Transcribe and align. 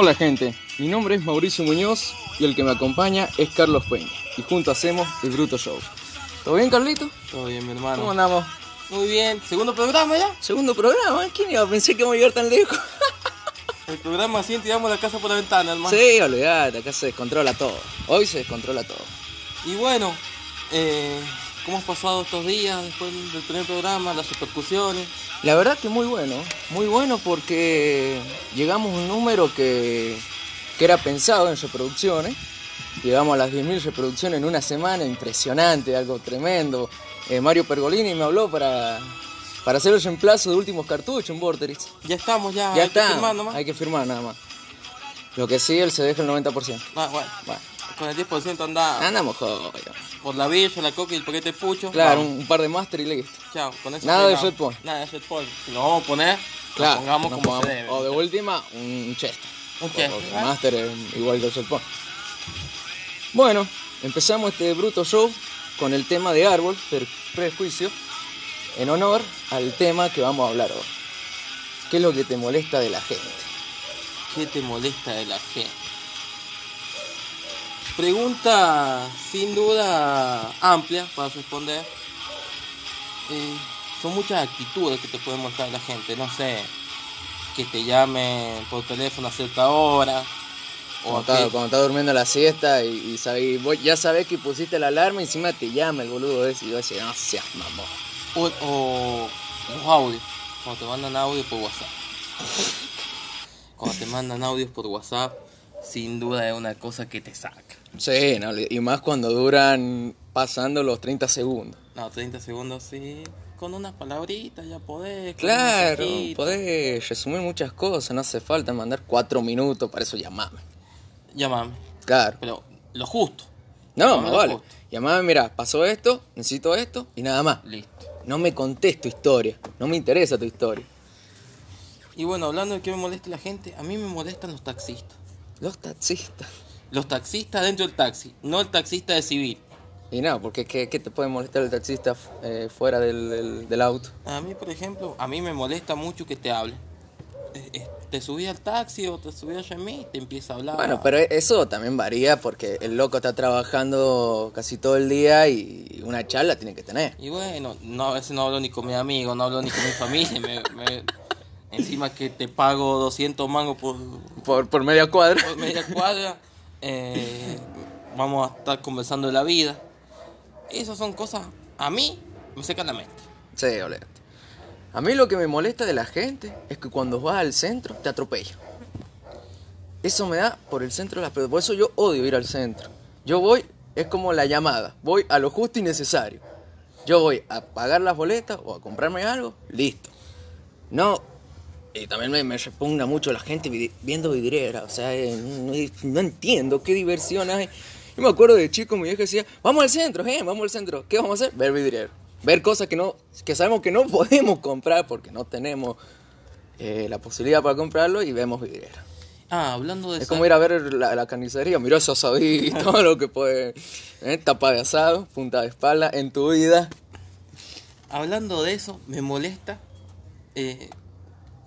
Hola 0.00 0.14
gente, 0.14 0.54
mi 0.78 0.86
nombre 0.86 1.16
es 1.16 1.24
Mauricio 1.24 1.64
Muñoz 1.64 2.14
y 2.38 2.44
el 2.44 2.54
que 2.54 2.62
me 2.62 2.70
acompaña 2.70 3.28
es 3.36 3.50
Carlos 3.50 3.84
Peña 3.86 4.06
y 4.36 4.42
juntos 4.42 4.78
hacemos 4.78 5.08
el 5.24 5.30
Bruto 5.30 5.58
Show. 5.58 5.76
¿Todo 6.44 6.54
bien 6.54 6.70
Carlito? 6.70 7.10
Todo 7.32 7.46
bien, 7.46 7.66
mi 7.66 7.74
¿Cómo 7.74 7.90
hermano. 7.90 8.10
andamos? 8.12 8.44
Muy 8.90 9.08
bien. 9.08 9.42
¿Segundo 9.44 9.74
programa 9.74 10.16
ya? 10.16 10.32
Segundo 10.38 10.72
programa, 10.76 11.26
¿eh? 11.26 11.30
¿quién 11.34 11.50
iba? 11.50 11.66
Pensé 11.66 11.96
que 11.96 12.02
íbamos 12.02 12.14
a 12.14 12.16
llegar 12.16 12.30
tan 12.30 12.48
lejos. 12.48 12.78
El 13.88 13.98
programa 13.98 14.38
así 14.38 14.56
tiramos 14.58 14.88
la 14.88 14.98
casa 14.98 15.18
por 15.18 15.30
la 15.30 15.36
ventana, 15.36 15.72
hermano. 15.72 15.90
Sí, 15.90 16.20
olvidate, 16.20 16.78
acá 16.78 16.92
se 16.92 17.06
descontrola 17.06 17.52
todo. 17.54 17.76
Hoy 18.06 18.24
se 18.24 18.38
descontrola 18.38 18.84
todo. 18.84 19.02
Y 19.64 19.74
bueno, 19.74 20.14
eh, 20.70 21.20
¿cómo 21.64 21.78
has 21.78 21.82
pasado 21.82 22.22
estos 22.22 22.46
días 22.46 22.84
después 22.84 23.12
del 23.32 23.42
primer 23.42 23.66
programa, 23.66 24.14
las 24.14 24.30
repercusiones? 24.30 25.08
La 25.42 25.54
verdad 25.54 25.78
que 25.78 25.88
muy 25.88 26.06
bueno, 26.06 26.34
muy 26.70 26.86
bueno 26.86 27.18
porque 27.18 28.20
llegamos 28.56 28.92
a 28.92 28.96
un 28.96 29.08
número 29.08 29.52
que, 29.54 30.18
que 30.78 30.84
era 30.84 30.96
pensado 30.98 31.48
en 31.48 31.56
reproducciones. 31.56 32.34
Llegamos 33.04 33.34
a 33.34 33.38
las 33.38 33.50
10.000 33.52 33.80
reproducciones 33.82 34.38
en 34.38 34.44
una 34.44 34.60
semana, 34.60 35.04
impresionante, 35.04 35.94
algo 35.94 36.18
tremendo. 36.18 36.90
Eh, 37.30 37.40
Mario 37.40 37.62
Pergolini 37.64 38.14
me 38.14 38.24
habló 38.24 38.50
para, 38.50 38.98
para 39.64 39.78
hacer 39.78 39.94
el 39.94 40.02
reemplazo 40.02 40.50
de 40.50 40.56
últimos 40.56 40.84
cartuchos 40.86 41.30
en 41.30 41.38
Vorterix. 41.38 41.86
Ya 42.04 42.16
estamos, 42.16 42.52
ya. 42.52 42.74
Ya 42.74 42.82
hay 42.82 42.88
que 42.88 42.98
está, 42.98 43.12
firmar 43.12 43.36
nomás. 43.36 43.54
hay 43.54 43.64
que 43.64 43.74
firmar 43.74 44.06
nada 44.06 44.20
más. 44.22 44.36
Lo 45.36 45.46
que 45.46 45.60
sí, 45.60 45.78
él 45.78 45.92
se 45.92 46.02
deja 46.02 46.22
el 46.22 46.28
90%. 46.28 46.80
Ah, 46.96 47.08
bueno, 47.12 47.28
Bueno, 47.46 47.60
con 47.98 48.08
el 48.08 48.16
10% 48.16 48.60
anda 48.64 49.06
andamos 49.06 49.36
jodidos. 49.36 49.72
por 50.22 50.34
la 50.34 50.46
birra, 50.48 50.82
la 50.82 50.92
coca 50.92 51.14
y 51.14 51.16
el 51.18 51.24
paquete 51.24 51.52
de 51.52 51.58
pucho. 51.58 51.90
Claro, 51.90 52.20
Vamos. 52.20 52.38
un, 52.38 52.46
par 52.46 52.60
de 52.62 52.68
máster 52.68 53.00
y 53.00 53.04
listo. 53.06 53.32
Chao, 53.52 53.72
con 53.82 53.94
eso 53.94 54.06
Nada 54.06 54.28
de. 54.28 54.36
Red 54.36 54.54
Bull. 54.54 54.76
Nada 54.84 55.00
de 55.00 55.06
Red. 55.06 55.22
Si 55.66 55.72
lo 55.72 55.80
vamos 55.82 56.02
a 56.02 56.06
poner, 56.06 56.38
Claro, 56.74 56.94
lo 56.94 56.98
pongamos 57.00 57.30
como 57.32 57.42
pongamos- 57.42 57.66
se 57.66 57.74
debe. 57.74 57.88
O 57.90 58.02
de 58.04 58.10
última, 58.10 58.64
un 58.72 59.16
chest. 59.18 59.38
Un 59.80 59.92
chest, 59.92 60.10
Porque 60.12 60.26
¿verdad? 60.26 60.42
Master 60.44 60.74
es 60.74 60.90
igual 61.16 61.40
que 61.40 61.46
el 61.46 61.52
Serpón. 61.52 61.80
Bueno, 63.32 63.66
empezamos 64.02 64.52
este 64.52 64.72
bruto 64.74 65.04
show 65.04 65.30
con 65.78 65.92
el 65.94 66.06
tema 66.06 66.32
de 66.32 66.46
árbol, 66.46 66.76
per- 66.90 67.06
prejuicio, 67.34 67.90
en 68.78 68.90
honor 68.90 69.22
al 69.50 69.72
tema 69.74 70.10
que 70.10 70.20
vamos 70.20 70.46
a 70.46 70.50
hablar 70.50 70.70
hoy. 70.72 70.86
¿Qué 71.90 71.96
es 71.98 72.02
lo 72.02 72.12
que 72.12 72.24
te 72.24 72.36
molesta 72.36 72.80
de 72.80 72.90
la 72.90 73.00
gente? 73.00 73.24
¿Qué 74.34 74.46
te 74.46 74.60
molesta 74.60 75.12
de 75.12 75.26
la 75.26 75.38
gente? 75.38 75.70
Pregunta 77.98 79.10
sin 79.32 79.56
duda 79.56 80.52
amplia 80.60 81.04
para 81.16 81.30
responder. 81.30 81.84
Eh, 83.28 83.56
son 84.00 84.14
muchas 84.14 84.48
actitudes 84.48 85.00
que 85.00 85.08
te 85.08 85.18
pueden 85.18 85.40
mostrar 85.40 85.68
la 85.70 85.80
gente. 85.80 86.14
No 86.16 86.30
sé, 86.32 86.62
que 87.56 87.64
te 87.64 87.82
llamen 87.82 88.64
por 88.70 88.84
teléfono 88.84 89.26
a 89.26 89.32
cierta 89.32 89.68
hora. 89.70 90.22
O 91.04 91.10
Cuando 91.24 91.46
que- 91.46 91.50
cuando 91.50 91.82
durmiendo 91.82 92.12
la 92.12 92.24
siesta 92.24 92.84
y, 92.84 93.18
y 93.36 93.56
vos 93.56 93.82
ya 93.82 93.96
sabés 93.96 94.28
que 94.28 94.38
pusiste 94.38 94.78
la 94.78 94.86
alarma 94.88 95.20
y 95.20 95.24
encima 95.24 95.52
te 95.52 95.72
llama 95.72 96.04
el 96.04 96.08
boludo 96.08 96.46
ese 96.46 96.66
y 96.66 96.70
yo 96.70 96.76
decía, 96.76 97.04
no 97.04 97.12
seas 97.14 97.44
mamón. 97.56 97.86
o, 98.36 98.50
o 98.64 99.28
los 99.74 99.84
audios. 99.86 100.22
Cuando 100.62 100.84
te 100.84 100.86
mandan 100.88 101.16
audios 101.16 101.46
por 101.46 101.58
WhatsApp. 101.58 101.88
Cuando 103.76 103.98
te 103.98 104.06
mandan 104.06 104.44
audios 104.44 104.70
por 104.70 104.86
WhatsApp, 104.86 105.34
sin 105.82 106.20
duda 106.20 106.48
es 106.48 106.54
una 106.54 106.76
cosa 106.76 107.08
que 107.08 107.20
te 107.20 107.34
saca. 107.34 107.62
Sí, 107.96 108.38
no, 108.38 108.52
y 108.56 108.80
más 108.80 109.00
cuando 109.00 109.30
duran 109.30 110.14
pasando 110.32 110.82
los 110.82 111.00
30 111.00 111.26
segundos. 111.28 111.80
No, 111.96 112.10
30 112.10 112.40
segundos 112.40 112.82
sí. 112.84 113.22
Con 113.56 113.74
unas 113.74 113.92
palabritas 113.94 114.66
ya 114.68 114.78
podés. 114.78 115.34
Claro, 115.34 116.04
podés 116.36 117.08
resumir 117.08 117.40
muchas 117.40 117.72
cosas, 117.72 118.12
no 118.14 118.20
hace 118.20 118.40
falta 118.40 118.72
mandar 118.72 119.02
cuatro 119.04 119.42
minutos, 119.42 119.90
para 119.90 120.04
eso 120.04 120.16
llamame. 120.16 120.60
Llámame. 121.34 121.72
Claro. 122.04 122.36
Pero 122.40 122.62
lo 122.92 123.06
justo. 123.06 123.44
No, 123.96 124.04
Llámame 124.06 124.22
me 124.22 124.30
lo 124.30 124.36
vale. 124.36 124.52
justo. 124.54 124.68
Llamame, 124.92 125.22
mira, 125.24 125.54
pasó 125.56 125.84
esto, 125.84 126.22
necesito 126.36 126.74
esto 126.76 127.08
y 127.16 127.22
nada 127.22 127.42
más. 127.42 127.64
Listo. 127.64 128.06
No 128.26 128.38
me 128.38 128.54
contés 128.54 129.00
tu 129.00 129.08
historia, 129.08 129.58
no 129.80 129.88
me 129.88 129.96
interesa 129.96 130.38
tu 130.38 130.44
historia. 130.44 130.84
Y 132.14 132.24
bueno, 132.24 132.46
hablando 132.46 132.74
de 132.76 132.80
que 132.80 132.90
me 132.92 132.96
molesta 132.96 133.28
la 133.30 133.38
gente, 133.38 133.74
a 133.76 133.82
mí 133.82 133.96
me 133.96 134.06
molestan 134.06 134.52
los 134.52 134.62
taxistas. 134.62 135.16
Los 135.60 135.78
taxistas. 135.78 136.48
Los 136.90 137.06
taxistas 137.08 137.62
dentro 137.62 137.86
del 137.86 137.94
taxi, 137.94 138.34
no 138.42 138.60
el 138.60 138.68
taxista 138.68 139.14
de 139.14 139.22
civil. 139.22 139.58
Y 140.10 140.22
no, 140.22 140.40
porque 140.40 140.64
¿qué, 140.64 140.88
qué 140.88 140.98
te 140.98 141.10
puede 141.10 141.28
molestar 141.28 141.62
el 141.62 141.70
taxista 141.70 142.16
eh, 142.42 142.68
fuera 142.74 142.98
del, 142.98 143.28
del- 143.28 143.68
del 143.68 143.82
auto? 143.82 144.08
A 144.24 144.40
mí, 144.40 144.54
por 144.54 144.70
ejemplo, 144.70 145.14
a 145.18 145.28
mí 145.28 145.42
me 145.42 145.52
molesta 145.52 145.94
mucho 145.94 146.24
que 146.24 146.34
te 146.34 146.50
hablen. 146.50 146.76
Eh, 147.54 147.70
eh, 147.74 147.86
Te 148.10 148.22
subí 148.22 148.46
al 148.46 148.58
taxi 148.58 149.06
o 149.06 149.18
te 149.18 149.30
subí 149.32 149.54
a 149.56 149.76
mí 149.76 150.06
te 150.10 150.16
empieza 150.18 150.54
a 150.54 150.56
hablar. 150.56 150.76
Bueno, 150.76 151.00
pero 151.02 151.18
eso 151.18 151.68
también 151.68 151.98
varía 151.98 152.40
porque 152.40 152.78
el 152.80 152.96
loco 152.96 153.18
está 153.18 153.34
trabajando 153.34 154.50
casi 154.54 154.78
todo 154.78 154.96
el 154.96 155.10
día 155.10 155.46
y 155.48 156.00
una 156.04 156.26
charla 156.26 156.56
tiene 156.56 156.74
que 156.74 156.82
tener. 156.82 157.14
Y 157.18 157.28
bueno, 157.28 157.76
no, 157.82 158.04
a 158.06 158.14
veces 158.14 158.30
no 158.30 158.42
hablo 158.42 158.60
ni 158.60 158.70
con 158.70 158.86
mi 158.86 158.94
amigo, 158.94 159.34
no 159.34 159.44
hablo 159.44 159.60
ni 159.60 159.70
con 159.70 159.84
mi 159.84 159.90
familia. 159.92 160.40
me- 160.40 160.62
me- 160.74 161.04
encima 161.70 162.08
que 162.14 162.30
te 162.30 162.48
pago 162.48 162.98
200 162.98 163.46
mangos 163.46 163.76
por, 163.76 163.96
Por, 164.42 164.68
por 164.70 164.84
media 164.84 165.10
cuadra. 165.10 165.44
por 165.44 165.56
media 165.58 165.84
cuadra, 165.86 166.38
eh, 166.80 167.58
vamos 168.16 168.50
a 168.50 168.56
estar 168.56 168.80
conversando 168.80 169.26
de 169.26 169.32
la 169.32 169.42
vida. 169.42 169.78
Esas 170.70 170.98
son 170.98 171.12
cosas, 171.12 171.42
a 171.78 171.90
mí, 171.90 172.18
me 172.54 172.62
secan 172.62 172.86
la 172.86 172.92
mente. 172.92 173.12
Sí, 173.54 173.66
olvídate. 173.80 174.06
A 174.92 175.00
mí 175.00 175.14
lo 175.14 175.28
que 175.28 175.36
me 175.36 175.46
molesta 175.46 175.84
de 175.84 175.92
la 175.92 176.04
gente 176.04 176.54
es 176.68 176.78
que 176.78 176.90
cuando 176.90 177.20
vas 177.20 177.36
al 177.36 177.52
centro 177.52 177.94
te 177.94 178.08
atropella. 178.08 178.56
Eso 180.02 180.26
me 180.26 180.36
da 180.36 180.58
por 180.70 180.82
el 180.82 180.92
centro 180.92 181.20
de 181.20 181.26
las 181.26 181.48
Por 181.48 181.58
eso 181.58 181.74
yo 181.74 181.90
odio 181.96 182.24
ir 182.24 182.34
al 182.34 182.46
centro. 182.46 182.88
Yo 183.24 183.40
voy, 183.40 183.64
es 183.94 184.06
como 184.06 184.32
la 184.32 184.46
llamada. 184.46 184.94
Voy 185.02 185.26
a 185.28 185.38
lo 185.38 185.50
justo 185.50 185.78
y 185.78 185.82
necesario. 185.82 186.40
Yo 187.04 187.20
voy 187.20 187.42
a 187.48 187.60
pagar 187.60 188.00
las 188.00 188.16
boletas 188.16 188.58
o 188.64 188.74
a 188.74 188.80
comprarme 188.80 189.24
algo, 189.24 189.54
listo. 189.68 190.10
No, 190.90 191.22
y 191.94 192.06
también 192.06 192.30
me, 192.30 192.44
me 192.44 192.56
repugna 192.58 193.06
mucho 193.06 193.32
la 193.32 193.40
gente 193.40 193.70
viendo 194.02 194.30
vidriera. 194.32 194.82
O 194.84 194.88
sea, 194.88 195.14
eh, 195.14 195.36
no, 195.36 195.72
no 196.10 196.20
entiendo 196.20 196.82
qué 196.82 196.94
diversión 196.94 197.50
hay. 197.50 197.68
Yo 198.16 198.22
me 198.22 198.28
acuerdo 198.28 198.56
de 198.56 198.70
chico, 198.70 198.96
mi 198.96 199.04
vieja 199.04 199.18
decía, 199.22 199.44
vamos 199.62 199.82
al 199.82 199.90
centro, 199.90 200.26
eh, 200.26 200.40
vamos 200.44 200.62
al 200.64 200.70
centro. 200.70 201.04
¿Qué 201.08 201.16
vamos 201.16 201.40
a 201.40 201.44
hacer? 201.46 201.56
Ver 201.56 201.72
vidriero. 201.72 202.10
Ver 202.42 202.62
cosas 202.62 202.86
que 202.88 202.96
no, 202.96 203.16
que 203.44 203.54
sabemos 203.54 203.80
que 203.80 203.90
no 203.90 204.06
podemos 204.08 204.58
comprar 204.60 205.06
porque 205.06 205.30
no 205.30 205.44
tenemos 205.44 205.96
eh, 206.78 207.06
la 207.08 207.18
posibilidad 207.18 207.62
para 207.62 207.74
comprarlo 207.76 208.22
y 208.22 208.32
vemos 208.32 208.60
vidriera. 208.60 209.04
Ah, 209.50 209.72
hablando 209.72 210.10
de 210.12 210.18
Es 210.18 210.24
esa- 210.24 210.28
como 210.28 210.44
ir 210.44 210.52
a 210.52 210.58
ver 210.58 210.92
la, 210.94 211.14
la 211.14 211.26
carnicería, 211.26 211.78
mirá 211.78 211.96
ese 211.96 212.12
asadito, 212.12 212.78
todo 212.84 213.02
lo 213.02 213.16
que 213.18 213.28
puede. 213.28 213.74
¿eh? 214.20 214.36
Tapa 214.38 214.72
de 214.72 214.80
asado, 214.80 215.26
punta 215.34 215.62
de 215.62 215.68
espalda, 215.68 216.10
en 216.12 216.30
tu 216.30 216.52
vida. 216.52 216.90
Hablando 218.10 218.62
de 218.62 218.72
eso, 218.74 219.00
me 219.06 219.20
molesta 219.22 219.78
eh, 220.54 220.88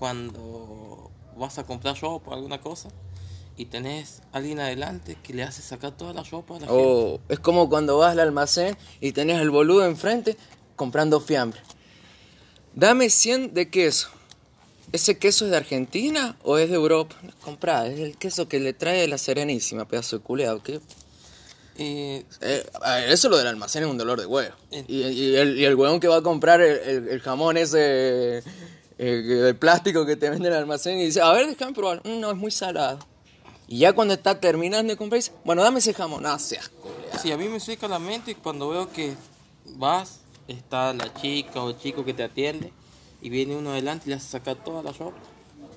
cuando 0.01 1.12
vas 1.38 1.59
a 1.59 1.63
comprar 1.63 1.95
ropa 2.01 2.31
o 2.31 2.33
alguna 2.33 2.59
cosa 2.59 2.89
y 3.56 3.65
tenés 3.65 4.24
a 4.33 4.38
alguien 4.38 4.59
adelante 4.59 5.15
que 5.21 5.31
le 5.36 5.44
hace 5.44 5.62
sacar 5.62 5.92
toda 5.95 6.12
la 6.12 6.24
ropa 6.24 6.56
a 6.56 6.59
la 6.62 6.65
gente. 6.65 6.81
O 6.83 7.19
es 7.30 7.38
como 7.39 7.69
cuando 7.69 8.00
vas 8.00 8.13
al 8.13 8.19
almacén 8.19 8.75
y 9.00 9.12
tenés 9.12 9.38
al 9.39 9.51
boludo 9.51 9.86
enfrente 9.86 10.36
comprando 10.75 11.21
fiambre. 11.21 11.62
Dame 12.74 13.12
100 13.12 13.53
de 13.53 13.69
queso. 13.69 14.09
¿Ese 14.92 15.19
queso 15.19 15.45
es 15.45 15.51
de 15.51 15.57
Argentina 15.57 16.36
o 16.44 16.57
es 16.57 16.68
de 16.69 16.75
Europa? 16.77 17.15
Comprá, 17.44 17.86
es 17.86 18.00
el 18.00 18.18
queso 18.18 18.48
que 18.48 18.59
le 18.59 18.74
trae 18.74 19.07
la 19.07 19.19
Serenísima, 19.19 19.88
pedazo 19.88 20.18
de 20.18 20.24
culeado. 20.24 20.63
¿qué? 20.63 20.80
Eh, 21.77 22.25
Eh, 22.42 22.65
eso 23.09 23.30
lo 23.30 23.38
del 23.38 23.45
almacén 23.48 23.83
es 23.83 23.89
un 23.89 24.00
dolor 24.00 24.19
de 24.19 24.25
huevo. 24.25 24.56
Eh. 24.71 24.83
Y, 24.88 25.01
y 25.01 25.36
el, 25.36 25.59
y 25.59 25.65
el 25.65 25.75
huevón 25.75 26.00
que 26.00 26.07
va 26.07 26.18
a 26.18 26.21
comprar 26.24 26.59
el, 26.62 26.80
el- 26.80 27.07
el 27.09 27.21
jamón 27.21 27.57
ese 27.57 28.42
eh, 29.03 29.21
de 29.24 29.53
plástico 29.56 30.06
que 30.06 30.15
te 30.15 30.30
vende 30.30 30.48
en 30.48 30.53
el 30.53 30.59
almacén 30.59 31.00
y 31.00 31.06
dice, 31.06 31.21
a 31.21 31.31
ver, 31.31 31.48
déjame 31.48 31.74
probar. 31.74 32.01
"Mm, 32.06 32.19
no, 32.19 32.30
es 32.30 32.38
muy 32.38 32.51
salado. 32.51 33.00
Y 33.68 33.80
ya 33.80 33.94
cuando 33.94 34.13
está 34.13 34.39
terminando 34.39 34.94
de 34.94 34.98
comprar, 34.98 35.18
dice, 35.19 35.31
bueno, 35.44 35.63
dame 35.63 35.80
ese 35.80 35.94
jamón. 35.94 36.21
No 36.24 36.38
seas 36.38 36.71
sí, 37.19 37.31
a 37.31 37.38
mí 37.38 37.48
me 37.50 37.59
seca 37.59 37.88
la 37.88 38.00
mente 38.00 38.36
cuando 38.36 38.69
veo 38.69 38.92
que 38.92 39.15
vas, 39.75 40.19
está 40.48 40.94
la 40.94 41.13
chica 41.13 41.63
o 41.63 41.69
el 41.71 41.77
chico 41.77 42.06
que 42.06 42.13
te 42.13 42.24
atiende 42.24 42.71
y 43.21 43.30
viene 43.30 43.56
uno 43.56 43.71
adelante 43.71 44.03
y 44.06 44.09
le 44.09 44.15
hace 44.15 44.27
sacar 44.30 44.56
toda 44.56 44.83
la 44.83 44.92
ropa. 44.92 45.18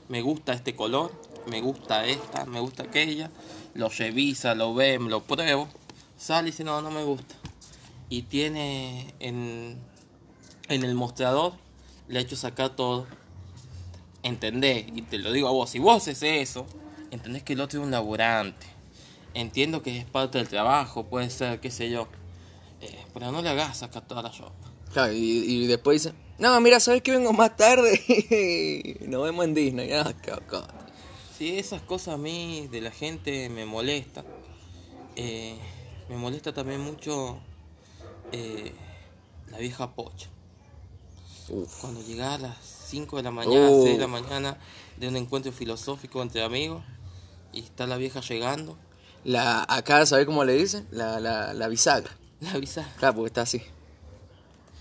Me 0.09 0.21
gusta 0.23 0.53
este 0.53 0.75
color, 0.77 1.13
me 1.47 1.61
gusta 1.61 2.05
esta, 2.07 2.45
me 2.45 2.61
gusta 2.61 2.83
aquella. 2.85 3.31
Lo 3.75 3.89
revisa, 3.89 4.55
lo 4.55 4.75
ve, 4.75 4.99
lo 4.99 5.23
pruebo. 5.23 5.69
Sale 6.19 6.49
y 6.49 6.51
dice, 6.51 6.63
no, 6.65 6.81
no 6.83 6.91
me 6.91 7.05
gusta. 7.05 7.35
Y 8.09 8.23
tiene 8.23 9.15
en, 9.19 9.79
en 10.69 10.85
el 10.85 10.95
mostrador, 10.95 11.55
le 12.09 12.19
ha 12.19 12.23
hecho 12.23 12.37
sacar 12.37 12.77
todo. 12.77 13.07
Entendés, 14.23 14.87
y 14.95 15.03
te 15.03 15.19
lo 15.19 15.33
digo 15.33 15.49
a 15.49 15.53
vos, 15.53 15.71
si 15.71 15.79
vos 15.79 16.03
haces 16.03 16.23
eso, 16.23 16.67
entendés 17.11 17.43
que 17.43 17.53
el 17.53 17.61
otro 17.61 17.81
es 17.81 17.85
un 17.85 17.91
laburante. 17.91 18.67
Entiendo 19.35 19.83
que 19.83 19.99
es 19.99 20.05
parte 20.05 20.39
del 20.39 20.49
trabajo, 20.49 21.05
puede 21.05 21.29
ser, 21.31 21.61
qué 21.61 21.71
sé 21.71 21.91
yo. 21.91 22.09
Eh, 22.81 23.05
pero 23.13 23.33
no 23.33 23.43
le 23.43 23.51
hagas 23.51 23.79
sacar 23.79 24.07
toda 24.07 24.23
la 24.23 24.31
ropa. 24.31 24.71
Claro, 24.93 25.13
y, 25.13 25.19
y 25.19 25.67
después 25.67 26.03
dice, 26.03 26.15
no, 26.37 26.61
mira, 26.61 26.81
¿sabes 26.81 27.03
que 27.03 27.13
vengo 27.13 27.33
más 27.33 27.57
tarde? 27.57 28.01
Nos 29.07 29.23
vemos 29.23 29.45
en 29.45 29.55
Disney. 29.55 29.93
Ah. 29.93 30.13
Sí, 31.39 31.59
esas 31.59 31.81
cosas 31.83 32.15
a 32.15 32.17
mí 32.17 32.69
de 32.73 32.81
la 32.81 32.91
gente 32.91 33.49
me 33.49 33.65
molestan. 33.65 34.25
Eh, 35.15 35.57
me 36.09 36.17
molesta 36.17 36.53
también 36.53 36.81
mucho 36.81 37.39
eh, 38.33 38.73
la 39.51 39.59
vieja 39.59 39.95
pocha. 39.95 40.29
Uf. 41.49 41.81
Cuando 41.81 42.03
llegaba 42.03 42.35
a 42.35 42.39
las 42.39 42.57
5 42.89 43.17
de 43.19 43.23
la 43.23 43.31
mañana, 43.31 43.71
Uh. 43.71 43.83
6 43.85 43.97
de 43.97 44.01
la 44.01 44.07
mañana, 44.09 44.59
de 44.97 45.09
un 45.09 45.17
encuentro 45.17 45.53
filosófico 45.53 46.23
entre 46.23 46.43
amigos, 46.43 46.83
y 47.53 47.61
está 47.61 47.87
la 47.87 47.97
vieja 47.97 48.21
llegando, 48.21 48.77
La, 49.25 49.65
acá, 49.69 50.05
¿sabés 50.07 50.27
cómo 50.27 50.45
le 50.45 50.55
dicen? 50.55 50.87
La, 50.91 51.19
la, 51.21 51.55
la 51.55 51.69
bisagra. 51.69 52.11
la 52.41 52.53
avisa. 52.53 52.87
Claro, 52.99 53.15
porque 53.17 53.29
está 53.29 53.43
así. 53.43 53.63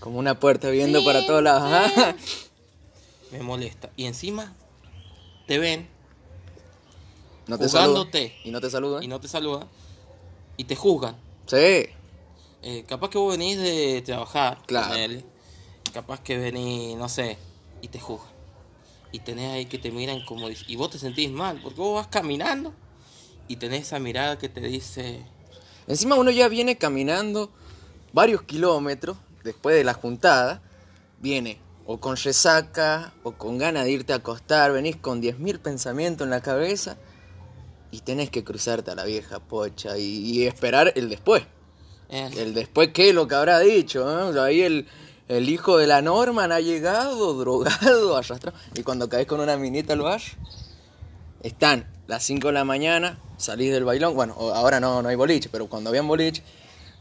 Como 0.00 0.18
una 0.18 0.38
puerta 0.38 0.68
viendo 0.70 1.02
para 1.04 1.24
todos 1.26 1.42
lados. 1.42 1.62
Ajá. 1.72 2.14
Me 3.32 3.42
molesta. 3.42 3.90
Y 3.96 4.04
encima 4.04 4.52
te 5.46 5.58
ven 5.58 5.88
No 7.46 7.56
te 7.58 7.68
saludan. 7.70 7.90
Jugándote. 8.04 8.36
Y 8.44 8.50
no 8.50 8.60
te 8.60 8.68
saludan. 8.70 9.02
y 9.02 9.08
no 9.08 9.18
te 9.20 9.28
saludan 9.28 9.66
y 10.56 10.64
te 10.64 10.76
juzgan. 10.76 11.16
Sí. 11.46 11.86
Eh, 12.62 12.84
capaz 12.86 13.08
que 13.10 13.18
vos 13.18 13.36
venís 13.36 13.58
de 13.58 14.02
trabajar, 14.02 14.58
Claro. 14.66 14.88
ponele. 14.90 15.24
Capaz 15.94 16.20
que 16.20 16.36
venís, 16.36 16.96
no 16.96 17.08
sé, 17.08 17.38
y 17.80 17.88
te 17.88 18.00
juzgan. 18.00 18.34
Y 19.12 19.20
tenés 19.20 19.52
ahí 19.52 19.66
que 19.66 19.78
te 19.78 19.92
miran 19.92 20.24
como... 20.24 20.48
Y 20.50 20.76
vos 20.76 20.90
te 20.90 20.98
sentís 20.98 21.30
mal, 21.30 21.60
porque 21.62 21.78
vos 21.80 21.94
vas 21.94 22.08
caminando 22.08 22.74
y 23.46 23.56
tenés 23.56 23.82
esa 23.82 23.98
mirada 24.00 24.36
que 24.38 24.48
te 24.48 24.60
dice... 24.60 25.24
Encima 25.86 26.16
uno 26.16 26.30
ya 26.30 26.48
viene 26.48 26.76
caminando 26.76 27.50
varios 28.12 28.42
kilómetros 28.42 29.16
después 29.44 29.76
de 29.76 29.84
la 29.84 29.94
juntada. 29.94 30.62
Viene 31.20 31.58
o 31.86 32.00
con 32.00 32.16
resaca 32.16 33.12
o 33.22 33.32
con 33.32 33.58
ganas 33.58 33.84
de 33.84 33.92
irte 33.92 34.12
a 34.12 34.16
acostar. 34.16 34.72
Venís 34.72 34.96
con 34.96 35.22
10.000 35.22 35.60
pensamientos 35.60 36.24
en 36.24 36.30
la 36.30 36.40
cabeza. 36.42 36.96
Y 37.92 38.00
tenés 38.00 38.30
que 38.30 38.42
cruzarte 38.42 38.90
a 38.90 38.94
la 38.96 39.04
vieja 39.04 39.38
pocha 39.38 39.96
y, 39.96 40.02
y 40.02 40.46
esperar 40.46 40.92
el 40.96 41.08
después. 41.08 41.44
eh, 42.08 42.30
El 42.36 42.52
después, 42.54 42.88
¿qué 42.92 43.10
es 43.10 43.14
lo 43.14 43.28
que 43.28 43.36
habrá 43.36 43.60
dicho? 43.60 44.32
eh? 44.34 44.40
Ahí 44.40 44.62
el, 44.62 44.88
el 45.28 45.48
hijo 45.48 45.78
de 45.78 45.86
la 45.86 46.02
Norman 46.02 46.52
ha 46.52 46.60
llegado, 46.60 47.34
drogado, 47.34 48.16
arrastrado. 48.18 48.56
Y 48.74 48.82
cuando 48.82 49.08
caes 49.08 49.26
con 49.26 49.40
una 49.40 49.56
minita 49.56 49.92
al 49.94 50.02
bar, 50.02 50.20
están 51.42 51.86
las 52.06 52.22
5 52.24 52.48
de 52.48 52.52
la 52.52 52.64
mañana, 52.64 53.18
salís 53.36 53.72
del 53.72 53.84
bailón. 53.84 54.14
Bueno, 54.14 54.34
ahora 54.34 54.80
no, 54.80 55.02
no 55.02 55.08
hay 55.08 55.16
boliche, 55.16 55.48
pero 55.50 55.66
cuando 55.66 55.90
habían 55.90 56.06
boliche, 56.06 56.42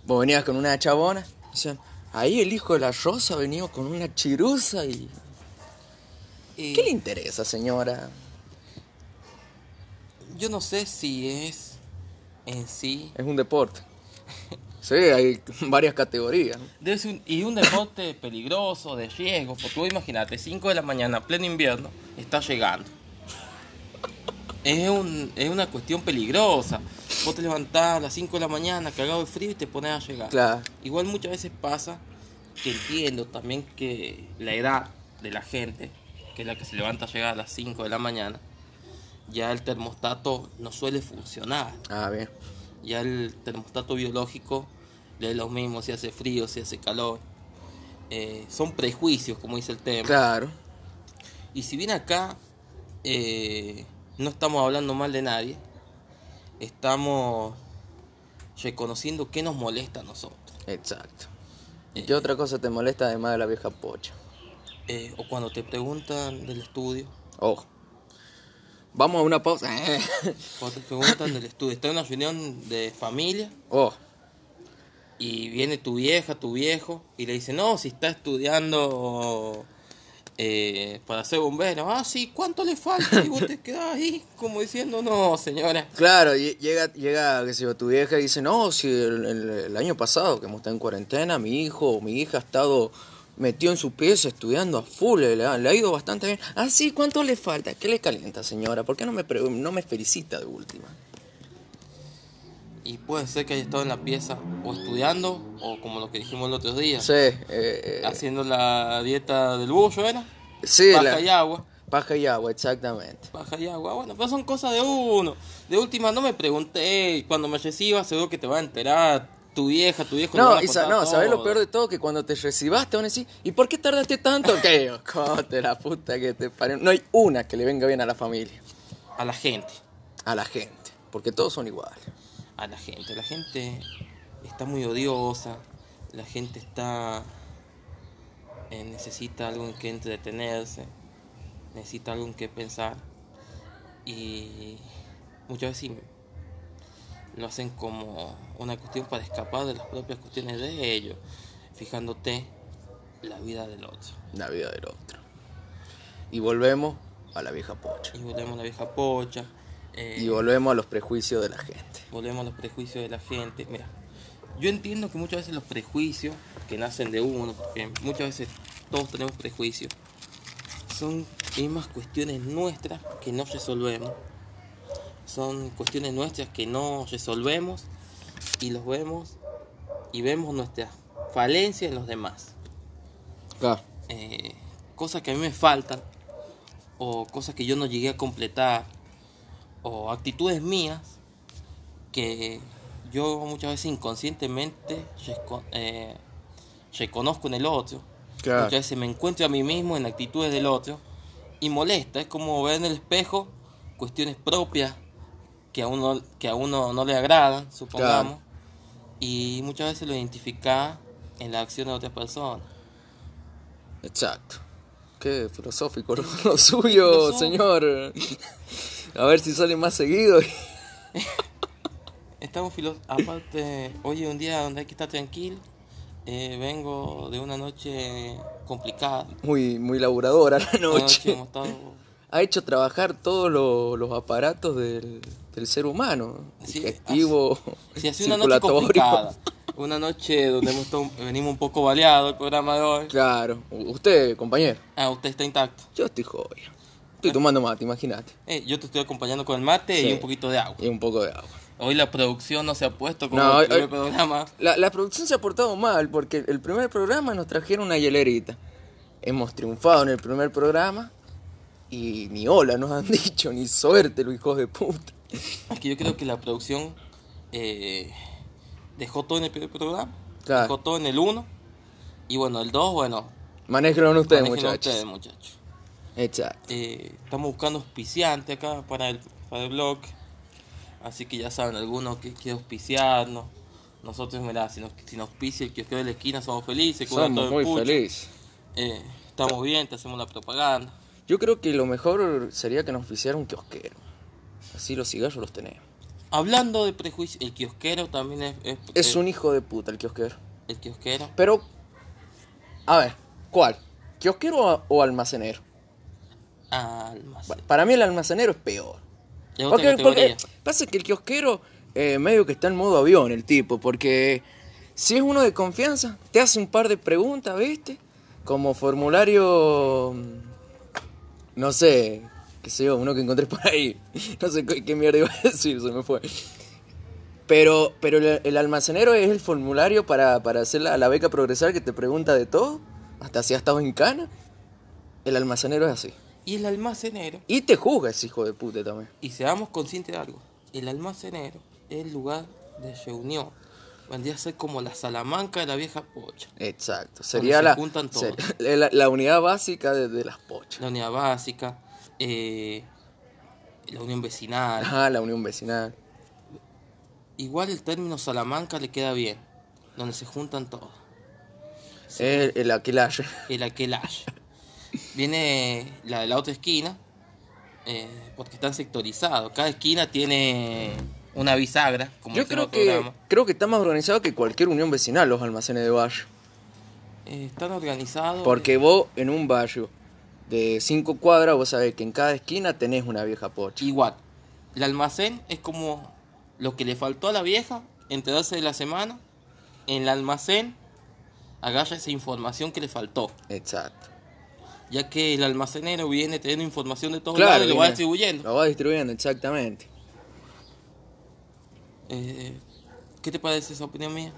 vos 0.06 0.20
venías 0.20 0.44
con 0.44 0.56
una 0.56 0.78
chabona. 0.80 1.26
Decían, 1.52 1.80
ahí 2.14 2.42
el 2.42 2.54
hijo 2.54 2.74
de 2.74 2.80
la 2.80 2.92
Rosa 2.92 3.36
venía 3.36 3.68
con 3.68 3.86
una 3.86 4.14
chirusa 4.14 4.86
y... 4.86 5.10
y 6.58 6.74
¿Qué 6.74 6.84
le 6.84 6.90
interesa, 6.90 7.44
señora? 7.44 8.10
yo 10.38 10.50
no 10.50 10.62
sé 10.62 10.86
si 10.86 11.30
es 11.30 11.74
en 12.46 12.68
sí... 12.68 13.12
Es 13.16 13.26
un 13.26 13.36
deporte. 13.36 13.82
Sí, 14.84 14.96
hay 14.96 15.40
varias 15.62 15.94
categorías. 15.94 16.58
¿no? 16.60 16.66
Debe 16.82 16.98
ser 16.98 17.12
un- 17.16 17.22
y 17.26 17.44
un 17.44 17.56
deporte 17.56 18.14
peligroso, 18.22 18.96
de 18.98 19.08
riesgo, 19.10 19.56
porque 19.56 19.80
vos 19.80 19.90
imagínate, 19.90 20.38
5 20.38 20.68
de 20.70 20.76
la 20.76 20.82
mañana, 20.82 21.26
pleno 21.26 21.46
invierno, 21.46 21.90
está 22.18 22.42
llegando. 22.42 22.86
Es, 24.64 24.90
un, 24.90 25.32
es 25.36 25.50
una 25.50 25.68
cuestión 25.68 26.02
peligrosa. 26.02 26.82
Vos 27.26 27.36
te 27.36 27.42
levantás 27.42 27.98
a 27.98 28.00
las 28.00 28.14
5 28.14 28.38
de 28.38 28.40
la 28.42 28.48
mañana, 28.48 28.92
cagado 28.92 29.22
de 29.22 29.26
frío 29.26 29.52
y 29.52 29.56
te 29.56 29.68
pones 29.68 29.92
a 29.92 30.00
llegar. 30.00 30.30
Claro. 30.30 30.62
Igual 30.84 31.06
muchas 31.06 31.32
veces 31.32 31.52
pasa 31.62 31.98
que 32.62 32.72
entiendo 32.72 33.26
también 33.26 33.64
que 33.76 34.26
la 34.40 34.54
edad 34.54 34.90
de 35.22 35.32
la 35.32 35.42
gente, 35.42 35.90
que 36.36 36.42
es 36.44 36.48
la 36.48 36.58
que 36.58 36.66
se 36.66 36.76
levanta 36.76 37.06
a 37.06 37.08
llegar 37.08 37.34
a 37.34 37.36
las 37.36 37.52
5 37.52 37.84
de 37.84 37.90
la 37.90 37.98
mañana, 38.00 38.40
ya 39.30 39.52
el 39.52 39.62
termostato 39.64 40.50
no 40.60 40.72
suele 40.72 41.02
funcionar. 41.02 41.72
Ah, 41.90 42.10
bien. 42.10 42.30
Ya 42.84 43.02
el 43.02 43.36
termostato 43.44 43.96
biológico 43.96 44.66
le 45.20 45.32
es 45.32 45.38
lo 45.38 45.50
mismo 45.50 45.82
si 45.82 45.92
hace 45.92 46.12
frío, 46.12 46.48
si 46.48 46.62
hace 46.62 46.78
calor. 46.78 47.20
Eh, 48.10 48.46
son 48.50 48.74
prejuicios, 48.74 49.38
como 49.38 49.56
dice 49.56 49.72
el 49.72 49.78
tema. 49.80 50.08
Claro. 50.08 50.50
Y 51.54 51.64
si 51.64 51.78
bien 51.78 51.92
acá 51.92 52.36
eh, 53.04 53.86
no 54.18 54.30
estamos 54.30 54.64
hablando 54.64 54.94
mal 54.94 55.12
de 55.12 55.22
nadie, 55.22 55.58
estamos 56.60 57.56
reconociendo 58.62 59.32
qué 59.32 59.44
nos 59.44 59.56
molesta 59.56 60.02
a 60.02 60.04
nosotros. 60.04 60.40
Exacto. 60.68 61.26
Eh, 61.96 62.06
¿Qué 62.06 62.14
otra 62.14 62.36
cosa 62.36 62.60
te 62.60 62.70
molesta 62.70 63.06
además 63.06 63.34
de 63.34 63.38
la 63.38 63.46
vieja 63.46 63.70
pocha? 63.70 64.14
Eh, 64.88 65.14
o 65.18 65.28
cuando 65.28 65.52
te 65.52 65.64
preguntan 65.64 66.46
del 66.46 66.62
estudio, 66.62 67.08
Oh. 67.40 67.64
Vamos 68.96 69.20
a 69.20 69.24
una 69.24 69.42
pausa. 69.42 69.70
cuando 70.60 70.80
te 70.80 70.86
preguntan 70.88 71.34
del 71.34 71.46
estudio, 71.46 71.74
está 71.74 71.88
en 71.88 71.94
una 71.94 72.04
reunión 72.04 72.70
de 72.70 72.92
familia 72.98 73.50
oh. 73.70 73.94
y 75.18 75.50
viene 75.50 75.78
tu 75.78 75.96
vieja, 75.96 76.36
tu 76.36 76.54
viejo, 76.54 77.04
y 77.18 77.26
le 77.26 77.34
dice, 77.34 77.54
no, 77.54 77.78
si 77.78 77.88
está 77.88 78.10
estudiando 78.10 79.66
eh, 80.38 81.00
para 81.08 81.24
ser 81.26 81.40
bombero, 81.40 81.90
ah, 81.90 82.04
sí, 82.04 82.32
¿cuánto 82.34 82.64
le 82.64 82.76
falta? 82.76 83.24
Y 83.24 83.30
vos 83.30 83.46
te 83.48 83.60
quedás 83.64 83.96
ahí 83.96 84.24
como 84.36 84.62
diciendo, 84.62 85.02
no, 85.02 85.38
señora. 85.38 85.88
Claro, 85.96 86.36
lle- 86.36 86.58
llega, 86.60 86.92
llega, 86.94 87.44
qué 87.46 87.54
sé 87.56 87.64
yo, 87.64 87.76
tu 87.76 87.88
vieja 87.88 88.20
y 88.20 88.24
dice, 88.24 88.42
no, 88.44 88.72
si 88.72 88.88
el, 88.90 89.26
el- 89.26 89.50
el 89.50 89.78
año 89.78 89.96
pasado 89.98 90.40
que 90.40 90.46
hemos 90.46 90.58
estado 90.60 90.76
en 90.76 90.80
cuarentena, 90.80 91.40
mi 91.40 91.64
hijo 91.64 91.90
o 91.90 92.02
mi 92.02 92.20
hija 92.22 92.38
ha 92.38 92.42
estado 92.42 92.92
metido 93.38 93.72
en 93.72 93.78
su 93.78 93.92
pieza 93.92 94.28
estudiando 94.28 94.78
a 94.78 94.84
full, 94.84 95.22
le 95.22 95.46
ha, 95.46 95.58
le 95.58 95.70
ha 95.70 95.74
ido 95.74 95.92
bastante 95.92 96.28
bien. 96.28 96.40
Ah, 96.56 96.70
sí, 96.70 96.92
¿cuánto 96.92 97.24
le 97.24 97.36
falta? 97.36 97.74
¿Qué 97.74 97.88
le 97.88 98.00
calienta, 98.00 98.44
señora? 98.44 98.84
¿Por 98.84 98.96
qué 98.96 99.06
no 99.06 99.12
me, 99.12 99.24
no 99.24 99.72
me 99.72 99.82
felicita 99.82 100.40
de 100.40 100.46
última? 100.46 100.86
Y 102.84 102.98
puede 102.98 103.28
ser 103.28 103.46
que 103.46 103.54
haya 103.54 103.64
estado 103.64 103.84
en 103.84 103.90
la 103.90 104.04
pieza 104.04 104.40
o 104.64 104.74
estudiando, 104.74 105.42
o 105.62 105.80
como 105.80 106.00
lo 106.00 106.12
que 106.12 106.20
dijimos 106.20 106.48
el 106.48 106.54
otro 106.54 106.74
día, 106.74 107.00
Sí, 107.02 107.14
eh, 107.14 107.38
eh, 107.50 108.02
haciendo 108.06 108.44
la 108.44 109.02
dieta 109.04 109.58
del 109.58 109.72
bullo, 109.72 110.06
¿era? 110.06 110.24
sí, 110.64 110.92
Paja 110.94 111.04
la- 111.04 111.22
y 111.22 111.30
agua. 111.30 111.66
paja 111.90 112.16
y 112.18 112.26
agua, 112.28 112.52
exactamente. 112.52 113.30
Paja 113.32 113.58
y 113.58 113.68
agua, 113.68 113.94
bueno, 113.94 114.16
pero 114.16 114.28
son 114.28 114.44
cosas 114.44 114.74
de 114.74 114.82
uno. 114.82 115.36
De 115.70 115.78
última, 115.78 116.12
no 116.12 116.22
me 116.22 116.34
pregunté, 116.34 117.24
cuando 117.28 117.48
me 117.48 117.58
reciba 117.58 118.04
seguro 118.04 118.30
que 118.30 118.38
te 118.38 118.48
va 118.48 118.58
a 118.58 118.62
enterar 118.62 119.30
tu 119.54 119.68
vieja, 119.68 120.04
tu 120.06 120.16
viejo. 120.16 120.38
No, 120.38 120.54
a 120.56 120.64
y 120.64 120.68
sa- 120.68 120.82
contar 120.84 121.00
no, 121.02 121.06
¿sabes 121.06 121.30
lo 121.30 121.44
peor 121.44 121.60
de 121.60 121.68
todo? 121.68 121.88
Que 121.88 122.00
cuando 122.00 122.26
te 122.26 122.36
recibas 122.36 122.90
te 122.90 122.98
van 122.98 123.06
a 123.06 123.08
decir, 123.08 123.28
¿y 123.44 123.52
por 123.52 123.68
qué 123.70 123.78
tardaste 123.78 124.18
tanto? 124.18 124.54
¿Qué? 124.62 124.92
Cote 125.12 125.62
la 125.62 125.78
puta 125.78 126.20
que 126.20 126.34
te 126.34 126.50
parió. 126.50 126.78
No 126.78 126.90
hay 126.90 127.02
una 127.12 127.48
que 127.48 127.58
le 127.58 127.66
venga 127.66 127.88
bien 127.88 128.02
a 128.02 128.06
la 128.06 128.16
familia, 128.16 128.62
A 129.18 129.26
la 129.26 129.34
gente, 129.34 129.72
a 130.26 130.36
la 130.36 130.46
gente, 130.46 130.92
porque 131.12 131.32
todos 131.32 131.54
son 131.54 131.68
iguales. 131.68 132.00
a 132.58 132.68
la 132.68 132.78
gente. 132.78 133.16
La 133.16 133.24
gente 133.24 133.80
está 134.46 134.66
muy 134.66 134.84
odiosa, 134.86 135.58
la 136.12 136.24
gente 136.26 136.60
está... 136.60 137.24
eh, 138.72 138.84
necesita 138.84 139.48
algo 139.48 139.66
en 139.66 139.74
que 139.74 139.90
entretenerse, 139.90 140.86
necesita 141.76 142.12
algo 142.14 142.26
en 142.26 142.34
que 142.34 142.50
pensar. 142.50 142.96
Y 144.06 144.78
muchas 145.48 145.72
veces 145.72 145.92
lo 147.36 147.48
hacen 147.48 147.70
como 147.72 148.36
una 148.60 148.78
cuestión 148.78 149.06
para 149.06 149.24
escapar 149.24 149.66
de 149.66 149.74
las 149.74 149.86
propias 149.88 150.20
cuestiones 150.20 150.60
de 150.60 150.94
ellos, 150.94 151.16
fijándote 151.76 152.46
la 153.22 153.40
vida 153.40 153.68
del 153.68 153.86
otro. 153.86 154.16
La 154.34 154.50
vida 154.50 154.70
del 154.72 154.86
otro. 154.86 155.20
Y 156.32 156.40
volvemos 156.40 156.96
a 157.34 157.42
la 157.42 157.52
vieja 157.52 157.76
pocha. 157.76 158.14
Y 158.16 158.22
volvemos 158.22 158.54
a 158.54 158.58
la 158.58 158.64
vieja 158.64 158.94
pocha, 158.94 159.46
eh, 159.94 160.18
Y 160.20 160.28
volvemos 160.28 160.72
a 160.72 160.76
los 160.76 160.86
prejuicios 160.88 161.42
de 161.42 161.50
la 161.50 161.58
gente. 161.58 162.02
volvemos 162.12 162.42
a 162.42 162.44
los 162.50 162.54
prejuicios 162.54 163.04
de 163.04 163.10
la 163.10 163.20
gente. 163.20 163.66
Mira, 163.70 163.88
yo 164.60 164.70
entiendo 164.70 165.12
que 165.12 165.18
muchas 165.18 165.42
veces 165.42 165.54
los 165.54 165.64
prejuicios 165.64 166.36
que 166.68 166.78
nacen 166.78 167.12
de 167.12 167.22
uno, 167.22 167.54
porque 167.54 167.90
muchas 168.02 168.28
veces 168.28 168.48
todos 168.92 169.10
tenemos 169.10 169.34
prejuicios, 169.34 169.92
son 170.96 171.26
mismas 171.58 171.88
cuestiones 171.88 172.42
nuestras 172.42 173.02
que 173.22 173.32
no 173.32 173.46
resolvemos. 173.46 174.12
Son 175.26 175.70
cuestiones 175.72 176.14
nuestras 176.14 176.50
que 176.50 176.66
no 176.66 177.06
resolvemos 177.10 177.86
y 178.60 178.72
los 178.72 178.86
vemos 178.86 179.38
y 180.12 180.22
vemos 180.22 180.54
nuestras 180.54 180.90
falencias 181.34 181.90
en 181.90 181.96
los 181.96 182.08
demás. 182.08 182.56
Claro. 183.60 183.82
eh, 184.10 184.56
cosas 184.96 185.22
que 185.22 185.32
a 185.32 185.34
mí 185.34 185.40
me 185.40 185.52
faltan 185.52 186.02
o 186.98 187.26
cosas 187.26 187.56
que 187.56 187.66
yo 187.66 187.76
no 187.76 187.86
llegué 187.86 188.10
a 188.10 188.18
completar 188.18 188.86
o 189.82 190.12
actitudes 190.12 190.62
mías 190.62 191.20
que 192.12 192.60
yo 193.12 193.40
muchas 193.40 193.72
veces 193.72 193.86
inconscientemente 193.88 195.06
eh, 195.72 196.16
reconozco 196.98 197.48
en 197.48 197.54
el 197.56 197.66
otro. 197.66 198.02
Claro. 198.42 198.64
Muchas 198.64 198.80
veces 198.80 198.98
me 198.98 199.06
encuentro 199.06 199.46
a 199.46 199.50
mí 199.50 199.64
mismo 199.64 199.98
en 199.98 200.06
actitudes 200.06 200.52
del 200.52 200.66
otro 200.66 201.00
y 201.60 201.70
molesta. 201.70 202.20
Es 202.20 202.28
como 202.28 202.62
ver 202.64 202.76
en 202.76 202.86
el 202.86 202.94
espejo 202.94 203.48
cuestiones 203.98 204.36
propias 204.36 204.96
que 205.74 205.82
a 205.82 205.88
uno, 205.88 206.22
que 206.40 206.48
a 206.48 206.56
uno 206.56 206.94
no 206.94 207.04
le 207.04 207.16
agradan, 207.16 207.72
supongamos. 207.72 208.40
Y 209.20 209.62
muchas 209.64 209.92
veces 209.92 210.08
lo 210.08 210.14
identifica 210.14 211.00
en 211.40 211.52
la 211.52 211.62
acción 211.62 211.88
de 211.88 211.94
otras 211.96 212.12
personas. 212.12 212.62
Exacto. 214.04 214.58
Qué 215.20 215.50
filosófico 215.52 216.16
lo, 216.18 216.24
lo 216.44 216.58
suyo, 216.58 217.34
señor. 217.34 218.14
A 219.16 219.26
ver 219.26 219.40
si 219.40 219.54
sale 219.54 219.76
más 219.76 219.96
seguido. 219.96 220.40
Estamos 222.40 222.74
filos... 222.74 222.98
Aparte, 223.08 223.94
hoy 224.04 224.24
es 224.24 224.30
un 224.30 224.38
día 224.38 224.62
donde 224.62 224.82
hay 224.82 224.86
que 224.86 224.94
estar 224.94 225.08
tranquilo. 225.08 225.58
Eh, 226.26 226.58
vengo 226.60 227.30
de 227.32 227.40
una 227.40 227.58
noche 227.58 228.38
complicada. 228.68 229.28
Muy, 229.44 229.80
muy 229.80 229.98
laburadora 229.98 230.60
la 230.60 230.66
noche 230.80 230.80
noche. 230.80 231.32
hemos 231.34 231.48
estado... 231.48 232.03
Ha 232.34 232.42
hecho 232.42 232.64
trabajar 232.64 233.14
todos 233.14 233.52
lo- 233.52 233.96
los 233.96 234.12
aparatos 234.12 234.76
del, 234.76 235.22
del 235.54 235.68
ser 235.68 235.86
humano. 235.86 236.40
Sí, 236.66 236.80
Digestivo, 236.80 237.60
Sí, 237.96 238.08
ha 238.08 238.14
sido 238.14 238.34
una 238.36 238.46
noche 238.46 238.60
complicada. 238.60 239.36
Una 239.76 240.00
noche 240.00 240.48
donde 240.48 240.72
hemos 240.72 240.88
venimos 241.20 241.52
un 241.52 241.58
poco 241.58 241.84
baleados 241.84 242.32
el 242.32 242.38
programa 242.38 242.76
de 242.76 242.82
hoy. 242.82 243.08
Claro. 243.08 243.62
Usted, 243.70 244.36
compañero. 244.36 244.80
Ah, 244.96 245.10
usted 245.12 245.30
está 245.30 245.44
intacto. 245.44 245.84
Yo 245.96 246.06
estoy 246.06 246.24
joya. 246.24 246.72
Estoy 247.16 247.32
tomando 247.32 247.62
mate, 247.62 247.84
imagínate. 247.84 248.34
Eh, 248.48 248.64
yo 248.66 248.80
te 248.80 248.88
estoy 248.88 249.02
acompañando 249.02 249.46
con 249.46 249.56
el 249.58 249.62
mate 249.62 250.00
y 250.00 250.06
Sí. 250.08 250.14
un 250.14 250.20
poquito 250.20 250.50
de 250.50 250.58
agua. 250.58 250.76
Y 250.80 250.88
un 250.88 251.00
poco 251.00 251.22
de 251.24 251.30
agua. 251.32 251.50
Hoy 251.78 251.94
la 251.96 252.10
producción 252.10 252.66
no 252.66 252.74
se 252.76 252.86
ha 252.86 252.90
puesto 252.92 253.30
como 253.30 253.44
No, 253.44 253.62
el 253.62 253.68
primer 253.68 253.84
hoy- 253.84 253.90
programa. 253.90 254.46
La, 254.60 254.76
la 254.78 254.90
producción 254.92 255.28
se 255.28 255.36
ha 255.36 255.38
portado 255.40 255.76
mal 255.76 256.10
porque 256.10 256.44
el 256.48 256.60
primer 256.60 256.90
programa 256.90 257.34
nos 257.36 257.46
trajeron 257.48 257.86
una 257.86 257.98
hielerita. 257.98 258.58
Hemos 259.22 259.54
triunfado 259.54 260.02
en 260.04 260.10
el 260.10 260.18
primer 260.18 260.52
programa 260.52 261.12
y 261.94 262.28
ni 262.30 262.48
hola 262.48 262.78
nos 262.78 262.92
han 262.92 263.06
dicho, 263.10 263.54
ni 263.54 263.68
suerte 263.68 264.24
los 264.24 264.34
hijos 264.34 264.58
de 264.58 264.68
puta. 264.68 265.14
Es 265.32 265.80
que 265.80 265.90
yo 265.90 265.98
creo 265.98 266.18
que 266.18 266.26
la 266.26 266.40
producción 266.40 266.94
eh, 267.52 268.12
dejó 268.98 269.24
todo 269.24 269.38
en 269.38 269.46
el 269.46 269.52
primer 269.52 269.70
programa. 269.70 270.12
Claro. 270.44 270.64
Dejó 270.64 270.80
todo 270.80 270.98
en 270.98 271.06
el 271.06 271.20
1. 271.20 271.46
Y 272.28 272.38
bueno, 272.38 272.62
el 272.62 272.72
2, 272.72 272.94
bueno. 272.94 273.28
Manéjenlo 273.68 274.20
ustedes, 274.20 274.48
muchachos. 274.48 274.88
ustedes, 274.88 275.06
muchachos. 275.06 275.58
Exacto. 276.16 276.68
Eh, 276.70 277.16
estamos 277.24 277.48
buscando 277.48 277.80
auspiciante 277.80 278.54
acá 278.54 278.84
para 278.88 279.10
el, 279.10 279.20
para 279.50 279.64
el 279.64 279.70
blog. 279.70 280.00
Así 281.04 281.26
que 281.26 281.38
ya 281.38 281.52
saben, 281.52 281.76
algunos 281.76 282.18
que 282.18 282.34
quieren 282.34 282.60
auspiciarnos. 282.60 283.46
Nosotros, 284.04 284.42
mirá, 284.44 284.70
si 284.70 284.82
nos, 284.82 284.92
si 285.06 285.16
nos 285.16 285.30
auspicia 285.30 285.66
el 285.66 285.74
kiosquero 285.74 286.00
de 286.00 286.06
la 286.06 286.12
esquina, 286.12 286.42
somos 286.42 286.66
felices. 286.66 287.08
todo 287.10 287.24
Somos 287.24 287.46
el 287.46 287.52
muy 287.52 287.66
felices. 287.66 288.30
Eh, 288.76 289.02
estamos 289.28 289.62
bien, 289.64 289.88
te 289.88 289.96
hacemos 289.96 290.18
la 290.18 290.26
propaganda. 290.26 290.94
Yo 291.28 291.40
creo 291.40 291.62
que 291.62 291.74
lo 291.74 291.86
mejor 291.86 292.50
sería 292.52 292.84
que 292.84 292.92
nos 292.92 293.04
oficiara 293.04 293.38
un 293.38 293.46
kiosquero. 293.46 293.96
Así 294.76 294.96
los 294.96 295.10
cigarros 295.10 295.38
los 295.38 295.52
tenemos. 295.54 295.80
Hablando 296.32 296.86
de 296.86 296.94
prejuicio, 296.94 297.40
el 297.42 297.54
kiosquero 297.54 298.08
también 298.08 298.42
es, 298.64 298.78
es- 298.94 299.16
un 299.16 299.28
hijo 299.28 299.52
de 299.54 299.62
puta 299.62 299.92
el 299.92 299.98
kiosquero. 299.98 300.36
el 300.68 300.78
kiosquero. 300.78 301.30
Pero, 301.36 301.62
a 302.86 302.98
ver, 302.98 303.16
¿cuál? 303.52 303.78
¿Kiosquero 304.20 304.84
o, 304.88 305.04
almacenero? 305.04 305.60
Almacén. 306.72 307.48
Bueno, 307.48 307.64
para 307.68 307.86
mí 307.86 307.94
el 307.94 308.02
almacenero 308.02 308.52
es 308.52 308.58
peor. 308.58 308.96
Es 309.58 309.68
Porque, 309.68 309.96
porque 310.02 310.36
pasa 310.64 310.86
que 310.88 310.98
el 310.98 311.04
kiosquero 311.04 311.62
eh, 311.94 312.18
medio 312.18 312.46
que 312.46 312.54
está 312.54 312.68
en 312.68 312.76
modo 312.76 312.98
avión 312.98 313.32
el 313.32 313.44
tipo, 313.44 313.80
porque 313.80 314.42
si 314.96 315.16
es 315.18 315.22
uno 315.22 315.42
de 315.42 315.54
confianza, 315.54 316.18
te 316.32 316.40
hace 316.42 316.58
un 316.60 316.68
par 316.68 316.90
de 316.90 316.98
preguntas, 316.98 317.58
¿viste? 317.60 318.00
Como 318.44 318.74
formulario, 318.74 320.14
mm, 320.16 320.53
no 321.56 321.72
sé, 321.72 322.22
qué 322.62 322.70
sé 322.70 322.86
yo, 322.86 322.98
uno 322.98 323.14
que 323.14 323.22
encontré 323.22 323.46
por 323.48 323.66
ahí, 323.68 324.00
no 324.42 324.48
sé 324.50 324.66
qué, 324.66 324.84
qué 324.84 324.96
mierda 324.96 325.20
iba 325.20 325.30
a 325.32 325.42
decir, 325.44 325.80
se 325.82 325.92
me 325.92 326.04
fue. 326.04 326.22
Pero, 327.48 327.94
pero 328.00 328.18
el, 328.20 328.42
el 328.44 328.58
almacenero 328.58 329.14
es 329.14 329.30
el 329.30 329.40
formulario 329.40 330.06
para, 330.06 330.42
para 330.42 330.62
hacer 330.62 330.82
la, 330.82 330.98
la 330.98 331.08
beca 331.10 331.30
progresar 331.30 331.74
que 331.74 331.82
te 331.82 331.92
pregunta 331.94 332.36
de 332.36 332.46
todo, 332.46 332.80
hasta 333.20 333.44
si 333.44 333.54
has 333.54 333.60
estado 333.60 333.80
en 333.80 333.92
cana. 333.92 334.30
El 335.26 335.36
almacenero 335.36 335.86
es 335.88 335.92
así. 335.94 336.14
Y 336.46 336.56
el 336.56 336.66
almacenero, 336.66 337.40
Y 337.48 337.62
te 337.62 337.76
juzga 337.76 338.10
ese 338.10 338.28
hijo 338.28 338.44
de 338.46 338.54
puta 338.54 338.84
también. 338.84 339.10
y 339.22 339.30
seamos 339.32 339.70
conscientes 339.70 340.14
de 340.14 340.20
algo, 340.22 340.40
el 340.74 340.88
almacenero 340.88 341.60
es 341.90 342.06
el 342.06 342.12
lugar 342.14 342.46
de 342.82 342.96
reunión. 343.06 343.50
Vendría 344.10 344.36
a 344.36 344.38
ser 344.38 344.56
como 344.56 344.82
la 344.82 344.94
Salamanca 344.94 345.62
de 345.62 345.66
la 345.66 345.76
vieja 345.76 346.02
pocha. 346.04 346.50
Exacto, 346.60 347.24
sería 347.24 347.58
se 347.58 347.64
la, 347.64 347.76
juntan 347.76 348.10
todos. 348.10 348.36
ser- 348.36 348.56
la, 348.78 348.90
la 348.92 349.10
unidad 349.10 349.42
básica 349.42 349.94
de, 349.94 350.08
de 350.10 350.24
las 350.26 350.38
pochas. 350.40 350.82
La 350.82 350.88
unidad 350.90 351.10
básica, 351.12 351.80
eh, 352.20 352.84
la 353.88 354.02
unión 354.02 354.22
vecinal. 354.22 354.84
Ajá, 354.84 355.10
la 355.10 355.22
unión 355.22 355.42
vecinal. 355.42 355.96
Igual 357.38 357.70
el 357.70 357.82
término 357.82 358.18
Salamanca 358.18 358.80
le 358.80 358.90
queda 358.90 359.14
bien, 359.14 359.38
donde 359.98 360.14
se 360.14 360.26
juntan 360.26 360.70
todos. 360.70 360.90
El, 362.20 362.52
el 362.56 362.70
aquelaje. 362.72 363.24
El 363.50 363.64
aquelaje. 363.64 364.26
Viene 365.16 365.92
la 366.04 366.20
de 366.22 366.28
la 366.28 366.38
otra 366.38 366.54
esquina, 366.54 366.96
eh, 367.88 368.08
porque 368.38 368.56
están 368.56 368.74
sectorizados. 368.76 369.52
Cada 369.54 369.70
esquina 369.70 370.12
tiene 370.12 370.94
una 371.36 371.56
bisagra, 371.56 372.12
como 372.22 372.36
Yo 372.36 372.44
dice 372.44 372.54
creo 372.56 372.70
que, 372.70 372.86
programa. 372.86 373.14
creo 373.28 373.46
que 373.46 373.52
está 373.54 373.68
más 373.68 373.80
organizado 373.80 374.22
que 374.22 374.34
cualquier 374.34 374.70
unión 374.70 374.92
vecinal 374.92 375.28
los 375.30 375.42
almacenes 375.42 375.84
de 375.84 375.90
barrio. 375.90 376.26
Eh, 377.26 377.46
están 377.46 377.72
organizados. 377.72 378.44
Porque 378.44 378.78
vos 378.78 379.08
en 379.16 379.30
un 379.30 379.48
barrio 379.48 379.90
de 380.50 380.80
cinco 380.82 381.16
cuadras, 381.18 381.56
vos 381.56 381.70
sabés 381.70 381.96
que 381.96 382.04
en 382.04 382.12
cada 382.12 382.34
esquina 382.34 382.78
tenés 382.78 383.06
una 383.06 383.24
vieja 383.24 383.50
pocha. 383.50 383.84
Igual, 383.84 384.16
el 384.76 384.84
almacén 384.84 385.42
es 385.50 385.60
como 385.60 386.12
lo 386.60 386.76
que 386.76 386.86
le 386.86 386.96
faltó 386.96 387.28
a 387.30 387.32
la 387.32 387.42
vieja 387.42 387.82
enterarse 388.10 388.56
de 388.56 388.62
la 388.62 388.74
semana. 388.74 389.18
En 389.88 390.04
el 390.04 390.10
almacén 390.10 390.76
agarra 391.62 391.96
esa 391.96 392.12
información 392.12 392.72
que 392.72 392.82
le 392.82 392.88
faltó. 392.88 393.32
Exacto. 393.50 394.08
Ya 394.92 395.10
que 395.10 395.34
el 395.34 395.44
almacenero 395.44 396.08
viene 396.10 396.38
teniendo 396.40 396.64
información 396.64 397.14
de 397.14 397.22
todos 397.22 397.38
Claro, 397.38 397.52
lados 397.54 397.66
y 397.66 397.70
lo 397.70 397.78
va 397.78 397.88
distribuyendo. 397.88 398.44
Lo 398.44 398.56
va 398.56 398.66
distribuyendo, 398.66 399.12
exactamente. 399.14 399.88
Eh, 402.14 402.54
¿Qué 403.22 403.32
te 403.32 403.40
parece 403.40 403.74
esa 403.74 403.86
opinión 403.86 404.14
mía? 404.14 404.32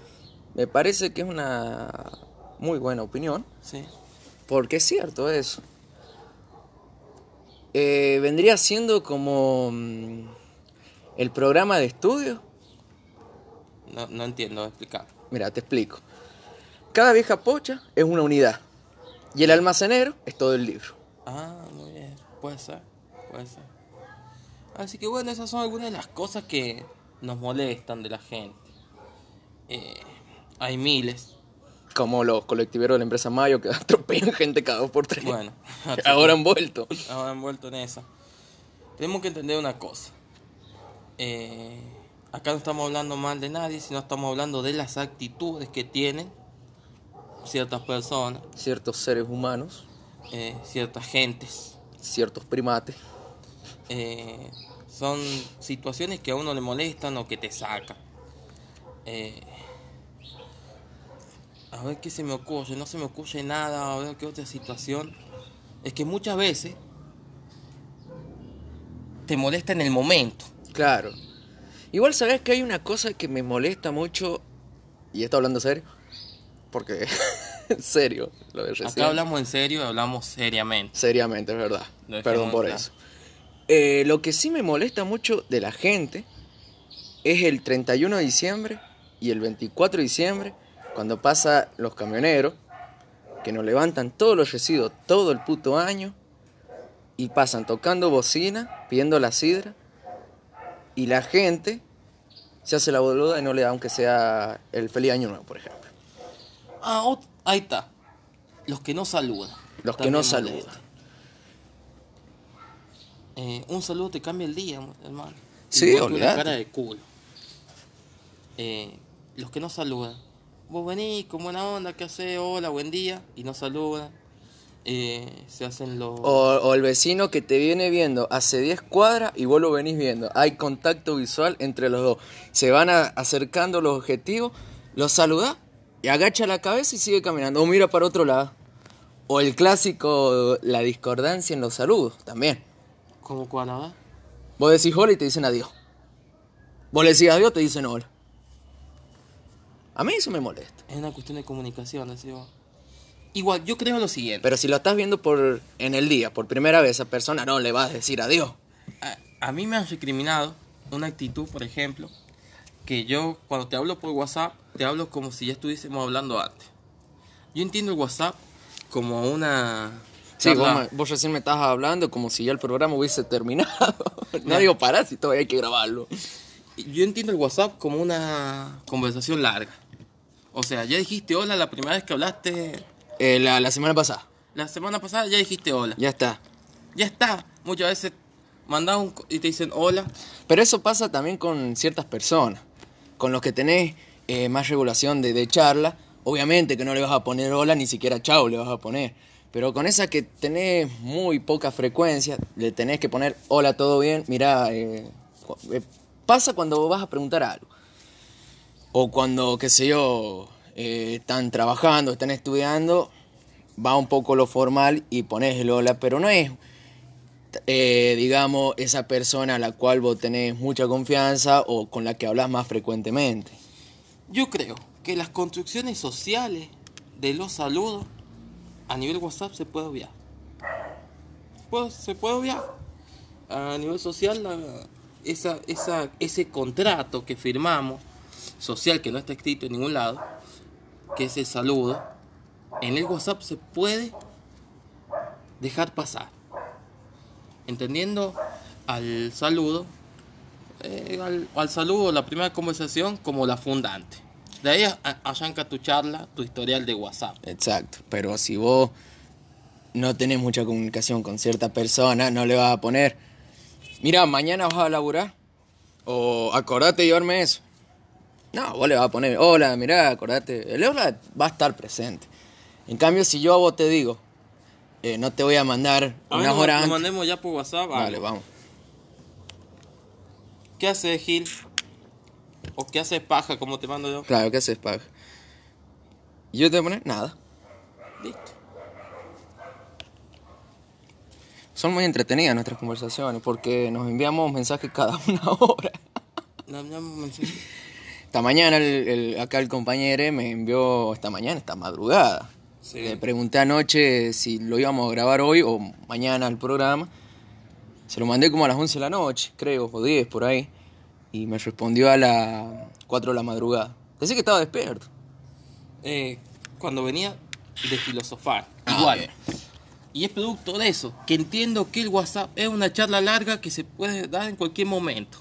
Me 0.54 0.66
parece 0.66 1.12
que 1.12 1.22
es 1.22 1.28
una 1.28 1.92
muy 2.58 2.78
buena 2.78 3.02
opinión. 3.02 3.44
Sí. 3.60 3.84
Porque 4.46 4.76
es 4.76 4.84
cierto 4.84 5.28
eso. 5.28 5.60
Eh, 7.74 8.18
vendría 8.22 8.56
siendo 8.56 9.02
como 9.02 9.70
mm, 9.70 10.28
el 11.18 11.30
programa 11.30 11.78
de 11.78 11.86
estudio. 11.86 12.40
No, 13.92 14.06
no 14.06 14.24
entiendo, 14.24 14.64
explicar. 14.64 15.06
Mira, 15.30 15.50
te 15.50 15.60
explico. 15.60 15.98
Cada 16.92 17.12
vieja 17.12 17.42
pocha 17.42 17.82
es 17.94 18.04
una 18.04 18.22
unidad. 18.22 18.60
Y 19.34 19.44
el 19.44 19.50
almacenero 19.50 20.14
es 20.24 20.38
todo 20.38 20.54
el 20.54 20.64
libro. 20.64 20.94
Ah, 21.26 21.66
muy 21.74 21.92
bien. 21.92 22.16
Puede 22.40 22.58
ser, 22.58 22.80
puede 23.30 23.44
ser. 23.44 23.62
Así 24.76 24.96
que 24.96 25.06
bueno, 25.06 25.30
esas 25.30 25.50
son 25.50 25.60
algunas 25.60 25.90
de 25.90 25.96
las 25.96 26.06
cosas 26.06 26.44
que 26.44 26.84
nos 27.20 27.38
molestan 27.38 28.02
de 28.02 28.10
la 28.10 28.18
gente. 28.18 28.56
Eh, 29.68 29.94
hay 30.58 30.76
miles. 30.76 31.32
Como 31.94 32.24
los 32.24 32.44
colectiveros 32.44 32.94
de 32.96 32.98
la 32.98 33.02
empresa 33.04 33.30
Mayo 33.30 33.60
que 33.60 33.68
atropellan 33.74 34.32
gente 34.32 34.62
cada 34.62 34.80
dos 34.80 34.90
por 34.90 35.06
tres. 35.06 35.24
Bueno, 35.24 35.52
Ahora 36.04 36.32
han 36.34 36.44
vuelto. 36.44 36.86
ahora 37.10 37.30
han 37.30 37.40
vuelto 37.40 37.68
en 37.68 37.76
esa. 37.76 38.02
Tenemos 38.96 39.20
que 39.22 39.28
entender 39.28 39.58
una 39.58 39.78
cosa. 39.78 40.12
Eh, 41.18 41.80
acá 42.32 42.52
no 42.52 42.58
estamos 42.58 42.86
hablando 42.86 43.16
mal 43.16 43.40
de 43.40 43.48
nadie, 43.48 43.80
sino 43.80 43.98
estamos 44.00 44.30
hablando 44.30 44.62
de 44.62 44.72
las 44.74 44.96
actitudes 44.98 45.68
que 45.68 45.84
tienen 45.84 46.30
ciertas 47.44 47.80
personas, 47.82 48.42
Ciertos 48.54 48.96
seres 48.96 49.26
humanos, 49.28 49.84
eh, 50.32 50.56
ciertas 50.64 51.06
gentes. 51.06 51.78
ciertos 52.00 52.44
primates. 52.44 52.96
Eh, 53.88 54.50
son 54.96 55.20
situaciones 55.60 56.20
que 56.20 56.30
a 56.30 56.36
uno 56.36 56.54
le 56.54 56.62
molestan 56.62 57.18
o 57.18 57.28
que 57.28 57.36
te 57.36 57.52
sacan. 57.52 57.98
Eh, 59.04 59.42
a 61.70 61.82
ver 61.82 62.00
qué 62.00 62.08
se 62.08 62.22
me 62.22 62.32
ocurre, 62.32 62.76
no 62.76 62.86
se 62.86 62.96
me 62.96 63.04
ocurre 63.04 63.42
nada, 63.42 63.92
a 63.92 63.98
ver 63.98 64.16
qué 64.16 64.24
otra 64.24 64.46
situación. 64.46 65.14
Es 65.84 65.92
que 65.92 66.06
muchas 66.06 66.38
veces 66.38 66.76
te 69.26 69.36
molesta 69.36 69.72
en 69.72 69.82
el 69.82 69.90
momento. 69.90 70.46
Claro. 70.72 71.10
Igual 71.92 72.14
sabes 72.14 72.40
que 72.40 72.52
hay 72.52 72.62
una 72.62 72.82
cosa 72.82 73.12
que 73.12 73.28
me 73.28 73.42
molesta 73.42 73.90
mucho. 73.90 74.40
Y 75.12 75.24
está 75.24 75.36
hablando 75.36 75.60
serio. 75.60 75.84
Porque. 76.70 77.06
en 77.68 77.82
serio, 77.82 78.32
lo 78.54 78.62
de 78.64 78.70
recién. 78.70 78.88
Acá 78.88 79.08
hablamos 79.08 79.38
en 79.38 79.46
serio 79.46 79.80
y 79.80 79.82
hablamos 79.82 80.24
seriamente. 80.24 80.98
Seriamente, 80.98 81.52
es 81.52 81.58
verdad. 81.58 81.86
Perdón 82.24 82.50
por 82.50 82.66
eso. 82.66 82.92
Eh, 83.68 84.04
lo 84.06 84.22
que 84.22 84.32
sí 84.32 84.50
me 84.50 84.62
molesta 84.62 85.04
mucho 85.04 85.44
de 85.48 85.60
la 85.60 85.72
gente 85.72 86.24
es 87.24 87.42
el 87.42 87.62
31 87.62 88.16
de 88.16 88.24
diciembre 88.24 88.80
y 89.18 89.30
el 89.30 89.40
24 89.40 89.98
de 89.98 90.02
diciembre, 90.02 90.54
cuando 90.94 91.20
pasa 91.20 91.68
los 91.76 91.94
camioneros, 91.94 92.54
que 93.42 93.52
nos 93.52 93.64
levantan 93.64 94.10
todos 94.10 94.36
los 94.36 94.52
residuos 94.52 94.92
todo 95.06 95.32
el 95.32 95.40
puto 95.40 95.78
año 95.78 96.14
y 97.16 97.28
pasan 97.28 97.66
tocando 97.66 98.10
bocina, 98.10 98.86
pidiendo 98.88 99.18
la 99.18 99.32
sidra, 99.32 99.74
y 100.94 101.06
la 101.06 101.22
gente 101.22 101.80
se 102.62 102.76
hace 102.76 102.92
la 102.92 103.00
boluda 103.00 103.38
y 103.38 103.42
no 103.42 103.52
le 103.52 103.62
da 103.62 103.68
aunque 103.68 103.88
sea 103.88 104.60
el 104.72 104.90
feliz 104.90 105.12
año 105.12 105.28
nuevo, 105.28 105.44
por 105.44 105.56
ejemplo. 105.56 105.90
Ah, 106.82 107.16
ahí 107.44 107.60
está. 107.60 107.88
Los 108.66 108.80
que 108.80 108.94
no 108.94 109.04
saludan. 109.04 109.50
Los 109.82 109.96
que 109.96 110.10
no 110.10 110.22
saludan. 110.22 110.85
Eh, 113.36 113.64
un 113.68 113.82
saludo 113.82 114.10
te 114.10 114.20
cambia 114.20 114.46
el 114.46 114.54
día, 114.54 114.80
hermano. 115.04 115.32
Sí, 115.68 115.94
que 115.94 116.00
una 116.02 116.34
cara 116.34 116.52
de 116.52 116.66
culo. 116.66 117.00
Eh, 118.58 118.90
los 119.36 119.50
que 119.50 119.60
no 119.60 119.68
saludan. 119.68 120.16
Vos 120.68 120.86
venís 120.86 121.26
con 121.26 121.42
buena 121.42 121.64
onda, 121.66 121.92
¿qué 121.92 122.04
haces? 122.04 122.38
Hola, 122.40 122.70
buen 122.70 122.90
día. 122.90 123.22
Y 123.36 123.44
no 123.44 123.54
saludan. 123.54 124.10
Eh, 124.84 125.28
se 125.48 125.64
hacen 125.64 125.98
los... 125.98 126.18
O, 126.22 126.60
o 126.62 126.74
el 126.74 126.80
vecino 126.82 127.30
que 127.30 127.42
te 127.42 127.58
viene 127.58 127.90
viendo 127.90 128.28
hace 128.30 128.60
10 128.60 128.82
cuadras 128.82 129.32
y 129.34 129.44
vos 129.44 129.60
lo 129.60 129.70
venís 129.72 129.98
viendo. 129.98 130.30
Hay 130.34 130.56
contacto 130.56 131.16
visual 131.16 131.56
entre 131.58 131.88
los 131.90 132.02
dos. 132.02 132.18
Se 132.52 132.70
van 132.70 132.88
a- 132.88 133.06
acercando 133.06 133.80
los 133.80 133.98
objetivos, 133.98 134.52
los 134.94 135.12
saludás 135.12 135.56
y 136.02 136.08
agacha 136.08 136.46
la 136.46 136.60
cabeza 136.60 136.94
y 136.96 136.98
sigue 136.98 137.20
caminando. 137.20 137.60
O 137.62 137.66
mira 137.66 137.88
para 137.88 138.06
otro 138.06 138.24
lado. 138.24 138.52
O 139.26 139.40
el 139.40 139.56
clásico, 139.56 140.56
la 140.62 140.80
discordancia 140.80 141.54
en 141.54 141.60
los 141.60 141.74
saludos 141.74 142.16
también. 142.24 142.62
¿Cómo 143.26 143.48
cuál, 143.48 143.70
a 143.70 143.78
ver? 143.78 143.92
Vos 144.56 144.70
decís 144.70 144.96
hola 144.96 145.10
y 145.10 145.16
te 145.16 145.24
dicen 145.24 145.44
adiós. 145.44 145.68
Vos 146.92 147.02
le 147.02 147.12
decís 147.12 147.28
adiós, 147.28 147.52
te 147.52 147.58
dicen 147.58 147.84
hola. 147.84 148.08
A 149.96 150.04
mí 150.04 150.12
eso 150.14 150.30
me 150.30 150.38
molesta. 150.38 150.84
Es 150.88 150.94
una 150.94 151.10
cuestión 151.10 151.34
de 151.34 151.42
comunicación, 151.42 152.06
decís 152.06 152.30
vos. 152.30 152.46
Igual, 153.32 153.64
yo 153.64 153.76
creo 153.76 153.98
lo 153.98 154.06
siguiente. 154.06 154.44
Pero 154.44 154.56
si 154.56 154.68
lo 154.68 154.76
estás 154.76 154.94
viendo 154.94 155.22
por 155.22 155.60
en 155.80 155.96
el 155.96 156.08
día, 156.08 156.32
por 156.32 156.46
primera 156.46 156.80
vez, 156.80 156.90
a 156.90 157.02
esa 157.02 157.04
persona 157.06 157.44
no 157.44 157.58
le 157.58 157.72
vas 157.72 157.90
a 157.90 157.94
decir 157.94 158.22
adiós. 158.22 158.52
A, 159.00 159.48
a 159.48 159.50
mí 159.50 159.66
me 159.66 159.76
han 159.76 159.88
recriminado 159.88 160.54
una 160.92 161.08
actitud, 161.08 161.48
por 161.48 161.64
ejemplo, 161.64 162.08
que 162.84 163.06
yo 163.06 163.38
cuando 163.48 163.66
te 163.66 163.74
hablo 163.74 163.98
por 163.98 164.10
WhatsApp, 164.10 164.54
te 164.76 164.84
hablo 164.84 165.10
como 165.10 165.32
si 165.32 165.46
ya 165.46 165.52
estuviésemos 165.54 166.00
hablando 166.00 166.38
antes. 166.38 166.68
Yo 167.56 167.62
entiendo 167.62 167.90
el 167.90 167.98
WhatsApp 167.98 168.36
como 168.88 169.28
una... 169.28 169.90
Sí, 170.38 170.54
vos, 170.54 170.88
vos 170.92 171.08
recién 171.08 171.32
me 171.32 171.38
estabas 171.38 171.66
hablando 171.66 172.10
como 172.10 172.30
si 172.30 172.44
ya 172.44 172.52
el 172.52 172.58
programa 172.58 172.94
hubiese 172.94 173.24
terminado. 173.24 173.94
no 174.44 174.58
digo 174.58 174.76
parar 174.76 175.06
si 175.06 175.16
todavía 175.16 175.40
hay 175.40 175.46
que 175.46 175.56
grabarlo. 175.56 176.08
Yo 176.76 177.04
entiendo 177.04 177.32
el 177.32 177.38
WhatsApp 177.38 177.78
como 177.78 177.98
una 177.98 178.80
conversación 178.86 179.42
larga. 179.42 179.72
O 180.52 180.62
sea, 180.62 180.84
ya 180.84 180.98
dijiste 180.98 181.34
hola 181.34 181.56
la 181.56 181.70
primera 181.70 181.94
vez 181.94 182.04
que 182.04 182.12
hablaste. 182.12 182.84
Eh, 183.18 183.38
la, 183.38 183.60
la 183.60 183.70
semana 183.70 183.94
pasada. 183.94 184.26
La 184.54 184.68
semana 184.68 185.00
pasada 185.00 185.26
ya 185.26 185.38
dijiste 185.38 185.72
hola. 185.72 185.94
Ya 185.98 186.10
está. 186.10 186.40
Ya 186.94 187.06
está. 187.06 187.46
Muchas 187.64 187.88
veces 187.88 188.12
mandas 188.66 188.96
un... 188.98 189.14
y 189.28 189.38
te 189.38 189.48
dicen 189.48 189.70
hola. 189.74 190.06
Pero 190.46 190.62
eso 190.62 190.82
pasa 190.82 191.10
también 191.10 191.38
con 191.38 191.76
ciertas 191.76 192.04
personas. 192.04 192.60
Con 193.16 193.32
los 193.32 193.40
que 193.40 193.52
tenés 193.52 193.94
eh, 194.28 194.48
más 194.50 194.68
regulación 194.68 195.22
de, 195.22 195.32
de 195.32 195.46
charla. 195.46 195.96
Obviamente 196.24 196.76
que 196.76 196.84
no 196.84 196.94
le 196.94 197.00
vas 197.00 197.12
a 197.12 197.24
poner 197.24 197.52
hola, 197.52 197.74
ni 197.74 197.86
siquiera 197.86 198.20
chao 198.20 198.48
le 198.48 198.58
vas 198.58 198.68
a 198.68 198.78
poner. 198.78 199.14
Pero 199.52 199.72
con 199.72 199.86
esa 199.86 200.08
que 200.08 200.22
tenés 200.22 200.90
muy 201.00 201.38
poca 201.38 201.70
frecuencia, 201.70 202.36
le 202.56 202.72
tenés 202.72 203.00
que 203.00 203.08
poner 203.08 203.36
hola, 203.48 203.76
todo 203.76 203.98
bien. 203.98 204.24
Mirá, 204.26 204.72
eh, 204.72 205.06
eh, 205.72 205.80
pasa 206.26 206.52
cuando 206.52 206.88
vas 206.88 207.02
a 207.02 207.08
preguntar 207.08 207.42
algo. 207.42 207.66
O 208.92 209.10
cuando, 209.10 209.58
qué 209.58 209.68
sé 209.68 209.86
yo, 209.86 210.48
eh, 210.74 211.16
están 211.20 211.50
trabajando, 211.50 212.12
están 212.12 212.30
estudiando, 212.30 213.10
va 213.84 213.96
un 213.96 214.06
poco 214.06 214.36
lo 214.36 214.46
formal 214.46 215.04
y 215.10 215.22
pones 215.22 215.56
el 215.56 215.70
hola, 215.70 215.98
pero 216.00 216.20
no 216.20 216.28
es, 216.28 216.50
eh, 217.66 218.14
digamos, 218.16 218.74
esa 218.76 219.06
persona 219.06 219.54
a 219.54 219.58
la 219.58 219.72
cual 219.72 220.00
vos 220.00 220.18
tenés 220.18 220.58
mucha 220.58 220.86
confianza 220.86 221.62
o 221.66 221.86
con 221.88 222.04
la 222.04 222.14
que 222.14 222.26
hablas 222.26 222.50
más 222.50 222.66
frecuentemente. 222.66 223.52
Yo 224.28 224.50
creo 224.50 224.74
que 225.02 225.16
las 225.16 225.28
construcciones 225.28 225.98
sociales 225.98 226.68
de 227.20 227.34
los 227.34 227.52
saludos 227.52 228.04
a 228.88 228.96
nivel 228.96 229.18
WhatsApp 229.18 229.52
se 229.52 229.64
puede 229.64 229.86
obviar. 229.86 230.10
Pues 231.70 231.94
se 231.94 232.14
puede 232.14 232.34
obviar. 232.34 232.64
A 233.48 233.76
nivel 233.78 233.98
social, 233.98 234.86
esa, 235.24 235.60
ese 236.18 236.48
contrato 236.48 237.24
que 237.24 237.36
firmamos, 237.36 238.00
social 238.58 239.00
que 239.00 239.12
no 239.12 239.18
está 239.18 239.32
escrito 239.32 239.66
en 239.66 239.72
ningún 239.72 239.94
lado, 239.94 240.20
que 241.16 241.24
es 241.24 241.36
el 241.36 241.46
saludo, 241.46 242.02
en 242.82 242.96
el 242.96 243.04
WhatsApp 243.04 243.40
se 243.42 243.56
puede 243.56 244.12
dejar 245.60 245.94
pasar. 245.94 246.28
Entendiendo 247.66 248.34
al 248.86 249.32
saludo 249.32 249.86
eh, 250.82 251.18
al, 251.22 251.48
al 251.54 251.68
saludo, 251.68 252.12
la 252.12 252.26
primera 252.26 252.52
conversación, 252.52 253.16
como 253.16 253.46
la 253.46 253.56
fundante. 253.56 254.18
De 254.66 254.72
ahí 254.72 254.84
arranca 255.22 255.68
tu 255.68 255.78
charla, 255.78 256.26
tu 256.34 256.42
historial 256.42 256.84
de 256.84 256.92
WhatsApp. 256.92 257.36
Exacto, 257.46 257.98
pero 258.08 258.36
si 258.36 258.56
vos 258.56 258.90
no 259.94 260.16
tenés 260.16 260.40
mucha 260.40 260.64
comunicación 260.64 261.22
con 261.22 261.38
cierta 261.38 261.68
persona, 261.72 262.32
no 262.32 262.44
le 262.46 262.56
vas 262.56 262.72
a 262.72 262.80
poner, 262.80 263.16
mira, 264.02 264.26
mañana 264.26 264.66
vas 264.66 264.78
a 264.78 264.88
laburar, 264.88 265.34
o 266.04 266.50
acordate 266.52 267.02
de 267.02 267.06
llevarme 267.06 267.42
eso. 267.42 267.60
No, 268.52 268.74
vos 268.76 268.88
le 268.88 268.96
vas 268.96 269.04
a 269.04 269.08
poner, 269.12 269.38
hola, 269.38 269.76
mirá, 269.76 270.08
acordate, 270.08 270.74
el 270.74 270.82
hola 270.82 271.16
va 271.40 271.44
a 271.44 271.48
estar 271.50 271.76
presente. 271.76 272.26
En 272.88 272.96
cambio, 272.96 273.24
si 273.24 273.40
yo 273.40 273.54
a 273.54 273.58
vos 273.58 273.76
te 273.76 273.88
digo, 273.88 274.18
eh, 275.04 275.16
no 275.16 275.30
te 275.32 275.44
voy 275.44 275.54
a 275.54 275.62
mandar 275.62 276.16
A 276.28 276.38
unas 276.38 276.48
nos- 276.48 276.58
horas 276.58 276.76
antes. 276.78 276.90
mandemos 276.90 277.24
ya 277.24 277.40
por 277.40 277.54
WhatsApp. 277.54 277.88
Vale, 277.88 278.16
algo. 278.16 278.20
vamos. 278.22 278.42
¿Qué 280.80 280.88
hace 280.88 281.16
Gil? 281.20 281.48
¿O 282.74 282.86
qué 282.86 283.00
hace 283.00 283.20
paja 283.20 283.58
como 283.58 283.78
te 283.78 283.86
mando 283.86 284.10
yo? 284.10 284.22
Claro, 284.22 284.50
¿qué 284.50 284.58
haces, 284.58 284.78
paja? 284.78 285.00
¿Y 286.52 286.58
yo 286.58 286.70
te 286.70 286.78
voy 286.80 286.86
a 286.86 286.90
poner? 286.90 287.06
Nada. 287.06 287.36
Listo. 288.22 288.52
Son 291.74 291.92
muy 291.92 292.04
entretenidas 292.04 292.54
nuestras 292.54 292.78
conversaciones 292.78 293.42
porque 293.42 293.90
nos 293.90 294.08
enviamos 294.08 294.50
mensajes 294.52 294.90
cada 294.92 295.18
una 295.28 295.42
hora. 295.60 295.90
No, 296.66 296.82
no, 296.82 297.00
mensaje. 297.00 297.52
Esta 298.24 298.42
mañana, 298.42 298.78
el, 298.78 299.08
el- 299.08 299.40
acá 299.40 299.58
el 299.58 299.68
compañero 299.68 300.32
me 300.32 300.50
envió, 300.50 301.12
esta 301.12 301.30
mañana, 301.30 301.58
esta 301.58 301.76
madrugada. 301.76 302.50
Sí. 302.80 303.00
Le 303.00 303.16
pregunté 303.16 303.58
anoche 303.58 304.32
si 304.32 304.58
lo 304.58 304.78
íbamos 304.78 305.08
a 305.08 305.12
grabar 305.12 305.40
hoy 305.40 305.62
o 305.62 305.78
mañana 306.08 306.46
el 306.46 306.56
programa. 306.56 307.08
Se 308.06 308.20
lo 308.20 308.26
mandé 308.26 308.50
como 308.50 308.64
a 308.64 308.68
las 308.68 308.76
11 308.76 308.94
de 308.94 309.00
la 309.00 309.10
noche, 309.10 309.52
creo, 309.56 309.90
o 309.92 310.02
10 310.02 310.26
por 310.28 310.44
ahí. 310.44 310.68
Y 311.36 311.46
me 311.46 311.58
respondió 311.58 312.10
a 312.10 312.16
las 312.16 312.66
4 313.06 313.32
de 313.32 313.36
la 313.36 313.42
madrugada. 313.42 313.94
Decía 314.18 314.34
que 314.34 314.40
estaba 314.40 314.58
despierto. 314.58 315.06
Eh, 316.02 316.38
cuando 316.78 317.02
venía 317.04 317.36
de 317.90 317.98
filosofar. 317.98 318.66
Ah, 318.86 318.96
Igual. 318.98 319.30
Y 320.14 320.24
es 320.24 320.30
producto 320.30 320.78
de 320.78 320.88
eso, 320.88 321.12
que 321.26 321.34
entiendo 321.34 321.90
que 321.90 322.00
el 322.00 322.08
WhatsApp 322.08 322.50
es 322.56 322.68
una 322.68 322.90
charla 322.90 323.20
larga 323.20 323.60
que 323.60 323.70
se 323.70 323.84
puede 323.84 324.28
dar 324.28 324.48
en 324.48 324.56
cualquier 324.56 324.86
momento. 324.86 325.38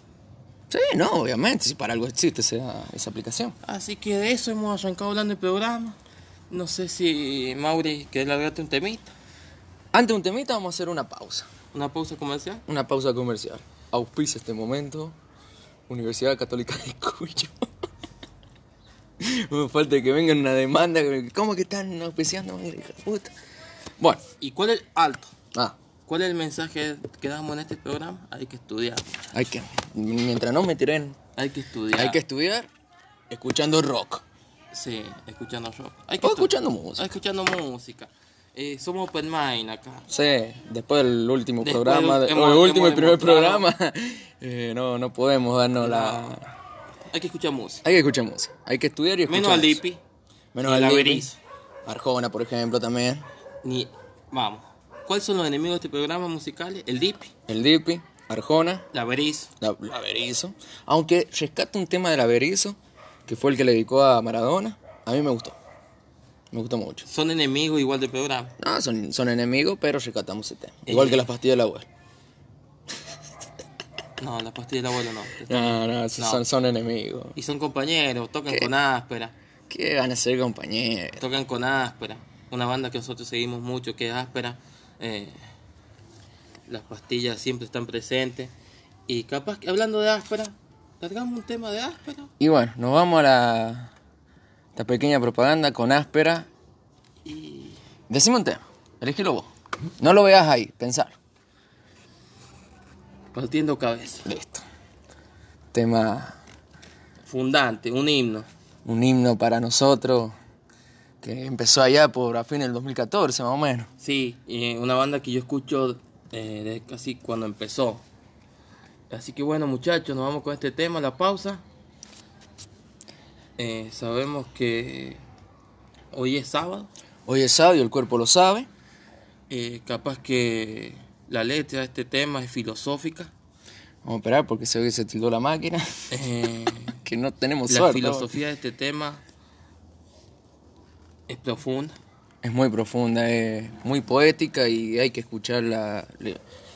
Sí, 0.68 0.80
no, 0.98 1.10
obviamente, 1.12 1.64
si 1.64 1.76
para 1.76 1.94
algo 1.94 2.08
existe 2.08 2.42
esa, 2.42 2.84
esa 2.92 3.10
aplicación. 3.10 3.54
Así 3.68 3.96
que 3.96 4.18
de 4.18 4.32
eso 4.34 4.52
hemos 4.52 4.84
arrancado 4.84 5.12
hablando 5.12 5.32
el 5.32 5.40
programa. 5.40 5.96
No 6.52 6.68
sé 6.68 6.90
si 6.90 7.54
Mauri 7.58 8.06
quiere 8.12 8.28
largarte 8.28 8.62
un 8.62 8.68
temita, 8.68 9.12
Antes 9.94 10.10
de 10.10 10.14
un 10.16 10.24
temita 10.24 10.56
vamos 10.56 10.74
a 10.74 10.76
hacer 10.76 10.90
una 10.90 11.08
pausa. 11.08 11.46
una 11.74 11.88
pausa 11.94 12.18
comercial. 12.18 12.60
Una 12.68 12.86
pausa 12.86 13.14
comercial. 13.14 13.60
Auspicia 13.92 14.40
este 14.40 14.54
momento. 14.54 15.12
Universidad 15.90 16.38
Católica 16.38 16.76
de 16.78 16.94
Cuyo. 16.96 17.48
Me 19.50 19.70
falta 19.70 20.02
que 20.02 20.12
vengan 20.12 20.40
una 20.40 20.54
demanda. 20.54 21.02
¿Cómo 21.34 21.56
que 21.56 21.62
están 21.62 22.02
auspiciando? 22.02 22.60
Puta. 23.04 23.32
Bueno, 24.00 24.20
¿Y 24.40 24.52
cuál 24.52 24.72
es 24.72 24.84
alto? 24.94 25.28
ah, 25.56 25.76
¿Cuál 26.06 26.22
es 26.24 26.30
el 26.30 26.36
mensaje 26.36 26.98
que 27.22 27.30
damos 27.30 27.54
en 27.54 27.60
este 27.60 27.78
programa? 27.78 28.28
Hay 28.32 28.46
que 28.46 28.58
estudiar. 28.58 28.98
hay 29.34 29.46
que. 29.46 29.62
Mientras 29.94 30.54
no 30.54 30.64
me 30.64 30.76
tiren, 30.76 31.16
Hay 31.36 31.50
que 31.50 31.62
estudiar. 31.62 32.00
hay 32.00 32.12
que 32.12 32.20
estudiar 32.20 32.66
escuchando 33.30 33.82
rock. 33.82 34.22
Sí, 34.74 35.02
escuchando 35.26 35.72
rock. 35.72 35.94
Hay 36.08 36.20
que 36.20 36.28
O 36.28 36.30
escuchando 36.32 36.70
música. 36.70 37.06
Escuchando 37.06 37.46
música. 37.46 38.10
Eh, 38.58 38.78
somos 38.80 39.10
open 39.10 39.26
mind 39.32 39.70
acá. 39.70 39.92
Sí, 40.08 40.24
después 40.70 41.04
del 41.04 41.30
último 41.30 41.64
Después 41.64 41.84
programa, 41.84 42.20
de- 42.20 42.32
hemos- 42.32 42.50
o 42.50 42.52
el 42.54 42.58
último 42.70 42.88
y 42.88 42.92
primer 42.92 43.18
programa, 43.20 43.76
eh, 44.42 44.74
no, 44.76 44.98
no 44.98 45.12
podemos 45.14 45.58
darnos 45.58 45.90
la. 45.90 46.38
Hay 47.14 47.20
que 47.20 47.28
escuchar 47.28 47.52
música. 47.52 47.88
Hay 47.88 47.96
que 47.96 48.00
escuchar 48.00 48.26
música, 48.26 48.54
hay 48.66 48.78
que 48.78 48.88
estudiar 48.88 49.20
y 49.20 49.24
escuchar. 49.24 49.42
Menos 49.42 49.54
al 49.54 49.60
música. 49.60 49.84
Lipi. 49.88 49.98
Menos 50.54 50.74
al 50.74 50.88
Lipi. 51.04 51.24
Arjona, 51.88 52.32
por 52.32 52.42
ejemplo, 52.42 52.80
también. 52.80 53.22
Ni... 53.64 53.88
Vamos. 54.32 54.60
¿Cuáles 55.08 55.24
son 55.24 55.38
los 55.38 55.46
enemigos 55.48 55.76
de 55.76 55.88
este 55.88 55.90
programa 55.90 56.28
musicales? 56.28 56.84
El 56.88 57.00
Dipi, 57.00 57.28
El 57.48 57.62
Dipi, 57.62 58.02
Arjona, 58.28 58.84
la 58.92 59.06
Berizo. 59.06 59.50
la, 59.60 59.76
la 59.80 60.00
Berizo. 60.00 60.54
Aunque 60.88 61.28
rescato 61.40 61.78
un 61.78 61.86
tema 61.86 62.10
de 62.10 62.18
la 62.18 62.26
Berizo, 62.26 62.76
que 63.28 63.36
fue 63.36 63.52
el 63.52 63.58
que 63.58 63.64
le 63.64 63.74
dedicó 63.74 64.04
a 64.04 64.22
Maradona, 64.22 64.78
a 65.06 65.12
mí 65.12 65.22
me 65.22 65.30
gustó. 65.30 65.54
Me 66.52 66.60
gustó 66.60 66.78
mucho. 66.78 67.06
Son 67.08 67.30
enemigos 67.32 67.80
igual 67.80 68.00
del 68.00 68.10
programa. 68.10 68.50
No, 68.66 68.82
son, 68.82 69.14
son 69.14 69.30
enemigos, 69.30 69.78
pero 69.80 70.00
rescatamos 70.00 70.48
ese 70.48 70.56
tema. 70.56 70.74
Igual 70.86 71.10
que 71.10 71.18
las 71.18 71.26
pastillas 71.26 71.54
de 71.54 71.58
la 71.58 71.64
abuela. 71.64 71.86
No, 74.24 74.40
la 74.40 74.54
pastilla 74.54 74.82
del 74.82 74.92
abuelo 74.92 75.12
no. 75.14 75.22
No, 75.50 75.88
no. 75.88 76.10
Son, 76.10 76.46
son 76.46 76.66
enemigos. 76.66 77.28
Y 77.36 77.42
son 77.42 77.60
compañeros, 77.60 78.32
tocan 78.32 78.54
¿Qué? 78.54 78.60
con 78.60 78.74
áspera. 78.74 79.32
¿Qué 79.68 79.96
van 79.96 80.12
a 80.12 80.16
ser 80.16 80.40
compañeros? 80.40 81.20
Tocan 81.20 81.46
con 81.46 81.64
áspera. 81.64 82.18
Una 82.52 82.66
banda 82.66 82.92
que 82.92 83.00
nosotros 83.00 83.28
seguimos 83.28 83.62
mucho, 83.62 83.96
que 83.96 84.10
es 84.10 84.14
áspera. 84.14 84.58
Eh, 85.00 85.30
las 86.70 86.82
pastillas 86.84 87.40
siempre 87.40 87.66
están 87.66 87.86
presentes. 87.86 88.50
Y 89.08 89.24
capaz 89.24 89.60
que 89.60 89.70
hablando 89.70 90.00
de 90.00 90.10
áspera, 90.10 90.46
cargamos 91.02 91.38
un 91.38 91.46
tema 91.46 91.72
de 91.72 91.82
áspera. 91.82 92.26
Y 92.40 92.48
bueno, 92.48 92.74
nos 92.78 92.94
vamos 92.94 93.20
a 93.20 93.24
la 93.24 93.92
esta 94.70 94.84
pequeña 94.84 95.20
propaganda 95.20 95.72
con 95.72 95.92
áspera. 95.92 96.46
Y 97.24 97.72
Decime 98.10 98.38
un 98.38 98.44
tema, 98.44 98.62
elegilo 99.02 99.34
vos. 99.34 99.46
No 100.00 100.14
lo 100.14 100.24
veas 100.24 100.48
ahí, 100.48 100.68
pensar. 100.78 101.12
Partiendo 103.36 103.78
cabeza. 103.78 104.28
Listo. 104.30 104.62
Tema, 105.74 106.34
Fundante, 107.26 107.92
un 107.92 108.08
himno. 108.08 108.46
un 108.86 109.04
himno 109.04 109.38
para 109.38 109.60
nosotros 109.60 110.32
que 111.22 111.46
empezó 111.46 111.82
allá 111.82 112.08
por 112.08 112.38
a 112.38 112.46
fin 112.46 112.60
del 112.60 112.72
2014 112.72 113.44
más 113.44 113.52
o 113.52 113.58
menos. 113.58 113.88
Sí, 113.98 114.38
y 114.48 114.78
una 114.78 114.94
banda 114.94 115.22
que 115.22 115.32
yo 115.32 115.40
escucho 115.40 115.98
eh, 116.32 116.62
desde 116.64 116.82
casi 116.82 117.16
cuando 117.16 117.46
empezó. 117.46 118.00
Así 119.12 119.34
que 119.34 119.44
bueno 119.44 119.68
muchachos, 119.68 120.16
nos 120.16 120.26
vamos 120.26 120.42
con 120.42 120.54
este 120.54 120.72
tema, 120.72 121.02
la 121.02 121.18
pausa. 121.18 121.60
Eh, 123.58 123.90
sabemos 123.92 124.48
que 124.54 125.18
hoy 126.14 126.38
es 126.38 126.48
sábado. 126.48 126.88
Hoy 127.26 127.42
es 127.42 127.52
sábado 127.52 127.76
y 127.76 127.82
el 127.82 127.90
cuerpo 127.90 128.18
lo 128.18 128.28
sabe. 128.28 128.66
Eh, 129.50 129.82
capaz 129.86 130.20
que 130.20 130.96
la 131.30 131.44
letra 131.44 131.80
de 131.80 131.86
este 131.86 132.06
tema 132.06 132.44
es 132.44 132.52
filosófica. 132.52 133.30
Vamos 134.04 134.18
a 134.18 134.20
esperar 134.20 134.48
porque 134.48 134.66
se 134.66 134.80
ve 134.80 134.86
que 134.86 134.92
se 134.92 135.06
tildó 135.06 135.30
la 135.30 135.40
máquina. 135.40 135.78
Eh, 136.12 136.66
que 137.04 137.18
no 137.18 137.32
tenemos 137.34 137.72
la 137.72 137.80
suerte. 137.80 138.00
filosofía 138.00 138.48
de 138.48 138.54
este 138.54 138.72
tema 138.72 139.20
es 141.28 141.38
profunda. 141.38 141.94
Es 142.42 142.52
muy 142.54 142.70
profunda, 142.70 143.28
es 143.30 143.68
muy 143.84 144.02
poética 144.02 144.68
y 144.70 145.00
hay 145.00 145.10
que 145.10 145.22
escucharla 145.22 146.08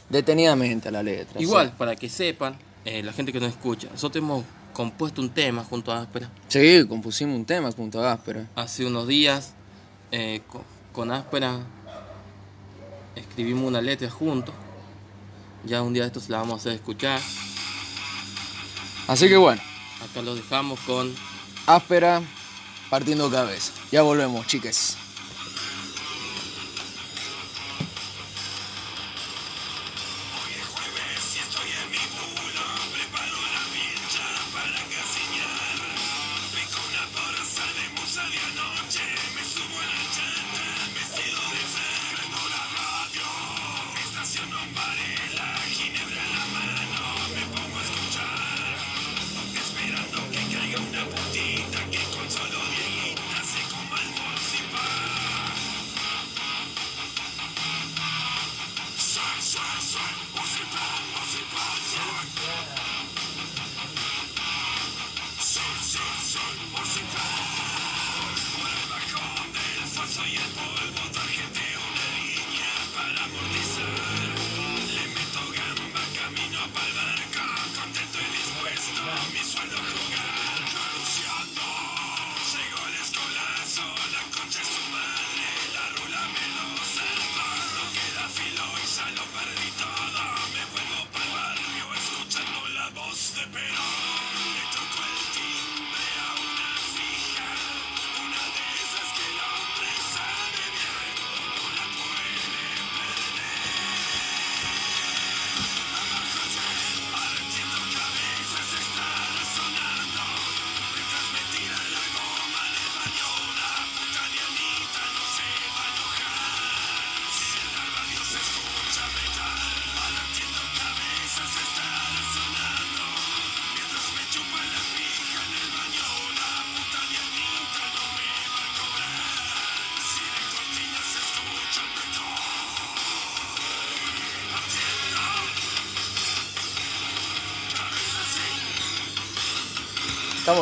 detenidamente 0.10 0.88
a 0.90 0.92
la 0.92 1.04
letra. 1.04 1.40
Igual, 1.40 1.74
para 1.78 1.96
que 1.96 2.10
sepan, 2.10 2.58
eh, 2.86 3.04
la 3.04 3.14
gente 3.14 3.32
que 3.32 3.40
nos 3.40 3.50
escucha, 3.52 3.88
nosotros 3.92 4.24
hemos 4.24 4.44
compuesto 4.74 5.22
un 5.22 5.30
tema 5.30 5.64
junto 5.64 5.92
a 5.92 6.02
Áspera. 6.02 6.32
Sí, 6.48 6.84
compusimos 6.88 7.36
un 7.36 7.46
tema 7.46 7.72
junto 7.72 8.02
a 8.02 8.14
Áspera. 8.14 8.48
Hace 8.56 8.86
unos 8.88 9.08
días, 9.08 9.54
eh, 10.12 10.42
co- 10.48 10.64
con, 10.92 11.12
Áspera, 11.12 11.60
escribimos 13.15 13.65
una 13.65 13.82
letra 13.82 14.10
juntos. 14.10 14.54
Ya 15.65 15.82
un 15.82 15.93
día 15.93 16.04
de 16.04 16.08
estos 16.08 16.30
la 16.30 16.38
vamos 16.38 16.54
a 16.54 16.58
hacer 16.58 16.74
escuchar. 16.74 17.19
Así 19.08 19.28
que 19.28 19.38
bueno, 19.38 19.62
Acá 20.02 20.22
lo 20.22 20.34
dejamos 20.34 20.80
con 20.82 21.13
Áspera 21.65 22.22
partiendo 22.89 23.30
cabeza. 23.30 23.74
Ya 23.91 24.02
volvemos, 24.02 24.48
chicas. 24.48 24.98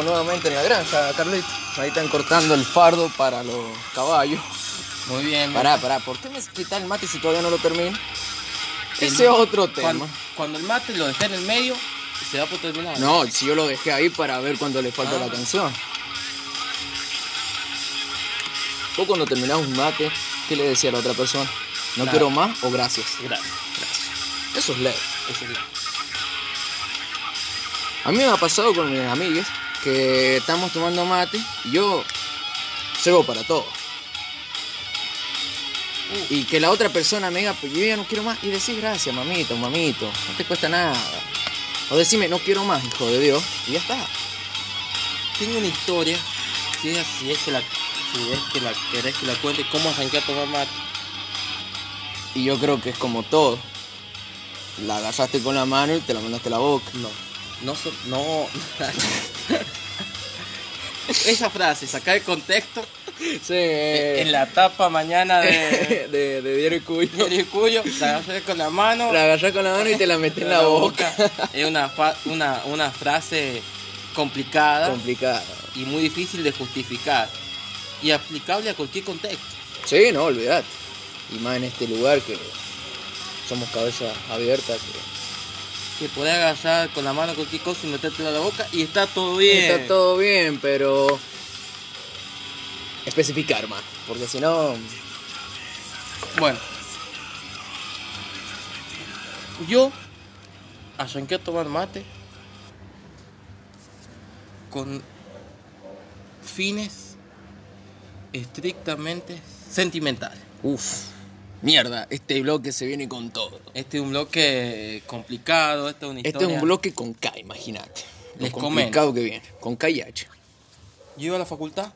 Nuevamente 0.07 0.47
en 0.47 0.55
la 0.55 0.63
granja, 0.63 1.13
Carlito. 1.15 1.47
Ahí 1.77 1.89
están 1.89 2.07
cortando 2.07 2.53
el 2.55 2.65
fardo 2.65 3.09
para 3.17 3.43
los 3.43 3.65
caballos. 3.93 4.39
Muy 5.07 5.23
bien. 5.25 5.53
Pará, 5.53 5.77
pará, 5.77 5.99
¿por 5.99 6.17
qué 6.17 6.29
me 6.29 6.41
quitas 6.41 6.81
el 6.81 6.87
mate 6.87 7.07
si 7.07 7.19
todavía 7.19 7.41
no 7.41 7.49
lo 7.49 7.57
termino? 7.57 7.97
Ese 8.99 9.23
es 9.25 9.29
otro 9.29 9.67
tema. 9.67 9.83
Cuando, 9.89 10.09
cuando 10.35 10.57
el 10.59 10.63
mate 10.65 10.95
lo 10.97 11.05
dejé 11.07 11.25
en 11.25 11.33
el 11.35 11.41
medio, 11.41 11.75
se 12.31 12.37
da 12.37 12.45
por 12.45 12.57
terminar. 12.59 12.99
No, 12.99 13.25
si 13.29 13.45
yo 13.45 13.53
lo 13.55 13.67
dejé 13.67 13.93
ahí 13.93 14.09
para 14.09 14.39
ver 14.39 14.57
cuándo 14.57 14.81
le 14.81 14.91
falta 14.91 15.17
Ah. 15.17 15.19
la 15.25 15.31
canción. 15.31 15.71
Vos 18.97 19.05
cuando 19.05 19.25
terminás 19.25 19.57
un 19.57 19.75
mate, 19.77 20.11
¿qué 20.49 20.55
le 20.55 20.63
decía 20.69 20.89
a 20.89 20.93
la 20.93 20.99
otra 20.99 21.13
persona? 21.13 21.47
¿No 21.97 22.05
Nada. 22.05 22.11
quiero 22.11 22.29
más 22.31 22.63
o 22.63 22.71
gracias? 22.71 23.05
Gracias. 23.21 23.53
Eso 24.55 24.71
es 24.73 24.79
ley. 24.79 24.95
Esa 25.29 25.45
es 25.45 25.51
la- 25.51 25.59
A 28.05 28.11
mí 28.11 28.17
me 28.17 28.25
ha 28.25 28.37
pasado 28.37 28.73
con 28.73 28.91
mis 28.91 29.01
amigas 29.01 29.47
que 29.87 30.37
estamos 30.37 30.73
tomando 30.73 31.05
mate 31.05 31.39
y 31.65 31.71
yo 31.71 32.03
cebo 33.01 33.23
para 33.23 33.43
todo. 33.43 33.65
Y 36.29 36.43
que 36.43 36.59
la 36.59 36.71
otra 36.71 36.89
persona 36.89 37.29
me 37.31 37.39
diga, 37.39 37.53
pues 37.53 37.71
yo 37.73 37.79
ya 37.85 37.95
no 37.95 38.03
quiero 38.05 38.23
más. 38.23 38.37
Y 38.43 38.47
decís 38.47 38.77
gracias, 38.77 39.13
mamito, 39.15 39.55
mamito. 39.55 40.05
No 40.05 40.35
te 40.37 40.43
cuesta 40.45 40.67
nada. 40.67 40.93
O 41.89 41.95
decime, 41.95 42.27
no 42.27 42.39
quiero 42.39 42.63
más, 42.65 42.83
hijo 42.83 43.07
de 43.07 43.19
Dios. 43.19 43.43
Y 43.67 43.73
ya 43.73 43.79
está. 43.79 43.97
Tengo 45.39 45.57
una 45.57 45.67
historia, 45.67 46.17
si 46.81 46.89
es, 46.89 47.07
si 47.19 47.31
es 47.31 47.37
que 47.39 47.51
la, 47.51 47.61
si 47.61 48.31
es 48.33 48.39
que 48.51 48.59
la 48.61 48.73
querés 48.91 49.15
que 49.15 49.25
la 49.25 49.35
cuente, 49.35 49.65
cómo 49.71 49.89
arranqué 49.89 50.17
a 50.17 50.25
tomar 50.25 50.47
mate. 50.47 50.71
Y 52.35 52.43
yo 52.43 52.57
creo 52.59 52.81
que 52.81 52.89
es 52.89 52.97
como 52.97 53.23
todo. 53.23 53.57
La 54.85 54.97
agarraste 54.97 55.41
con 55.41 55.55
la 55.55 55.65
mano 55.65 55.95
y 55.95 55.99
te 56.01 56.13
la 56.13 56.19
mandaste 56.19 56.49
a 56.49 56.51
la 56.51 56.57
boca. 56.57 56.89
No, 56.95 57.09
no, 57.61 57.75
so- 57.75 57.93
no. 58.07 58.47
Esa 61.27 61.49
frase, 61.49 61.87
sacar 61.87 62.17
el 62.17 62.23
contexto 62.23 62.85
Sí. 63.19 63.53
en 63.55 64.31
la 64.31 64.45
tapa 64.45 64.89
mañana 64.89 65.39
de, 65.41 66.07
de, 66.11 66.41
de 66.41 66.55
Diario 66.57 66.83
Cuyo. 66.85 67.27
la 67.99 68.17
agarré 68.17 68.41
con 68.43 68.57
la 68.57 68.69
mano. 68.69 69.11
La 69.11 69.23
agarrás 69.23 69.51
con 69.53 69.63
la 69.63 69.71
mano 69.73 69.89
y 69.89 69.95
te 69.95 70.05
la 70.05 70.17
metes 70.19 70.43
en 70.43 70.49
la 70.49 70.61
boca. 70.61 71.13
Es 71.51 71.65
una, 71.65 71.91
una, 72.25 72.61
una 72.65 72.91
frase 72.91 73.61
complicada 74.13 74.89
Complicado. 74.89 75.41
y 75.75 75.79
muy 75.85 76.01
difícil 76.03 76.43
de 76.43 76.51
justificar 76.51 77.27
y 78.03 78.11
aplicable 78.11 78.69
a 78.69 78.73
cualquier 78.75 79.03
contexto. 79.03 79.45
Sí, 79.85 80.11
no, 80.13 80.25
olvidate. 80.25 80.67
Y 81.35 81.39
más 81.39 81.57
en 81.57 81.63
este 81.65 81.87
lugar 81.87 82.19
que 82.21 82.37
somos 83.49 83.67
cabezas 83.69 84.13
abiertas. 84.29 84.77
que 84.77 85.16
Que 85.99 86.09
podés 86.09 86.35
agarrar 86.35 86.89
con 86.89 87.03
la 87.03 87.13
mano 87.13 87.33
cualquier 87.33 87.61
cosa 87.61 87.87
y 87.87 87.89
metértela 87.89 88.29
a 88.29 88.33
la 88.33 88.39
boca 88.39 88.67
y 88.71 88.83
está 88.83 89.07
todo 89.07 89.37
bien. 89.37 89.71
Está 89.71 89.87
todo 89.87 90.17
bien, 90.17 90.59
pero 90.59 91.19
especificar 93.05 93.67
más, 93.67 93.81
porque 94.07 94.27
si 94.27 94.39
no, 94.39 94.75
Bueno. 96.39 96.59
Yo 99.67 99.91
arranqué 100.99 101.35
a 101.35 101.39
tomar 101.39 101.65
mate 101.67 102.05
con 104.69 105.01
fines 106.43 107.15
estrictamente 108.33 109.41
sentimentales. 109.69 110.39
Uf, 110.61 111.05
mierda, 111.61 112.07
este 112.09 112.41
bloque 112.41 112.71
se 112.71 112.85
viene 112.85 113.07
con 113.09 113.31
todo. 113.31 113.59
Este 113.73 113.97
es 113.97 114.03
un 114.03 114.09
bloque 114.11 115.01
complicado, 115.07 115.89
esta 115.89 116.05
es 116.05 116.09
una 116.11 116.19
Este 116.19 116.29
historia. 116.29 116.47
es 116.47 116.53
un 116.61 116.61
bloque 116.67 116.93
con 116.93 117.13
K, 117.13 117.33
imagínate. 117.39 118.01
Lo 118.35 118.43
Les 118.43 118.51
complicado 118.53 119.13
que 119.13 119.21
viene, 119.21 119.41
con 119.59 119.75
K 119.75 119.89
y 119.89 120.01
H. 120.01 120.27
Yo 121.17 121.25
iba 121.27 121.35
a 121.35 121.39
la 121.39 121.45
facultad, 121.45 121.91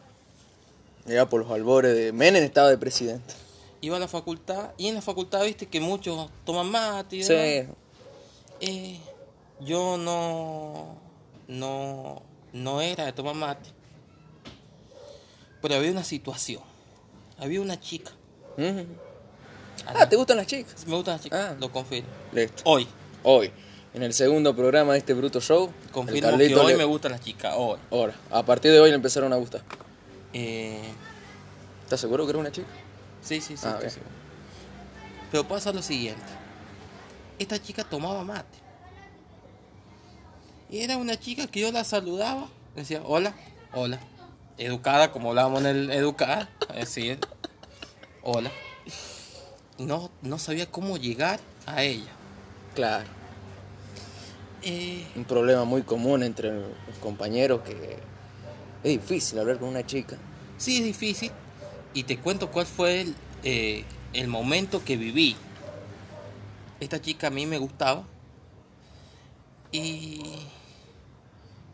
Ya 1.06 1.28
por 1.30 1.42
los 1.42 1.52
albores 1.52 1.96
de 1.96 2.12
Menem 2.12 2.44
estaba 2.44 2.70
de 2.70 2.78
presidente. 2.78 3.34
iba 3.82 3.98
a 3.98 4.00
la 4.00 4.08
facultad 4.08 4.72
y 4.78 4.88
en 4.88 4.96
la 4.96 5.02
facultad 5.02 5.44
viste 5.44 5.68
que 5.68 5.80
muchos 5.80 6.30
toman 6.46 6.70
mate 6.70 7.18
y 7.18 7.24
Sí. 7.24 7.34
demás. 7.34 7.76
Eh, 8.60 9.00
yo 9.60 9.98
no, 9.98 10.96
no, 11.48 12.22
no 12.54 12.82
era 12.82 13.06
de 13.06 13.14
tomar 13.14 13.34
mate. 13.36 13.70
Pero 15.62 15.76
había 15.76 15.92
una 15.92 16.04
situación. 16.04 16.62
Había 17.38 17.62
una 17.62 17.80
chica. 17.80 18.12
A 18.58 18.62
Ah, 19.88 20.08
¿te 20.08 20.16
gustan 20.16 20.38
las 20.38 20.48
chicas? 20.48 20.86
Me 20.88 20.96
gusta 20.96 21.12
la 21.14 21.20
chica, 21.20 21.50
Ah. 21.52 21.56
lo 21.60 21.72
confirmo. 21.72 22.10
Listo. 22.32 22.62
Hoy, 22.66 22.88
Hoy, 23.24 23.52
en 23.94 24.02
el 24.04 24.14
segundo 24.14 24.56
programa 24.56 24.94
de 24.94 25.00
este 25.00 25.14
bruto 25.14 25.40
show, 25.42 25.72
confirmo 25.92 26.38
que 26.38 26.56
hoy 26.56 26.72
le- 26.72 26.78
me 26.78 26.84
gustan 26.86 27.12
las 27.12 27.22
chicas, 27.22 27.54
hoy. 27.56 27.78
Ahora, 27.92 28.16
a 28.32 28.44
partir 28.44 28.72
de 28.72 28.80
hoy 28.80 28.90
le 28.90 28.96
empezaron 28.96 29.32
a 29.32 29.36
gustar. 29.36 29.62
Eh, 30.34 30.82
¿Estás 31.84 32.00
seguro 32.00 32.26
que 32.26 32.32
era 32.32 32.40
una 32.40 32.52
chica? 32.52 32.68
sí, 33.22 33.40
sí, 33.42 33.56
sí. 33.58 33.64
Ah, 33.68 33.74
estoy 33.76 33.90
seguro. 33.92 34.12
Pero 35.32 35.48
pasa 35.48 35.72
lo 35.72 35.82
siguiente. 35.82 36.24
Esta 37.38 37.62
chica 37.62 37.84
tomaba 37.84 38.24
mate. 38.24 38.58
Y 40.70 40.80
era 40.80 40.98
una 40.98 41.20
chica 41.20 41.48
que 41.48 41.60
yo 41.60 41.72
la 41.72 41.84
saludaba. 41.84 42.48
Decía, 42.76 43.02
hola, 43.06 43.34
hola. 43.74 44.00
Educada, 44.58 45.12
como 45.12 45.30
hablábamos 45.30 45.60
en 45.62 45.66
el 45.68 45.92
educar. 45.92 46.50
Es 46.70 46.76
decir, 46.96 47.20
hola. 48.24 48.52
No, 49.82 50.12
no 50.22 50.38
sabía 50.38 50.70
cómo 50.70 50.98
llegar 50.98 51.40
a 51.66 51.84
ella. 51.84 52.12
Claro. 52.76 53.10
Eh, 54.62 55.08
Un 55.16 55.26
problema 55.26 55.64
muy 55.64 55.82
común 55.82 56.24
entre 56.24 56.52
los 56.52 56.98
compañeros 57.02 57.62
que 57.62 57.98
es 58.84 59.02
difícil 59.02 59.40
hablar 59.40 59.58
con 59.58 59.70
una 59.70 59.86
chica. 59.86 60.18
sí, 60.58 60.78
es 60.78 60.84
difícil. 60.84 61.32
Y 61.94 62.04
te 62.04 62.18
cuento 62.20 62.52
cuál 62.52 62.66
fue 62.66 63.02
el, 63.02 63.16
eh, 63.44 63.84
el 64.14 64.28
momento 64.28 64.84
que 64.86 64.98
viví. 64.98 65.36
Esta 66.80 67.02
chica 67.02 67.28
a 67.28 67.30
mí 67.32 67.46
me 67.46 67.58
gustaba. 67.58 68.04
Y 69.72 70.22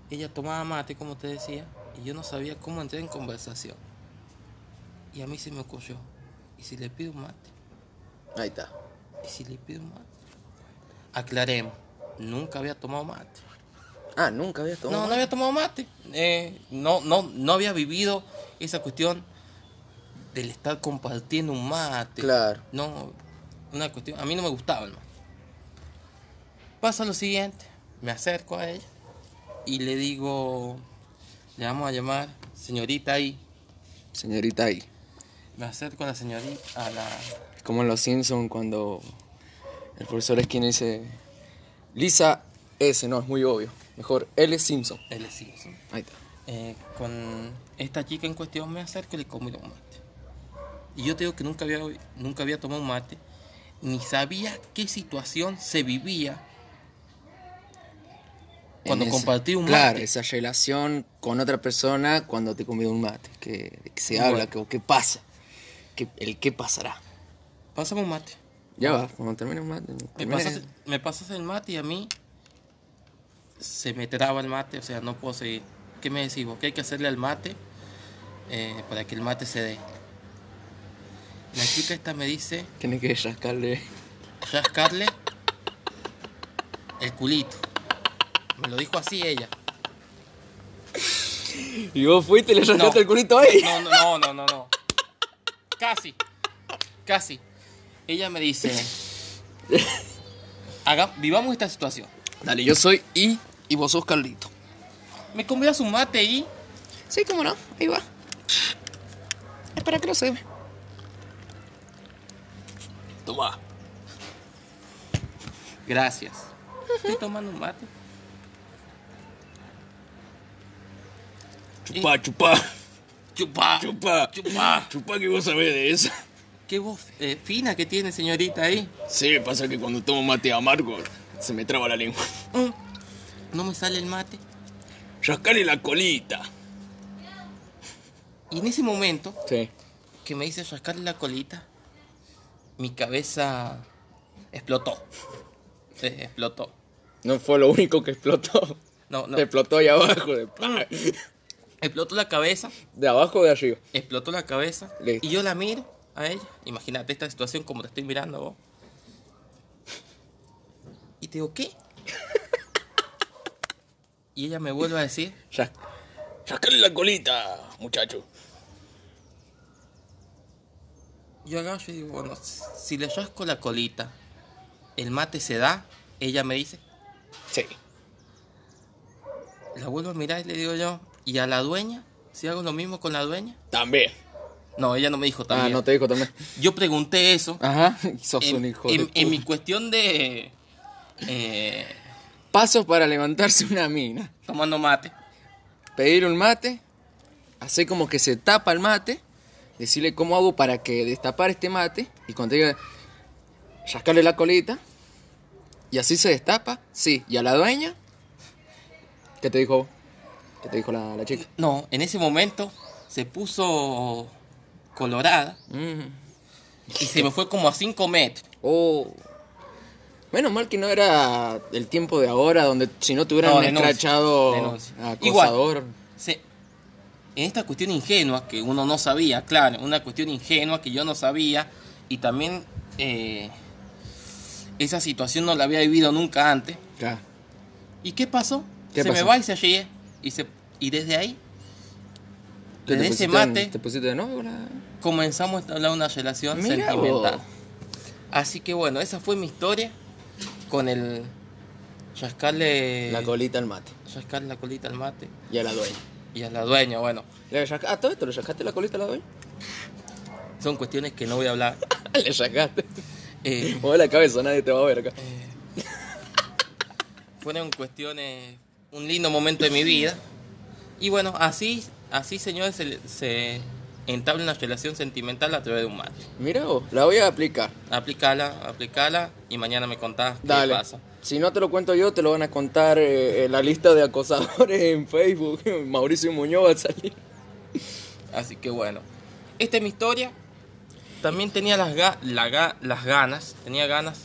ella 0.10 0.34
tomaba 0.34 0.64
mate, 0.64 0.96
como 0.96 1.18
te 1.18 1.28
decía. 1.28 1.66
Y 2.02 2.06
yo 2.06 2.14
no 2.14 2.24
sabía 2.24 2.56
cómo 2.60 2.82
entrar 2.82 3.02
en 3.02 3.08
conversación. 3.08 3.76
Y 5.14 5.22
a 5.22 5.28
mí 5.28 5.38
se 5.38 5.52
me 5.52 5.60
ocurrió. 5.60 5.98
¿Y 6.58 6.64
si 6.64 6.78
le 6.78 6.90
pido 6.90 7.12
un 7.12 7.22
mate? 7.22 7.57
Ahí 8.38 8.50
está. 8.50 8.70
¿Y 9.24 9.28
si 9.28 9.44
le 9.46 9.58
pido 9.58 9.82
mate? 9.84 10.02
Aclaremos. 11.14 11.74
Nunca 12.20 12.60
había 12.60 12.76
tomado 12.76 13.04
mate. 13.04 13.42
Ah, 14.16 14.32
nunca 14.32 14.64
habías 14.64 14.80
tomado. 14.80 15.02
No, 15.02 15.08
no 15.08 15.14
había 15.14 15.30
tomado 15.30 15.52
mate. 15.52 15.88
Eh, 16.14 16.60
no, 16.72 17.02
no, 17.02 17.24
no 17.24 17.54
había 17.54 17.74
vivido 17.74 18.24
esa 18.60 18.80
cuestión 18.80 19.24
del 20.34 20.50
estar 20.50 20.82
compartiendo 20.82 21.54
un 21.54 21.70
mate. 21.70 22.22
Claro. 22.22 22.62
No, 22.72 23.14
una 23.74 23.92
cuestión. 23.92 24.20
A 24.20 24.26
mí 24.26 24.36
no 24.36 24.42
me 24.42 24.50
gustaba 24.50 24.86
el 24.86 24.92
mate. 24.92 25.06
Pasa 26.82 27.06
lo 27.06 27.14
siguiente. 27.14 27.66
Me 28.02 28.12
acerco 28.12 28.58
a 28.58 28.70
ella 28.70 28.86
y 29.66 29.80
le 29.80 29.96
digo, 29.96 30.78
le 31.58 31.66
vamos 31.66 31.90
a 31.90 31.92
llamar 31.92 32.30
señorita 32.56 33.14
ahí. 33.14 33.38
Señorita 34.14 34.66
ahí. 34.66 34.84
Me 35.58 35.66
acerco 35.66 36.04
a 36.04 36.08
la 36.08 36.16
señorita, 36.16 36.86
a 36.86 36.90
la... 36.92 37.08
Como 37.68 37.82
en 37.82 37.90
Los 37.90 38.00
Simpsons 38.00 38.50
cuando 38.50 39.02
el 40.00 40.06
profesor 40.08 40.42
Skinner 40.42 40.68
dice 40.68 41.04
Lisa 41.96 42.44
S, 42.80 43.06
no, 43.10 43.20
es 43.20 43.28
muy 43.28 43.44
obvio. 43.44 43.70
Mejor 43.98 44.26
L 44.38 44.58
Simpson. 44.58 44.98
L. 45.10 45.30
Simpson. 45.30 45.76
Ahí 45.92 46.00
está. 46.00 46.14
Eh, 46.48 46.76
con 46.98 47.52
esta 47.78 48.06
chica 48.06 48.26
en 48.26 48.36
cuestión 48.36 48.72
me 48.72 48.80
acerco 48.80 49.18
y 49.18 49.20
le 49.20 49.26
convido 49.26 49.58
un 49.60 49.68
mate. 49.68 49.82
Y 50.96 51.04
yo 51.04 51.18
te 51.18 51.26
digo 51.26 51.36
que 51.36 51.44
nunca 51.44 51.66
había, 51.66 51.80
nunca 52.16 52.44
había 52.44 52.58
tomado 52.58 52.80
un 52.80 52.88
mate, 52.88 53.18
ni 53.82 54.00
sabía 54.00 54.58
qué 54.74 54.88
situación 54.88 55.60
se 55.60 55.84
vivía 55.84 56.42
cuando 58.86 59.04
ese- 59.04 59.12
compartí 59.12 59.56
un 59.56 59.66
Claro, 59.66 59.94
mate. 59.96 60.04
esa 60.06 60.22
relación 60.22 61.06
con 61.20 61.42
otra 61.42 61.62
persona 61.62 62.26
cuando 62.28 62.56
te 62.56 62.66
convida 62.66 62.90
un 62.92 63.02
mate. 63.02 63.30
Que, 63.42 63.78
que 63.94 64.02
se 64.02 64.14
Bueno. 64.14 64.28
habla, 64.30 64.48
que, 64.48 64.66
qué 64.68 64.80
pasa. 64.80 65.20
Que, 65.98 66.08
el 66.18 66.38
qué 66.38 66.54
pasará. 66.54 67.02
Pásame 67.78 68.02
un 68.02 68.10
mate. 68.10 68.34
Ya 68.78 68.92
va, 68.92 69.08
cuando 69.08 69.36
termine 69.36 69.62
un 69.62 69.68
mate. 69.70 69.94
Me 70.18 70.26
pasas, 70.26 70.62
me 70.88 71.00
pasas 71.00 71.30
el 71.30 71.44
mate 71.44 71.74
y 71.74 71.78
a 71.78 71.84
mí 71.84 72.10
se 73.60 73.94
me 73.94 74.08
traba 74.08 74.42
el 74.42 74.48
mate, 74.48 74.80
o 74.80 74.82
sea, 74.82 75.00
no 75.00 75.16
puedo 75.16 75.36
seguir. 75.36 75.62
¿Qué 76.02 76.10
me 76.10 76.28
decís 76.28 76.44
vos? 76.44 76.58
¿Qué 76.60 76.66
hay 76.68 76.72
que 76.72 76.82
hacerle 76.82 77.08
al 77.08 77.18
mate 77.18 77.56
eh, 78.50 78.84
para 78.90 79.04
que 79.06 79.14
el 79.14 79.22
mate 79.22 79.46
se 79.46 79.62
dé? 79.62 79.78
La 81.56 81.64
chica 81.64 81.94
esta 81.94 82.16
me 82.16 82.26
dice 82.26 82.66
Tienes 82.80 83.00
que 83.00 83.14
rascarle. 83.14 83.80
rascarle 84.52 85.06
el 87.00 87.14
culito. 87.14 87.58
Me 88.58 88.70
lo 88.70 88.76
dijo 88.78 88.98
así 88.98 89.22
ella. 89.22 89.48
Y 91.94 92.06
vos 92.08 92.26
fuiste 92.26 92.54
y 92.54 92.56
le 92.56 92.62
rascaste 92.62 92.96
No. 92.96 93.02
el 93.02 93.06
culito 93.08 93.38
ahí. 93.38 93.62
No, 93.64 93.82
no, 93.82 93.92
no, 93.92 94.18
no, 94.18 94.34
no, 94.34 94.46
no. 94.48 94.68
Casi. 95.80 96.16
Casi. 97.06 97.40
Ella 98.08 98.30
me 98.30 98.40
dice, 98.40 98.72
haga, 100.86 101.14
vivamos 101.18 101.52
esta 101.52 101.68
situación. 101.68 102.08
Dale, 102.42 102.64
yo 102.64 102.76
soy 102.76 103.02
I 103.14 103.38
y 103.68 103.76
vos 103.76 103.92
sos 103.92 104.06
Carlito. 104.06 104.50
Me 105.34 105.46
convidas 105.46 105.80
un 105.80 105.92
mate 105.92 106.24
y 106.24 106.46
Sí, 107.10 107.24
cómo 107.26 107.44
no, 107.44 107.56
ahí 107.80 107.88
va. 107.88 108.02
Espera 109.76 110.00
que 110.00 110.08
lo 110.08 110.16
se 110.16 110.34
Toma. 113.26 113.60
Gracias. 115.86 116.34
Estoy 116.96 117.18
tomando 117.18 117.52
un 117.52 117.60
mate. 117.60 117.86
Chupá, 121.86 122.22
chupá. 122.22 122.54
Chupá. 123.34 123.80
Chupá. 123.82 124.32
Chupá. 124.32 124.88
Chupá 124.90 125.20
que 125.20 125.28
vos 125.28 125.46
sabés 125.46 125.74
de 125.74 125.92
eso. 125.92 126.10
Qué 126.68 126.80
voz 126.80 127.00
eh, 127.20 127.38
fina 127.42 127.76
que 127.76 127.86
tiene, 127.86 128.12
señorita, 128.12 128.64
ahí. 128.64 128.90
Sí, 129.08 129.40
pasa 129.40 129.68
que 129.68 129.80
cuando 129.80 130.04
tomo 130.04 130.22
mate 130.24 130.52
amargo 130.52 130.98
se 131.40 131.54
me 131.54 131.64
traba 131.66 131.88
la 131.88 131.96
lengua. 131.96 132.22
Mm. 132.54 133.56
No 133.56 133.64
me 133.64 133.74
sale 133.74 133.98
el 134.00 134.06
mate. 134.06 134.38
Rascale 135.24 135.64
la 135.64 135.82
colita. 135.82 136.42
Y 138.52 138.60
en 138.60 138.68
ese 138.68 138.84
momento 138.84 139.34
Sí. 139.48 139.70
que 140.26 140.36
me 140.36 140.46
dice 140.46 140.64
rascarle 140.64 141.04
la 141.04 141.18
colita, 141.18 141.66
mi 142.78 142.90
cabeza 142.92 143.84
explotó. 144.52 145.02
Sí, 145.96 146.08
explotó. 146.08 146.72
No 147.24 147.40
fue 147.40 147.60
lo 147.60 147.72
único 147.72 148.04
que 148.04 148.12
explotó. 148.12 148.78
No, 149.10 149.26
no. 149.26 149.38
Explotó 149.38 149.78
ahí 149.78 149.88
abajo. 149.88 150.36
De, 150.36 150.48
Explotó 151.80 152.14
la 152.16 152.28
cabeza, 152.28 152.70
de 152.94 153.08
abajo 153.08 153.40
o 153.40 153.44
de 153.44 153.52
arriba. 153.52 153.78
explotó 153.94 154.32
la 154.32 154.46
cabeza. 154.46 154.92
Listo. 155.02 155.26
Y 155.26 155.30
yo 155.30 155.44
la 155.44 155.56
miro 155.56 155.86
a 156.18 156.28
ella. 156.28 156.42
Imagínate 156.66 157.14
esta 157.14 157.30
situación 157.30 157.64
como 157.64 157.82
te 157.82 157.88
estoy 157.90 158.04
mirando 158.04 158.42
vos. 158.42 158.56
Y 161.22 161.28
te 161.28 161.34
digo, 161.34 161.54
¿qué? 161.54 161.72
Y 164.36 164.46
ella 164.46 164.60
me 164.60 164.72
vuelve 164.72 165.00
a 165.00 165.02
decir, 165.02 165.34
Rascale 166.46 166.78
la 166.78 166.94
colita, 166.94 167.60
muchacho. 167.80 168.24
yo 171.46 171.60
agarro 171.60 171.84
y 171.88 171.92
digo, 171.94 172.10
bueno, 172.10 172.36
si 172.36 172.98
le 172.98 173.08
rasco 173.08 173.46
la 173.46 173.60
colita, 173.60 174.12
el 174.98 175.12
mate 175.12 175.40
se 175.40 175.58
da, 175.58 175.86
ella 176.20 176.44
me 176.44 176.56
dice, 176.56 176.78
Sí. 177.52 177.66
la 179.78 179.88
vuelvo 179.88 180.10
a 180.12 180.14
mirar 180.14 180.42
y 180.42 180.44
le 180.44 180.54
digo 180.56 180.76
yo, 180.76 181.00
¿y 181.26 181.38
a 181.38 181.48
la 181.48 181.60
dueña? 181.62 182.04
¿Si 182.34 182.48
hago 182.48 182.62
lo 182.64 182.74
mismo 182.74 183.00
con 183.00 183.14
la 183.14 183.22
dueña? 183.24 183.56
También. 183.72 184.12
No, 184.78 184.96
ella 184.96 185.10
no 185.10 185.18
me 185.18 185.26
dijo 185.26 185.44
Ah, 185.44 185.48
también. 185.48 185.74
no 185.74 185.84
te 185.84 185.92
dijo 185.92 186.08
también. 186.08 186.30
Yo 186.60 186.74
pregunté 186.76 187.34
eso 187.34 187.58
Ajá. 187.62 187.98
Sos 188.22 188.46
en, 188.46 188.58
un 188.58 188.66
hijo 188.66 188.90
en- 188.90 189.06
de 189.08 189.12
en 189.16 189.30
mi 189.30 189.40
cuestión 189.40 189.90
de 189.92 190.52
eh, 191.28 191.86
Pasos 192.52 192.86
para 192.86 193.08
levantarse 193.08 193.66
una 193.66 193.90
mina. 193.90 194.32
tomando 194.46 194.78
mate. 194.80 195.12
Pedir 195.96 196.26
un 196.26 196.36
mate. 196.38 196.80
Hacer 197.60 197.86
como 197.88 198.08
que 198.08 198.20
se 198.20 198.36
tapa 198.38 198.72
el 198.72 198.80
mate. 198.80 199.20
Decirle 199.80 200.14
cómo 200.16 200.36
hago 200.36 200.56
para 200.56 200.78
que 200.80 201.06
destapar 201.06 201.50
este 201.50 201.70
mate. 201.70 202.08
Y 202.28 202.34
cuando 202.34 202.56
diga 202.56 202.78
rascarle 203.92 204.24
la 204.24 204.36
colita. 204.36 204.80
¿Y 205.92 205.98
así 206.00 206.18
se 206.18 206.30
destapa? 206.30 206.80
Sí. 206.92 207.24
¿Y 207.28 207.38
a 207.38 207.44
la 207.44 207.54
dueña? 207.56 207.96
¿Qué 209.42 209.50
te 209.50 209.58
dijo? 209.60 209.88
¿Qué 210.64 210.70
te 210.70 210.78
dijo 210.78 210.92
la, 210.92 211.16
la 211.16 211.26
chica? 211.26 211.46
No, 211.58 211.88
en 211.92 212.02
ese 212.02 212.18
momento 212.18 212.72
se 213.08 213.26
puso 213.26 214.28
colorada 214.98 215.58
Mm. 215.70 216.02
y 217.00 217.06
se 217.06 217.24
me 217.24 217.30
fue 217.32 217.48
como 217.48 217.68
a 217.68 217.74
5 217.74 218.08
metros. 218.08 218.46
Oh. 218.62 219.08
Menos 220.32 220.52
mal 220.52 220.68
que 220.68 220.78
no 220.78 220.88
era 220.88 221.60
el 221.72 221.88
tiempo 221.88 222.20
de 222.20 222.28
ahora, 222.28 222.66
donde 222.66 222.90
si 223.00 223.14
no 223.16 223.26
te 223.26 223.34
hubieran 223.36 223.54
No, 223.54 223.62
escrachado 223.62 224.76
acosador. 225.02 225.84
Se- 226.18 226.42
en 227.36 227.44
esta 227.46 227.64
cuestión 227.66 227.92
ingenua 227.92 228.48
que 228.48 228.62
uno 228.62 228.84
no 228.86 228.98
sabía, 228.98 229.46
claro, 229.46 229.80
una 229.82 230.04
cuestión 230.04 230.28
ingenua 230.30 230.82
que 230.82 230.92
yo 230.92 231.06
no 231.06 231.14
sabía 231.16 231.70
y 232.10 232.18
también 232.18 232.66
eh, 232.98 233.50
esa 234.80 235.00
situación 235.00 235.46
no 235.46 235.54
la 235.56 235.64
había 235.66 235.80
vivido 235.82 236.12
nunca 236.12 236.52
antes. 236.52 236.78
Claro. 236.98 237.20
¿Y 238.04 238.12
qué 238.14 238.26
pasó? 238.28 238.64
¿Qué 238.94 239.04
se 239.04 239.10
pasó? 239.10 239.22
me 239.24 239.28
va 239.30 239.38
y 239.38 239.44
se 239.44 239.56
ríe. 239.56 239.88
Y, 240.22 240.32
se, 240.32 240.46
y 240.80 240.90
desde 240.90 241.16
ahí, 241.16 241.34
¿Qué, 241.34 241.38
desde 242.96 243.08
te 243.08 243.14
ese 243.14 243.24
en- 243.26 243.32
mate, 243.32 243.66
¿Te 243.68 243.80
pusiste 243.80 244.08
de 244.08 244.16
la- 244.16 244.68
comenzamos 245.02 245.70
a 245.70 245.74
hablar 245.74 245.92
una 245.92 246.08
relación 246.08 246.62
Mira 246.62 246.88
sentimental. 246.92 247.36
vos. 247.36 247.42
Así 248.32 248.60
que 248.60 248.74
bueno, 248.74 249.00
esa 249.02 249.20
fue 249.20 249.36
mi 249.36 249.46
historia 249.48 249.92
con 250.70 250.90
el 250.90 251.24
La 253.12 253.22
colita 253.24 253.58
al 253.60 253.66
mate. 253.68 253.92
la 254.48 254.56
colita 254.58 254.88
al 254.88 254.96
mate 254.96 255.28
Y 255.52 255.58
a 255.60 255.64
la 255.64 255.72
dueña. 255.74 255.96
y 256.34 256.44
a 256.44 256.50
la 256.50 256.64
dueña. 256.66 257.00
Bueno, 257.00 257.24
¿Le 257.52 257.66
rasca- 257.66 257.88
ah, 257.88 258.00
todo 258.00 258.12
esto 258.12 258.26
le 258.26 258.32
rascaste 258.32 258.64
la 258.64 258.72
colita 258.74 258.98
a 258.98 259.00
la 259.00 259.06
dueña? 259.08 259.24
son 260.62 260.76
cuestiones 260.76 261.14
que 261.14 261.28
no 261.28 261.36
voy 261.36 261.46
a 261.46 261.52
hablar. 261.52 261.78
le 262.14 262.32
rascaste. 262.32 262.86
Eh, 263.44 263.78
Mueve 263.82 264.00
la 264.00 264.08
cabeza, 264.10 264.42
nadie 264.44 264.62
te 264.64 264.72
va 264.72 264.82
a 264.82 264.86
ver 264.86 265.00
acá. 265.00 265.12
fueron 267.40 267.70
cuestiones, 267.72 268.56
un 268.92 269.08
lindo 269.08 269.30
momento 269.30 269.64
de 269.64 269.70
mi 269.70 269.84
vida. 269.84 270.16
Y 271.00 271.10
bueno, 271.10 271.34
así, 271.38 271.84
así 272.12 272.40
señores, 272.40 272.76
se, 272.76 273.00
se 273.08 273.62
entabla 274.08 274.44
una 274.44 274.54
relación 274.54 274.96
sentimental 274.96 275.54
a 275.56 275.64
través 275.64 275.82
de 275.84 275.88
un 275.88 275.98
mate. 275.98 276.12
Mira 276.40 276.66
vos, 276.66 276.84
la 276.92 277.06
voy 277.06 277.18
a 277.18 277.28
aplicar. 277.28 277.70
Aplicala, 277.90 278.48
aplicala 278.66 279.32
y 279.50 279.58
mañana 279.58 279.88
me 279.88 279.98
contás 279.98 280.38
qué 280.42 280.48
pasa. 280.74 281.00
Si 281.22 281.40
no 281.40 281.52
te 281.52 281.60
lo 281.60 281.70
cuento 281.70 281.94
yo, 281.94 282.14
te 282.14 282.22
lo 282.22 282.32
van 282.32 282.42
a 282.44 282.50
contar 282.50 282.98
eh, 283.00 283.46
en 283.46 283.52
la 283.52 283.62
lista 283.62 283.94
de 283.94 284.04
acosadores 284.04 284.82
en 284.82 285.08
Facebook. 285.08 285.60
Mauricio 285.88 286.32
Muñoz 286.32 286.66
va 286.68 286.72
a 286.72 286.78
salir. 286.78 287.14
Así 288.34 288.56
que 288.56 288.70
bueno, 288.70 289.02
esta 289.60 289.78
es 289.78 289.84
mi 289.84 289.90
historia. 289.90 290.32
También 291.22 291.50
tenía 291.50 291.76
las, 291.78 291.96
ga- 291.96 292.18
la 292.22 292.48
ga- 292.50 292.76
las 292.82 293.04
ganas, 293.04 293.56
tenía 293.64 293.88
ganas 293.88 294.20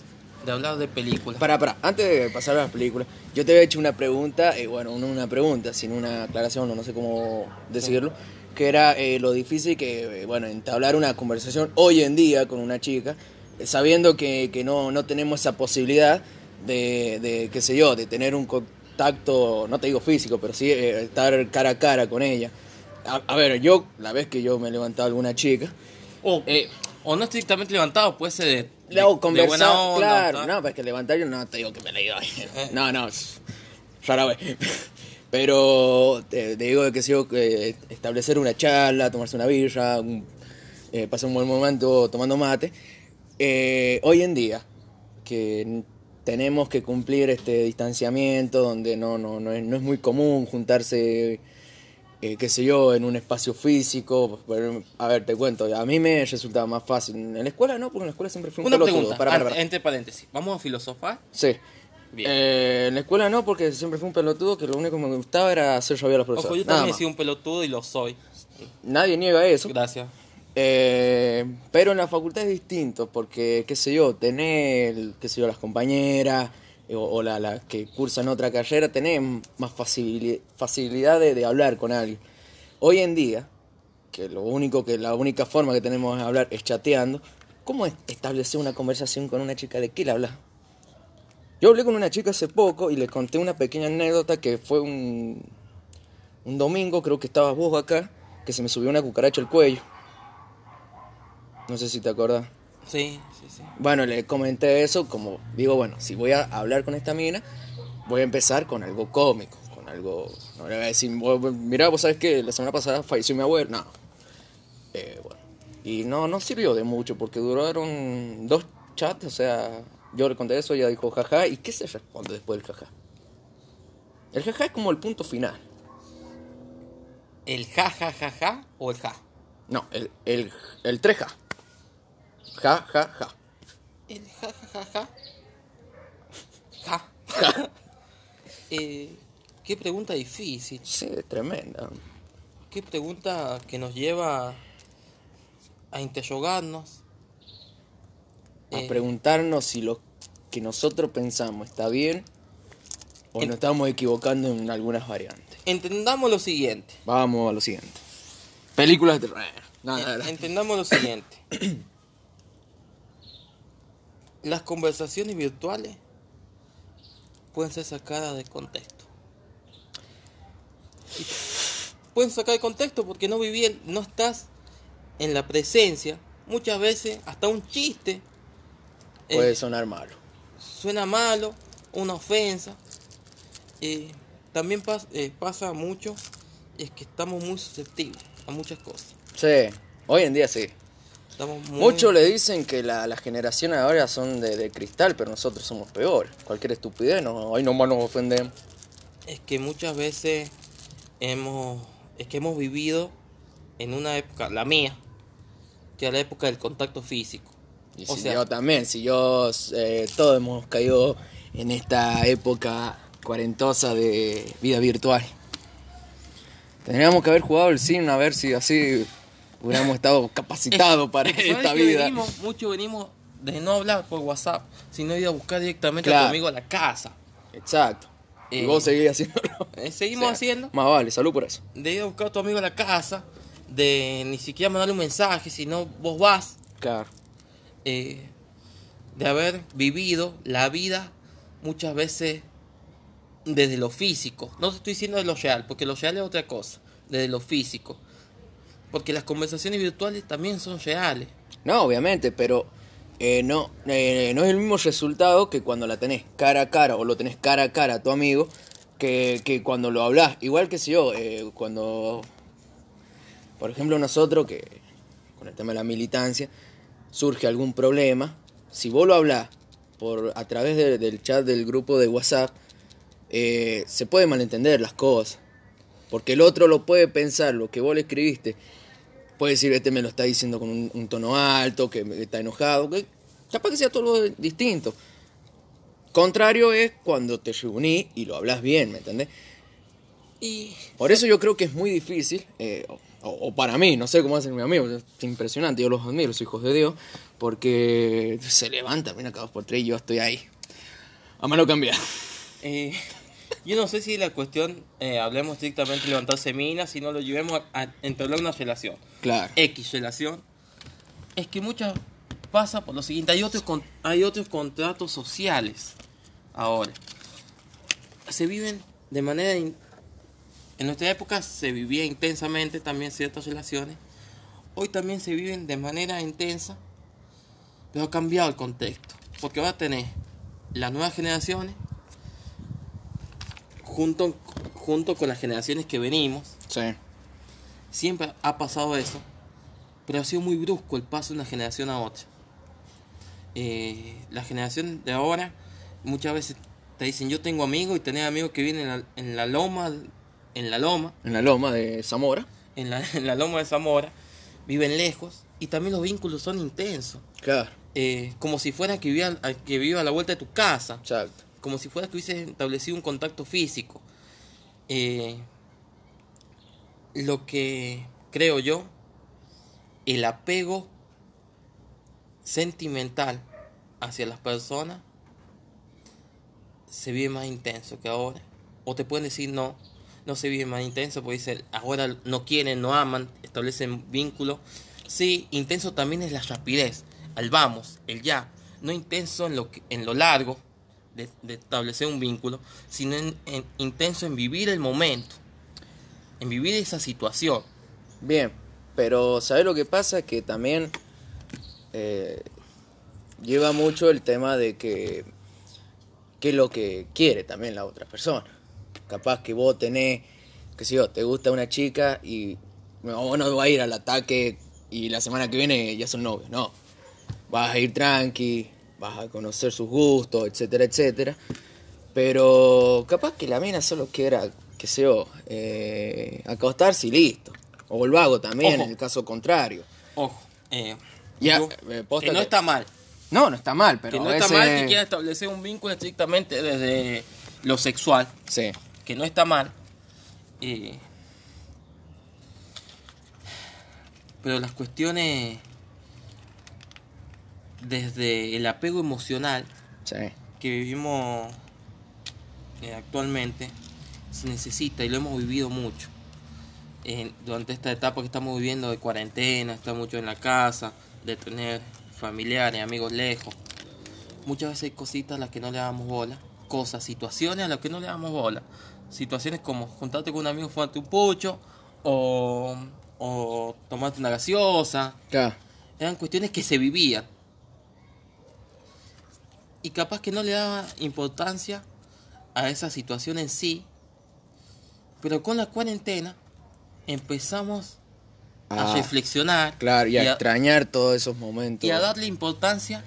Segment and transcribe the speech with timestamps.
[0.44, 1.38] de hablar de películas.
[1.38, 4.66] Para, para, antes de pasar a las películas, yo te había hecho una pregunta, eh,
[4.66, 8.12] bueno, no una pregunta, sino una aclaración, o no sé cómo decirlo,
[8.54, 12.58] que era eh, lo difícil que, eh, bueno, entablar una conversación hoy en día con
[12.58, 13.16] una chica,
[13.64, 16.22] sabiendo que, que no, no tenemos esa posibilidad
[16.66, 20.70] de, de, qué sé yo, de tener un contacto, no te digo físico, pero sí
[20.70, 22.50] estar cara a cara con ella.
[23.04, 25.72] A, a ver, yo, la vez que yo me he levantado a alguna chica,
[26.22, 26.68] o, eh,
[27.04, 28.46] o no estrictamente levantado, puede ser
[28.88, 30.46] de, Luego de buena onda, claro, ¿tá?
[30.46, 32.16] no, pues que levantar yo no te digo que me le iba
[32.72, 33.40] No, no, es
[34.06, 34.38] rara vez.
[35.30, 40.26] Pero te, te digo que sigo que establecer una charla, tomarse una birra, un-
[40.92, 42.70] eh, pasar un buen momento tomando mate.
[43.38, 44.60] Eh, hoy en día,
[45.24, 45.82] que
[46.24, 51.40] tenemos que cumplir este distanciamiento, donde no, no, no, es, no es muy común juntarse,
[52.22, 54.40] eh, qué sé yo, en un espacio físico.
[54.98, 57.16] A ver, te cuento, a mí me resultaba más fácil.
[57.16, 58.94] En la escuela no, porque en la escuela siempre fui un Una pelotudo.
[58.98, 59.60] pregunta, Para, para, para.
[59.60, 61.18] entre paréntesis, ¿vamos a filosofar?
[61.32, 61.56] Sí.
[62.12, 62.30] Bien.
[62.30, 65.16] Eh, en la escuela no, porque siempre fui un pelotudo que lo único que me
[65.16, 66.62] gustaba era hacer llover a los Ojo, profesores.
[66.62, 68.16] yo Nada también he sido un pelotudo y lo soy.
[68.82, 69.68] Nadie niega eso.
[69.68, 70.06] Gracias.
[70.54, 75.46] Eh, pero en la facultad es distinto, porque, qué sé yo, tener, qué sé yo,
[75.46, 76.50] las compañeras
[76.92, 79.20] eh, o, o la, las que cursan otra carrera, tenés
[79.58, 82.18] más facili- facilidad de, de hablar con alguien.
[82.80, 83.48] Hoy en día,
[84.10, 87.22] que lo único que la única forma que tenemos de hablar es chateando,
[87.64, 89.80] ¿cómo es establecer una conversación con una chica?
[89.80, 90.32] ¿De qué le hablas?
[91.60, 94.80] Yo hablé con una chica hace poco y le conté una pequeña anécdota que fue
[94.80, 95.42] un,
[96.44, 98.10] un domingo, creo que estabas vos acá,
[98.44, 99.80] que se me subió una cucaracha al cuello.
[101.68, 102.48] No sé si te acordás.
[102.86, 103.62] Sí, sí, sí.
[103.78, 107.42] Bueno, le comenté eso como, digo, bueno, si voy a hablar con esta mina,
[108.08, 110.30] voy a empezar con algo cómico, con algo...
[110.58, 113.70] No le voy a decir, "Vos- vos- sabés que la semana pasada falleció mi abuelo.
[113.70, 113.84] No.
[114.94, 115.40] Eh, bueno.
[115.84, 119.82] Y no, no sirvió de mucho porque duraron dos chats, o sea,
[120.14, 122.86] yo le conté eso, ella dijo jaja, ¿y qué se responde después del jaja?
[124.32, 125.58] El jaja es como el punto final.
[127.46, 129.14] ¿El ja, ja, ja, ja o el ja?
[129.68, 130.52] No, el, el,
[130.84, 131.18] el tres
[132.62, 132.76] ja.
[132.76, 133.34] Ja, ja, ja.
[134.08, 135.08] El ja, ja, ja, ja.
[137.40, 137.70] Ja.
[138.74, 139.10] Eh,
[139.64, 140.80] qué pregunta difícil.
[140.82, 141.90] Sí, tremenda.
[142.70, 144.54] Qué pregunta que nos lleva
[145.90, 147.00] a interrogarnos.
[148.72, 150.00] a Eh, preguntarnos si lo
[150.50, 152.24] que nosotros pensamos está bien
[153.34, 155.58] o nos estamos equivocando en algunas variantes.
[155.66, 156.94] Entendamos lo siguiente.
[157.04, 158.00] Vamos a lo siguiente.
[158.74, 159.44] Películas de terror.
[159.82, 160.14] No, no, no.
[160.24, 161.36] En- Entendamos lo siguiente.
[164.42, 165.96] Las conversaciones virtuales
[167.54, 169.04] pueden ser sacadas de contexto.
[171.18, 171.26] Y
[172.14, 174.46] pueden sacar de contexto porque no viví, no estás
[175.18, 176.18] en la presencia.
[176.46, 178.20] Muchas veces hasta un chiste
[179.28, 180.14] eh, Puede sonar malo.
[180.58, 181.54] suena malo,
[181.92, 182.74] una ofensa.
[183.80, 184.10] Eh,
[184.52, 186.14] también pas- eh, pasa mucho,
[186.78, 189.14] es que estamos muy susceptibles a muchas cosas.
[189.36, 189.74] Sí,
[190.06, 190.68] hoy en día sí.
[191.42, 191.80] Estamos muy...
[191.80, 195.90] Muchos le dicen que la, las generaciones ahora son de, de cristal, pero nosotros somos
[195.90, 196.30] peores.
[196.44, 198.52] Cualquier estupidez, no, hoy nomás nos ofendemos.
[199.26, 200.50] Es que muchas veces
[201.18, 201.82] hemos,
[202.16, 203.10] es que hemos vivido
[203.80, 204.96] en una época, la mía,
[205.98, 207.50] que era la época del contacto físico.
[207.96, 211.16] Y O si sea- yo también, si yo, eh, todos hemos caído
[211.54, 215.24] en esta época cuarentosa de vida virtual.
[216.84, 219.04] Tendríamos que haber jugado el sim a ver si así
[219.62, 222.00] hubiéramos estado capacitados para ¿Sabes esta vida.
[222.04, 223.06] Venimos, mucho venimos
[223.42, 226.66] de no hablar por WhatsApp, sino ir a buscar directamente a tu amigo a la
[226.68, 227.12] casa.
[227.52, 228.08] Exacto.
[228.50, 229.68] Y Eh, vos seguís haciéndolo.
[229.76, 231.62] Eh, seguimos O sea, haciendo Más vale, salud por eso.
[231.74, 233.24] de ir a buscar a tu amigo a la casa,
[233.68, 237.08] de ni siquiera mandarle un mensaje, sino vos vas, Claro.
[237.84, 238.28] eh,
[239.16, 241.10] de haber vivido la vida
[241.62, 242.42] muchas veces
[243.44, 244.50] desde lo físico.
[244.60, 247.40] No te estoy diciendo de lo real, porque lo real es otra cosa, desde lo
[247.40, 247.98] físico.
[248.92, 251.26] Porque las conversaciones virtuales también son reales.
[251.64, 252.66] No, obviamente, pero
[253.18, 256.96] eh, no, eh, no es el mismo resultado que cuando la tenés cara a cara
[256.96, 258.48] o lo tenés cara a cara a tu amigo
[258.98, 260.36] que, que cuando lo hablas.
[260.40, 262.20] Igual que si yo, eh, cuando,
[263.58, 264.62] por ejemplo, nosotros, que
[265.38, 266.48] con el tema de la militancia,
[267.10, 268.36] surge algún problema,
[268.70, 269.48] si vos lo hablas
[269.98, 272.50] por, a través de- del chat del grupo de WhatsApp,
[273.30, 275.38] eh, se puede malentender las cosas.
[276.10, 278.54] Porque el otro lo puede pensar, lo que vos le escribiste,
[279.42, 282.88] puede decir, este me lo está diciendo con un, un tono alto, que está enojado,
[282.88, 283.06] que
[283.50, 284.94] capaz que sea todo distinto.
[286.12, 289.26] Contrario es cuando te reunís y lo hablas bien, ¿me entendés?
[290.40, 294.06] Y Por eso yo creo que es muy difícil, eh, o, o para mí, no
[294.06, 296.94] sé cómo hacen mis amigos, es impresionante, yo los admiro, los hijos de Dios,
[297.38, 300.40] porque se levantan, mira, cada dos por tres y yo estoy ahí.
[301.40, 301.96] A mano cambiar.
[302.62, 302.92] Eh,
[303.64, 307.20] yo no sé si la cuestión, eh, hablemos estrictamente de levantarse minas, si no lo
[307.20, 308.96] llevemos a, a entablar una relación.
[309.20, 309.52] Claro.
[309.56, 310.42] X relación.
[311.36, 311.94] Es que muchas
[312.50, 315.92] pasa por lo siguiente, hay otros, con- hay otros contratos sociales
[316.54, 316.92] ahora.
[318.28, 319.56] Se viven de manera...
[319.56, 319.76] in-
[320.78, 323.96] en nuestra época se vivía intensamente también ciertas relaciones.
[324.74, 326.76] Hoy también se viven de manera intensa,
[327.92, 329.14] pero ha cambiado el contexto.
[329.40, 330.06] Porque va a tener
[330.74, 331.74] las nuevas generaciones
[333.92, 334.34] junto,
[334.74, 336.56] junto con las generaciones que venimos.
[336.68, 336.94] Sí.
[337.90, 339.20] Siempre ha pasado eso,
[340.06, 342.24] pero ha sido muy brusco el paso de una generación a otra.
[343.54, 345.52] Eh, la generación de ahora
[346.04, 346.56] muchas veces
[346.98, 349.92] te dicen yo tengo amigos y tenés amigos que vienen en la, en la loma,
[350.54, 352.46] en la loma, En la loma de Zamora.
[352.76, 354.10] en la, en la loma de Zamora,
[354.66, 357.20] viven lejos y también los vínculos son intensos.
[357.42, 357.70] Claro.
[357.94, 359.36] Eh, como si fuera que viva,
[359.66, 361.44] que viva a la vuelta de tu casa Exacto.
[361.62, 364.02] Como si fuera que hubiese establecido un contacto físico.
[364.88, 365.38] Eh,
[367.14, 368.84] lo que creo yo,
[370.04, 370.88] el apego
[372.42, 373.40] sentimental
[374.00, 374.98] hacia las personas
[376.90, 378.42] se vive más intenso que ahora.
[378.84, 379.76] O te pueden decir no,
[380.26, 384.58] no se vive más intenso porque ahora no quieren, no aman, establecen vínculos.
[385.06, 387.04] Sí, intenso también es la rapidez,
[387.36, 388.50] al vamos, el ya.
[388.80, 390.58] No intenso en lo, en lo largo
[391.14, 395.36] de, de establecer un vínculo, sino en- en- intenso en vivir el momento,
[396.40, 397.62] en vivir esa situación.
[398.20, 398.52] Bien,
[398.96, 400.22] pero ¿sabes lo que pasa?
[400.22, 400.90] Que también
[401.92, 402.42] eh,
[403.42, 405.24] lleva mucho el tema de que
[406.40, 408.44] qué es lo que quiere también la otra persona.
[409.06, 410.22] Capaz que vos tenés,
[410.76, 412.56] qué sé yo, te gusta una chica y
[413.02, 414.58] vos no vas a ir al ataque
[414.90, 416.72] y la semana que viene ya son novios, no.
[417.50, 418.68] Vas a ir tranqui,
[419.02, 421.34] vas a conocer sus gustos, etcétera, etcétera.
[422.14, 424.48] Pero capaz que la mina solo quiera,
[424.78, 427.52] qué sé yo, eh, acostarse y listo.
[427.88, 428.84] O el vago también, Ojo.
[428.84, 429.82] en el caso contrario.
[430.14, 430.40] Ojo,
[430.70, 430.96] eh,
[431.40, 432.86] Ya, yo- eh, que no que- está mal,
[433.32, 435.94] No, no está mal, pero que no a está mal que quiera establecer un vínculo
[435.94, 437.24] estrictamente desde
[437.64, 438.70] lo sexual, Sí,
[439.04, 439.72] que no está mal.
[444.42, 445.58] pero las cuestiones
[447.88, 449.64] desde el apego emocional
[450.04, 450.16] sí.
[450.60, 451.52] que vivimos
[452.82, 453.70] eh, actualmente
[454.30, 456.08] se necesita y lo hemos vivido mucho
[457.04, 460.92] en- durante esta etapa que estamos viviendo de cuarentena, estar mucho en la casa,
[461.24, 461.80] de tener
[462.16, 463.54] familiares, amigos lejos.
[464.46, 467.78] Muchas veces hay cositas a las que no le damos bola, cosas, situaciones a las
[467.78, 468.62] que no le damos bola.
[469.10, 471.58] Situaciones como juntarte con un amigo, fumarte un pucho
[472.04, 472.74] o,
[473.18, 475.14] o tomarte una gaseosa,
[475.98, 477.24] eran cuestiones que se vivían.
[479.82, 481.82] Y capaz que no le daba importancia
[482.54, 483.84] a esa situación en sí.
[485.20, 486.36] Pero con la cuarentena
[487.06, 487.98] empezamos
[488.68, 491.86] a Ah, reflexionar Claro, y a y a- extrañar todos esos momentos.
[491.86, 493.04] y a darle importancia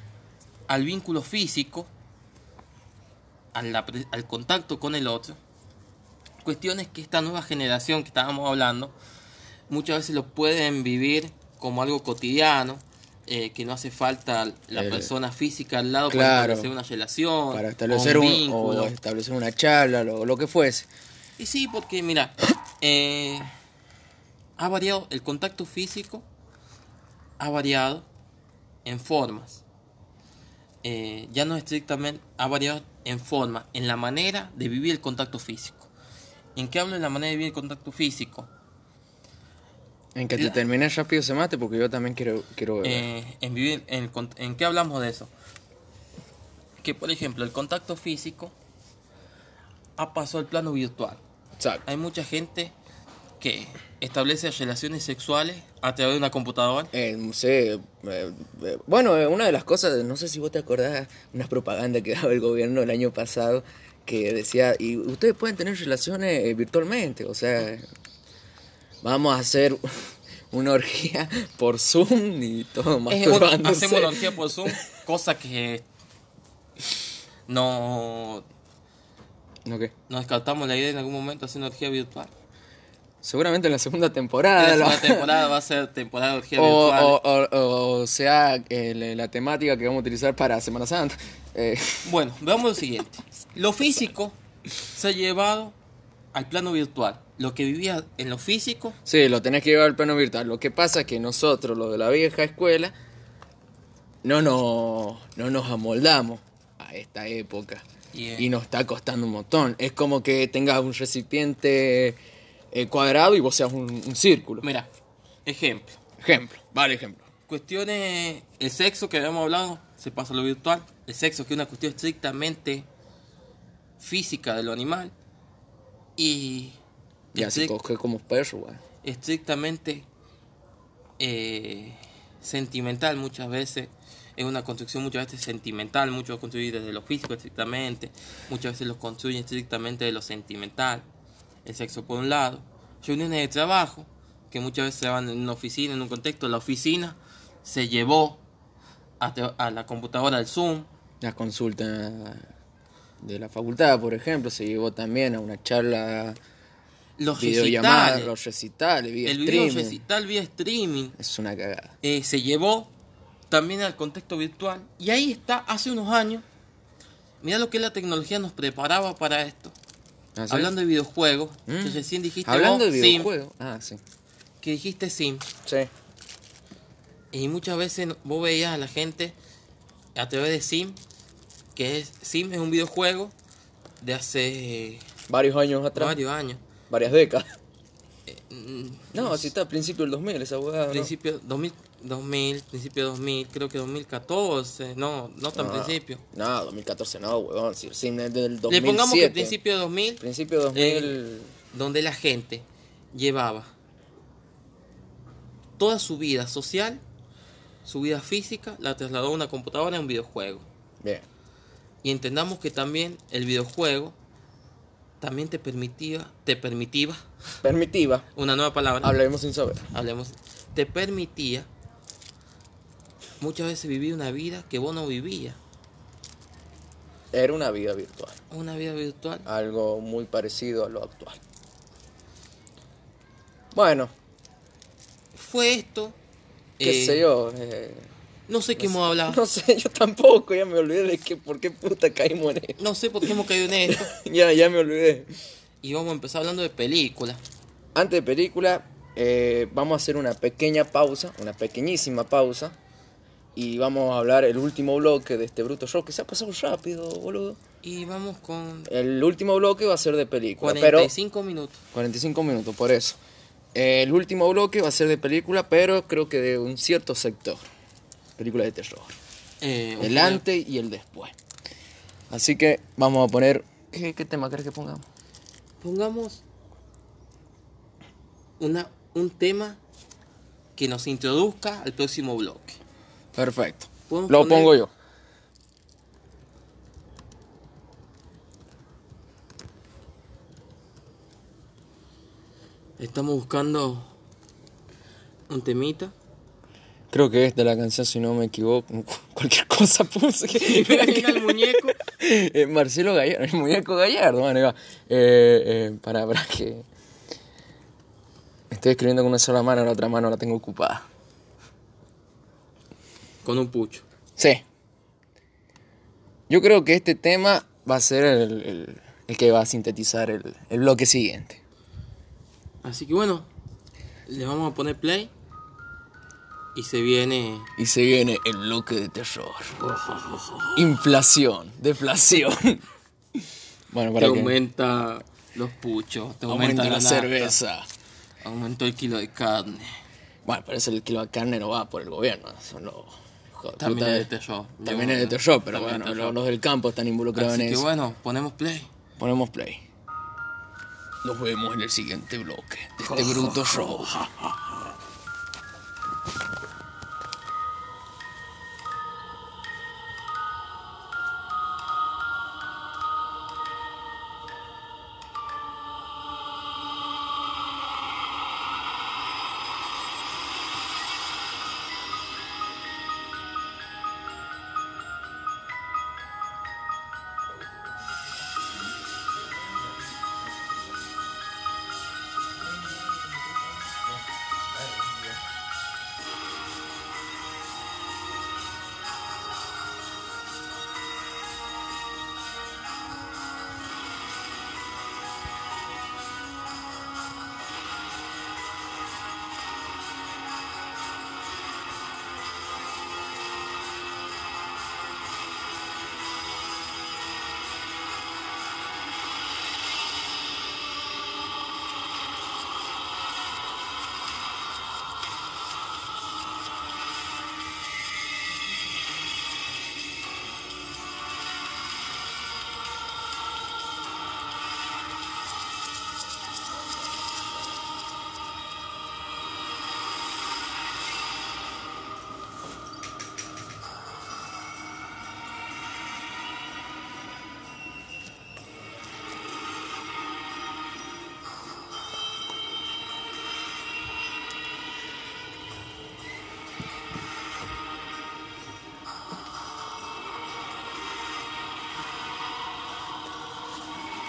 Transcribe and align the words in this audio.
al 0.68 0.84
vínculo 0.84 1.22
físico, 1.22 1.86
al 3.54 4.26
contacto 4.28 4.80
con 4.80 4.96
el 4.96 5.08
otro. 5.08 5.36
Cuestiones 6.44 6.88
que 6.88 7.02
esta 7.02 7.22
nueva 7.22 7.42
generación 7.42 8.04
que 8.04 8.10
estábamos 8.10 8.48
hablando 8.50 8.92
muchas 9.70 9.98
veces 10.00 10.14
lo 10.16 10.26
pueden 10.26 10.84
vivir 10.84 11.32
como 11.60 11.82
algo 11.82 12.04
cotidiano, 12.04 12.78
eh, 13.28 13.52
que 13.52 13.66
no 13.66 13.74
hace 13.74 13.90
falta 13.92 14.46
la 14.68 14.82
El- 14.82 14.90
persona 14.90 15.32
física 15.32 15.80
al 15.80 15.92
lado 15.92 16.10
Claro. 16.10 16.42
para 16.44 16.54
establecer 16.54 16.72
una 16.72 16.84
relación, 16.84 17.54
Para 17.56 17.68
o 17.68 17.72
establecer 17.72 18.18
un 18.18 18.26
un, 18.26 18.50
o 18.52 18.84
establecer 18.86 19.34
una 19.34 19.52
charla, 19.52 20.04
lo, 20.04 20.26
lo 20.26 20.38
que 20.38 20.48
fuese. 20.48 20.86
Y 21.38 21.46
sí, 21.48 21.68
porque 21.68 22.02
mira, 22.04 22.34
eh, 22.82 23.40
ha 24.58 24.68
variado 24.70 25.08
el 25.10 25.22
contacto 25.24 25.66
físico, 25.66 26.22
ha 27.40 27.50
variado 27.50 28.04
en 28.86 29.00
formas. 29.00 29.64
Eh, 30.84 31.28
ya 31.34 31.46
no 31.46 31.56
estrictamente, 31.58 32.22
ha 32.38 32.48
variado 32.48 32.84
en 33.06 33.20
forma, 33.20 33.66
en 33.74 33.88
la 33.88 33.96
manera 33.98 34.52
de 34.56 34.70
vivir 34.70 34.92
el 34.92 35.02
contacto 35.02 35.40
físico. 35.40 35.88
¿En 36.56 36.68
qué 36.68 36.80
hablo 36.80 36.94
de 36.94 37.00
la 37.00 37.10
manera 37.10 37.32
de 37.32 37.38
vivir 37.38 37.48
el 37.48 37.54
contacto 37.54 37.92
físico? 37.92 38.48
En 40.16 40.28
que 40.30 40.38
te 40.38 40.44
La- 40.44 40.54
termines 40.54 40.96
rápido 40.96 41.22
se 41.22 41.34
mate, 41.34 41.58
porque 41.58 41.78
yo 41.78 41.90
también 41.90 42.16
quiero, 42.16 42.44
quiero 42.56 42.78
beber. 42.78 42.92
Eh, 42.92 43.38
en 43.42 43.54
vivir, 43.54 43.84
en, 43.88 44.10
¿En 44.38 44.56
qué 44.56 44.66
hablamos 44.66 45.02
de 45.02 45.10
eso? 45.10 45.28
Que 46.84 46.96
por 46.96 47.12
ejemplo, 47.12 47.44
el 47.44 47.52
contacto 47.52 47.96
físico 47.96 48.52
ha 49.98 50.14
pasado 50.14 50.40
al 50.40 50.46
plano 50.46 50.72
virtual. 50.72 51.18
Exacto. 51.54 51.84
Hay 51.88 51.98
mucha 51.98 52.24
gente 52.24 52.72
que 53.40 53.68
establece 54.00 54.50
relaciones 54.52 55.04
sexuales 55.04 55.58
a 55.82 55.96
través 55.96 56.14
de 56.14 56.18
una 56.20 56.32
computadora. 56.32 56.88
Eh, 56.94 57.16
no 57.18 57.34
sé, 57.34 57.74
eh, 57.74 57.80
eh, 58.04 58.78
bueno, 58.88 59.18
eh, 59.18 59.28
una 59.28 59.46
de 59.46 59.52
las 59.52 59.64
cosas, 59.64 60.04
no 60.04 60.16
sé 60.18 60.28
si 60.30 60.40
vos 60.40 60.52
te 60.52 60.60
acordás, 60.60 61.08
una 61.34 61.48
propaganda 61.48 62.02
que 62.02 62.14
daba 62.16 62.32
el 62.32 62.40
gobierno 62.40 62.82
el 62.82 62.90
año 62.90 63.12
pasado 63.14 63.64
que 64.06 64.32
decía, 64.34 64.76
y 64.78 64.98
ustedes 64.98 65.34
pueden 65.34 65.56
tener 65.56 65.76
relaciones 65.78 66.46
eh, 66.46 66.54
virtualmente, 66.54 67.26
o 67.26 67.34
sea, 67.34 67.76
vamos 69.06 69.36
a 69.36 69.40
hacer 69.40 69.78
una 70.52 70.72
orgía 70.74 71.30
por 71.58 71.80
Zoom 71.80 72.42
y 72.42 72.64
todo 72.66 73.00
masturbándose. 73.00 73.86
hacemos 73.86 74.02
la 74.02 74.08
orgía 74.10 74.36
por 74.36 74.50
Zoom, 74.50 74.70
cosa 75.06 75.38
que 75.38 75.84
no, 77.48 78.44
¿No 79.66 79.80
qué? 79.80 79.92
no 80.10 80.18
descartamos 80.18 80.68
la 80.68 80.76
idea 80.76 80.90
en 80.90 80.98
algún 80.98 81.14
momento 81.14 81.46
de 81.46 81.50
hacer 81.50 81.60
una 81.62 81.68
orgía 81.70 81.90
virtual. 81.90 82.28
Seguramente 83.22 83.68
en 83.68 83.72
la 83.72 83.80
segunda 83.80 84.12
temporada. 84.14 84.62
la 84.70 84.76
lo- 84.76 84.86
segunda 84.86 85.02
temporada 85.02 85.48
va 85.48 85.58
a 85.58 85.62
ser 85.62 85.92
temporada 85.94 86.34
de 86.34 86.38
orgía 86.40 86.62
o, 86.62 86.92
virtual. 86.92 87.04
o- 87.04 87.22
o- 87.58 88.02
o 88.02 88.08
sea, 88.08 88.56
eh, 88.70 88.94
la- 88.96 89.16
la 89.16 89.32
temática 89.32 89.76
que 89.78 89.86
vamos 89.86 90.00
a 90.00 90.02
utilizar 90.02 90.36
para 90.36 90.60
Semana 90.62 90.86
Santa. 90.86 91.16
Eh, 91.56 91.78
Bueno, 92.12 92.36
veamos 92.42 92.66
lo 92.66 92.76
siguiente. 92.76 93.10
Lo 93.56 93.74
físico 93.74 94.32
se 94.64 95.08
ha 95.08 95.12
llevado 95.12 95.74
al 96.36 96.50
plano 96.50 96.74
virtual. 96.74 97.20
Lo 97.38 97.56
que 97.56 97.64
vivía 97.64 98.06
en 98.18 98.30
lo 98.30 98.38
físico, 98.38 98.94
Sí, 99.04 99.28
lo 99.30 99.42
tenés 99.42 99.64
que 99.64 99.72
llevar 99.72 99.88
al 99.88 99.96
plano 99.96 100.16
virtual. 100.16 100.48
Lo 100.48 100.60
que 100.60 100.70
pasa 100.70 101.02
es 101.02 101.06
que 101.06 101.20
nosotros, 101.20 101.78
los 101.78 101.92
de 101.92 101.98
la 101.98 102.10
vieja 102.10 102.44
escuela, 102.44 102.94
no 104.24 104.42
nos, 104.42 105.18
no 105.38 105.50
nos 105.50 105.70
amoldamos 105.72 106.42
a 106.78 106.94
esta 106.94 107.28
época. 107.28 107.82
Yeah. 108.14 108.40
Y 108.40 108.50
nos 108.50 108.64
está 108.64 108.86
costando 108.86 109.26
un 109.26 109.32
montón. 109.32 109.76
Es 109.80 109.94
como 109.94 110.24
que 110.24 110.48
tengas 110.50 110.80
un 110.82 110.94
recipiente 110.94 112.16
eh, 112.72 112.88
cuadrado 112.88 113.36
y 113.36 113.40
vos 113.40 113.56
seas 113.56 113.72
un, 113.72 113.90
un 113.90 114.16
círculo. 114.16 114.62
mira, 114.62 114.90
ejemplo. 115.46 115.96
Ejemplo, 116.20 116.60
vale 116.74 116.96
ejemplo. 116.96 117.24
Cuestiones, 117.48 118.44
el 118.60 118.72
sexo 118.72 119.08
que 119.08 119.18
habíamos 119.18 119.44
hablado 119.44 119.80
se 119.96 120.12
pasa 120.12 120.34
a 120.34 120.36
lo 120.36 120.44
virtual. 120.44 120.84
El 121.08 121.14
sexo 121.14 121.46
que 121.46 121.54
es 121.54 121.58
una 121.58 121.66
cuestión 121.66 121.94
estrictamente 121.94 122.84
física 124.00 124.54
de 124.56 124.64
lo 124.64 124.74
animal 124.74 125.12
y 126.16 126.74
si 127.34 127.42
estric- 127.42 127.68
coges 127.68 127.98
como 127.98 128.20
perro, 128.20 128.60
weón. 128.60 128.78
estrictamente 129.04 130.04
eh, 131.20 131.94
sentimental 132.42 133.18
muchas 133.18 133.50
veces. 133.50 133.90
Es 134.36 134.44
una 134.44 134.66
construcción 134.66 135.02
muchas 135.04 135.28
veces 135.28 135.42
sentimental, 135.42 136.12
muchos 136.12 136.40
construyen 136.40 136.74
desde 136.74 136.92
lo 136.92 137.02
físico 137.02 137.34
estrictamente, 137.34 138.12
muchas 138.50 138.74
veces 138.74 138.86
lo 138.88 139.00
construyen 139.00 139.42
estrictamente 139.42 140.04
de 140.04 140.12
lo 140.12 140.22
sentimental. 140.22 141.02
El 141.64 141.74
sexo 141.74 142.04
por 142.04 142.20
un 142.20 142.30
lado. 142.30 142.60
Reuniones 143.06 143.40
de 143.40 143.48
trabajo, 143.48 144.06
que 144.52 144.60
muchas 144.60 144.88
veces 144.88 145.00
se 145.00 145.08
van 145.08 145.30
en 145.30 145.40
una 145.40 145.54
oficina, 145.54 145.94
en 145.94 146.02
un 146.02 146.10
contexto, 146.10 146.50
la 146.50 146.58
oficina 146.58 147.16
se 147.64 147.88
llevó 147.88 148.38
a, 149.20 149.28
a 149.58 149.72
la 149.72 149.86
computadora 149.86 150.38
al 150.38 150.48
Zoom, 150.48 150.84
La 151.22 151.34
consulta 151.34 152.36
de 153.28 153.40
la 153.40 153.50
facultad, 153.50 154.00
por 154.00 154.14
ejemplo, 154.14 154.50
se 154.50 154.66
llevó 154.66 154.92
también 154.94 155.36
a 155.36 155.40
una 155.40 155.62
charla, 155.64 156.34
los 157.18 157.42
recitales, 157.42 158.26
los 158.26 158.44
recitales, 158.44 159.12
vía 159.14 159.32
el 159.32 159.40
video 159.40 159.64
streaming. 159.66 159.84
recital 159.84 160.28
vía 160.28 160.42
streaming, 160.42 161.10
Es 161.18 161.40
una 161.40 161.56
cagada. 161.56 161.98
eh, 162.02 162.24
se 162.24 162.42
llevó 162.42 162.88
también 163.50 163.82
al 163.82 163.96
contexto 163.96 164.38
virtual. 164.38 164.82
Y 165.00 165.10
ahí 165.12 165.32
está, 165.32 165.58
hace 165.60 165.92
unos 165.92 166.10
años, 166.14 166.44
mira 167.42 167.58
lo 167.58 167.70
que 167.70 167.80
la 167.80 167.94
tecnología 167.94 168.40
nos 168.40 168.52
preparaba 168.52 169.16
para 169.16 169.44
esto. 169.44 169.72
¿Ah? 170.38 170.46
Hablando 170.50 170.82
de 170.82 170.88
videojuegos, 170.88 171.50
Mm. 171.66 171.84
que 171.84 171.90
recién 171.92 172.22
dijiste 172.22 172.52
Hablando 172.52 172.86
vos, 172.86 172.94
de 172.94 173.00
Sim, 173.02 173.12
videojuegos. 173.12 173.54
Ah, 173.60 173.78
sí. 173.82 173.96
que 174.62 174.72
dijiste 174.72 175.10
Sim. 175.10 175.38
Sí. 175.66 175.78
Y 177.32 177.48
muchas 177.48 177.78
veces 177.78 178.10
vos 178.24 178.44
veías 178.44 178.74
a 178.74 178.78
la 178.78 178.88
gente 178.88 179.34
a 180.16 180.28
través 180.30 180.50
de 180.50 180.62
Sim, 180.62 180.94
que 181.76 182.00
es 182.00 182.12
Sim 182.22 182.52
es 182.54 182.60
un 182.60 182.72
videojuego 182.72 183.30
de 184.02 184.14
hace 184.14 185.00
Varios 185.30 185.56
años 185.56 185.86
atrás. 185.86 186.08
varios 186.10 186.32
años. 186.32 186.58
Varias 186.90 187.12
décadas. 187.12 187.46
Mm, 188.50 188.88
No, 189.14 189.34
así 189.34 189.48
está 189.48 189.62
a 189.62 189.68
principios 189.68 190.06
del 190.06 190.12
2000 190.12 190.42
esa 190.42 190.58
hueá. 190.60 190.86
¿no? 190.88 190.92
Principio 190.92 191.40
2000, 191.44 191.74
2000, 192.04 192.62
principio 192.64 193.06
2000, 193.08 193.48
creo 193.48 193.70
que 193.70 193.78
2014, 193.78 194.96
no, 194.96 195.30
no 195.38 195.52
tan 195.52 195.68
No. 195.68 195.74
principio. 195.74 196.18
No, 196.36 196.66
2014 196.66 197.20
no, 197.20 197.38
huevón. 197.40 197.76
Si 197.76 197.90
cine 197.94 198.26
es 198.28 198.34
del 198.34 198.60
2007. 198.62 198.82
Le 198.82 198.82
pongamos 198.82 199.14
que 199.16 199.30
principio 199.30 199.74
de 199.74 199.80
2000, 199.80 200.16
Principio 200.16 200.62
2000. 200.62 201.42
donde 201.74 202.02
la 202.02 202.14
gente 202.14 202.62
llevaba 203.16 203.66
toda 205.78 206.00
su 206.00 206.18
vida 206.18 206.48
social, 206.48 207.00
su 207.84 208.02
vida 208.02 208.22
física, 208.22 208.76
la 208.80 208.96
trasladó 208.96 209.28
a 209.28 209.32
una 209.32 209.48
computadora 209.50 209.96
en 209.98 210.04
un 210.04 210.08
videojuego. 210.08 210.60
Bien. 211.04 211.22
Y 212.06 212.12
entendamos 212.12 212.60
que 212.60 212.70
también 212.70 213.18
el 213.32 213.46
videojuego 213.46 214.14
también 215.20 215.48
te 215.48 215.58
permitía, 215.58 216.30
te 216.44 216.56
permitía, 216.56 217.16
Permitiva. 217.64 218.24
una 218.36 218.56
nueva 218.56 218.74
palabra, 218.76 219.08
Hablemos 219.08 219.42
sin 219.42 219.56
saber. 219.56 219.76
hablemos, 219.96 220.28
te 220.76 220.86
permitía 220.86 221.66
muchas 223.42 223.66
veces 223.66 223.90
vivir 223.90 224.14
una 224.14 224.30
vida 224.30 224.64
que 224.70 224.78
vos 224.78 224.94
no 224.94 225.08
vivías, 225.08 225.56
Era 227.32 227.54
una 227.54 227.72
vida 227.72 227.94
virtual. 227.94 228.32
una 228.52 228.76
vida 228.76 228.94
virtual. 228.94 229.42
Algo 229.46 230.00
muy 230.00 230.26
parecido 230.26 230.86
a 230.86 230.90
lo 230.90 231.04
actual. 231.04 231.40
Bueno, 233.74 234.10
Fue 235.36 235.74
esto, 235.74 236.14
qué 236.78 237.02
eh, 237.02 237.06
sé 237.08 237.20
yo. 237.20 237.52
eh, 237.56 237.96
no 238.48 238.62
sé 238.62 238.76
qué 238.76 238.86
hemos 238.88 239.08
hablado, 239.08 239.34
no 239.36 239.46
sé, 239.46 239.78
yo 239.78 239.90
tampoco. 239.90 240.54
Ya 240.54 240.66
me 240.66 240.78
olvidé 240.78 241.04
de 241.04 241.18
que, 241.18 241.38
por 241.38 241.60
qué 241.60 241.72
puta 241.72 242.12
caímos 242.12 242.56
en 242.56 242.64
esto. 242.68 242.84
no 242.84 242.96
sé 242.96 243.10
por 243.10 243.22
qué 243.22 243.32
hemos 243.32 243.46
caído 243.46 243.66
en 243.66 243.92
esto, 243.92 244.04
ya, 244.32 244.52
ya 244.54 244.70
me 244.70 244.80
olvidé. 244.80 245.26
y 245.82 245.94
vamos 245.94 246.10
a 246.10 246.14
empezar 246.14 246.42
hablando 246.42 246.62
de 246.62 246.70
películas. 246.70 247.38
Antes 247.94 248.18
de 248.18 248.22
película, 248.24 248.86
eh, 249.16 249.68
vamos 249.74 249.94
a 249.94 249.96
hacer 249.98 250.18
una 250.18 250.34
pequeña 250.34 250.84
pausa, 250.84 251.34
una 251.40 251.54
pequeñísima 251.54 252.24
pausa. 252.26 252.72
Y 253.58 253.78
vamos 253.78 254.14
a 254.14 254.18
hablar 254.18 254.44
el 254.44 254.58
último 254.58 254.98
bloque 254.98 255.38
de 255.38 255.46
este 255.46 255.64
bruto 255.64 255.88
show 255.88 256.04
que 256.04 256.12
se 256.12 256.22
ha 256.22 256.28
pasado 256.28 256.52
rápido, 256.62 257.10
boludo. 257.10 257.56
Y 257.82 258.04
vamos 258.04 258.38
con 258.40 258.84
El 258.92 259.24
último 259.24 259.56
bloque 259.56 259.86
va 259.86 259.94
a 259.94 259.98
ser 259.98 260.18
de 260.18 260.26
película, 260.26 260.74
pero 260.74 260.98
45 260.98 261.44
minutos. 261.44 261.78
45 261.94 262.44
minutos, 262.44 262.76
por 262.76 262.92
eso. 262.92 263.16
El 263.74 264.12
último 264.12 264.50
bloque 264.50 264.82
va 264.82 264.90
a 264.90 264.92
ser 264.92 265.08
de 265.08 265.18
película, 265.18 265.70
pero 265.70 266.06
creo 266.06 266.28
que 266.28 266.42
de 266.42 266.58
un 266.58 266.78
cierto 266.78 267.16
sector. 267.16 267.56
Película 268.38 268.64
de 268.64 268.72
terror. 268.72 269.02
Eh, 269.62 269.98
El 270.02 270.18
antes 270.18 270.68
y 270.68 270.78
el 270.78 270.90
después. 270.90 271.32
Así 272.32 272.56
que 272.58 272.80
vamos 272.98 273.28
a 273.28 273.32
poner... 273.32 273.64
¿Qué, 273.92 274.14
qué 274.14 274.26
tema 274.26 274.50
crees 274.50 274.66
que 274.66 274.72
pongamos? 274.72 275.06
Pongamos 275.82 276.44
una, 278.60 278.90
un 279.14 279.30
tema 279.30 279.78
que 280.76 280.88
nos 280.88 281.08
introduzca 281.08 281.82
al 281.84 281.94
próximo 281.94 282.36
bloque. 282.36 282.74
Perfecto. 283.36 283.88
Lo 284.10 284.28
poner- 284.28 284.48
pongo 284.50 284.76
yo. 284.76 284.90
Estamos 293.00 293.36
buscando 293.36 294.04
un 295.50 295.62
temita. 295.62 296.12
Creo 297.16 297.30
que 297.30 297.46
es 297.46 297.56
de 297.56 297.64
la 297.64 297.78
canción, 297.78 298.06
si 298.06 298.20
no 298.20 298.34
me 298.34 298.44
equivoco. 298.44 298.88
Cualquier 299.34 299.66
cosa 299.68 300.04
puse. 300.04 300.48
Mira 300.90 301.30
el 301.30 301.42
muñeco. 301.46 301.88
Eh, 302.20 302.68
Marcelo 302.68 303.14
Gallardo, 303.14 303.46
el 303.46 303.54
muñeco 303.54 303.96
Gallardo, 303.96 304.46
ahí 304.46 304.62
va. 304.62 304.76
Eh, 305.08 305.64
eh, 305.66 305.98
para, 306.04 306.28
para 306.28 306.46
que. 306.46 306.82
Estoy 308.70 308.92
escribiendo 308.92 309.22
con 309.24 309.30
una 309.30 309.40
sola 309.40 309.64
mano, 309.64 309.86
la 309.86 309.92
otra 309.92 310.10
mano 310.10 310.30
la 310.30 310.36
tengo 310.36 310.56
ocupada. 310.56 311.04
con 313.46 313.58
un 313.60 313.70
pucho. 313.70 314.02
Sí. 314.34 314.62
Yo 316.50 316.62
creo 316.62 316.84
que 316.84 316.96
este 316.96 317.16
tema 317.16 317.66
va 317.90 317.96
a 317.96 318.02
ser 318.02 318.26
el, 318.26 318.62
el- 318.64 319.02
el 319.28 319.38
que 319.38 319.52
va 319.52 319.62
a 319.62 319.66
sintetizar 319.66 320.30
el, 320.30 320.54
el 320.70 320.80
bloque 320.82 321.06
siguiente. 321.06 321.62
Así 322.84 323.06
que 323.08 323.14
bueno, 323.14 323.46
le 324.28 324.46
vamos 324.46 324.70
a 324.70 324.76
poner 324.76 324.98
play. 325.00 325.30
Y 326.76 326.84
se 326.84 327.02
viene. 327.02 327.60
Y 327.78 327.86
se 327.86 328.02
viene 328.02 328.38
el 328.46 328.58
bloque 328.58 328.96
de 328.96 329.10
terror. 329.10 329.52
Inflación, 330.78 331.72
deflación. 331.80 332.54
bueno, 333.92 334.10
Te 334.12 334.14
para 334.14 334.34
que 334.34 334.40
aumenta 334.40 335.24
los 335.56 335.70
puchos, 335.72 336.38
te 336.38 336.46
aumenta 336.46 336.84
aumenta, 336.84 336.90
la 336.90 337.02
cerveza. 337.02 337.82
Aumentó 338.44 338.86
el 338.86 338.94
kilo 338.94 339.18
de 339.18 339.30
carne. 339.30 339.80
Bueno, 340.46 340.64
pero 340.66 340.78
eso 340.78 340.92
el 340.92 341.02
kilo 341.02 341.22
de 341.22 341.30
carne 341.30 341.60
no 341.60 341.70
va 341.70 341.90
por 341.90 342.02
el 342.02 342.10
gobierno. 342.10 342.50
Son 342.62 342.84
los... 342.86 342.94
También 343.80 344.08
es 344.08 344.14
de- 344.14 344.20
de 344.20 344.26
terror. 344.26 344.66
También 344.84 345.10
es 345.10 345.18
de 345.18 345.26
terror, 345.28 345.62
pero 345.66 345.82
bueno, 345.82 346.06
terror. 346.06 346.32
los 346.34 346.46
del 346.46 346.60
campo 346.60 346.90
están 346.90 347.08
involucrados 347.08 347.54
Así 347.54 347.64
en 347.64 347.68
que 347.70 347.74
eso. 347.74 347.82
bueno, 347.82 348.14
ponemos 348.22 348.52
play. 348.52 348.86
Ponemos 349.18 349.50
play. 349.50 349.90
Nos 351.24 351.40
vemos 351.40 351.74
en 351.74 351.82
el 351.82 351.90
siguiente 351.90 352.38
bloque 352.38 352.78
de 353.00 353.04
este 353.06 353.24
bruto 353.24 353.66
show. 353.66 354.06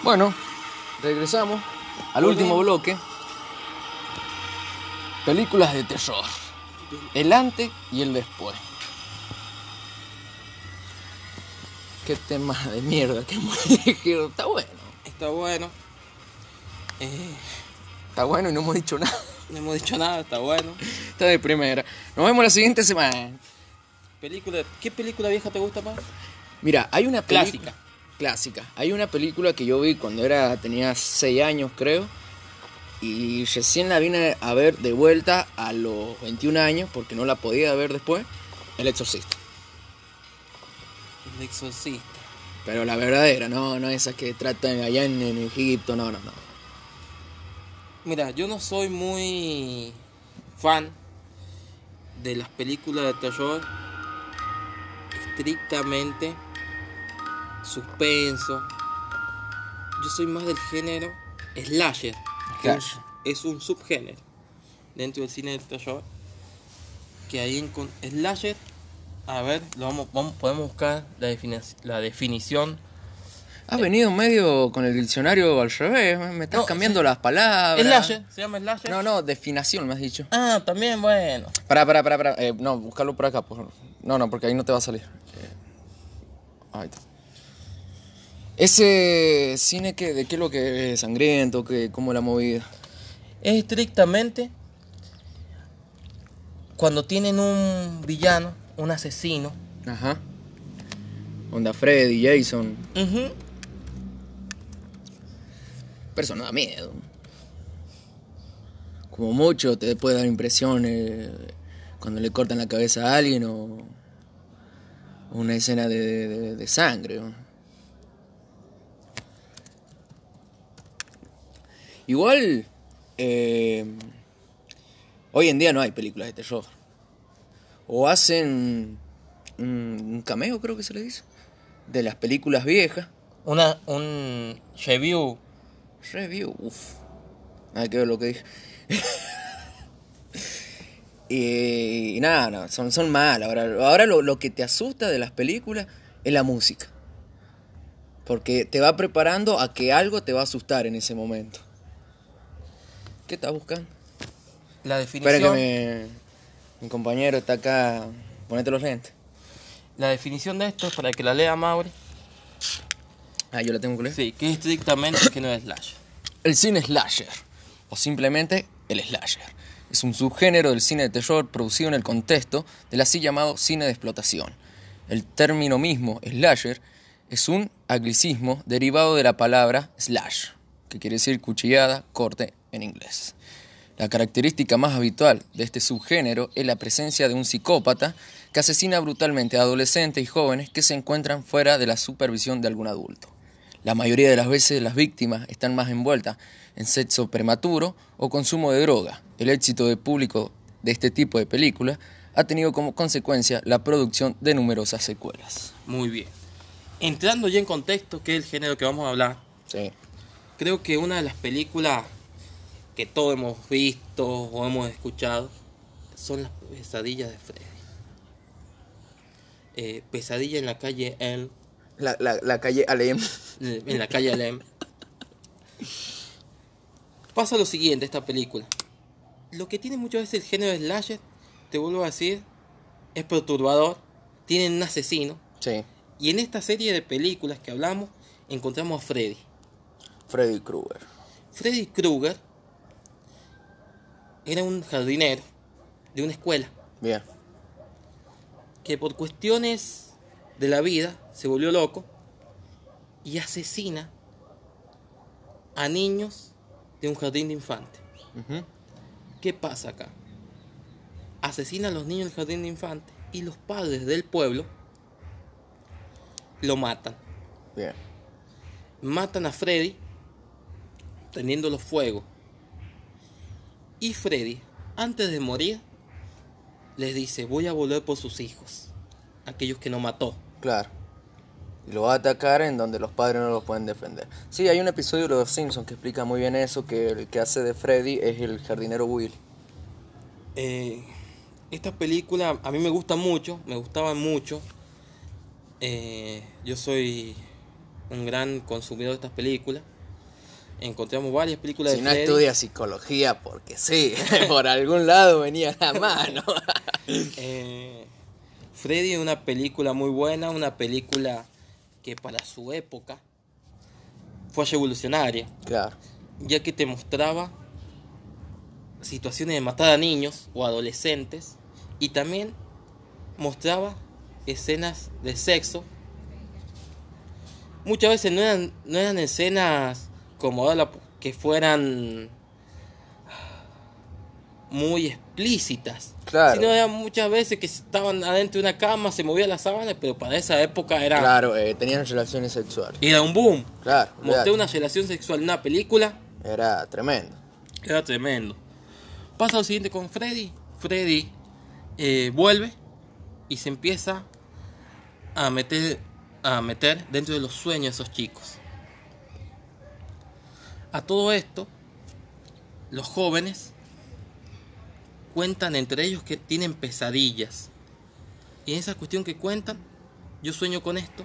Bueno, 0.07 0.33
regresamos 1.03 1.61
al 2.13 2.23
último 2.23 2.55
Volvemos. 2.55 2.81
bloque. 2.81 2.97
Películas 5.25 5.73
de 5.73 5.83
terror. 5.83 6.23
El 7.13 7.33
antes 7.33 7.69
y 7.91 8.03
el 8.03 8.13
después. 8.13 8.55
Qué 12.05 12.15
tema 12.15 12.57
de 12.67 12.81
mierda 12.83 13.25
que 13.25 13.35
hemos 13.35 13.65
elegido. 13.69 14.27
Está 14.27 14.45
bueno. 14.45 14.69
Está 15.03 15.27
bueno. 15.27 15.69
Eh, 17.01 17.35
Está 18.11 18.23
bueno 18.23 18.49
y 18.49 18.53
no 18.53 18.61
hemos 18.61 18.75
dicho 18.75 18.97
nada. 18.97 19.19
no 19.49 19.57
hemos 19.57 19.73
dicho 19.73 19.97
nada, 19.97 20.21
está 20.21 20.37
bueno. 20.37 20.71
Está 21.09 21.25
de 21.25 21.37
primera. 21.37 21.83
Nos 22.15 22.25
vemos 22.25 22.45
la 22.45 22.49
siguiente 22.49 22.81
semana. 22.85 23.37
Película, 24.21 24.63
¿Qué 24.79 24.89
película 24.89 25.27
vieja 25.27 25.51
te 25.51 25.59
gusta 25.59 25.81
más? 25.81 25.95
Mira, 26.61 26.87
hay 26.93 27.07
una 27.07 27.21
Clásica. 27.23 27.73
Clásica. 28.17 28.63
Hay 28.75 28.91
una 28.91 29.07
película 29.07 29.53
que 29.53 29.65
yo 29.65 29.79
vi 29.79 29.95
cuando 29.95 30.25
era 30.25 30.57
tenía 30.57 30.95
6 30.95 31.43
años, 31.43 31.71
creo. 31.75 32.05
Y 32.99 33.45
recién 33.45 33.89
la 33.89 33.99
vine 33.99 34.37
a 34.41 34.53
ver 34.55 34.77
de 34.79 34.91
vuelta 34.91 35.47
a 35.55 35.71
los 35.71 36.19
21 36.21 36.59
años 36.59 36.89
porque 36.91 37.15
no 37.15 37.25
la 37.25 37.35
podía 37.35 37.73
ver 37.75 37.93
después. 37.93 38.25
El 38.77 38.87
Exorcista. 38.87 39.37
El 41.37 41.43
exorcista. 41.43 42.03
Pero 42.65 42.85
la 42.85 42.95
verdadera, 42.95 43.47
no, 43.47 43.79
no 43.79 43.89
esas 43.89 44.15
que 44.15 44.33
tratan 44.33 44.81
allá 44.81 45.03
en, 45.05 45.21
en 45.21 45.37
Egipto, 45.37 45.95
no, 45.95 46.11
no, 46.11 46.19
no. 46.19 46.31
Mira, 48.03 48.31
yo 48.31 48.47
no 48.47 48.59
soy 48.59 48.89
muy 48.89 49.93
fan 50.57 50.89
de 52.23 52.35
las 52.35 52.49
películas 52.49 53.05
de 53.05 53.13
terror 53.15 53.61
estrictamente 55.37 56.33
suspenso. 57.67 58.61
Yo 60.03 60.09
soy 60.15 60.27
más 60.27 60.45
del 60.45 60.57
género 60.57 61.07
slasher, 61.55 62.15
que 62.61 62.69
es- 63.25 63.43
un 63.43 63.59
subgénero 63.61 64.17
dentro 64.95 65.21
del 65.21 65.29
cine 65.29 65.51
de 65.51 65.59
terror. 65.59 66.01
Que 67.29 67.41
ahí 67.41 67.57
en 67.57 67.67
con 67.67 67.89
slasher, 68.01 68.55
a 69.25 69.41
ver, 69.41 69.61
lo 69.77 69.85
vamos, 69.87 70.07
vamos 70.13 70.33
podemos 70.33 70.67
buscar 70.67 71.05
la, 71.19 71.27
defini- 71.29 71.75
la 71.83 71.99
definición. 71.99 72.77
Has 73.69 73.81
venido 73.81 74.09
medio 74.11 74.71
con 74.71 74.85
el 74.85 74.93
diccionario 74.93 75.59
al 75.59 75.69
revés, 75.69 76.17
me 76.33 76.45
estás 76.45 76.61
No, 76.61 76.65
cambiando 76.65 77.03
las 77.03 77.17
palabras. 77.17 77.85
Slasher, 77.85 78.23
se 78.29 78.39
llama 78.41 78.59
slasher. 78.59 78.89
No, 78.89 79.03
no, 79.03 79.21
definación 79.21 79.85
me 79.87 79.93
has 79.93 79.99
dicho. 79.99 80.25
Ah, 80.31 80.61
también 80.65 81.01
bueno. 81.01 81.47
Pará, 81.67 81.85
pará, 81.85 82.01
pará, 82.01 82.17
pará. 82.17 82.35
Eh, 82.37 82.53
no, 82.57 82.77
buscarlo 82.79 83.13
por 83.17 83.25
acá. 83.25 83.41
Por... 83.41 83.69
No, 84.03 84.17
no, 84.17 84.29
porque 84.29 84.47
ahí 84.47 84.53
no 84.53 84.63
te 84.63 84.71
va 84.71 84.77
a 84.77 84.81
salir. 84.81 85.01
Eh, 85.01 85.49
Ahí 86.71 86.85
está. 86.85 86.99
Ese 88.57 89.53
cine, 89.57 89.93
que, 89.93 90.13
¿de 90.13 90.25
qué 90.25 90.35
es 90.35 90.39
lo 90.39 90.49
que 90.49 90.93
es? 90.93 90.99
¿Sangriento? 91.01 91.63
¿Qué, 91.63 91.89
¿Cómo 91.91 92.11
la 92.13 92.21
movida? 92.21 92.65
es 93.43 93.53
estrictamente 93.59 94.49
cuando 96.75 97.05
tienen 97.05 97.39
un 97.39 98.01
villano, 98.05 98.51
un 98.77 98.89
asesino. 98.91 99.51
Ajá. 99.85 100.19
Onda 101.51 101.71
Freddy, 101.73 102.23
Jason. 102.25 102.75
Pero 106.15 106.25
eso 106.25 106.35
no 106.35 106.43
da 106.45 106.51
miedo. 106.51 106.91
Como 109.11 109.33
mucho 109.33 109.77
te 109.77 109.95
puede 109.95 110.17
dar 110.17 110.25
impresión 110.25 110.83
eh, 110.85 111.29
cuando 111.99 112.19
le 112.21 112.31
cortan 112.31 112.57
la 112.57 112.67
cabeza 112.67 113.13
a 113.13 113.17
alguien 113.17 113.43
o 113.45 113.85
una 115.31 115.55
escena 115.55 115.87
de, 115.87 116.27
de- 116.27 116.55
de 116.55 116.67
sangre. 116.67 117.19
¿no? 117.19 117.33
Igual, 122.07 122.65
eh, 123.17 123.85
hoy 125.33 125.49
en 125.49 125.59
día 125.59 125.73
no 125.73 125.81
hay 125.81 125.91
películas 125.91 126.27
de 126.27 126.33
terror. 126.33 126.63
O 127.85 128.07
hacen 128.07 128.97
un, 129.57 130.23
cameo, 130.25 130.61
creo 130.61 130.77
que 130.77 130.83
se 130.83 130.93
le 130.93 131.01
dice, 131.01 131.23
de 131.87 132.03
las 132.03 132.15
películas 132.15 132.63
viejas. 132.63 133.09
Una, 133.43 133.81
un 133.87 134.57
review. 134.85 135.37
Review, 136.13 136.55
uff. 136.59 136.93
Nada 137.73 137.89
que 137.89 137.97
ver 137.97 138.07
lo 138.07 138.17
que 138.17 138.25
dije. 138.27 138.43
y, 141.27 142.15
y 142.15 142.19
nada, 142.21 142.49
no, 142.49 142.69
son, 142.69 142.93
son 142.93 143.09
malas. 143.09 143.49
Ahora, 143.49 143.63
ahora 143.85 144.05
lo, 144.05 144.21
lo 144.21 144.39
que 144.39 144.49
te 144.49 144.63
asusta 144.63 145.09
de 145.09 145.19
las 145.19 145.31
películas 145.31 145.87
es 146.23 146.31
la 146.31 146.43
música. 146.43 146.87
Porque 148.23 148.63
te 148.63 148.79
va 148.79 148.95
preparando 148.95 149.59
a 149.59 149.73
que 149.73 149.91
algo 149.91 150.23
te 150.23 150.31
va 150.31 150.39
a 150.39 150.43
asustar 150.43 150.87
en 150.87 150.95
ese 150.95 151.13
momento. 151.13 151.66
¿Qué 153.27 153.35
estás 153.35 153.51
buscando? 153.51 153.85
La 154.83 155.01
Espera 155.01 155.33
definición. 155.33 155.55
que 155.55 156.07
mi, 156.79 156.85
mi 156.85 156.89
compañero 156.89 157.37
está 157.37 157.53
acá 157.53 158.07
Ponete 158.47 158.71
los 158.71 158.81
lentes. 158.81 159.11
La 159.97 160.09
definición 160.09 160.57
de 160.57 160.67
esto 160.67 160.87
es 160.87 160.95
para 160.95 161.11
que 161.11 161.23
la 161.23 161.33
lea 161.33 161.55
Mauri. 161.55 161.89
Ah, 163.51 163.61
yo 163.61 163.73
la 163.73 163.79
tengo 163.79 163.97
que 163.97 164.03
leer. 164.03 164.15
Sí, 164.15 164.31
que 164.31 164.47
es 164.47 164.53
estrictamente 164.53 165.19
que 165.33 165.41
no 165.41 165.49
es 165.49 165.63
slash. 165.63 165.93
El 166.43 166.55
cine 166.55 166.81
slasher, 166.81 167.27
o 167.89 167.95
simplemente 167.95 168.67
el 168.87 169.01
slasher, 169.01 169.43
es 169.91 170.03
un 170.03 170.13
subgénero 170.13 170.69
del 170.69 170.81
cine 170.81 171.03
de 171.03 171.09
terror 171.09 171.49
producido 171.49 171.89
en 171.89 171.93
el 171.93 172.03
contexto 172.03 172.65
del 172.89 173.01
así 173.01 173.19
llamado 173.19 173.57
cine 173.57 173.85
de 173.85 173.91
explotación. 173.91 174.53
El 175.09 175.25
término 175.25 175.77
mismo, 175.77 176.21
slasher, 176.23 176.79
es 177.29 177.49
un 177.49 177.69
anglicismo 177.89 178.63
derivado 178.65 179.15
de 179.15 179.23
la 179.23 179.35
palabra 179.35 179.89
slash, 179.97 180.49
que 180.87 180.99
quiere 180.99 181.15
decir 181.15 181.41
cuchillada, 181.41 182.05
corte 182.13 182.53
en 182.71 182.83
inglés. 182.83 183.35
La 183.97 184.09
característica 184.09 184.77
más 184.77 184.93
habitual 184.93 185.41
de 185.55 185.63
este 185.63 185.79
subgénero 185.79 186.51
es 186.53 186.65
la 186.65 186.75
presencia 186.75 187.27
de 187.27 187.33
un 187.33 187.45
psicópata 187.45 188.13
que 188.53 188.59
asesina 188.59 188.99
brutalmente 188.99 189.57
a 189.57 189.61
adolescentes 189.61 190.23
y 190.23 190.27
jóvenes 190.27 190.69
que 190.69 190.83
se 190.83 190.93
encuentran 190.93 191.43
fuera 191.43 191.77
de 191.79 191.87
la 191.87 191.97
supervisión 191.97 192.61
de 192.61 192.67
algún 192.67 192.87
adulto. 192.87 193.27
La 193.83 193.95
mayoría 193.95 194.29
de 194.29 194.35
las 194.35 194.47
veces 194.47 194.81
las 194.81 194.93
víctimas 194.95 195.47
están 195.49 195.73
más 195.75 195.89
envueltas 195.89 196.37
en 196.75 196.85
sexo 196.85 197.29
prematuro 197.31 197.95
o 198.17 198.29
consumo 198.29 198.71
de 198.71 198.81
droga. 198.81 199.21
El 199.39 199.49
éxito 199.49 199.87
de 199.87 199.97
público 199.97 200.51
de 200.83 200.91
este 200.91 201.09
tipo 201.09 201.39
de 201.39 201.45
películas 201.47 201.97
ha 202.35 202.43
tenido 202.43 202.71
como 202.71 202.93
consecuencia 202.93 203.61
la 203.63 203.83
producción 203.83 204.35
de 204.41 204.53
numerosas 204.53 205.03
secuelas. 205.03 205.73
Muy 205.87 206.09
bien. 206.09 206.27
Entrando 206.99 207.47
ya 207.47 207.57
en 207.59 207.65
contexto, 207.65 208.21
que 208.23 208.35
es 208.35 208.43
el 208.43 208.49
género 208.49 208.77
que 208.77 208.85
vamos 208.85 209.05
a 209.05 209.09
hablar, 209.09 209.37
Sí. 209.67 209.91
creo 210.57 210.83
que 210.83 210.97
una 210.97 211.15
de 211.15 211.23
las 211.23 211.33
películas 211.33 212.03
que 212.97 213.05
todos 213.05 213.33
hemos 213.33 213.69
visto 213.69 214.27
o 214.27 214.65
hemos 214.65 214.89
escuchado 214.89 215.51
son 216.15 216.41
las 216.41 216.51
pesadillas 216.71 217.29
de 217.29 217.37
Freddy. 217.37 217.65
Eh, 219.75 220.03
pesadilla 220.09 220.57
en 220.57 220.65
la 220.65 220.79
calle 220.79 221.15
El, 221.19 221.51
La, 221.99 222.17
la, 222.19 222.39
la 222.41 222.59
calle 222.59 222.85
Alem. 222.87 223.19
en 223.61 223.99
la 223.99 224.07
calle 224.07 224.33
Alem. 224.33 224.61
Pasa 227.35 227.55
lo 227.55 227.65
siguiente 227.65 228.03
esta 228.03 228.25
película. 228.25 228.65
Lo 229.51 229.69
que 229.69 229.77
tiene 229.77 229.95
muchas 229.97 230.21
veces 230.21 230.41
el 230.41 230.49
género 230.49 230.71
de 230.71 230.79
slasher, 230.79 231.19
te 231.69 231.77
vuelvo 231.77 232.01
a 232.01 232.07
decir, 232.07 232.41
es 233.13 233.25
perturbador. 233.25 233.97
Tienen 234.47 234.73
un 234.73 234.81
asesino. 234.81 235.37
Sí. 235.59 235.83
Y 236.19 236.31
en 236.31 236.39
esta 236.39 236.63
serie 236.63 236.91
de 236.93 237.03
películas 237.03 237.59
que 237.59 237.69
hablamos, 237.69 238.09
encontramos 238.49 239.03
a 239.03 239.05
Freddy. 239.05 239.37
Freddy 240.29 240.59
Krueger. 240.61 241.01
Freddy 241.53 241.85
Krueger 241.85 242.46
era 244.47 244.63
un 244.63 244.81
jardinero 244.81 245.43
de 246.15 246.23
una 246.23 246.31
escuela 246.31 246.67
Bien. 247.01 247.21
que 248.83 248.97
por 248.97 249.15
cuestiones 249.15 250.13
de 250.57 250.69
la 250.69 250.81
vida 250.81 251.15
se 251.33 251.47
volvió 251.47 251.71
loco 251.71 252.05
y 253.23 253.37
asesina 253.37 254.09
a 255.75 255.89
niños 255.89 256.53
de 257.01 257.09
un 257.09 257.15
jardín 257.15 257.49
de 257.49 257.53
infantes. 257.53 258.01
¿Qué 259.41 259.53
pasa 259.53 259.89
acá? 259.89 260.09
Asesina 261.41 261.89
a 261.89 261.91
los 261.91 262.05
niños 262.05 262.29
del 262.29 262.35
jardín 262.35 262.61
de 262.63 262.69
infantes 262.69 263.13
y 263.31 263.41
los 263.41 263.57
padres 263.57 264.05
del 264.05 264.23
pueblo 264.23 264.65
lo 266.61 266.75
matan. 266.77 267.15
Bien. 267.75 267.93
Matan 269.01 269.45
a 269.45 269.51
Freddy 269.51 269.95
teniéndolo 271.31 271.77
fuego. 271.77 272.23
Y 273.99 274.13
Freddy, 274.13 274.59
antes 274.95 275.31
de 275.31 275.39
morir, 275.39 275.81
les 276.97 277.15
dice, 277.15 277.45
voy 277.45 277.67
a 277.67 277.73
volver 277.73 278.03
por 278.03 278.17
sus 278.17 278.39
hijos, 278.39 278.89
aquellos 279.45 279.77
que 279.79 279.89
no 279.89 279.99
mató. 279.99 280.35
Claro. 280.61 280.89
Y 281.87 281.93
lo 281.93 282.03
va 282.03 282.13
a 282.13 282.15
atacar 282.17 282.61
en 282.61 282.77
donde 282.77 282.99
los 282.99 283.11
padres 283.11 283.41
no 283.41 283.49
los 283.49 283.63
pueden 283.63 283.85
defender. 283.85 284.27
Sí, 284.49 284.67
hay 284.67 284.79
un 284.79 284.87
episodio 284.87 285.27
de 285.27 285.35
Los 285.35 285.49
Simpsons 285.49 285.87
que 285.87 285.93
explica 285.93 286.25
muy 286.25 286.41
bien 286.41 286.55
eso, 286.55 286.85
que 286.85 287.09
el 287.09 287.27
que 287.27 287.39
hace 287.39 287.63
de 287.63 287.73
Freddy 287.73 288.19
es 288.21 288.41
el 288.41 288.59
jardinero 288.59 289.05
Will. 289.05 289.31
Eh, 290.55 291.03
esta 291.71 291.91
película 291.91 292.59
a 292.61 292.71
mí 292.71 292.79
me 292.79 292.89
gusta 292.89 293.15
mucho, 293.15 293.59
me 293.65 293.77
gustaba 293.77 294.13
mucho. 294.13 294.61
Eh, 295.79 296.43
yo 296.65 296.75
soy 296.75 297.35
un 298.09 298.25
gran 298.25 298.59
consumidor 298.59 299.11
de 299.11 299.15
estas 299.15 299.31
películas. 299.31 299.83
Encontramos 300.79 301.33
varias 301.33 301.59
películas 301.59 301.93
Si 301.93 301.97
de 301.99 302.03
no 302.03 302.09
Freddy. 302.11 302.23
estudia 302.25 302.53
psicología, 302.53 303.41
porque 303.41 303.77
sí, 303.77 304.13
por 304.47 304.67
algún 304.67 305.07
lado 305.07 305.39
venía 305.39 305.75
la 305.79 305.93
mano. 305.99 306.43
Eh, 307.07 308.05
Freddy 308.73 309.13
es 309.13 309.19
una 309.19 309.43
película 309.43 309.93
muy 309.93 310.09
buena, 310.11 310.51
una 310.51 310.77
película 310.77 311.45
que 312.03 312.15
para 312.15 312.43
su 312.45 312.71
época 312.73 313.19
fue 314.51 314.65
revolucionaria, 314.65 315.47
claro. 315.65 315.97
ya 316.39 316.61
que 316.61 316.71
te 316.71 316.85
mostraba 316.85 317.51
situaciones 319.01 319.55
de 319.55 319.61
matar 319.61 319.89
a 319.89 319.97
niños 319.97 320.49
o 320.53 320.65
adolescentes 320.65 321.55
y 321.99 322.09
también 322.09 322.53
mostraba 323.37 323.95
escenas 324.45 325.09
de 325.23 325.35
sexo. 325.35 325.83
Muchas 327.83 328.09
veces 328.11 328.31
no 328.31 328.41
eran, 328.41 328.73
no 328.85 328.99
eran 328.99 329.17
escenas 329.17 330.09
como 330.37 330.63
ahora 330.69 330.89
que 331.19 331.33
fueran 331.33 332.29
muy 334.69 335.07
explícitas. 335.07 336.13
Claro. 336.25 336.59
Sino 336.59 336.71
eran 336.73 336.91
muchas 336.91 337.29
veces 337.29 337.57
que 337.57 337.65
estaban 337.65 338.23
adentro 338.23 338.61
de 338.61 338.67
una 338.69 338.77
cama, 338.77 339.11
se 339.11 339.23
movía 339.23 339.47
la 339.47 339.57
sábana, 339.57 339.93
pero 339.99 340.17
para 340.17 340.35
esa 340.35 340.61
época 340.61 341.03
era, 341.05 341.19
Claro, 341.19 341.55
eh, 341.55 341.73
tenían 341.73 342.05
relaciones 342.05 342.51
sexuales. 342.51 342.97
era 343.01 343.21
un 343.21 343.33
boom. 343.33 343.63
Claro. 343.81 344.11
Mostré 344.21 344.51
una 344.51 344.67
relación 344.67 345.07
sexual 345.07 345.39
en 345.39 345.43
una 345.45 345.61
película, 345.61 346.19
Era 346.43 346.85
tremendo. 346.87 347.35
era 347.83 348.03
tremendo. 348.03 348.55
Pasa 349.37 349.55
lo 349.57 349.63
siguiente 349.63 349.89
con 349.89 350.09
Freddy. 350.09 350.51
Freddy 350.79 351.29
eh, 351.97 352.31
vuelve 352.33 352.73
y 353.47 353.55
se 353.57 353.69
empieza 353.69 354.23
a 355.33 355.49
meter, 355.49 355.97
a 356.43 356.61
meter 356.61 357.07
dentro 357.09 357.33
de 357.35 357.39
los 357.39 357.53
sueños 357.53 357.97
de 357.97 358.03
esos 358.03 358.11
chicos. 358.13 358.56
A 360.97 361.01
todo 361.01 361.31
esto, 361.31 361.67
los 362.89 363.05
jóvenes 363.05 363.71
cuentan 365.35 365.75
entre 365.75 366.03
ellos 366.03 366.23
que 366.23 366.37
tienen 366.37 366.73
pesadillas. 366.73 367.69
Y 368.65 368.73
en 368.73 368.79
esa 368.79 368.95
cuestión 368.95 369.23
que 369.23 369.37
cuentan, 369.37 369.77
yo 370.41 370.53
sueño 370.53 370.81
con 370.81 370.97
esto. 370.97 371.23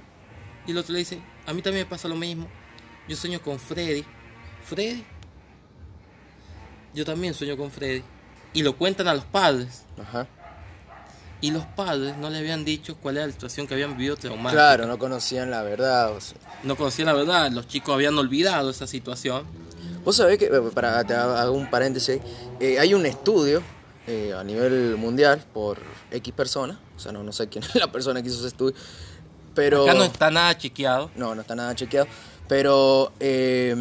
Y 0.67 0.73
el 0.73 0.77
otro 0.77 0.93
le 0.93 0.99
dice, 0.99 1.23
a 1.47 1.55
mí 1.55 1.63
también 1.63 1.87
me 1.87 1.91
pasa 1.91 2.07
lo 2.07 2.17
mismo. 2.17 2.49
Yo 3.09 3.17
sueño 3.17 3.41
con 3.41 3.59
Freddy. 3.59 4.05
¿Freddy? 4.67 5.05
Yo 6.93 7.07
también 7.07 7.33
sueño 7.33 7.57
con 7.57 7.71
Freddy. 7.71 8.03
Y 8.53 8.63
lo 8.63 8.77
cuentan 8.77 9.09
a 9.09 9.15
los 9.15 9.25
padres. 9.25 9.85
Ajá. 9.99 10.29
Y 11.41 11.51
los 11.51 11.65
padres 11.65 12.19
no 12.19 12.29
le 12.29 12.41
habían 12.41 12.67
dicho 12.67 12.99
cuál 12.99 13.17
era 13.17 13.27
la 13.27 13.33
situación 13.33 13.67
que 13.67 13.73
habían 13.73 13.97
vivido 13.97 14.17
traumática. 14.17 14.53
Claro, 14.53 14.87
no 14.87 14.99
conocían 14.99 15.51
la 15.51 15.63
verdad. 15.63 16.13
o 16.13 16.21
sea. 16.21 16.37
No 16.63 16.77
conocían 16.77 17.07
la 17.07 17.15
verdad. 17.15 17.51
Los 17.51 17.67
chicos 17.69 17.95
habían 17.95 18.19
olvidado 18.19 18.69
esa 18.69 18.87
situación. 18.87 19.62
Vos 20.05 20.17
sabés 20.17 20.39
que, 20.39 20.47
eh, 20.47 20.61
para 20.75 21.05
te 21.05 21.15
hago 21.15 21.53
un 21.53 21.71
paréntesis, 21.71 22.21
eh, 22.61 22.79
hay 22.79 22.95
un 22.95 23.07
estudio 23.07 23.63
eh, 24.07 24.35
a 24.37 24.43
nivel 24.43 24.97
mundial 24.97 25.45
por 25.53 25.79
X 26.11 26.35
personas, 26.35 26.77
o 26.97 26.99
sea, 26.99 27.13
no, 27.13 27.23
no 27.23 27.33
sé 27.33 27.49
quién 27.49 27.63
es 27.63 27.75
la 27.77 27.91
persona 27.93 28.21
que 28.21 28.29
hizo 28.29 28.39
ese 28.39 28.49
estudio, 28.49 28.75
pero... 29.55 29.85
Acá 29.85 29.95
no 29.95 30.05
está 30.05 30.31
nada 30.31 30.57
chequeado. 30.57 31.11
No, 31.15 31.35
no 31.35 31.43
está 31.43 31.55
nada 31.55 31.75
chequeado. 31.75 32.07
Pero, 32.49 33.13
eh, 33.21 33.75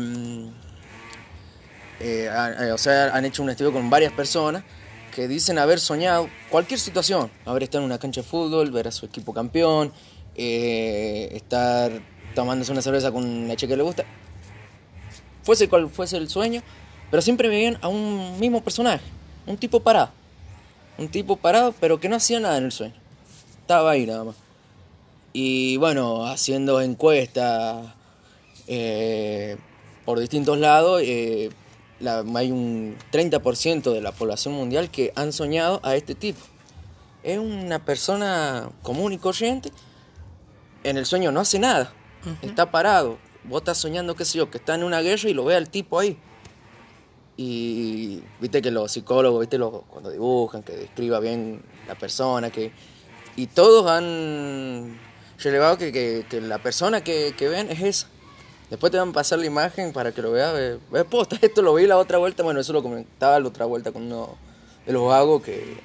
eh, 1.99 2.71
o 2.73 2.77
sea, 2.77 3.15
han 3.15 3.25
hecho 3.25 3.43
un 3.43 3.49
estudio 3.49 3.71
con 3.73 3.89
varias 3.89 4.13
personas 4.13 4.63
que 5.13 5.27
dicen 5.27 5.57
haber 5.57 5.79
soñado 5.79 6.29
cualquier 6.49 6.79
situación. 6.79 7.31
Haber 7.45 7.63
estado 7.63 7.83
en 7.83 7.85
una 7.85 7.99
cancha 7.99 8.21
de 8.21 8.27
fútbol, 8.27 8.71
ver 8.71 8.87
a 8.87 8.91
su 8.91 9.05
equipo 9.05 9.33
campeón, 9.33 9.91
estar 10.35 11.91
tomándose 12.33 12.71
una 12.71 12.81
cerveza 12.81 13.11
con 13.11 13.47
la 13.47 13.55
chica 13.55 13.71
que 13.71 13.77
le 13.77 13.83
gusta. 13.83 14.05
Fuese 15.43 15.67
cual 15.69 15.89
fuese 15.89 16.17
el 16.17 16.29
sueño, 16.29 16.61
pero 17.09 17.21
siempre 17.21 17.47
veían 17.49 17.77
a 17.81 17.87
un 17.87 18.39
mismo 18.39 18.61
personaje, 18.61 19.03
un 19.47 19.57
tipo 19.57 19.79
parado. 19.79 20.09
Un 20.97 21.09
tipo 21.09 21.35
parado, 21.37 21.73
pero 21.79 21.99
que 21.99 22.09
no 22.09 22.15
hacía 22.15 22.39
nada 22.39 22.57
en 22.57 22.65
el 22.65 22.71
sueño. 22.71 22.93
Estaba 23.61 23.91
ahí 23.91 24.05
nada 24.05 24.23
más. 24.25 24.35
Y 25.33 25.77
bueno, 25.77 26.25
haciendo 26.25 26.81
encuestas 26.81 27.87
eh, 28.67 29.57
por 30.05 30.19
distintos 30.19 30.57
lados, 30.57 31.01
eh, 31.03 31.49
la- 31.99 32.23
hay 32.35 32.51
un 32.51 32.95
30% 33.11 33.91
de 33.93 34.01
la 34.01 34.11
población 34.11 34.53
mundial 34.53 34.89
que 34.91 35.11
han 35.15 35.31
soñado 35.33 35.79
a 35.83 35.95
este 35.95 36.15
tipo. 36.15 36.39
Es 37.23 37.37
una 37.39 37.83
persona 37.85 38.69
común 38.83 39.13
y 39.13 39.17
corriente. 39.17 39.71
En 40.83 40.97
el 40.97 41.05
sueño 41.05 41.31
no 41.31 41.39
hace 41.41 41.59
nada. 41.59 41.93
Está 42.41 42.71
parado. 42.71 43.17
Vos 43.43 43.61
estás 43.61 43.77
soñando, 43.79 44.15
qué 44.15 44.23
sé 44.25 44.37
yo, 44.37 44.49
que 44.51 44.57
está 44.59 44.75
en 44.75 44.83
una 44.83 45.01
guerra 45.01 45.29
y 45.29 45.33
lo 45.33 45.43
ve 45.45 45.55
al 45.55 45.69
tipo 45.69 45.99
ahí. 45.99 46.17
Y 47.37 48.21
viste 48.39 48.61
que 48.61 48.69
los 48.71 48.91
psicólogos, 48.91 49.39
viste, 49.39 49.57
lo- 49.57 49.81
cuando 49.89 50.11
dibujan, 50.11 50.61
que 50.63 50.73
describa 50.73 51.19
bien 51.19 51.61
la 51.87 51.95
persona, 51.95 52.49
que 52.51 52.71
Y 53.37 53.47
todos 53.47 53.89
han 53.89 54.99
relevado 55.39 55.77
que, 55.77 55.91
que- 55.93 56.25
que 56.29 56.41
la 56.41 56.59
persona 56.61 57.01
que, 57.01 57.33
que 57.37 57.47
ven 57.47 57.71
es 57.71 57.81
esa. 57.81 58.07
Después 58.69 58.91
te 58.91 58.97
van 58.99 59.09
a 59.09 59.13
pasar 59.13 59.39
la 59.39 59.45
imagen 59.45 59.93
para 59.93 60.11
que 60.11 60.21
lo 60.21 60.31
veas. 60.31 60.53
Ve, 60.53 60.79
ve, 60.91 61.05
posta, 61.05 61.37
esto 61.41 61.61
lo 61.61 61.73
vi 61.73 61.87
la 61.87 61.97
otra 61.97 62.17
vuelta. 62.17 62.43
Bueno, 62.43 62.59
eso 62.59 62.73
lo 62.73 62.83
comentaba 62.83 63.39
la 63.39 63.47
otra 63.47 63.65
vuelta 63.65 63.91
con 63.93 64.03
uno 64.03 64.37
de 64.85 64.91
los 64.93 65.07
vagos 65.07 65.41
que. 65.43 65.77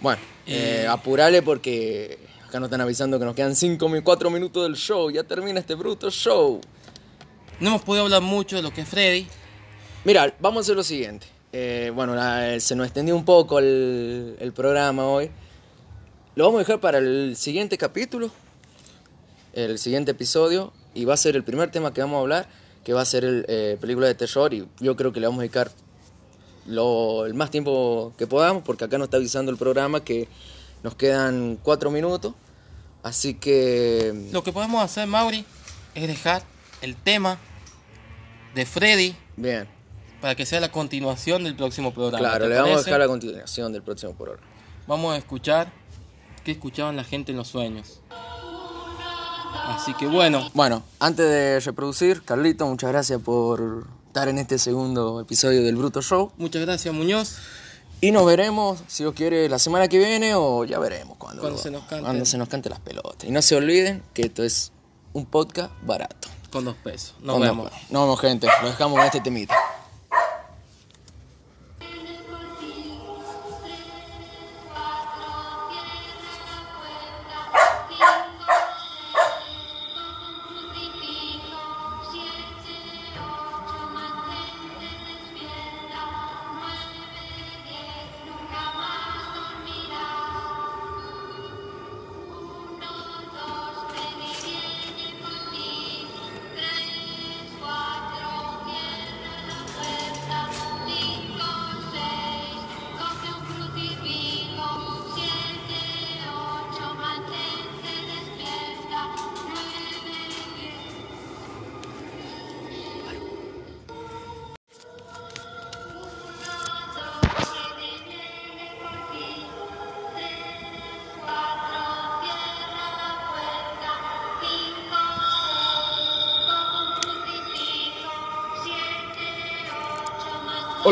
Bueno, 0.00 0.20
eh, 0.46 0.86
apurale 0.88 1.42
porque 1.42 2.18
acá 2.48 2.58
nos 2.60 2.66
están 2.68 2.80
avisando 2.80 3.18
que 3.18 3.24
nos 3.24 3.34
quedan 3.34 3.54
5 3.54 3.88
4 4.02 4.30
minutos 4.30 4.62
del 4.64 4.74
show. 4.76 5.10
Ya 5.10 5.22
termina 5.24 5.60
este 5.60 5.74
bruto 5.74 6.10
show. 6.10 6.60
No 7.60 7.68
hemos 7.68 7.82
podido 7.82 8.04
hablar 8.04 8.22
mucho 8.22 8.56
de 8.56 8.62
lo 8.62 8.72
que 8.72 8.80
es 8.82 8.88
Freddy. 8.88 9.26
Mira, 10.04 10.34
vamos 10.40 10.58
a 10.58 10.60
hacer 10.62 10.76
lo 10.76 10.82
siguiente. 10.82 11.26
Eh, 11.52 11.92
bueno, 11.94 12.14
la- 12.14 12.58
se 12.60 12.74
nos 12.76 12.86
extendió 12.86 13.14
un 13.16 13.24
poco 13.24 13.58
el, 13.58 14.36
el 14.40 14.52
programa 14.52 15.06
hoy. 15.06 15.30
Lo 16.36 16.44
vamos 16.44 16.58
a 16.58 16.62
dejar 16.62 16.80
para 16.80 16.98
el 16.98 17.34
siguiente 17.36 17.76
capítulo, 17.76 18.30
el 19.52 19.78
siguiente 19.78 20.12
episodio, 20.12 20.72
y 20.94 21.04
va 21.04 21.14
a 21.14 21.16
ser 21.16 21.36
el 21.36 21.42
primer 21.44 21.70
tema 21.70 21.92
que 21.92 22.00
vamos 22.00 22.16
a 22.16 22.20
hablar, 22.20 22.48
que 22.84 22.92
va 22.92 23.02
a 23.02 23.04
ser 23.04 23.24
el 23.24 23.44
eh, 23.48 23.76
película 23.80 24.06
de 24.06 24.14
terror, 24.14 24.54
y 24.54 24.66
yo 24.78 24.96
creo 24.96 25.12
que 25.12 25.20
le 25.20 25.26
vamos 25.26 25.40
a 25.40 25.42
dedicar 25.42 25.70
lo, 26.70 27.26
el 27.26 27.34
más 27.34 27.50
tiempo 27.50 28.12
que 28.16 28.26
podamos, 28.26 28.62
porque 28.62 28.84
acá 28.84 28.98
nos 28.98 29.06
está 29.06 29.16
avisando 29.16 29.50
el 29.50 29.58
programa 29.58 30.02
que 30.04 30.28
nos 30.82 30.94
quedan 30.94 31.58
cuatro 31.62 31.90
minutos, 31.90 32.34
así 33.02 33.34
que... 33.34 34.28
Lo 34.32 34.42
que 34.42 34.52
podemos 34.52 34.82
hacer, 34.82 35.06
Mauri, 35.06 35.44
es 35.94 36.06
dejar 36.06 36.42
el 36.80 36.96
tema 36.96 37.38
de 38.54 38.64
Freddy 38.66 39.14
Bien, 39.36 39.68
para 40.20 40.34
que 40.34 40.46
sea 40.46 40.60
la 40.60 40.70
continuación 40.70 41.44
del 41.44 41.56
próximo 41.56 41.92
programa. 41.92 42.18
claro, 42.18 42.44
¿te 42.44 42.50
le 42.50 42.56
vamos 42.56 42.78
a 42.80 42.82
dejar 42.82 43.00
la 43.00 43.08
continuación 43.08 43.72
del 43.72 43.82
próximo 43.82 44.14
programa. 44.14 44.46
Vamos 44.86 45.14
a 45.14 45.18
escuchar 45.18 45.70
qué 46.44 46.52
escuchaban 46.52 46.96
la 46.96 47.04
gente 47.04 47.32
en 47.32 47.38
los 47.38 47.48
sueños. 47.48 48.00
Así 49.52 49.94
que 49.94 50.06
bueno, 50.06 50.50
Bueno, 50.54 50.82
antes 50.98 51.26
de 51.26 51.60
reproducir, 51.60 52.22
Carlito, 52.22 52.66
muchas 52.66 52.90
gracias 52.90 53.20
por 53.20 53.86
estar 54.10 54.28
en 54.28 54.38
este 54.38 54.58
segundo 54.58 55.20
episodio 55.20 55.62
del 55.62 55.76
Bruto 55.76 56.02
Show. 56.02 56.32
muchas 56.36 56.60
gracias 56.62 56.92
Muñoz. 56.92 57.36
Y 58.00 58.10
nos 58.10 58.26
veremos, 58.26 58.80
si 58.88 59.04
Dios 59.04 59.14
quiere, 59.14 59.48
la 59.48 59.60
semana 59.60 59.86
que 59.86 59.98
viene 59.98 60.34
o 60.34 60.64
ya 60.64 60.80
veremos 60.80 61.16
cuando, 61.16 61.42
Cuando 61.42 61.58
se 61.60 61.70
nos 61.70 61.84
cante. 61.84 62.02
cuando 62.04 62.24
se 62.24 62.36
nos 62.36 62.48
cante 62.48 62.68
las 62.70 62.80
pelotas. 62.80 63.28
Y 63.28 63.30
no 63.30 63.40
se 63.40 63.54
olviden 63.54 64.02
que 64.12 64.22
esto 64.22 64.42
es 64.42 64.72
un 65.12 65.26
podcast 65.26 65.70
barato. 65.82 66.26
Con 66.50 66.64
dos 66.64 66.74
pesos. 66.82 67.14
Nos 67.20 67.38
Nos 67.38 67.40
vemos. 67.40 67.70
Nos 67.90 68.02
vemos, 68.02 68.20
gente. 68.20 68.48
Lo 68.62 68.68
dejamos 68.70 68.96
con 68.98 69.06
este 69.06 69.20
temita. 69.20 69.54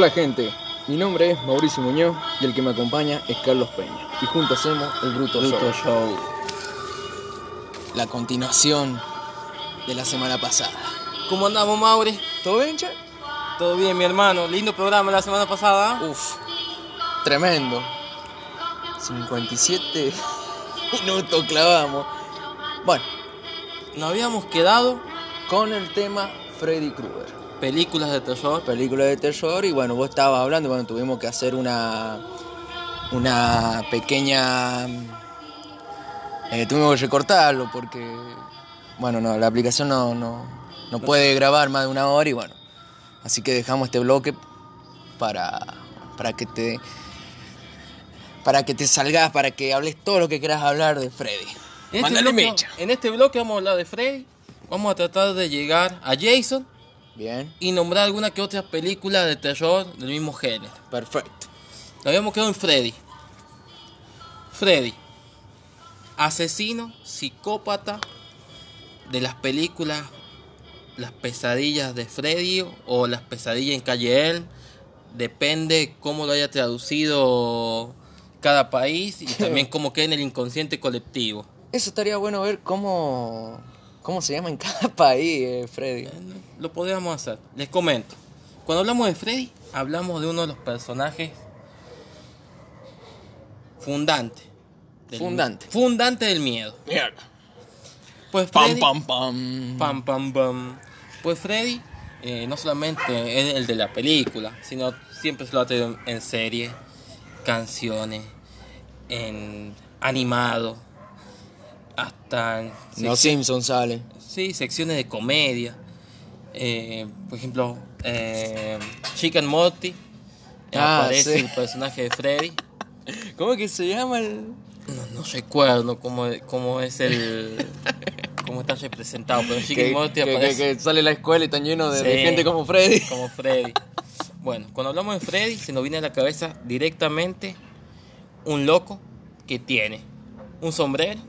Hola 0.09 0.15
gente, 0.15 0.51
mi 0.87 0.97
nombre 0.97 1.33
es 1.33 1.45
Mauricio 1.45 1.83
Muñoz 1.83 2.17
y 2.41 2.47
el 2.47 2.55
que 2.55 2.63
me 2.63 2.71
acompaña 2.71 3.21
es 3.29 3.37
Carlos 3.45 3.69
Peña. 3.77 4.09
Y 4.23 4.25
juntos 4.25 4.59
hacemos 4.59 4.89
el 5.03 5.13
Bruto, 5.13 5.39
Bruto 5.39 5.71
Show. 5.71 5.85
Show. 5.85 6.19
La 7.95 8.07
continuación 8.07 8.99
de 9.87 9.95
la 9.95 10.07
semana 10.07 10.39
pasada. 10.39 10.73
¿Cómo 11.29 11.47
andamos, 11.47 11.79
Mauri? 11.79 12.19
¿Todo 12.43 12.61
bien, 12.61 12.79
che? 12.79 12.89
Todo 13.59 13.77
bien, 13.77 13.99
mi 13.99 14.05
hermano. 14.05 14.49
Lindo 14.49 14.73
programa 14.75 15.13
la 15.13 15.21
semana 15.21 15.45
pasada. 15.45 16.01
Uf, 16.03 16.37
tremendo. 17.23 17.83
57 19.01 20.11
minutos 21.05 21.45
clavamos. 21.49 22.07
Bueno, 22.87 23.05
Nos 23.95 24.09
habíamos 24.09 24.47
quedado 24.47 24.99
con 25.51 25.75
el 25.75 25.93
tema 25.93 26.31
Freddy 26.59 26.93
Krueger. 26.93 27.38
Películas 27.61 28.11
de 28.13 28.21
terror. 28.21 28.63
Película 28.63 29.05
de 29.05 29.17
terror 29.17 29.65
y 29.65 29.73
bueno, 29.73 29.95
vos 29.95 30.09
estabas 30.09 30.41
hablando, 30.41 30.69
bueno, 30.69 30.85
tuvimos 30.87 31.19
que 31.19 31.27
hacer 31.27 31.55
una 31.55 32.21
una 33.11 33.83
pequeña 33.91 34.87
eh, 36.51 36.67
tuvimos 36.69 36.95
que 36.95 37.03
recortarlo 37.03 37.71
porque 37.73 37.99
bueno, 38.99 39.21
no, 39.21 39.39
la 39.39 39.47
aplicación 39.47 39.89
no, 39.89 40.15
no, 40.15 40.45
no 40.91 40.99
puede 40.99 41.35
grabar 41.35 41.71
más 41.71 41.85
de 41.85 41.89
una 41.89 42.09
hora 42.09 42.29
y 42.29 42.33
bueno, 42.35 42.55
así 43.23 43.43
que 43.43 43.55
dejamos 43.55 43.89
este 43.89 43.99
bloque 43.99 44.35
para 45.19 45.59
para 46.17 46.33
que 46.33 46.47
te 46.47 46.79
para 48.45 48.65
que 48.65 48.75
te 48.75 48.87
salgas, 48.87 49.31
para 49.31 49.51
que 49.51 49.75
hables 49.75 49.97
todo 50.03 50.21
lo 50.21 50.29
que 50.29 50.39
quieras 50.41 50.63
hablar 50.63 50.99
de 50.99 51.11
Freddy. 51.11 51.47
En 51.93 52.05
este, 52.05 52.23
bloque, 52.23 52.55
en 52.79 52.91
este 52.91 53.11
bloque 53.11 53.39
vamos 53.39 53.55
a 53.55 53.59
hablar 53.59 53.77
de 53.77 53.85
Freddy. 53.85 54.27
Vamos 54.71 54.93
a 54.93 54.95
tratar 54.95 55.35
de 55.35 55.49
llegar 55.49 56.01
a 56.03 56.15
Jason 56.19 56.67
Bien, 57.19 57.53
y 57.59 57.73
nombrar 57.73 58.05
alguna 58.05 58.31
que 58.31 58.41
otra 58.41 58.63
película 58.63 59.27
de 59.27 59.35
terror 59.35 59.93
del 59.97 60.11
mismo 60.11 60.33
género. 60.33 60.73
perfecto. 60.89 61.49
Nos 61.97 62.07
habíamos 62.07 62.33
quedado 62.33 62.49
en 62.49 62.55
Freddy. 62.55 62.95
Freddy. 64.53 64.95
Asesino, 66.17 66.95
psicópata 67.03 68.01
de 69.11 69.21
las 69.21 69.35
películas 69.35 70.05
Las 70.97 71.11
pesadillas 71.11 71.93
de 71.97 72.07
Freddy 72.07 72.65
o 72.87 73.09
Las 73.09 73.23
pesadillas 73.23 73.75
en 73.75 73.81
Calle 73.81 74.31
Elm. 74.31 74.47
Depende 75.17 75.97
cómo 75.99 76.25
lo 76.25 76.33
haya 76.33 76.53
traducido 76.53 77.97
cada 78.41 78.71
país 78.71 79.23
y 79.23 79.27
también 79.27 79.67
cómo 79.71 79.93
queda 79.93 80.05
en 80.05 80.13
el 80.13 80.21
inconsciente 80.21 80.79
colectivo. 80.79 81.45
Eso 81.73 81.91
estaría 81.91 82.17
bueno 82.17 82.43
ver 82.43 82.61
cómo 82.61 83.61
cómo 84.09 84.23
se 84.23 84.33
llama 84.33 84.49
en 84.49 84.57
cada 84.57 84.89
país, 84.89 85.43
eh, 85.43 85.69
Freddy. 85.71 86.09
Lo 86.59 86.73
podríamos 86.73 87.15
hacer. 87.15 87.39
Les 87.57 87.69
comento. 87.69 88.15
Cuando 88.65 88.81
hablamos 88.81 89.07
de 89.07 89.15
Freddy, 89.15 89.53
hablamos 89.75 90.23
de 90.23 90.29
uno 90.29 90.41
de 90.41 90.47
los 90.47 90.57
personajes 90.57 91.31
fundante. 93.81 94.43
del- 95.11 95.19
Fundante. 95.19 95.67
Fundante 95.69 96.25
del 96.25 96.41
miedo. 96.41 96.75
Mierda. 96.87 97.23
Pues 98.33 98.51
Pam, 98.51 98.65
Freddy, 98.65 98.81
pam, 98.81 99.03
pam. 99.03 99.77
pam, 99.79 100.03
pam, 100.03 100.33
pam. 100.33 100.79
Pues 101.23 101.39
Freddy, 101.39 101.79
eh, 102.23 102.47
no 102.47 102.57
solamente 102.57 103.03
es 103.51 103.57
el 103.57 103.67
de 103.67 103.75
la 103.75 103.93
película, 103.93 104.57
sino 104.63 104.95
siempre 105.21 105.47
se 105.47 105.53
lo 105.53 105.61
ha 105.61 105.67
tenido 105.67 105.99
en 106.07 106.23
serie, 106.23 106.71
canciones, 107.45 108.23
en 109.11 109.75
animado, 110.01 110.79
hasta 111.99 112.61
en 112.61 112.73
Los 112.99 113.19
Simpsons 113.19 113.67
sale. 113.67 114.01
Sí, 114.19 114.55
secciones 114.55 114.97
de 114.97 115.09
comedia. 115.09 115.77
Eh, 116.55 117.07
por 117.29 117.39
ejemplo, 117.39 117.77
eh, 118.05 118.79
Chicken 119.17 119.47
Morty. 119.47 119.95
Ah, 120.75 121.01
aparece 121.01 121.35
sí. 121.35 121.39
el 121.41 121.51
personaje 121.51 122.03
de 122.05 122.11
Freddy. 122.11 122.53
¿Cómo 123.37 123.53
es 123.53 123.59
que 123.59 123.69
se 123.69 123.89
llama 123.89 124.19
el...? 124.19 124.47
No, 124.87 125.07
no 125.13 125.23
recuerdo 125.23 125.99
cómo, 125.99 126.29
cómo 126.47 126.81
es 126.81 127.01
el. 127.01 127.67
cómo 128.47 128.61
está 128.63 128.75
representado, 128.77 129.43
pero 129.43 129.57
en 129.57 129.65
Chicken 129.65 129.93
Morty 129.93 130.15
que- 130.15 130.37
aparece 130.37 130.75
que 130.75 130.81
sale 130.81 131.03
la 131.03 131.11
escuela 131.11 131.45
y 131.45 131.47
están 131.47 131.65
llenos 131.65 132.01
de, 132.01 132.19
gente 132.19 132.45
como 132.45 132.65
Freddy. 132.65 133.01
como 133.01 133.29
Freddy. 133.29 133.73
Bueno, 134.41 134.67
cuando 134.73 134.91
hablamos 134.91 135.21
de 135.21 135.27
Freddy, 135.27 135.57
se 135.57 135.73
nos 135.73 135.83
viene 135.83 135.99
a 135.99 136.01
la 136.01 136.13
cabeza 136.13 136.55
directamente 136.65 137.55
un 138.47 138.65
loco 138.65 138.99
que 139.47 139.59
tiene 139.59 140.01
un 140.63 140.73
sombrero, 140.73 141.21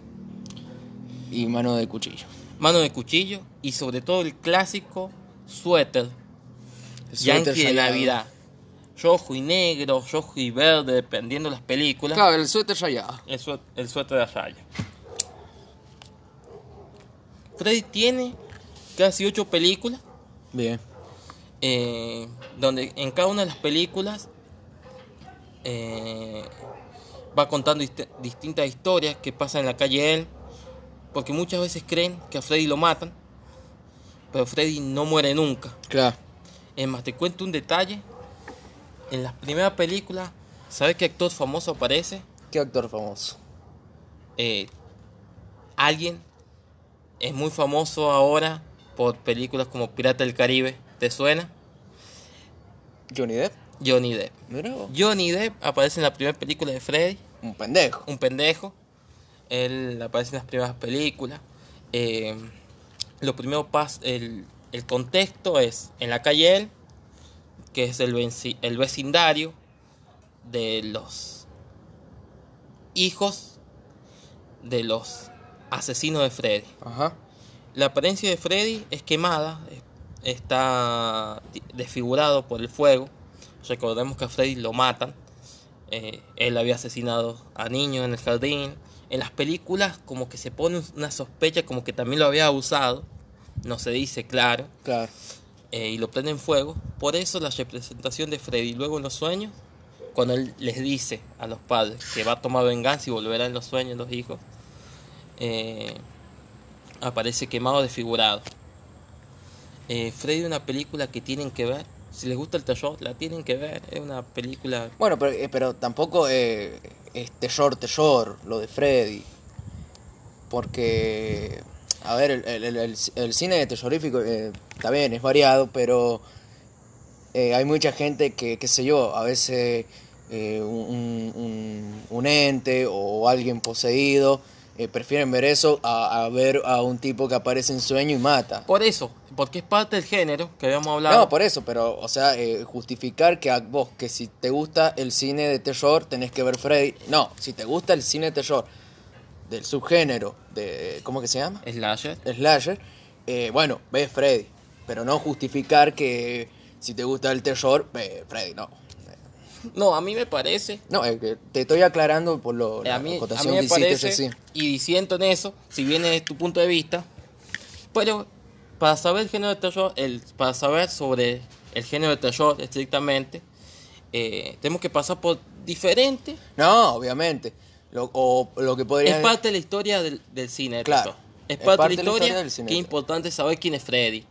Y 1.31 1.45
mano 1.47 1.75
de 1.75 1.87
cuchillo. 1.87 2.25
mano 2.59 2.79
de 2.79 2.91
cuchillo 2.91 3.41
y 3.61 3.71
sobre 3.71 4.01
todo 4.01 4.21
el 4.21 4.35
clásico 4.35 5.11
suéter 5.47 6.09
El 7.11 7.17
suéter 7.17 7.55
Yankee 7.55 7.63
de. 7.65 7.73
Navidad. 7.73 8.25
rojo 9.01 9.33
y 9.35 9.41
negro, 9.41 10.03
rojo 10.11 10.33
y 10.35 10.51
verde, 10.51 10.93
dependiendo 10.93 11.49
de 11.49 11.55
las 11.55 11.63
películas. 11.63 12.17
Claro, 12.17 12.35
el 12.35 12.47
suéter 12.47 12.77
rayado. 12.77 13.19
El, 13.27 13.39
sué- 13.39 13.59
el 13.77 13.87
suéter 13.87 14.17
de 14.17 14.25
raya. 14.25 14.57
Freddy 17.57 17.81
tiene 17.81 18.35
casi 18.97 19.25
ocho 19.25 19.45
películas, 19.45 19.99
Bien. 20.53 20.79
eh, 21.61 22.27
donde 22.57 22.91
en 22.95 23.11
cada 23.11 23.27
una 23.27 23.41
de 23.41 23.47
las 23.47 23.57
películas 23.57 24.29
eh, 25.63 26.43
va 27.37 27.47
contando 27.49 27.83
dist- 27.83 28.07
distintas 28.21 28.65
historias 28.67 29.17
que 29.21 29.31
pasan 29.33 29.61
en 29.61 29.65
la 29.67 29.77
calle 29.77 30.13
él, 30.13 30.27
porque 31.13 31.33
muchas 31.33 31.59
veces 31.61 31.83
creen 31.85 32.19
que 32.29 32.37
a 32.37 32.41
Freddy 32.41 32.67
lo 32.67 32.77
matan, 32.77 33.11
pero 34.31 34.45
Freddy 34.45 34.79
no 34.79 35.05
muere 35.05 35.33
nunca. 35.33 35.75
Claro. 35.87 36.15
Es 36.75 36.87
más, 36.87 37.03
te 37.03 37.13
cuento 37.13 37.43
un 37.43 37.51
detalle. 37.51 38.01
En 39.11 39.23
las 39.23 39.33
primeras 39.33 39.73
películas, 39.73 40.29
¿sabes 40.69 40.95
qué 40.95 41.05
actor 41.05 41.31
famoso 41.31 41.71
aparece? 41.71 42.21
¿Qué 42.51 42.59
actor 42.59 42.87
famoso? 42.89 43.37
Eh, 44.37 44.67
alguien 45.75 46.21
es 47.19 47.33
muy 47.33 47.49
famoso 47.49 48.11
ahora 48.11 48.61
por 48.95 49.17
películas 49.17 49.67
como 49.67 49.89
Pirata 49.91 50.23
del 50.23 50.35
Caribe. 50.35 50.77
¿Te 50.99 51.09
suena? 51.09 51.49
Johnny 53.15 53.33
Depp. 53.33 53.53
Johnny 53.83 54.13
Depp. 54.13 54.31
Mira. 54.49 54.73
Johnny 54.95 55.31
Depp 55.31 55.55
aparece 55.63 55.99
en 55.99 56.03
la 56.03 56.13
primera 56.13 56.37
película 56.37 56.71
de 56.71 56.79
Freddy, 56.79 57.17
Un 57.41 57.55
pendejo. 57.55 58.03
un 58.07 58.17
pendejo. 58.17 58.73
Él 59.49 59.99
aparece 60.01 60.31
en 60.35 60.37
las 60.39 60.45
primeras 60.45 60.73
películas. 60.75 61.39
Eh, 61.93 62.35
lo 63.21 63.35
primero 63.35 63.67
pas 63.67 63.99
el, 64.03 64.45
el 64.71 64.85
contexto 64.85 65.59
es 65.59 65.91
en 65.99 66.09
la 66.09 66.21
calle 66.21 66.55
él, 66.55 66.69
que 67.73 67.83
es 67.85 67.99
el, 67.99 68.15
el 68.61 68.77
vecindario 68.77 69.53
de 70.51 70.81
los 70.83 71.47
hijos 72.93 73.59
de 74.63 74.83
los 74.83 75.31
asesinos 75.69 76.21
de 76.23 76.29
Freddy. 76.29 76.65
Ajá. 76.81 77.15
La 77.75 77.87
apariencia 77.87 78.29
de 78.29 78.37
Freddy 78.37 78.85
es 78.91 79.03
quemada, 79.03 79.61
es- 79.71 79.83
está 80.23 81.41
desfigurado 81.73 82.45
por 82.47 82.59
el 82.61 82.67
fuego. 82.69 83.07
Recordemos 83.67 84.17
que 84.17 84.25
a 84.25 84.29
Freddy 84.29 84.55
lo 84.55 84.73
matan. 84.73 85.13
Eh, 85.91 86.21
él 86.35 86.57
había 86.57 86.75
asesinado 86.75 87.37
a 87.55 87.69
niños 87.69 88.05
en 88.05 88.11
el 88.11 88.17
jardín. 88.19 88.75
En 89.09 89.19
las 89.19 89.31
películas 89.31 89.99
como 90.05 90.29
que 90.29 90.37
se 90.37 90.51
pone 90.51 90.81
una 90.95 91.11
sospecha 91.11 91.65
como 91.65 91.83
que 91.83 91.93
también 91.93 92.19
lo 92.19 92.25
había 92.25 92.45
abusado. 92.45 93.03
No 93.63 93.79
se 93.79 93.91
dice 93.91 94.25
claro. 94.25 94.67
Claro. 94.83 95.11
eh, 95.71 95.89
y 95.89 95.97
lo 95.97 96.09
prende 96.11 96.31
en 96.31 96.39
fuego. 96.39 96.75
Por 96.99 97.15
eso 97.15 97.39
la 97.39 97.49
representación 97.49 98.29
de 98.29 98.39
Freddy 98.39 98.73
luego 98.73 98.97
en 98.97 99.03
los 99.03 99.13
sueños, 99.13 99.51
cuando 100.13 100.33
él 100.33 100.53
les 100.59 100.79
dice 100.79 101.21
a 101.39 101.47
los 101.47 101.59
padres 101.59 102.03
que 102.13 102.23
va 102.23 102.33
a 102.33 102.41
tomar 102.41 102.65
venganza 102.65 103.09
y 103.09 103.13
volverá 103.13 103.45
en 103.45 103.53
los 103.53 103.65
sueños 103.65 103.97
los 103.97 104.11
hijos, 104.11 104.39
eh, 105.39 105.93
aparece 107.01 107.47
quemado, 107.47 107.81
desfigurado. 107.81 108.41
Eh, 109.87 110.11
Freddy 110.15 110.41
es 110.41 110.45
una 110.45 110.65
película 110.65 111.07
que 111.07 111.21
tienen 111.21 111.51
que 111.51 111.65
ver. 111.65 111.85
Si 112.11 112.27
les 112.27 112.37
gusta 112.37 112.57
el 112.57 112.63
terror, 112.63 112.97
la 113.01 113.13
tienen 113.13 113.43
que 113.43 113.55
ver. 113.55 113.81
Es 113.91 113.99
una 113.99 114.21
película... 114.23 114.89
Bueno, 114.99 115.17
pero, 115.17 115.31
eh, 115.31 115.47
pero 115.49 115.73
tampoco 115.75 116.27
eh, 116.27 116.79
es 117.13 117.31
terror, 117.31 117.75
terror, 117.75 118.37
lo 118.45 118.59
de 118.59 118.67
Freddy. 118.67 119.23
Porque, 120.49 121.61
a 122.03 122.15
ver, 122.15 122.31
el, 122.31 122.63
el- 122.63 122.95
el- 123.15 123.33
cine 123.33 123.65
terrorífico 123.67 124.19
eh, 124.21 124.51
está 124.75 124.89
bien, 124.89 125.13
es 125.13 125.21
variado, 125.21 125.67
pero 125.71 126.21
eh, 127.33 127.53
hay 127.53 127.65
mucha 127.65 127.91
gente 127.91 128.31
que, 128.33 128.57
qué 128.57 128.67
sé 128.67 128.83
yo, 128.83 129.15
a 129.15 129.23
veces 129.23 129.85
eh, 130.31 130.61
un- 131.35 132.03
un 132.09 132.25
ente 132.27 132.85
o 132.89 133.27
alguien 133.29 133.61
poseído 133.61 134.41
eh, 134.79 134.87
prefieren 134.87 135.29
ver 135.29 135.43
eso 135.43 135.81
a, 135.83 136.23
a 136.23 136.29
ver 136.29 136.61
a 136.63 136.81
un 136.81 136.99
tipo 136.99 137.27
que 137.27 137.35
aparece 137.35 137.73
en 137.73 137.81
sueño 137.81 138.15
y 138.15 138.17
mata. 138.17 138.65
Por 138.65 138.81
eso, 138.81 139.11
porque 139.35 139.59
es 139.59 139.65
parte 139.65 139.97
del 139.97 140.05
género 140.05 140.51
que 140.57 140.67
habíamos 140.67 140.87
hablado. 140.87 141.19
No, 141.19 141.27
por 141.27 141.41
eso, 141.41 141.65
pero, 141.65 141.99
o 141.99 142.07
sea, 142.07 142.35
eh, 142.37 142.63
justificar 142.63 143.41
que 143.41 143.51
a 143.51 143.59
vos, 143.59 143.89
que 143.97 144.07
si 144.07 144.27
te 144.27 144.49
gusta 144.49 144.93
el 144.95 145.11
cine 145.11 145.49
de 145.49 145.59
terror, 145.59 146.05
tenés 146.05 146.31
que 146.31 146.43
ver 146.43 146.57
Freddy. 146.57 146.95
No, 147.09 147.29
si 147.37 147.51
te 147.51 147.65
gusta 147.65 147.93
el 147.93 148.01
cine 148.01 148.27
de 148.27 148.31
terror 148.31 148.63
del 149.49 149.65
subgénero 149.65 150.35
de, 150.55 151.01
¿cómo 151.03 151.19
que 151.19 151.27
se 151.27 151.39
llama? 151.39 151.61
Slasher. 151.69 152.17
Slasher, 152.23 152.79
eh, 153.27 153.49
bueno, 153.51 153.81
ves 153.91 154.09
Freddy. 154.09 154.47
Pero 154.87 155.03
no 155.03 155.19
justificar 155.19 155.93
que 155.93 156.47
si 156.79 156.93
te 156.93 157.03
gusta 157.03 157.33
el 157.33 157.43
terror, 157.43 157.85
ve 157.91 158.23
Freddy, 158.29 158.53
no. 158.53 158.69
No, 159.75 159.95
a 159.95 160.01
mí 160.01 160.15
me 160.15 160.25
parece 160.25 160.79
No, 160.89 161.03
es 161.03 161.19
que 161.19 161.37
te 161.51 161.61
estoy 161.61 161.81
aclarando 161.81 162.39
por 162.39 162.55
lo, 162.55 162.81
Eh, 162.83 162.89
la 162.89 162.95
a 162.95 162.99
mí, 162.99 163.17
a 163.17 163.43
me 163.51 163.63
parece, 163.67 164.29
y 164.53 164.67
diciendo 164.67 165.15
en 165.15 165.23
eso, 165.23 165.53
si 165.69 165.83
bien 165.83 166.05
es 166.05 166.23
tu 166.25 166.35
punto 166.35 166.59
de 166.59 166.67
vista, 166.67 167.03
pero 167.93 168.25
para 168.77 168.95
saber 168.95 169.23
el 169.23 169.29
género 169.29 169.53
de 169.53 169.59
terror, 169.59 169.91
el, 169.95 170.21
para 170.37 170.53
saber 170.53 170.89
sobre 170.89 171.41
el 171.73 171.83
género 171.83 172.11
de 172.11 172.17
terror 172.17 172.55
estrictamente, 172.61 173.41
eh, 174.13 174.57
tenemos 174.61 174.81
que 174.81 174.89
pasar 174.89 175.19
por 175.19 175.37
diferentes. 175.65 176.35
No, 176.55 176.95
obviamente. 176.95 177.53
Lo, 177.91 178.09
o 178.13 178.49
lo 178.57 178.75
que 178.77 178.85
podría... 178.85 179.17
Es 179.17 179.23
parte 179.23 179.47
de 179.49 179.51
la 179.53 179.57
historia 179.57 180.01
del, 180.01 180.21
del 180.31 180.49
cine 180.49 180.77
de 180.77 180.83
Claro. 180.83 181.15
Es 181.47 181.57
Es 181.59 181.65
parte, 181.65 181.89
de 181.89 181.95
la 181.95 182.01
historia, 182.11 182.37
del 182.37 182.51
cine 182.51 182.67
que 182.67 182.73
de 182.75 182.79
es 182.79 182.85
terror. 182.85 182.99
importante 182.99 183.31
saber 183.31 183.59
quién 183.59 183.73
es 183.73 183.83
Freddy. 183.83 184.23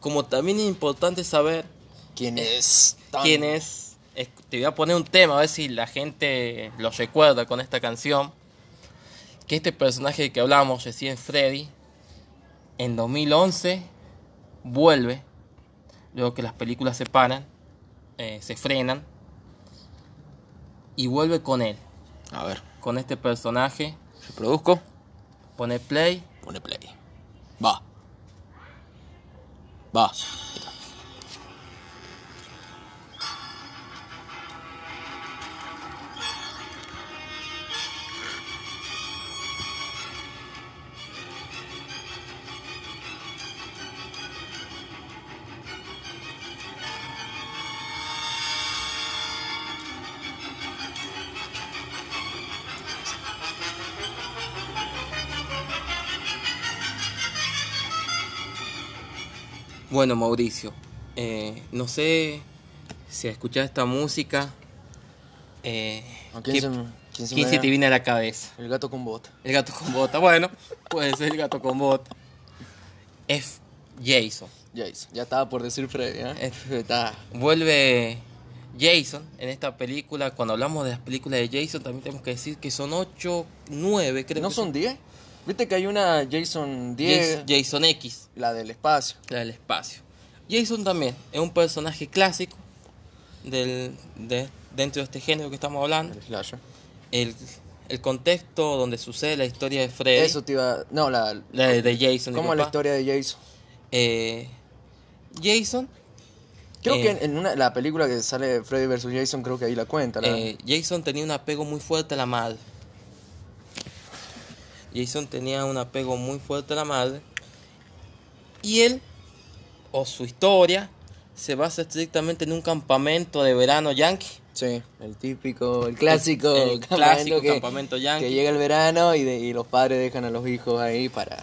Como 0.00 0.24
también 0.24 0.58
es 0.58 0.66
importante 0.66 1.22
saber 1.22 1.64
¿Quién 2.16 2.38
es? 2.38 2.96
Tan- 3.10 3.22
quién 3.22 3.44
es. 3.44 3.87
Te 4.24 4.56
voy 4.56 4.64
a 4.64 4.74
poner 4.74 4.96
un 4.96 5.04
tema, 5.04 5.36
a 5.36 5.40
ver 5.40 5.48
si 5.48 5.68
la 5.68 5.86
gente 5.86 6.72
lo 6.78 6.90
recuerda 6.90 7.46
con 7.46 7.60
esta 7.60 7.80
canción. 7.80 8.32
Que 9.46 9.56
este 9.56 9.72
personaje 9.72 10.32
que 10.32 10.40
hablamos 10.40 10.84
recién, 10.84 11.16
Freddy, 11.16 11.68
en 12.78 12.96
2011 12.96 13.82
vuelve, 14.64 15.22
luego 16.14 16.34
que 16.34 16.42
las 16.42 16.52
películas 16.52 16.96
se 16.96 17.06
paran, 17.06 17.46
eh, 18.18 18.40
se 18.42 18.56
frenan, 18.56 19.04
y 20.96 21.06
vuelve 21.06 21.40
con 21.40 21.62
él, 21.62 21.76
A 22.32 22.44
ver, 22.44 22.60
con 22.80 22.98
este 22.98 23.16
personaje, 23.16 23.94
reproduzco. 24.26 24.80
pone 25.56 25.78
play. 25.78 26.24
Pone 26.42 26.60
play. 26.60 26.80
Va. 27.64 27.80
Va. 29.96 30.12
Bueno, 59.98 60.14
Mauricio, 60.14 60.72
eh, 61.16 61.60
no 61.72 61.88
sé 61.88 62.40
si 63.10 63.26
escuchar 63.26 63.64
esta 63.64 63.84
música, 63.84 64.48
eh, 65.64 66.04
¿A 66.32 66.40
¿qué- 66.40 66.52
quién 66.52 66.62
se, 66.62 66.68
quién 67.16 67.26
se 67.26 67.34
quién 67.34 67.50
te 67.50 67.68
viene 67.68 67.86
a 67.86 67.90
la 67.90 68.04
cabeza? 68.04 68.52
El 68.58 68.68
gato 68.68 68.88
con 68.90 69.04
bota. 69.04 69.28
El 69.42 69.52
gato 69.54 69.72
con 69.76 69.92
bota. 69.92 70.18
Bueno, 70.18 70.52
puede 70.88 71.16
ser 71.16 71.32
el 71.32 71.36
gato 71.36 71.58
con 71.58 71.78
bota. 71.78 72.14
Es 73.26 73.58
Jason. 74.00 74.48
Jason. 74.72 75.10
Ya 75.12 75.24
estaba 75.24 75.48
por 75.48 75.64
decir 75.64 75.88
Freddy, 75.88 76.20
¿eh? 76.20 76.52
Está. 76.70 77.12
Vuelve 77.34 78.18
Jason 78.78 79.24
en 79.38 79.48
esta 79.48 79.76
película. 79.76 80.30
Cuando 80.30 80.54
hablamos 80.54 80.84
de 80.84 80.90
las 80.92 81.00
películas 81.00 81.40
de 81.40 81.48
Jason, 81.60 81.82
también 81.82 82.04
tenemos 82.04 82.22
que 82.22 82.30
decir 82.30 82.58
que 82.58 82.70
son 82.70 82.92
8, 82.92 83.44
9, 83.70 84.24
creo 84.24 84.42
¿No 84.44 84.50
que 84.50 84.54
son 84.54 84.72
10? 84.72 84.96
Viste 85.48 85.66
que 85.66 85.74
hay 85.74 85.86
una 85.86 86.26
Jason 86.30 86.94
10, 86.94 87.44
Jason, 87.48 87.84
X, 87.86 88.28
la 88.36 88.52
del 88.52 88.70
espacio. 88.70 89.16
la 89.30 89.38
del 89.40 89.50
espacio. 89.50 90.02
Jason 90.50 90.84
también 90.84 91.16
es 91.32 91.40
un 91.40 91.50
personaje 91.50 92.06
clásico 92.06 92.56
del, 93.44 93.96
de, 94.16 94.48
dentro 94.76 95.00
de 95.00 95.04
este 95.04 95.20
género 95.20 95.48
que 95.48 95.54
estamos 95.56 95.82
hablando. 95.82 96.14
El 96.14 96.22
slasher. 96.22 96.58
El, 97.12 97.34
el 97.88 98.00
contexto 98.02 98.76
donde 98.76 98.98
sucede 98.98 99.36
la 99.38 99.46
historia 99.46 99.80
de 99.80 99.88
Freddy, 99.88 100.24
Eso 100.26 100.42
te 100.42 100.52
iba. 100.52 100.84
No, 100.90 101.08
la. 101.10 101.40
la 101.52 101.68
de, 101.68 101.80
de 101.82 101.96
Jason. 101.98 102.34
¿Cómo 102.34 102.54
la 102.54 102.64
historia 102.64 102.92
de 102.92 103.04
Jason? 103.06 103.40
Eh, 103.90 104.48
Jason 105.42 105.88
Creo 106.82 106.94
Eh. 106.96 107.02
que 107.02 107.10
en, 107.10 107.18
en 107.22 107.38
una, 107.38 107.56
la 107.56 107.72
película 107.72 108.06
que 108.06 108.20
sale 108.22 108.62
Freddy 108.62 108.86
vs. 108.86 109.06
Jason, 109.12 109.42
creo 109.42 109.58
que 109.58 109.64
ahí 109.64 109.74
la 109.74 109.86
cuenta. 109.86 110.20
la- 110.20 110.28
Eh, 110.28 110.56
Jason 110.66 111.02
tenía 111.02 111.24
un 111.24 111.30
apego 111.30 111.64
muy 111.64 111.80
fuerte 111.80 112.14
a 112.14 112.16
la 112.18 112.26
madre. 112.26 112.56
Jason 114.94 115.26
tenía 115.26 115.64
un 115.64 115.76
apego 115.76 116.16
muy 116.16 116.38
fuerte 116.38 116.72
a 116.72 116.76
la 116.76 116.84
madre. 116.84 117.20
Y 118.62 118.80
él, 118.80 119.00
o 119.92 120.04
su 120.04 120.24
historia, 120.24 120.90
se 121.34 121.54
basa 121.54 121.82
estrictamente 121.82 122.44
en 122.44 122.52
un 122.52 122.62
campamento 122.62 123.42
de 123.42 123.54
verano 123.54 123.92
yankee. 123.92 124.26
Sí, 124.52 124.82
el 125.00 125.14
típico, 125.16 125.86
el 125.86 125.94
clásico, 125.94 126.48
El 126.56 126.80
campamento 126.80 126.96
clásico 126.96 127.40
que, 127.40 127.48
campamento 127.48 127.96
yankee. 127.96 128.24
que 128.26 128.32
llega 128.32 128.50
el 128.50 128.56
verano 128.56 129.14
y, 129.14 129.22
de- 129.22 129.38
y 129.38 129.52
los 129.52 129.66
padres 129.68 130.00
dejan 130.00 130.24
a 130.24 130.30
los 130.30 130.48
hijos 130.48 130.80
ahí 130.80 131.08
para 131.08 131.38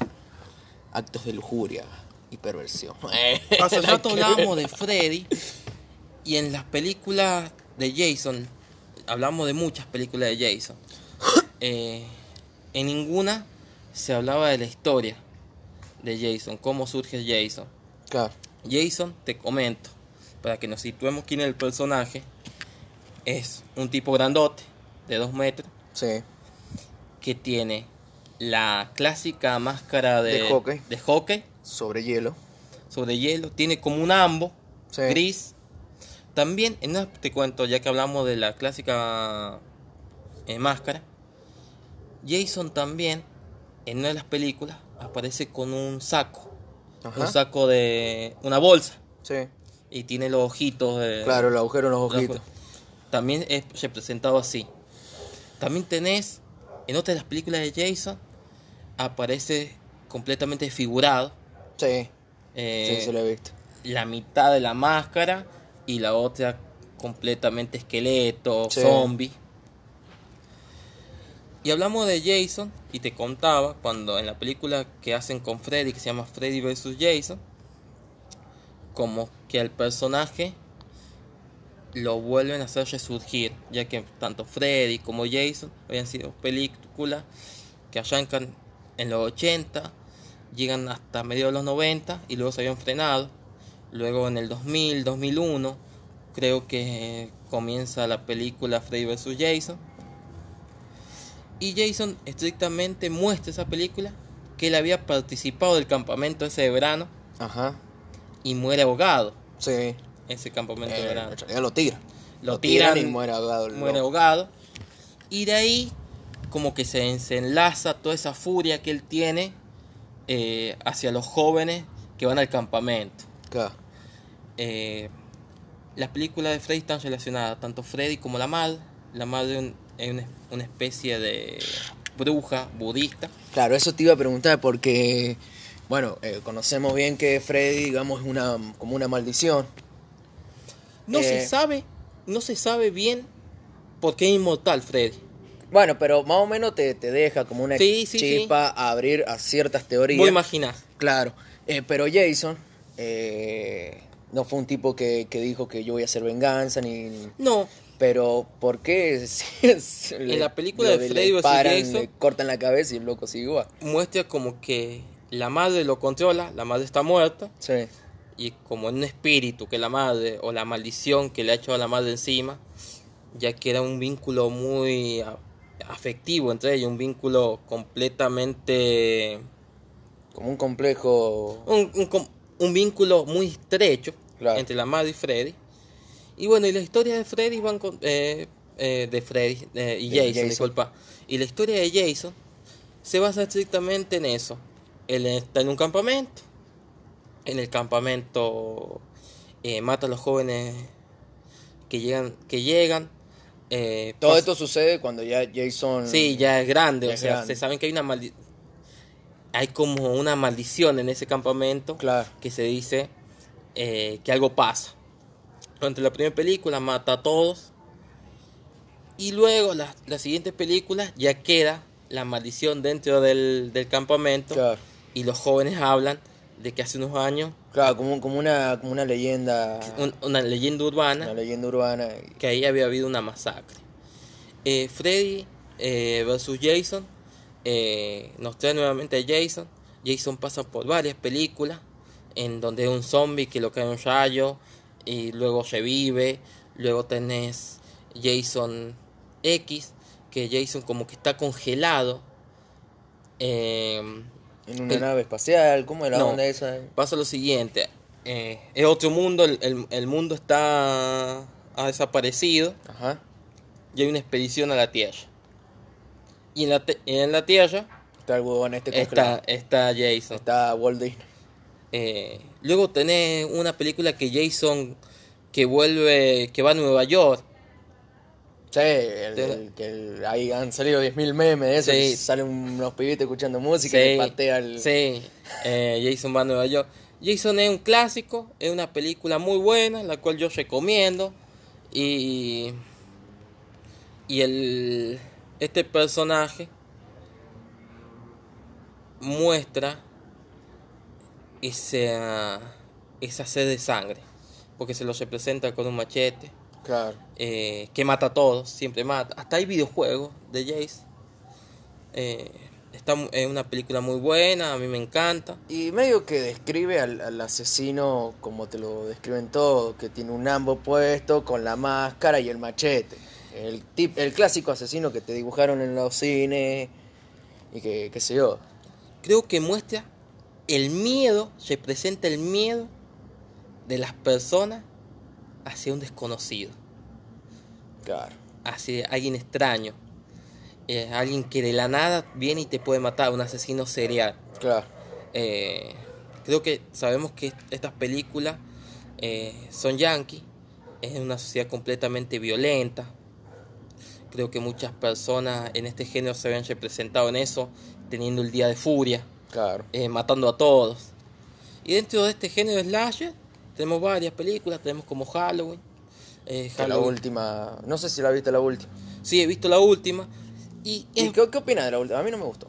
actos 0.92 1.24
de 1.24 1.32
lujuria 1.32 1.86
y 2.30 2.36
perversión. 2.38 2.94
Hace 3.64 3.82
rato 3.82 4.10
hablábamos 4.10 4.58
de 4.58 4.68
Freddy 4.68 5.26
y 6.26 6.36
en 6.36 6.52
las 6.52 6.66
películas 6.66 7.52
de 7.78 7.94
Jason, 7.96 8.48
hablamos 9.08 9.48
de 9.48 9.54
muchas 9.54 9.86
películas 9.86 10.30
de 10.38 10.54
Jason. 10.56 10.76
Eh, 11.62 12.06
en 12.76 12.86
ninguna 12.88 13.46
se 13.94 14.14
hablaba 14.14 14.50
de 14.50 14.58
la 14.60 14.66
historia 14.66 15.16
de 16.04 16.20
Jason, 16.20 16.58
cómo 16.58 16.86
surge 16.86 17.24
Jason. 17.26 17.66
Claro, 18.10 18.34
Jason, 18.70 19.16
te 19.24 19.38
comento, 19.38 19.90
para 20.42 20.58
que 20.58 20.68
nos 20.68 20.82
situemos 20.82 21.24
quién 21.26 21.40
es 21.42 21.48
el 21.48 21.56
personaje, 21.56 22.22
es 23.26 23.64
un 23.76 23.90
tipo 23.90 24.12
grandote 24.12 24.64
de 25.08 25.16
2 25.16 25.34
metros 25.34 25.68
sí, 25.94 26.22
que 27.22 27.34
tiene 27.34 27.86
la 28.38 28.92
clásica 28.96 29.58
máscara 29.60 30.22
de, 30.22 30.34
De 30.44 30.50
hockey. 30.50 30.82
de 30.90 30.98
hockey 31.00 31.44
sobre 31.64 32.04
hielo. 32.04 32.36
sobre 32.90 33.18
hielo, 33.18 33.52
tiene 33.52 33.80
como 33.80 34.04
un 34.04 34.12
ambo 34.12 34.52
Sí. 34.92 35.02
gris. 35.04 35.56
También, 36.34 36.78
en 36.82 37.08
te 37.22 37.32
cuento, 37.32 37.66
ya 37.66 37.80
que 37.80 37.90
hablamos 37.90 38.26
de 38.26 38.36
la 38.36 38.56
clásica 38.56 39.60
eh, 40.48 40.60
máscara, 40.60 41.02
Jason 42.28 42.74
también, 42.74 43.24
en 43.86 44.00
una 44.00 44.10
de 44.10 44.14
las 44.16 44.24
películas, 44.24 44.78
aparece 45.00 45.48
con 45.50 45.74
un 45.74 46.02
saco, 46.02 46.50
Ajá. 47.04 47.20
un 47.22 47.28
saco 47.28 47.68
de 47.68 48.36
una 48.44 48.58
bolsa, 48.58 48.94
Sí, 49.22 49.48
y 49.90 50.04
tiene 50.04 50.30
los 50.30 50.42
ojitos 50.44 51.00
de... 51.00 51.22
claro, 51.24 51.48
el 51.50 51.58
agujero 51.58 51.88
en 51.88 51.92
los 51.94 52.02
ojitos. 52.14 52.42
También 53.12 53.46
es 53.48 53.64
representado 53.82 54.38
así. 54.38 54.68
También 55.60 55.86
tenés, 55.86 56.42
en 56.88 56.96
otra 56.96 57.14
de 57.14 57.20
las 57.22 57.28
películas 57.28 57.62
de 57.62 57.72
Jason, 57.90 58.18
aparece 58.98 59.76
completamente 60.08 60.70
figurado. 60.70 61.32
Sí, 61.78 62.10
eh, 62.56 62.98
sí, 63.00 63.06
se 63.06 63.14
lo 63.14 63.20
he 63.20 63.32
visto. 63.32 63.52
la 63.84 64.06
mitad 64.06 64.52
de 64.52 64.60
la 64.60 64.74
máscara 64.74 65.46
y 65.86 66.00
la 66.00 66.16
otra 66.16 66.58
completamente 66.98 67.78
esqueleto, 67.78 68.70
Sí. 68.70 68.82
zombie. 68.82 69.32
Y 71.66 71.72
hablamos 71.72 72.06
de 72.06 72.22
Jason 72.22 72.72
y 72.92 73.00
te 73.00 73.16
contaba 73.16 73.74
cuando 73.74 74.20
en 74.20 74.28
la 74.28 74.38
película 74.38 74.86
que 75.02 75.16
hacen 75.16 75.40
con 75.40 75.60
Freddy, 75.60 75.94
que 75.94 76.00
se 76.00 76.06
llama 76.06 76.24
Freddy 76.24 76.62
vs. 76.62 76.96
Jason, 77.00 77.40
como 78.94 79.30
que 79.50 79.60
al 79.60 79.72
personaje 79.72 80.54
lo 81.96 82.22
vuelven 82.22 82.62
a 82.62 82.66
hacer 82.66 82.88
resurgir, 82.88 83.52
ya 83.72 83.86
que 83.86 84.06
tanto 84.20 84.46
Freddy 84.46 85.00
como 85.00 85.26
Jason 85.26 85.72
habían 85.90 86.06
sido 86.06 86.34
películas 86.34 87.24
que 87.90 87.98
arrancan 87.98 88.54
en 88.98 89.10
los 89.10 89.26
80, 89.34 89.92
llegan 90.56 90.88
hasta 90.88 91.24
mediados 91.24 91.52
de 91.52 91.58
los 91.58 91.66
90 91.66 92.22
y 92.28 92.36
luego 92.36 92.52
se 92.52 92.62
habían 92.62 92.78
frenado. 92.78 93.32
Luego 93.92 94.28
en 94.28 94.38
el 94.38 94.50
2000, 94.50 95.04
2001, 95.04 95.78
creo 96.36 96.68
que 96.68 97.32
comienza 97.50 98.06
la 98.06 98.28
película 98.28 98.82
Freddy 98.82 99.06
vs. 99.06 99.36
Jason. 99.40 99.95
Y 101.60 101.74
Jason 101.76 102.18
estrictamente 102.26 103.10
muestra 103.10 103.52
esa 103.52 103.66
película 103.66 104.12
que 104.58 104.68
él 104.68 104.76
había 104.76 105.06
participado 105.06 105.76
del 105.76 105.88
campamento 105.88 106.46
ese 106.46 106.62
de 106.64 106.70
verano 106.70 107.08
Ajá, 107.40 107.76
y 108.44 108.56
muere 108.56 108.84
ahogado 108.84 109.34
sí. 109.58 109.96
ese 110.30 110.52
campamento 110.52 110.96
de 110.96 111.02
Eh, 111.04 111.06
verano. 111.08 111.36
en 111.48 111.62
lo 111.62 111.72
tiran. 111.72 112.00
Lo 112.42 112.60
tiran 112.60 112.94
tiran, 112.94 113.08
y 113.10 113.12
muere 113.12 113.32
ahogado. 113.32 113.70
muere 113.70 114.00
ahogado. 114.00 114.50
Y 115.30 115.46
de 115.46 115.54
ahí 115.56 115.92
como 116.50 116.74
que 116.74 116.86
se 116.86 117.00
desenlaza 117.00 117.96
toda 117.96 118.14
esa 118.16 118.34
furia 118.34 118.82
que 118.82 118.92
él 118.92 119.02
tiene 119.04 119.54
eh, 120.28 120.78
hacia 120.86 121.12
los 121.12 121.26
jóvenes 121.26 121.84
que 122.18 122.26
van 122.26 122.40
al 122.40 122.50
campamento. 122.50 123.24
Claro. 123.50 123.74
Eh, 124.58 125.10
las 125.96 126.10
películas 126.10 126.54
de 126.54 126.60
Freddy 126.60 126.80
están 126.80 127.02
relacionadas, 127.02 127.60
tanto 127.60 127.84
Freddy 127.84 128.18
como 128.18 128.38
la 128.38 128.48
madre. 128.48 128.80
La 129.14 129.26
madre 129.26 129.74
es 129.98 130.12
una, 130.52 130.64
especie 130.64 131.20
de 131.20 131.60
bruja 132.18 132.68
budista. 132.78 133.30
Claro, 133.54 133.76
eso 133.76 133.94
te 133.94 134.04
iba 134.04 134.14
a 134.14 134.18
preguntar 134.18 134.60
porque, 134.62 135.38
bueno, 135.90 136.18
eh, 136.22 136.40
conocemos 136.44 136.94
bien 136.94 137.18
que 137.18 137.40
Freddy, 137.40 137.86
digamos, 137.86 138.22
es 138.22 138.28
una, 138.28 138.58
como 138.78 138.96
una 138.96 139.08
maldición. 139.08 139.66
No 141.08 141.20
Eh. 141.20 141.24
se 141.24 141.48
sabe, 141.48 141.84
no 142.26 142.42
se 142.42 142.56
sabe 142.56 142.90
bien 142.92 143.24
por 144.02 144.16
qué 144.16 144.26
es 144.30 144.32
inmortal 144.36 144.82
Freddy. 144.82 145.18
Bueno, 145.72 145.98
pero 146.00 146.24
más 146.24 146.38
o 146.38 146.48
menos 146.48 146.76
te, 146.76 146.94
te 146.94 147.12
deja 147.12 147.46
como 147.46 147.64
una 147.64 147.78
Sí, 147.78 148.06
sí, 148.06 148.18
chispa 148.20 148.68
a 148.70 148.92
abrir 148.92 149.26
a 149.28 149.38
ciertas 149.40 149.88
teorías. 149.88 150.20
Vos 150.20 150.30
imaginás. 150.30 150.84
Claro, 150.98 151.34
eh, 151.68 151.82
pero 151.86 152.06
Jason 152.12 152.58
eh, 152.98 154.00
no 154.32 154.44
fue 154.46 154.60
un 154.60 154.66
tipo 154.68 154.96
que, 154.96 155.28
que 155.30 155.42
dijo 155.42 155.68
que 155.68 155.84
yo 155.84 155.94
voy 155.94 156.04
a 156.04 156.06
hacer 156.06 156.24
venganza, 156.24 156.82
ni- 156.82 157.30
No, 157.38 157.68
pero 157.98 158.48
¿por 158.60 158.80
qué? 158.80 159.26
Si 159.28 160.16
le- 160.18 160.38
la 160.38 160.54
película 160.56 160.90
le- 160.90 160.98
de 160.98 161.10
le 161.10 161.14
Freddy 161.14 161.42
paran, 161.42 161.74
Jason- 161.80 162.02
le 162.02 162.10
cortan 162.20 162.48
la 162.48 162.58
cabeza 162.60 162.94
y 162.94 162.98
el 162.98 163.06
loco 163.06 163.28
sigue 163.28 163.46
igual. 163.46 163.68
muestra 163.82 164.24
como 164.28 164.60
que 164.62 165.02
la 165.30 165.50
madre 165.50 165.84
lo 165.84 166.00
controla, 166.00 166.52
la 166.56 166.66
madre 166.66 166.86
está 166.86 167.02
muerta. 167.04 167.50
Sí, 167.60 167.88
y 168.38 168.52
como 168.68 168.90
en 168.90 168.96
un 168.96 169.04
espíritu 169.06 169.68
que 169.68 169.78
la 169.78 169.90
madre 169.90 170.40
o 170.42 170.52
la 170.52 170.66
maldición 170.66 171.30
que 171.30 171.44
le 171.44 171.52
ha 171.52 171.56
hecho 171.56 171.74
a 171.74 171.78
la 171.78 171.88
madre 171.88 172.12
encima, 172.12 172.60
ya 173.38 173.54
que 173.54 173.70
era 173.70 173.82
un 173.82 174.00
vínculo 174.00 174.50
muy 174.50 175.24
afectivo 175.88 176.52
entre 176.52 176.74
ellos, 176.76 176.90
un 176.90 176.98
vínculo 176.98 177.60
completamente 177.68 179.40
como 180.34 180.50
un 180.50 180.58
complejo. 180.58 181.64
un, 181.66 181.92
un 182.60 182.74
vínculo 182.74 183.26
muy 183.26 183.48
estrecho 183.48 184.14
Claro. 184.40 184.60
entre 184.60 184.76
la 184.76 184.86
madre 184.86 185.12
y 185.12 185.14
Freddy. 185.14 185.54
Y 186.38 186.48
bueno, 186.48 186.68
y 186.68 186.72
la 186.72 186.80
historia 186.80 187.16
de 187.18 187.24
Freddy 187.26 187.60
van 187.62 187.80
con- 187.80 187.98
eh, 188.02 188.48
eh, 188.78 189.08
de 189.10 189.22
Freddy 189.22 189.68
eh, 189.74 189.98
y 190.02 190.10
Jason, 190.10 190.34
Jason. 190.34 190.50
disculpa. 190.50 190.94
Y 191.28 191.38
la 191.38 191.46
historia 191.46 191.80
de 191.80 191.90
Jason 191.92 192.34
se 193.04 193.20
basa 193.20 193.44
estrictamente 193.44 194.18
en 194.18 194.26
eso. 194.26 194.58
Él 195.08 195.26
está 195.28 195.62
en 195.62 195.70
un 195.70 195.76
campamento. 195.76 196.42
En 197.46 197.60
el 197.60 197.70
campamento 197.70 199.00
eh, 199.64 199.82
mata 199.82 200.08
a 200.08 200.10
los 200.10 200.20
jóvenes 200.20 200.76
que 201.90 202.00
llegan, 202.00 202.36
que 202.48 202.62
llegan. 202.64 203.10
eh, 203.70 204.14
Todo 204.20 204.32
pasa- 204.32 204.40
esto 204.40 204.56
sucede 204.56 205.00
cuando 205.00 205.24
ya 205.24 205.50
Jason. 205.54 206.08
Sí, 206.08 206.36
ya 206.38 206.60
es 206.62 206.68
grande, 206.68 207.08
Ya 207.08 207.12
o 207.12 207.14
es 207.16 207.20
sea, 207.20 207.32
grande. 207.38 207.54
se 207.56 207.60
saben 207.60 207.80
que 207.80 207.86
hay 207.86 207.92
una 207.92 208.04
maldi- 208.04 208.34
hay 209.54 209.68
como 209.68 210.14
una 210.16 210.36
maldición 210.36 211.00
en 211.00 211.08
ese 211.10 211.26
campamento 211.28 211.96
Claro. 211.98 212.28
que 212.42 212.52
se 212.52 212.64
dice 212.64 213.10
eh, 213.76 214.20
que 214.24 214.32
algo 214.32 214.54
pasa. 214.56 214.95
Durante 215.86 216.02
la 216.02 216.12
primera 216.12 216.34
película 216.34 216.80
mata 216.80 217.14
a 217.14 217.22
todos 217.22 217.72
y 219.20 219.34
luego 219.34 219.76
las 219.76 219.96
las 220.08 220.20
siguientes 220.24 220.52
películas 220.52 221.14
ya 221.16 221.44
queda 221.44 221.84
la 222.10 222.26
maldición 222.26 222.82
dentro 222.82 223.22
del, 223.22 223.70
del 223.72 223.88
campamento 223.88 224.56
Claro, 224.56 224.80
y 225.14 225.26
los 225.26 225.38
jóvenes 225.38 225.78
hablan 225.80 226.20
de 226.58 226.72
que 226.74 226.82
hace 226.82 226.98
unos 226.98 227.16
años 227.16 227.52
claro 227.72 227.98
como, 227.98 228.20
como, 228.20 228.40
una, 228.40 228.80
como 228.82 228.94
una 228.94 229.06
leyenda. 229.06 229.80
un- 230.00 230.16
una 230.24 230.42
leyenda 230.42 230.86
urbana 230.86 231.26
Una 231.26 231.36
leyenda 231.36 231.68
urbana. 231.68 232.08
que 232.40 232.48
ahí 232.48 232.66
había 232.66 232.86
habido 232.86 233.06
una 233.06 233.22
masacre. 233.22 233.78
Eh, 234.66 234.90
Freddy 234.92 235.46
eh, 235.78 236.24
versus 236.26 236.58
Jason 236.60 237.06
eh, 237.64 238.32
nos 238.40 238.58
trae 238.58 238.74
nuevamente 238.74 239.18
a 239.18 239.22
Jason. 239.28 239.68
Jason 240.04 240.38
pasa 240.38 240.64
por 240.64 240.88
varias 240.88 241.14
películas 241.14 241.80
en 242.34 242.60
donde 242.60 242.86
es 242.86 242.90
un 242.90 243.04
zombie 243.04 243.46
que 243.46 243.60
lo 243.62 243.72
cae 243.72 243.88
un 243.88 244.00
rayo 244.00 244.58
y 245.06 245.32
luego 245.32 245.64
revive. 245.64 246.40
Luego 246.76 247.06
tenés 247.06 247.80
Jason 248.22 248.96
X, 249.44 249.94
que 250.32 250.50
Jason 250.52 250.82
como 250.82 251.08
que 251.08 251.14
está 251.16 251.38
congelado. 251.38 252.22
Eh, 253.40 253.98
En 254.68 254.82
una 254.82 254.94
El- 254.96 255.02
nave 255.02 255.22
espacial. 255.22 255.86
¿Cómo 255.86 256.06
era 256.06 256.18
la 256.18 256.24
No. 256.24 256.30
onda 256.32 256.46
esa? 256.46 256.80
pasa 256.96 257.16
lo 257.16 257.26
siguiente. 257.26 257.88
eh, 258.28 258.60
es 258.74 258.86
otro 258.86 259.12
mundo, 259.12 259.46
el, 259.46 259.60
el- 259.62 259.86
el 259.92 260.08
mundo 260.08 260.34
está 260.34 261.42
ha 261.76 261.86
desaparecido. 261.88 262.74
Ajá. 262.88 263.20
y 263.96 264.02
hay 264.02 264.10
una 264.10 264.18
expedición 264.20 264.72
a 264.72 264.76
la 264.76 264.92
Tierra. 264.92 265.18
Y 266.56 266.64
en 266.64 266.70
la, 266.72 266.84
en 267.06 267.32
la 267.32 267.46
Tierra 267.46 267.86
Está 268.20 268.38
el 268.38 268.42
huevón 268.42 268.74
este 268.74 269.00
está, 269.00 269.42
está 269.46 269.94
Jason. 269.96 270.38
Está 270.38 270.74
Walt 270.74 271.00
Disney. 271.00 271.24
Eh, 271.92 272.40
luego 272.62 272.90
tenés 272.90 273.46
una 273.50 273.78
película 273.78 274.18
que 274.18 274.30
Jason 274.30 274.96
que 275.52 275.66
vuelve, 275.66 276.50
que 276.54 276.62
va 276.62 276.72
a 276.72 276.74
Nueva 276.74 277.04
York 277.06 277.44
Sí, 278.76 278.82
el, 278.82 279.72
que 279.74 280.22
ahí 280.28 280.52
han 280.52 280.74
salido 280.74 281.02
10.000 281.02 281.34
memes 281.34 281.70
de 281.70 281.78
eso. 281.78 281.92
Sí. 281.94 282.18
Salen 282.18 282.48
unos 282.48 282.94
pibitos 282.96 283.22
escuchando 283.22 283.62
música 283.62 283.98
y 283.98 284.16
Sí, 284.16 284.18
patea 284.18 284.58
el. 284.58 284.82
sí, 284.82 285.22
eh, 285.64 286.02
Jason 286.04 286.36
va 286.36 286.42
a 286.42 286.44
Nueva 286.44 286.66
York. 286.66 286.90
Jason 287.24 287.58
es 287.60 287.70
un 287.70 287.78
clásico, 287.78 288.52
es 288.60 288.72
una 288.72 288.92
película 288.92 289.40
muy 289.40 289.60
buena, 289.60 290.04
la 290.04 290.18
cual 290.18 290.36
yo 290.36 290.50
recomiendo. 290.50 291.34
Y, 291.94 292.74
y 294.28 294.42
el, 294.42 295.20
este 295.62 295.86
personaje 295.86 296.68
muestra 299.22 300.04
esa, 301.62 302.60
esa 303.22 303.46
sed 303.46 303.68
de 303.68 303.78
sangre, 303.78 304.22
porque 304.78 304.94
se 304.94 305.04
lo 305.04 305.14
representa 305.14 305.74
con 305.74 305.88
un 305.88 305.96
machete, 305.96 306.52
Claro. 306.84 307.18
eh, 307.38 307.90
que 307.94 308.06
mata 308.06 308.28
a 308.28 308.34
todos, 308.34 308.70
siempre 308.70 309.04
mata. 309.04 309.36
Hasta 309.40 309.56
hay 309.58 309.66
videojuegos 309.66 310.32
de 310.52 310.66
Jace. 310.66 311.04
Eh, 312.14 312.52
está 312.94 313.14
es 313.32 313.48
una 313.48 313.68
película 313.70 314.02
muy 314.02 314.20
buena, 314.20 314.74
a 314.74 314.78
mí 314.78 314.88
me 314.88 314.98
encanta. 314.98 315.58
Y 315.68 315.92
medio 315.92 316.26
que 316.26 316.40
describe 316.42 317.00
al, 317.00 317.22
al 317.22 317.42
asesino 317.42 318.36
como 318.40 318.68
te 318.68 318.78
lo 318.78 319.06
describen 319.06 319.50
todos, 319.50 319.96
que 319.96 320.10
tiene 320.10 320.32
un 320.32 320.48
ambo 320.48 320.78
puesto 320.78 321.44
con 321.44 321.64
la 321.64 321.76
máscara 321.76 322.40
y 322.40 322.50
el 322.50 322.58
machete. 322.58 323.18
El, 323.54 323.84
tip, 323.84 324.18
el 324.18 324.34
clásico 324.34 324.72
asesino 324.72 325.12
que 325.12 325.22
te 325.22 325.34
dibujaron 325.34 325.82
en 325.82 325.96
los 325.96 326.14
cines 326.16 326.90
y 327.74 327.82
que, 327.82 328.10
qué 328.12 328.20
sé 328.20 328.36
yo. 328.36 328.60
Creo 329.22 329.44
que 329.48 329.60
muestra 329.60 330.06
el 330.68 330.90
miedo, 330.90 331.52
se 331.58 331.78
presenta 331.78 332.28
el 332.28 332.38
miedo 332.40 332.88
de 333.88 333.98
las 333.98 334.14
personas 334.14 334.84
hacia 335.64 335.94
un 335.94 336.00
desconocido, 336.00 336.72
Claro. 338.04 338.36
hacia 338.64 339.08
alguien 339.08 339.36
extraño, 339.36 339.94
eh, 340.88 341.10
alguien 341.14 341.44
que 341.44 341.62
de 341.62 341.74
la 341.74 341.88
nada 341.88 342.26
viene 342.36 342.62
y 342.62 342.66
te 342.66 342.80
puede 342.80 343.00
matar, 343.00 343.32
un 343.32 343.42
asesino 343.42 343.86
serial. 343.86 344.36
Claro. 344.60 344.86
Eh, 345.34 345.94
creo 346.46 346.62
que 346.62 346.82
sabemos 346.92 347.32
que 347.32 347.54
estas 347.72 347.92
películas 347.94 348.58
eh, 349.18 349.54
son 349.72 349.98
yankees, 349.98 350.42
es 351.02 351.20
una 351.20 351.38
sociedad 351.38 351.68
completamente 351.68 352.40
violenta. 352.40 353.06
Creo 354.32 354.52
que 354.52 354.60
muchas 354.60 354.92
personas 354.92 355.72
en 355.74 355.86
este 355.86 356.06
género 356.06 356.34
se 356.34 356.48
habían 356.48 356.66
representado 356.66 357.30
en 357.30 357.36
eso, 357.38 357.70
teniendo 358.10 358.42
el 358.42 358.52
día 358.52 358.68
de 358.68 358.76
furia, 358.76 359.24
Claro. 359.56 359.86
eh, 359.94 360.10
matando 360.10 360.50
a 360.50 360.58
todos. 360.58 360.98
Y 361.86 361.94
dentro 361.94 362.24
de 362.24 362.32
este 362.32 362.50
género 362.50 362.82
slasher 362.82 363.34
tenemos 363.78 364.02
varias 364.02 364.34
películas, 364.34 364.82
tenemos 364.82 365.06
como 365.06 365.26
Halloween. 365.26 365.80
eh, 366.46 366.70
la 366.88 366.98
última. 367.00 367.80
No 367.88 367.98
sé 367.98 368.10
si 368.10 368.22
la 368.22 368.32
viste 368.32 368.52
la 368.52 368.60
última. 368.60 368.92
Sí, 369.24 369.42
he 369.42 369.48
visto 369.48 369.70
la 369.70 369.80
última. 369.80 370.28
Y, 370.84 371.08
¿Y 371.16 371.22
es- 371.28 371.32
qué, 371.32 371.50
qué 371.50 371.58
opinas 371.58 371.86
de 371.86 371.92
la 371.92 372.00
última? 372.00 372.20
A 372.20 372.24
mí 372.24 372.32
no 372.32 372.38
me 372.38 372.44
gustó. 372.44 372.68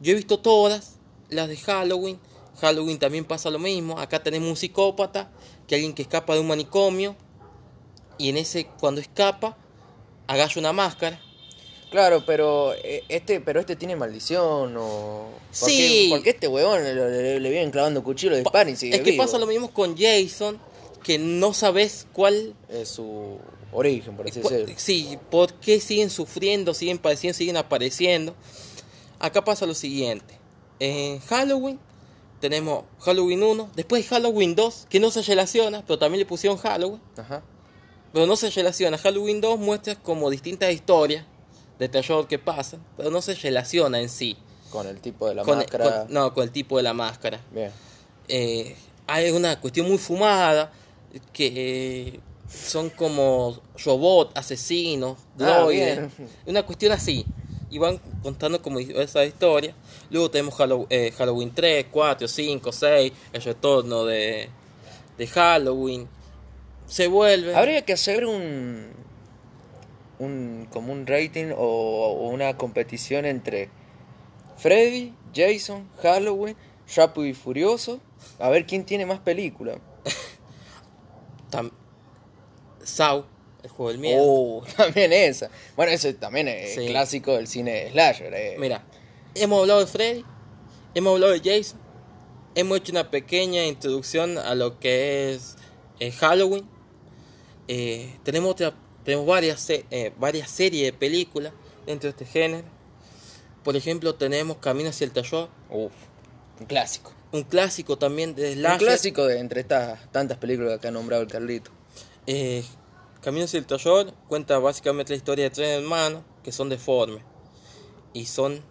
Yo 0.00 0.12
he 0.12 0.14
visto 0.14 0.38
todas 0.38 0.96
las 1.30 1.48
de 1.48 1.56
Halloween. 1.56 2.18
Halloween 2.60 2.98
también 2.98 3.24
pasa 3.24 3.48
lo 3.50 3.58
mismo. 3.58 3.98
Acá 3.98 4.22
tenemos 4.22 4.48
un 4.50 4.56
psicópata, 4.56 5.30
que 5.66 5.74
alguien 5.74 5.94
que 5.94 6.02
escapa 6.02 6.34
de 6.34 6.40
un 6.40 6.46
manicomio. 6.48 7.16
Y 8.18 8.28
en 8.28 8.36
ese, 8.36 8.66
cuando 8.78 9.00
escapa, 9.00 9.56
agacha 10.28 10.60
una 10.60 10.72
máscara. 10.74 11.18
Claro, 11.90 12.24
pero 12.26 12.74
eh, 12.74 13.04
este, 13.08 13.40
pero 13.40 13.60
este 13.60 13.76
tiene 13.76 13.94
maldición 13.96 14.76
o. 14.76 15.28
¿Por 15.60 15.68
Sí. 15.70 15.76
qué, 15.76 16.06
porque 16.10 16.30
este 16.30 16.48
huevón 16.48 16.82
le, 16.82 16.94
le- 16.94 17.40
le 17.40 17.50
vienen 17.50 17.70
clavando 17.70 18.02
cuchillo, 18.02 18.34
disparan 18.34 18.70
y 18.72 18.76
sigue 18.76 18.96
es 18.96 19.02
que 19.02 19.12
vivo? 19.12 19.22
pasa 19.24 19.38
lo 19.38 19.46
mismo 19.46 19.70
con 19.72 19.96
Jason, 19.96 20.58
que 21.04 21.18
no 21.18 21.52
sabes 21.54 22.06
cuál. 22.12 22.54
Es 22.68 22.88
su 22.88 23.38
origen, 23.72 24.16
por 24.16 24.28
así 24.28 24.40
decirlo. 24.40 24.74
sí, 24.76 25.18
por 25.30 25.52
qué 25.54 25.78
siguen 25.80 26.10
sufriendo, 26.10 26.74
siguen 26.74 26.98
padeciendo, 26.98 27.36
siguen 27.38 27.56
apareciendo. 27.56 28.34
Acá 29.20 29.44
pasa 29.44 29.64
lo 29.66 29.74
siguiente. 29.74 30.34
En 30.80 31.20
Halloween 31.20 31.78
tenemos 32.40 32.84
Halloween 33.00 33.42
1, 33.44 33.70
después 33.76 34.06
Halloween 34.08 34.54
2, 34.56 34.86
que 34.90 34.98
no 35.00 35.10
se 35.12 35.22
relaciona, 35.22 35.82
pero 35.86 35.98
también 35.98 36.18
le 36.18 36.26
pusieron 36.26 36.58
Halloween. 36.58 37.00
Ajá. 37.16 37.42
Pero 38.12 38.26
no 38.26 38.34
se 38.36 38.50
relaciona. 38.50 38.98
Halloween 38.98 39.40
2 39.40 39.58
muestra 39.60 39.94
como 39.94 40.28
distintas 40.30 40.72
historias 40.72 41.24
de 41.78 41.88
terror 41.88 42.26
que 42.28 42.38
pasan, 42.38 42.84
pero 42.96 43.10
no 43.10 43.20
se 43.22 43.34
relaciona 43.34 44.00
en 44.00 44.08
sí. 44.08 44.36
Con 44.70 44.86
el 44.86 45.00
tipo 45.00 45.28
de 45.28 45.34
la 45.36 45.42
con, 45.44 45.58
máscara. 45.58 46.04
con- 46.04 46.12
no, 46.14 46.34
con 46.34 46.44
el 46.44 46.50
tipo 46.50 46.76
de 46.76 46.82
la 46.82 46.92
máscara. 46.94 47.40
Bien. 47.52 47.70
Eh, 48.28 48.74
hay 49.06 49.30
una 49.30 49.60
cuestión 49.60 49.86
muy 49.88 49.98
fumada 49.98 50.72
que 51.32 51.52
eh, 52.16 52.20
son 52.48 52.90
como 52.90 53.60
robots, 53.84 54.32
asesinos, 54.34 55.18
Ah, 55.38 55.60
droides. 55.60 56.10
una 56.46 56.62
cuestión 56.64 56.92
así. 56.92 57.24
Y 57.70 57.78
van 57.78 57.98
contando 58.22 58.60
como 58.62 58.78
esa 58.78 59.24
historia. 59.24 59.74
Luego 60.10 60.30
tenemos 60.30 60.54
Hallow- 60.54 60.86
eh, 60.90 61.12
Halloween 61.16 61.52
3, 61.52 61.86
4, 61.90 62.28
5, 62.28 62.70
6, 62.72 63.12
el 63.32 63.42
retorno 63.42 64.04
de, 64.04 64.48
de 65.18 65.26
Halloween. 65.26 66.08
Se 66.86 67.08
vuelve. 67.08 67.54
Habría 67.54 67.84
que 67.84 67.92
hacer 67.94 68.26
un. 68.26 68.92
Un 70.24 70.66
como 70.70 70.92
un 70.92 71.06
rating 71.06 71.52
o, 71.56 71.58
o 71.58 72.28
una 72.28 72.56
competición 72.56 73.24
entre 73.26 73.68
Freddy, 74.56 75.14
Jason, 75.34 75.88
Halloween, 76.02 76.56
Rápido 76.96 77.26
y 77.26 77.34
Furioso. 77.34 78.00
A 78.38 78.48
ver 78.50 78.66
quién 78.66 78.84
tiene 78.84 79.06
más 79.06 79.20
películas. 79.20 79.78
Tam- 81.50 81.72
Saw, 82.82 83.24
el 83.62 83.70
juego 83.70 83.90
del 83.90 83.98
miedo. 84.00 84.20
Oh, 84.22 84.62
también 84.76 85.12
esa. 85.12 85.50
Bueno, 85.76 85.92
ese 85.92 86.14
también 86.14 86.48
es 86.48 86.74
Sí. 86.74 86.86
clásico 86.86 87.32
del 87.34 87.46
cine 87.46 87.90
slasher. 87.90 88.32
eh. 88.34 88.56
Mira, 88.58 88.84
hemos 89.34 89.60
hablado 89.60 89.80
de 89.80 89.86
Freddy, 89.86 90.24
hemos 90.94 91.14
hablado 91.14 91.32
de 91.32 91.40
Jason, 91.40 91.80
hemos 92.54 92.78
hecho 92.78 92.92
una 92.92 93.10
pequeña 93.10 93.64
introducción 93.64 94.38
a 94.38 94.54
lo 94.54 94.78
que 94.78 95.32
es 95.34 95.56
eh, 96.00 96.10
Halloween. 96.12 96.68
Eh, 97.68 98.14
tenemos 98.24 98.50
otra, 98.52 98.74
tenemos 99.04 99.26
varias, 99.26 99.68
eh, 99.70 100.12
varias 100.18 100.50
series 100.50 100.86
de 100.86 100.92
películas 100.92 101.52
dentro 101.86 102.06
de 102.08 102.10
este 102.10 102.24
género. 102.24 102.64
Por 103.62 103.76
ejemplo, 103.76 104.14
tenemos 104.14 104.58
Camino 104.58 104.90
hacia 104.90 105.04
el 105.06 105.12
terror, 105.12 105.48
Uf, 105.70 105.92
un 106.60 106.66
clásico. 106.66 107.12
un 107.32 107.42
clásico 107.44 107.96
también 107.98 108.34
de 108.34 108.48
Un 108.52 108.54
slasher. 108.58 108.78
clásico 108.78 109.26
de 109.26 109.38
entre 109.38 109.60
estas 109.62 110.10
tantas 110.12 110.38
películas 110.38 110.78
que 110.80 110.88
ha 110.88 110.90
nombrado 110.90 111.22
el 111.22 111.28
Carlito. 111.28 111.70
Eh, 112.26 112.62
Camino 113.20 113.44
hacia 113.46 113.58
el 113.58 113.66
terror 113.66 114.12
cuenta 114.28 114.58
básicamente 114.58 115.12
la 115.12 115.16
historia 115.16 115.44
de 115.44 115.50
tres 115.50 115.68
hermanos 115.80 116.22
que 116.42 116.52
son 116.52 116.68
deformes 116.68 117.22
y 118.12 118.26
son 118.26 118.62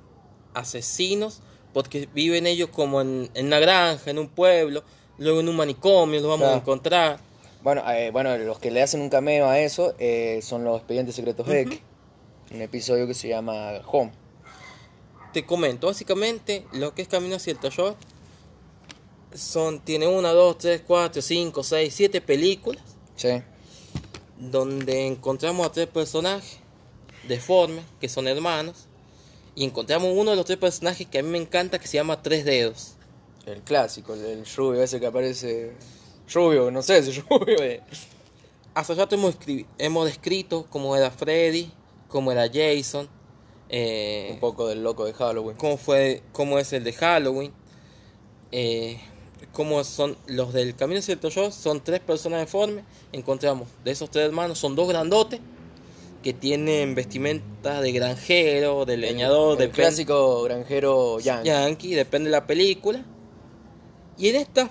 asesinos 0.54 1.42
porque 1.74 2.08
viven 2.14 2.46
ellos 2.46 2.70
como 2.70 3.02
en, 3.02 3.30
en 3.34 3.48
una 3.48 3.60
granja, 3.60 4.12
en 4.12 4.20
un 4.20 4.30
pueblo, 4.30 4.84
luego 5.18 5.40
en 5.40 5.50
un 5.50 5.56
manicomio, 5.56 6.20
los 6.22 6.30
vamos 6.30 6.50
a 6.50 6.56
encontrar. 6.58 7.20
Bueno, 7.64 7.82
eh, 7.90 8.12
bueno, 8.12 8.38
los 8.38 8.60
que 8.60 8.72
le 8.72 8.82
hacen 8.82 9.00
un 9.02 9.10
cameo 9.10 9.48
a 9.48 9.60
eso 9.60 9.96
eh, 9.98 10.42
son 10.44 10.64
los 10.66 10.78
expedientes 10.78 11.16
secretos 11.16 11.48
X. 11.48 11.80
Un 12.52 12.62
episodio 12.62 13.08
que 13.08 13.14
se 13.14 13.30
llama 13.30 13.82
Home. 13.88 14.12
Te 15.32 15.46
comento, 15.46 15.88
básicamente 15.88 16.66
lo 16.74 16.94
que 16.94 17.02
es 17.02 17.08
Camino 17.08 17.38
hacia 17.38 17.52
el 17.52 17.60
terror 17.60 17.96
son, 19.34 19.80
tiene 19.80 20.06
una, 20.08 20.30
dos, 20.32 20.60
tres, 20.60 20.84
cuatro, 20.86 21.22
cinco, 21.22 21.64
seis, 21.64 21.94
siete 21.96 22.22
películas 22.22 22.84
Sí. 23.16 23.42
donde 24.38 25.08
encontramos 25.08 25.66
a 25.66 25.72
tres 25.72 25.88
personajes 25.88 26.60
deformes, 27.28 27.84
que 28.00 28.10
son 28.10 28.28
hermanos, 28.28 28.86
y 29.56 29.64
encontramos 29.64 30.12
uno 30.16 30.32
de 30.32 30.36
los 30.36 30.46
tres 30.46 30.60
personajes 30.60 31.08
que 31.08 31.20
a 31.20 31.24
mí 31.24 31.30
me 31.30 31.38
encanta, 31.40 31.80
que 31.80 31.88
se 31.88 31.96
llama 31.98 32.22
Tres 32.22 32.44
Dedos. 32.46 32.94
El 33.46 33.62
clásico, 33.62 34.14
el, 34.14 34.26
el 34.26 34.46
rubio 34.56 34.84
ese 34.84 35.00
que 35.00 35.08
aparece. 35.08 35.74
Rubio, 36.34 36.72
no 36.72 36.82
sé 36.82 37.04
si 37.04 37.10
es 37.12 37.24
rubio. 37.28 37.62
eh. 37.64 37.82
Hasta 38.74 38.94
ya 38.96 39.08
hemos, 39.12 39.38
escri- 39.40 39.66
hemos 39.78 40.06
descrito 40.06 40.66
cómo 40.70 40.96
era 40.96 41.12
Freddy, 41.12 41.72
cómo 42.08 42.32
era 42.32 42.48
Jason, 42.52 43.08
eh, 43.70 44.30
Un 44.34 44.40
poco 44.40 44.68
del 44.68 44.84
loco 44.84 45.06
de 45.06 45.14
Halloween. 45.14 45.58
cómo, 45.58 45.78
fue, 45.78 46.22
cómo 46.32 46.58
es 46.60 46.74
el 46.74 46.84
de 46.84 46.94
Halloween, 46.94 47.52
eh, 48.52 49.00
cómo 49.52 49.84
son 49.84 50.18
los 50.28 50.54
del 50.54 50.76
Camino 50.76 51.02
el 51.08 51.20
Terror, 51.20 51.52
son 51.52 51.84
tres 51.84 52.00
personas 52.00 52.40
deformes, 52.40 52.84
encontramos 53.12 53.68
de 53.84 53.92
esos 53.92 54.10
tres 54.10 54.26
hermanos, 54.26 54.58
son 54.60 54.76
dos 54.76 54.88
grandotes, 54.88 55.40
que 56.24 56.34
tienen 56.34 56.96
vestimenta 56.96 57.82
de 57.82 57.92
granjero, 57.92 58.86
de 58.86 58.96
leñador, 58.98 59.62
el 59.62 59.68
de 59.68 59.74
clásico 59.76 60.42
granjero 60.44 61.20
yankee. 61.20 61.48
yankee, 61.48 61.96
depende 61.96 62.30
de 62.30 62.32
la 62.32 62.48
película. 62.48 63.04
Y 64.18 64.30
en 64.30 64.38
estas, 64.38 64.70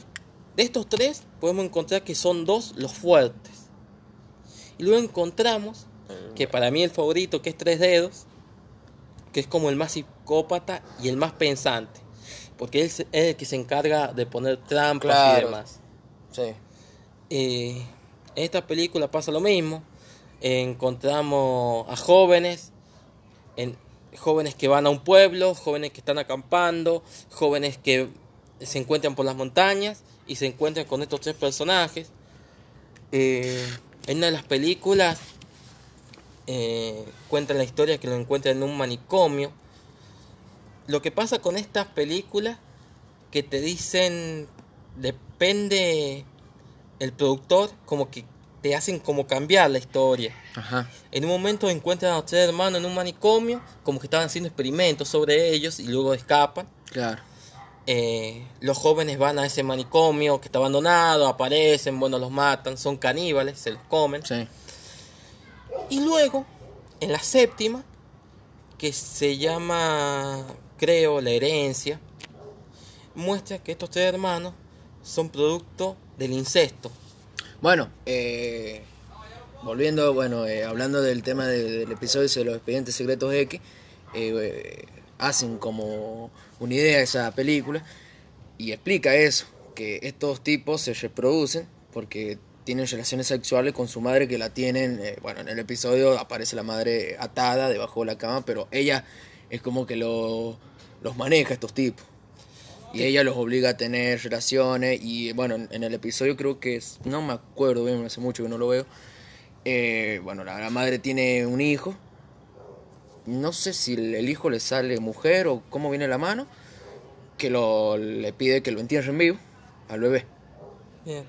de 0.57 0.63
estos 0.63 0.89
tres, 0.89 1.23
podemos 1.41 1.65
encontrar 1.65 2.05
que 2.05 2.15
son 2.15 2.45
dos 2.45 2.75
los 2.77 2.93
fuertes. 2.93 3.69
Y 4.79 4.85
luego 4.85 5.03
encontramos 5.03 5.87
que 6.35 6.47
para 6.47 6.71
mí 6.71 6.83
el 6.83 6.91
favorito, 6.91 7.41
que 7.41 7.51
es 7.51 7.57
Tres 7.57 7.79
Dedos, 7.79 8.27
que 9.33 9.41
es 9.41 9.47
como 9.47 9.71
el 9.71 9.77
más 9.77 9.93
psicópata 9.93 10.83
y 11.03 11.09
el 11.09 11.17
más 11.17 11.33
pensante. 11.33 12.01
Porque 12.59 12.83
él 12.83 12.87
es 12.87 13.07
el 13.13 13.37
que 13.37 13.45
se 13.45 13.57
encarga 13.57 14.13
de 14.13 14.27
poner 14.27 14.59
trampas 14.59 15.39
y 15.39 15.45
demás. 15.45 15.81
Sí. 16.33 16.55
Eh, 17.31 17.83
en 18.35 18.45
esta 18.45 18.67
película 18.67 19.11
pasa 19.11 19.33
lo 19.33 19.41
mismo. 19.41 19.83
encontramos 20.41 21.89
a 21.89 21.97
jóvenes, 21.97 22.73
en, 23.57 23.77
jóvenes 24.19 24.55
que 24.55 24.69
van 24.69 24.87
a 24.87 24.91
un 24.91 25.01
pueblo, 25.01 25.55
jóvenes 25.55 25.93
que 25.93 26.01
están 26.01 26.19
acampando, 26.19 27.03
jóvenes 27.31 27.79
que 27.79 28.09
se 28.61 28.79
encuentran 28.79 29.15
por 29.15 29.25
las 29.25 29.35
montañas 29.35 30.03
y 30.27 30.37
se 30.37 30.47
encuentran 30.47 30.87
con 30.87 31.03
estos 31.03 31.21
tres 31.21 31.35
personajes. 31.35 32.09
Eh, 33.11 33.67
en 34.07 34.19
una 34.19 34.27
de 34.27 34.33
las 34.33 34.45
películas 34.45 35.19
eh, 36.47 37.05
cuentan 37.29 37.59
la 37.59 37.65
historia 37.65 37.99
que 37.99 38.09
lo 38.09 38.17
encuentran 38.17 38.57
en 38.57 38.63
un 38.63 38.77
manicomio. 38.77 39.53
Lo 40.87 41.03
que 41.03 41.11
pasa 41.11 41.39
con 41.39 41.57
estas 41.57 41.87
películas 41.87 42.59
que 43.31 43.43
te 43.43 43.61
dicen 43.61 44.49
depende 44.97 46.25
el 46.99 47.13
productor 47.13 47.71
como 47.87 48.11
que 48.11 48.25
te 48.63 48.77
hacen 48.77 48.99
como 48.99 49.27
cambiar 49.27 49.71
la 49.71 49.79
historia. 49.79 50.35
Ajá. 50.55 50.89
En 51.11 51.25
un 51.25 51.31
momento 51.31 51.69
encuentran 51.69 52.13
a 52.13 52.17
los 52.17 52.27
tres 52.27 52.49
hermanos 52.49 52.81
en 52.81 52.87
un 52.87 52.95
manicomio, 52.95 53.61
como 53.83 53.99
que 53.99 54.07
estaban 54.07 54.27
haciendo 54.27 54.49
experimentos 54.49 55.09
sobre 55.09 55.51
ellos 55.51 55.81
y 55.81 55.89
luego 55.89 56.15
escapan. 56.15 56.69
Claro. 56.87 57.21
Eh, 57.87 58.47
los 58.61 58.79
jóvenes 58.79 59.19
van 59.19 59.39
a 59.39 59.47
ese 59.47 59.63
manicomio 59.65 60.41
que 60.41 60.47
está 60.47 60.59
abandonado, 60.61 61.27
aparecen, 61.27 61.99
bueno, 61.99 62.19
los 62.19 62.31
matan, 62.31 62.79
son 62.79 62.97
caníbales, 62.97 63.59
se 63.59 63.73
los 63.73 63.83
comen. 63.89 64.25
Sí. 64.25 64.47
Y 65.91 66.01
luego, 66.01 66.47
en 67.01 67.11
la 67.13 67.19
séptima, 67.19 67.83
que 68.79 68.93
se 68.93 69.37
llama, 69.39 70.45
creo, 70.77 71.21
la 71.21 71.31
herencia, 71.31 71.99
muestra 73.15 73.59
que 73.59 73.73
estos 73.73 73.91
tres 73.91 74.07
hermanos 74.07 74.55
son 75.03 75.29
producto 75.29 75.97
del 76.19 76.33
incesto. 76.33 76.91
Bueno, 77.61 77.89
eh, 78.07 78.83
volviendo, 79.65 80.15
bueno, 80.15 80.47
eh, 80.47 80.65
hablando 80.65 81.03
del 81.03 81.23
tema 81.23 81.47
de- 81.47 81.79
del 81.79 81.93
episodio 81.93 82.29
de 82.29 82.45
los 82.45 82.55
expedientes 82.57 82.95
secretos 82.95 83.33
X, 83.35 83.61
eh, 84.15 84.85
hacen 85.19 85.59
como 85.59 86.31
una 86.63 86.75
idea 86.75 87.01
esa 87.01 87.31
película 87.35 87.85
y 88.59 88.73
explica 88.73 89.15
eso, 89.15 89.47
que 89.75 90.01
estos 90.03 90.43
tipos 90.43 90.81
se 90.83 90.95
reproducen 90.95 91.67
porque 91.93 92.39
tienen 92.65 92.87
relaciones 92.87 93.27
sexuales 93.27 93.73
con 93.73 93.89
su 93.89 94.01
madre 94.01 94.29
que 94.29 94.39
la 94.39 94.51
tienen, 94.55 95.01
eh, 95.03 95.17
bueno, 95.21 95.41
en 95.41 95.49
el 95.49 95.59
episodio 95.59 96.19
aparece 96.19 96.55
la 96.57 96.63
madre 96.63 97.17
atada 97.19 97.69
debajo 97.69 98.01
de 98.01 98.07
la 98.07 98.19
cama, 98.19 98.45
pero 98.45 98.69
ella 98.71 99.05
es 99.51 99.61
como 99.61 99.85
que 99.87 99.97
lo- 99.97 100.59
los 101.03 101.17
maneja 101.17 101.55
estos 101.55 101.75
tipos. 101.75 102.05
Y 102.95 103.03
ella 103.05 103.25
los 103.25 103.37
obliga 103.39 103.71
a 103.71 103.77
tener 103.79 104.23
relaciones. 104.23 105.01
Y 105.03 105.33
bueno, 105.33 105.55
en, 105.55 105.67
en 105.73 105.83
el 105.83 105.95
episodio 105.95 106.37
creo 106.37 106.61
que 106.61 106.77
es. 106.77 106.99
No 107.05 107.23
me 107.23 107.33
acuerdo 107.33 107.85
bien, 107.87 108.05
hace 108.05 108.21
mucho 108.21 108.43
que 108.43 108.51
no 108.51 108.59
lo 108.59 108.69
veo. 108.69 108.85
eh, 109.65 110.21
bueno, 110.23 110.45
la, 110.45 110.59
la 110.61 110.69
madre 110.71 110.99
tiene 110.99 111.47
un 111.47 111.61
hijo. 111.63 111.97
No 113.27 113.53
sé 113.53 113.73
si 113.73 113.95
el, 113.95 114.29
hijo 114.29 114.51
le 114.51 114.61
sale 114.61 114.99
mujer 114.99 115.47
o 115.47 115.63
cómo 115.71 115.91
viene 115.91 116.09
la 116.09 116.19
mano. 116.19 116.47
Que 117.39 117.51
lo, 117.51 117.97
le 117.97 118.33
pide 118.33 118.63
que 118.63 118.71
lo 118.71 118.81
entierren 118.81 119.19
vivo 119.19 119.39
al 119.89 120.01
bebé. 120.01 120.27
Bien. 121.05 121.25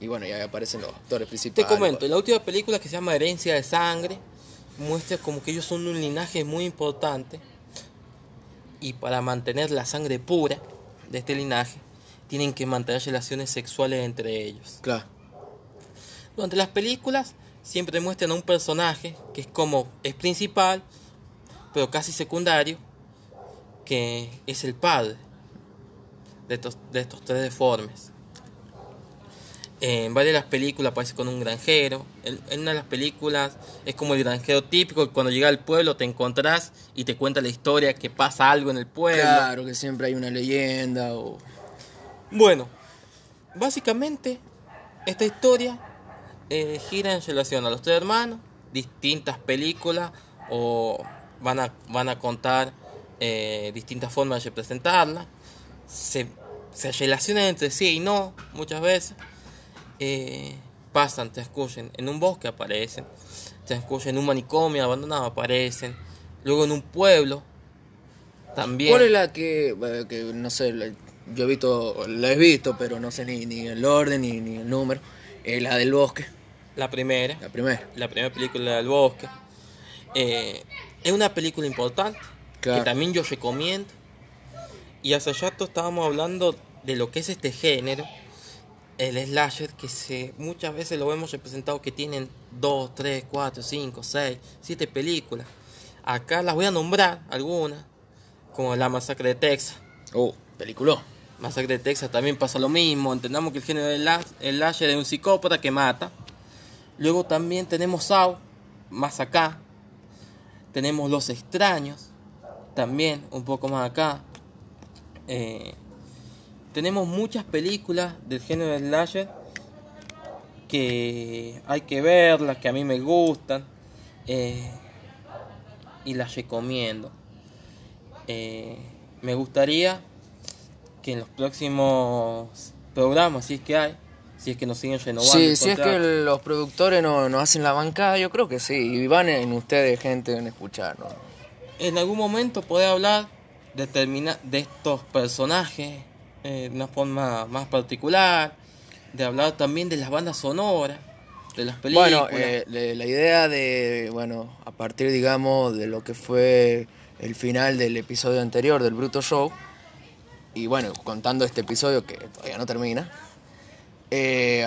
Y 0.00 0.06
bueno, 0.06 0.26
ya 0.26 0.42
aparecen 0.42 0.80
los 0.80 0.90
actores 0.90 1.26
Te 1.26 1.30
principales. 1.30 1.70
comento, 1.70 2.04
en 2.04 2.10
la 2.10 2.16
última 2.16 2.42
película 2.42 2.78
que 2.78 2.88
se 2.88 2.94
llama 2.94 3.14
Herencia 3.14 3.54
de 3.54 3.62
Sangre, 3.62 4.18
muestra 4.78 5.18
como 5.18 5.42
que 5.42 5.50
ellos 5.50 5.64
son 5.64 5.86
un 5.86 6.00
linaje 6.00 6.44
muy 6.44 6.64
importante 6.64 7.38
y 8.80 8.94
para 8.94 9.20
mantener 9.20 9.70
la 9.70 9.84
sangre 9.84 10.18
pura 10.18 10.58
de 11.10 11.18
este 11.18 11.34
linaje, 11.34 11.78
tienen 12.28 12.54
que 12.54 12.64
mantener 12.64 13.02
relaciones 13.04 13.50
sexuales 13.50 14.04
entre 14.04 14.44
ellos. 14.44 14.78
Claro. 14.80 15.04
Durante 16.34 16.56
las 16.56 16.68
películas 16.68 17.34
siempre 17.62 18.00
muestran 18.00 18.30
a 18.30 18.34
un 18.34 18.42
personaje 18.42 19.16
que 19.34 19.42
es 19.42 19.46
como 19.46 19.88
es 20.02 20.14
principal, 20.14 20.82
pero 21.72 21.90
casi 21.90 22.12
secundario, 22.12 22.78
que 23.84 24.30
es 24.46 24.64
el 24.64 24.74
padre 24.74 25.16
de 26.48 26.54
estos, 26.54 26.78
de 26.92 27.00
estos 27.00 27.24
tres 27.24 27.42
deformes. 27.42 28.12
En 29.82 30.12
varias 30.12 30.34
de 30.34 30.40
las 30.40 30.48
películas 30.48 30.90
aparece 30.90 31.14
con 31.14 31.26
un 31.26 31.40
granjero. 31.40 32.04
En, 32.22 32.38
en 32.50 32.60
una 32.60 32.72
de 32.72 32.76
las 32.78 32.86
películas 32.86 33.56
es 33.86 33.94
como 33.94 34.14
el 34.14 34.22
granjero 34.22 34.62
típico 34.62 35.06
que 35.06 35.12
cuando 35.12 35.30
llega 35.30 35.48
al 35.48 35.60
pueblo 35.60 35.96
te 35.96 36.04
encontrás 36.04 36.72
y 36.94 37.04
te 37.04 37.16
cuenta 37.16 37.40
la 37.40 37.48
historia 37.48 37.94
que 37.94 38.10
pasa 38.10 38.50
algo 38.50 38.70
en 38.70 38.76
el 38.76 38.86
pueblo. 38.86 39.22
Claro, 39.22 39.64
que 39.64 39.74
siempre 39.74 40.08
hay 40.08 40.14
una 40.14 40.28
leyenda 40.28 41.14
o. 41.14 41.38
Bueno, 42.30 42.68
básicamente 43.54 44.38
esta 45.06 45.24
historia 45.24 45.78
eh, 46.50 46.80
gira 46.90 47.12
en 47.12 47.22
relación 47.22 47.64
a 47.64 47.70
los 47.70 47.80
tres 47.80 47.96
hermanos, 47.96 48.38
distintas 48.72 49.38
películas 49.38 50.12
o 50.50 51.02
van 51.40 51.60
a, 51.60 51.72
van 51.88 52.08
a 52.08 52.18
contar 52.18 52.72
eh, 53.20 53.70
distintas 53.74 54.12
formas 54.12 54.42
de 54.42 54.50
representarla. 54.50 55.26
Se, 55.86 56.26
se 56.72 56.92
relacionan 56.92 57.44
entre 57.44 57.70
sí 57.70 57.96
y 57.96 58.00
no, 58.00 58.34
muchas 58.52 58.80
veces. 58.80 59.14
Eh, 59.98 60.54
pasan, 60.92 61.32
transcurren 61.32 61.90
en 61.96 62.08
un 62.08 62.20
bosque, 62.20 62.48
aparecen. 62.48 63.06
Transcurren 63.66 64.10
en 64.10 64.18
un 64.18 64.26
manicomio 64.26 64.84
abandonado, 64.84 65.24
aparecen. 65.24 65.96
Luego 66.44 66.64
en 66.64 66.72
un 66.72 66.82
pueblo, 66.82 67.42
también. 68.56 68.92
¿Cuál 68.92 69.02
es 69.02 69.10
la 69.10 69.32
que, 69.32 69.68
eh, 69.68 70.04
que 70.08 70.24
no 70.34 70.50
sé, 70.50 70.94
yo 71.34 71.44
he 71.44 71.46
visto, 71.46 72.08
la 72.08 72.32
he 72.32 72.36
visto, 72.36 72.76
pero 72.78 72.98
no 72.98 73.10
sé 73.10 73.24
ni, 73.24 73.46
ni 73.46 73.68
el 73.68 73.84
orden 73.84 74.22
ni, 74.22 74.40
ni 74.40 74.56
el 74.56 74.68
número? 74.68 75.00
La 75.44 75.76
del 75.76 75.92
bosque, 75.92 76.26
La 76.76 76.90
primera. 76.90 77.36
la 77.40 77.48
primera. 77.48 77.88
la 77.96 78.08
primera 78.08 78.32
película 78.32 78.76
del 78.76 78.88
bosque. 78.88 79.28
Eh, 80.14 80.62
es 81.02 81.12
una 81.12 81.32
película 81.34 81.66
importante 81.66 82.18
Claro. 82.60 82.80
que 82.80 82.84
también 82.84 83.12
yo 83.12 83.22
recomiendo. 83.22 83.88
Y 85.02 85.14
hace 85.14 85.32
rato 85.32 85.64
estábamos 85.64 86.06
hablando 86.06 86.54
de 86.84 86.96
lo 86.96 87.10
que 87.10 87.20
es 87.20 87.28
este 87.30 87.52
género, 87.52 88.04
el 88.98 89.16
slasher, 89.26 89.70
que 89.72 89.88
se, 89.88 90.34
muchas 90.36 90.74
veces 90.74 90.98
lo 90.98 91.10
hemos 91.12 91.30
representado 91.32 91.80
que 91.80 91.90
tienen 91.90 92.28
2, 92.60 92.94
3, 92.94 93.24
4, 93.30 93.62
5, 93.62 94.02
6, 94.02 94.38
7 94.60 94.86
películas. 94.86 95.46
Acá 96.04 96.42
las 96.42 96.54
voy 96.54 96.66
a 96.66 96.70
nombrar 96.70 97.22
algunas, 97.30 97.82
como 98.52 98.76
La 98.76 98.88
Masacre 98.90 99.30
de 99.30 99.34
Texas. 99.36 99.76
Oh, 100.12 100.34
película. 100.58 101.02
Masacre 101.38 101.78
de 101.78 101.82
Texas 101.82 102.10
también 102.10 102.36
pasa 102.36 102.58
lo 102.58 102.68
mismo. 102.68 103.14
Entendamos 103.14 103.52
que 103.52 103.58
el 103.60 103.64
género 103.64 103.86
del 103.86 104.04
las- 104.04 104.26
el 104.40 104.56
slasher 104.56 104.90
es 104.90 104.96
un 104.96 105.06
psicópata 105.06 105.58
que 105.62 105.70
mata. 105.70 106.10
Luego 107.00 107.24
también 107.24 107.66
tenemos 107.66 108.04
Saw, 108.04 108.36
más 108.90 109.18
acá. 109.18 109.58
Tenemos 110.72 111.10
Los 111.10 111.30
Extraños, 111.30 112.10
también 112.74 113.24
un 113.32 113.42
poco 113.42 113.66
más 113.68 113.90
acá. 113.90 114.22
Eh, 115.26 115.74
tenemos 116.72 117.08
muchas 117.08 117.42
películas 117.42 118.14
del 118.28 118.40
género 118.40 118.70
del 118.72 118.88
slasher 118.88 119.28
que 120.68 121.60
hay 121.66 121.80
que 121.80 122.02
verlas, 122.02 122.58
que 122.58 122.68
a 122.68 122.72
mí 122.72 122.84
me 122.84 123.00
gustan. 123.00 123.64
eh, 124.28 124.70
y 126.04 126.14
las 126.14 126.34
recomiendo. 126.34 127.10
Eh, 128.26 128.76
me 129.22 129.34
gustaría 129.34 130.00
que 131.02 131.12
en 131.12 131.20
los 131.20 131.28
próximos 131.28 132.72
programas, 132.94 133.46
si 133.46 133.54
es 133.54 133.60
que 133.60 133.76
hay, 133.76 133.96
si 134.40 134.52
es 134.52 134.56
que 134.56 134.66
nos 134.66 134.78
siguen 134.78 134.98
renovando. 134.98 135.32
Sí, 135.32 135.54
si 135.54 135.70
es 135.70 135.78
que 135.78 135.98
los 135.98 136.40
productores 136.40 137.02
no, 137.02 137.28
no 137.28 137.38
hacen 137.40 137.62
la 137.62 137.72
bancada, 137.72 138.18
yo 138.18 138.30
creo 138.30 138.48
que 138.48 138.58
sí. 138.58 138.74
Y 138.74 139.06
van 139.06 139.28
en 139.28 139.52
ustedes, 139.52 140.00
gente, 140.00 140.36
en 140.36 140.46
escuchar, 140.46 140.98
¿no? 140.98 141.06
en 141.80 141.98
algún 141.98 142.18
momento 142.18 142.62
poder 142.62 142.88
hablar 142.88 143.26
de, 143.74 143.86
de 144.44 144.58
estos 144.58 145.00
personajes 145.04 146.02
eh, 146.44 146.68
de 146.68 146.76
una 146.76 146.86
forma 146.86 147.46
más 147.46 147.66
particular, 147.66 148.54
de 149.12 149.24
hablar 149.24 149.52
también 149.52 149.88
de 149.88 149.96
las 149.96 150.10
bandas 150.10 150.36
sonoras, 150.36 150.98
de 151.56 151.64
las 151.64 151.76
películas. 151.76 152.10
Bueno, 152.10 152.28
eh, 152.30 152.64
la 152.66 153.06
idea 153.06 153.48
de, 153.48 154.10
bueno, 154.12 154.56
a 154.64 154.70
partir, 154.70 155.10
digamos, 155.10 155.76
de 155.76 155.86
lo 155.86 156.04
que 156.04 156.14
fue 156.14 156.86
el 157.18 157.34
final 157.34 157.78
del 157.78 157.96
episodio 157.96 158.40
anterior 158.40 158.82
del 158.82 158.94
Bruto 158.94 159.22
Show, 159.22 159.50
y 160.54 160.66
bueno, 160.66 160.92
contando 161.04 161.44
este 161.44 161.62
episodio 161.62 162.04
que 162.04 162.14
todavía 162.14 162.58
no 162.58 162.66
termina, 162.66 163.10
eh, 164.10 164.66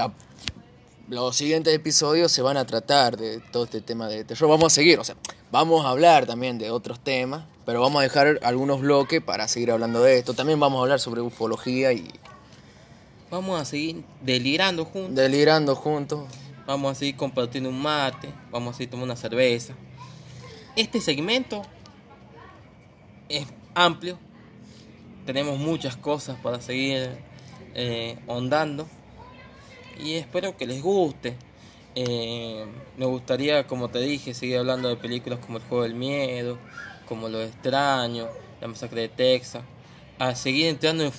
los 1.09 1.35
siguientes 1.35 1.73
episodios 1.73 2.31
se 2.31 2.41
van 2.41 2.57
a 2.57 2.65
tratar 2.65 3.17
de 3.17 3.39
todo 3.39 3.65
este 3.65 3.81
tema 3.81 4.07
de 4.07 4.23
terror. 4.23 4.49
Vamos 4.49 4.73
a 4.73 4.75
seguir, 4.75 4.99
o 4.99 5.03
sea, 5.03 5.15
vamos 5.51 5.85
a 5.85 5.89
hablar 5.89 6.25
también 6.25 6.57
de 6.57 6.71
otros 6.71 6.99
temas, 6.99 7.43
pero 7.65 7.81
vamos 7.81 7.99
a 7.99 8.03
dejar 8.03 8.39
algunos 8.43 8.81
bloques 8.81 9.21
para 9.21 9.47
seguir 9.47 9.71
hablando 9.71 10.01
de 10.01 10.17
esto. 10.17 10.33
También 10.33 10.59
vamos 10.59 10.79
a 10.79 10.83
hablar 10.83 10.99
sobre 10.99 11.21
ufología 11.21 11.93
y 11.93 12.09
Vamos 13.29 13.59
a 13.59 13.65
seguir 13.65 14.03
delirando 14.21 14.85
juntos. 14.85 15.15
delirando 15.15 15.75
juntos. 15.75 16.25
Vamos 16.67 16.91
a 16.91 16.95
seguir 16.95 17.15
compartiendo 17.15 17.69
un 17.69 17.81
mate, 17.81 18.29
vamos 18.51 18.75
a 18.75 18.77
seguir 18.77 18.91
tomando 18.91 19.11
una 19.11 19.19
cerveza. 19.19 19.73
Este 20.75 21.01
segmento 21.01 21.63
es 23.27 23.47
amplio, 23.73 24.19
tenemos 25.25 25.57
muchas 25.57 25.97
cosas 25.97 26.37
para 26.41 26.61
seguir 26.61 27.09
eh, 27.73 28.19
ondando 28.27 28.87
y 29.99 30.13
espero 30.13 30.55
que 30.57 30.65
les 30.65 30.81
guste. 30.81 31.35
Eh, 31.95 32.65
me 32.97 33.05
gustaría, 33.05 33.67
como 33.67 33.89
te 33.89 33.99
dije, 33.99 34.33
seguir 34.33 34.57
hablando 34.57 34.89
de 34.89 34.95
películas 34.95 35.39
como 35.39 35.57
El 35.57 35.63
Juego 35.65 35.83
del 35.83 35.95
Miedo, 35.95 36.57
como 37.07 37.29
Lo 37.29 37.41
Extraño, 37.41 38.27
La 38.61 38.67
Masacre 38.67 39.01
de 39.01 39.09
Texas, 39.09 39.63
a 40.17 40.35
seguir 40.35 40.67
entrando 40.67 41.03
en 41.05 41.11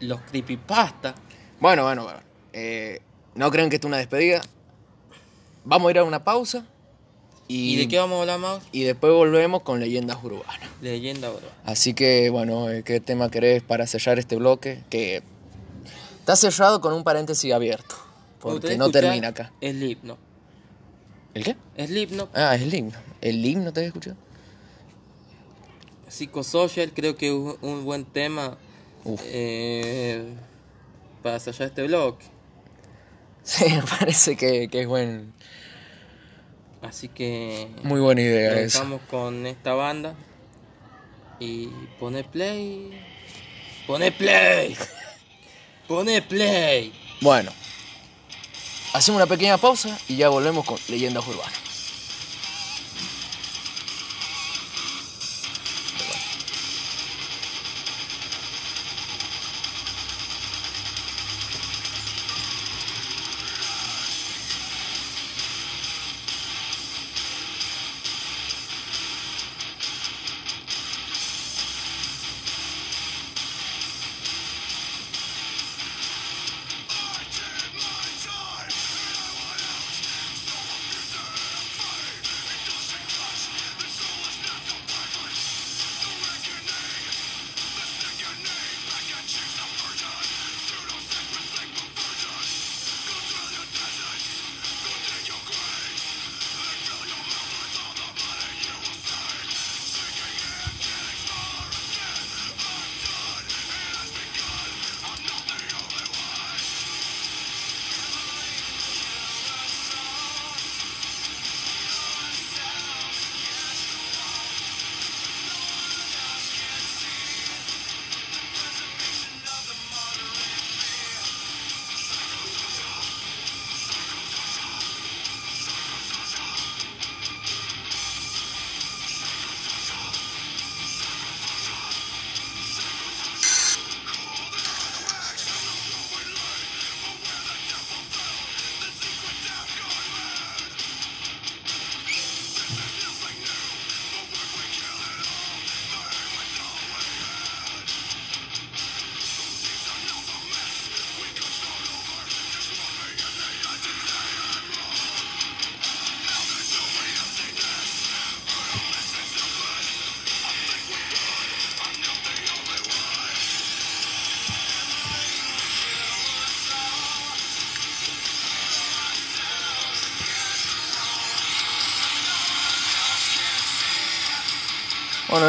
los 0.00 0.20
creepypasta. 0.22 1.14
Bueno, 1.60 1.84
bueno, 1.84 2.04
bueno. 2.04 2.20
Eh, 2.52 3.00
no 3.34 3.50
crean 3.50 3.70
que 3.70 3.76
esto 3.76 3.86
es 3.86 3.90
una 3.90 3.98
despedida. 3.98 4.42
Vamos 5.64 5.88
a 5.88 5.90
ir 5.92 5.98
a 5.98 6.04
una 6.04 6.24
pausa. 6.24 6.64
Y, 7.46 7.74
¿Y 7.74 7.76
de 7.76 7.88
qué 7.88 7.98
vamos 7.98 8.18
a 8.18 8.20
hablar 8.20 8.40
más? 8.40 8.62
y 8.72 8.82
después 8.82 9.10
volvemos 9.12 9.62
con 9.62 9.80
leyendas 9.80 10.18
urbanas. 10.22 10.68
Leyenda, 10.82 11.30
bro. 11.30 11.48
Así 11.64 11.94
que, 11.94 12.28
bueno, 12.28 12.68
eh, 12.68 12.82
¿qué 12.84 13.00
tema 13.00 13.30
querés 13.30 13.62
para 13.62 13.86
sellar 13.86 14.18
este 14.18 14.36
bloque? 14.36 14.82
Que 14.90 15.22
está 16.18 16.36
sellado 16.36 16.82
con 16.82 16.92
un 16.92 17.04
paréntesis 17.04 17.50
abierto. 17.52 17.94
Porque 18.40 18.76
no 18.76 18.90
termina 18.90 19.28
acá. 19.28 19.52
Slipknot. 19.60 20.18
¿El 21.34 21.44
qué? 21.44 21.56
Slipknot, 21.76 22.30
Ah, 22.34 22.54
es 22.54 22.62
el 22.62 22.74
himno. 22.74 22.98
¿El 23.20 23.44
himno 23.44 23.72
te 23.72 23.80
has 23.80 23.86
escuchado? 23.86 24.16
Psychosocial, 26.08 26.92
creo 26.92 27.16
que 27.16 27.28
es 27.28 27.56
un, 27.60 27.84
buen 27.84 28.04
tema 28.04 28.56
eh, 29.24 30.24
para 31.22 31.38
sellar 31.38 31.68
este 31.68 31.82
bloque. 31.82 32.24
Sí, 33.42 33.64
me 33.66 33.82
parece 33.98 34.36
que, 34.36 34.68
que 34.68 34.80
es 34.80 34.86
buen, 34.86 35.32
Así 36.80 37.08
que 37.08 37.68
muy 37.82 38.00
buena 38.00 38.20
idea 38.20 38.54
dejamos 38.54 39.00
con 39.10 39.46
esta 39.46 39.74
banda. 39.74 40.14
Y 41.40 41.68
pone 41.98 42.24
play. 42.24 42.90
Pone 43.86 44.12
play. 44.12 44.76
Pone 45.88 46.20
play. 46.22 46.92
Bueno, 47.22 47.50
hacemos 48.92 49.18
una 49.18 49.26
pequeña 49.26 49.58
pausa 49.58 49.98
y 50.08 50.16
ya 50.16 50.28
volvemos 50.28 50.64
con 50.64 50.78
leyendas 50.88 51.26
urbanas. 51.26 51.67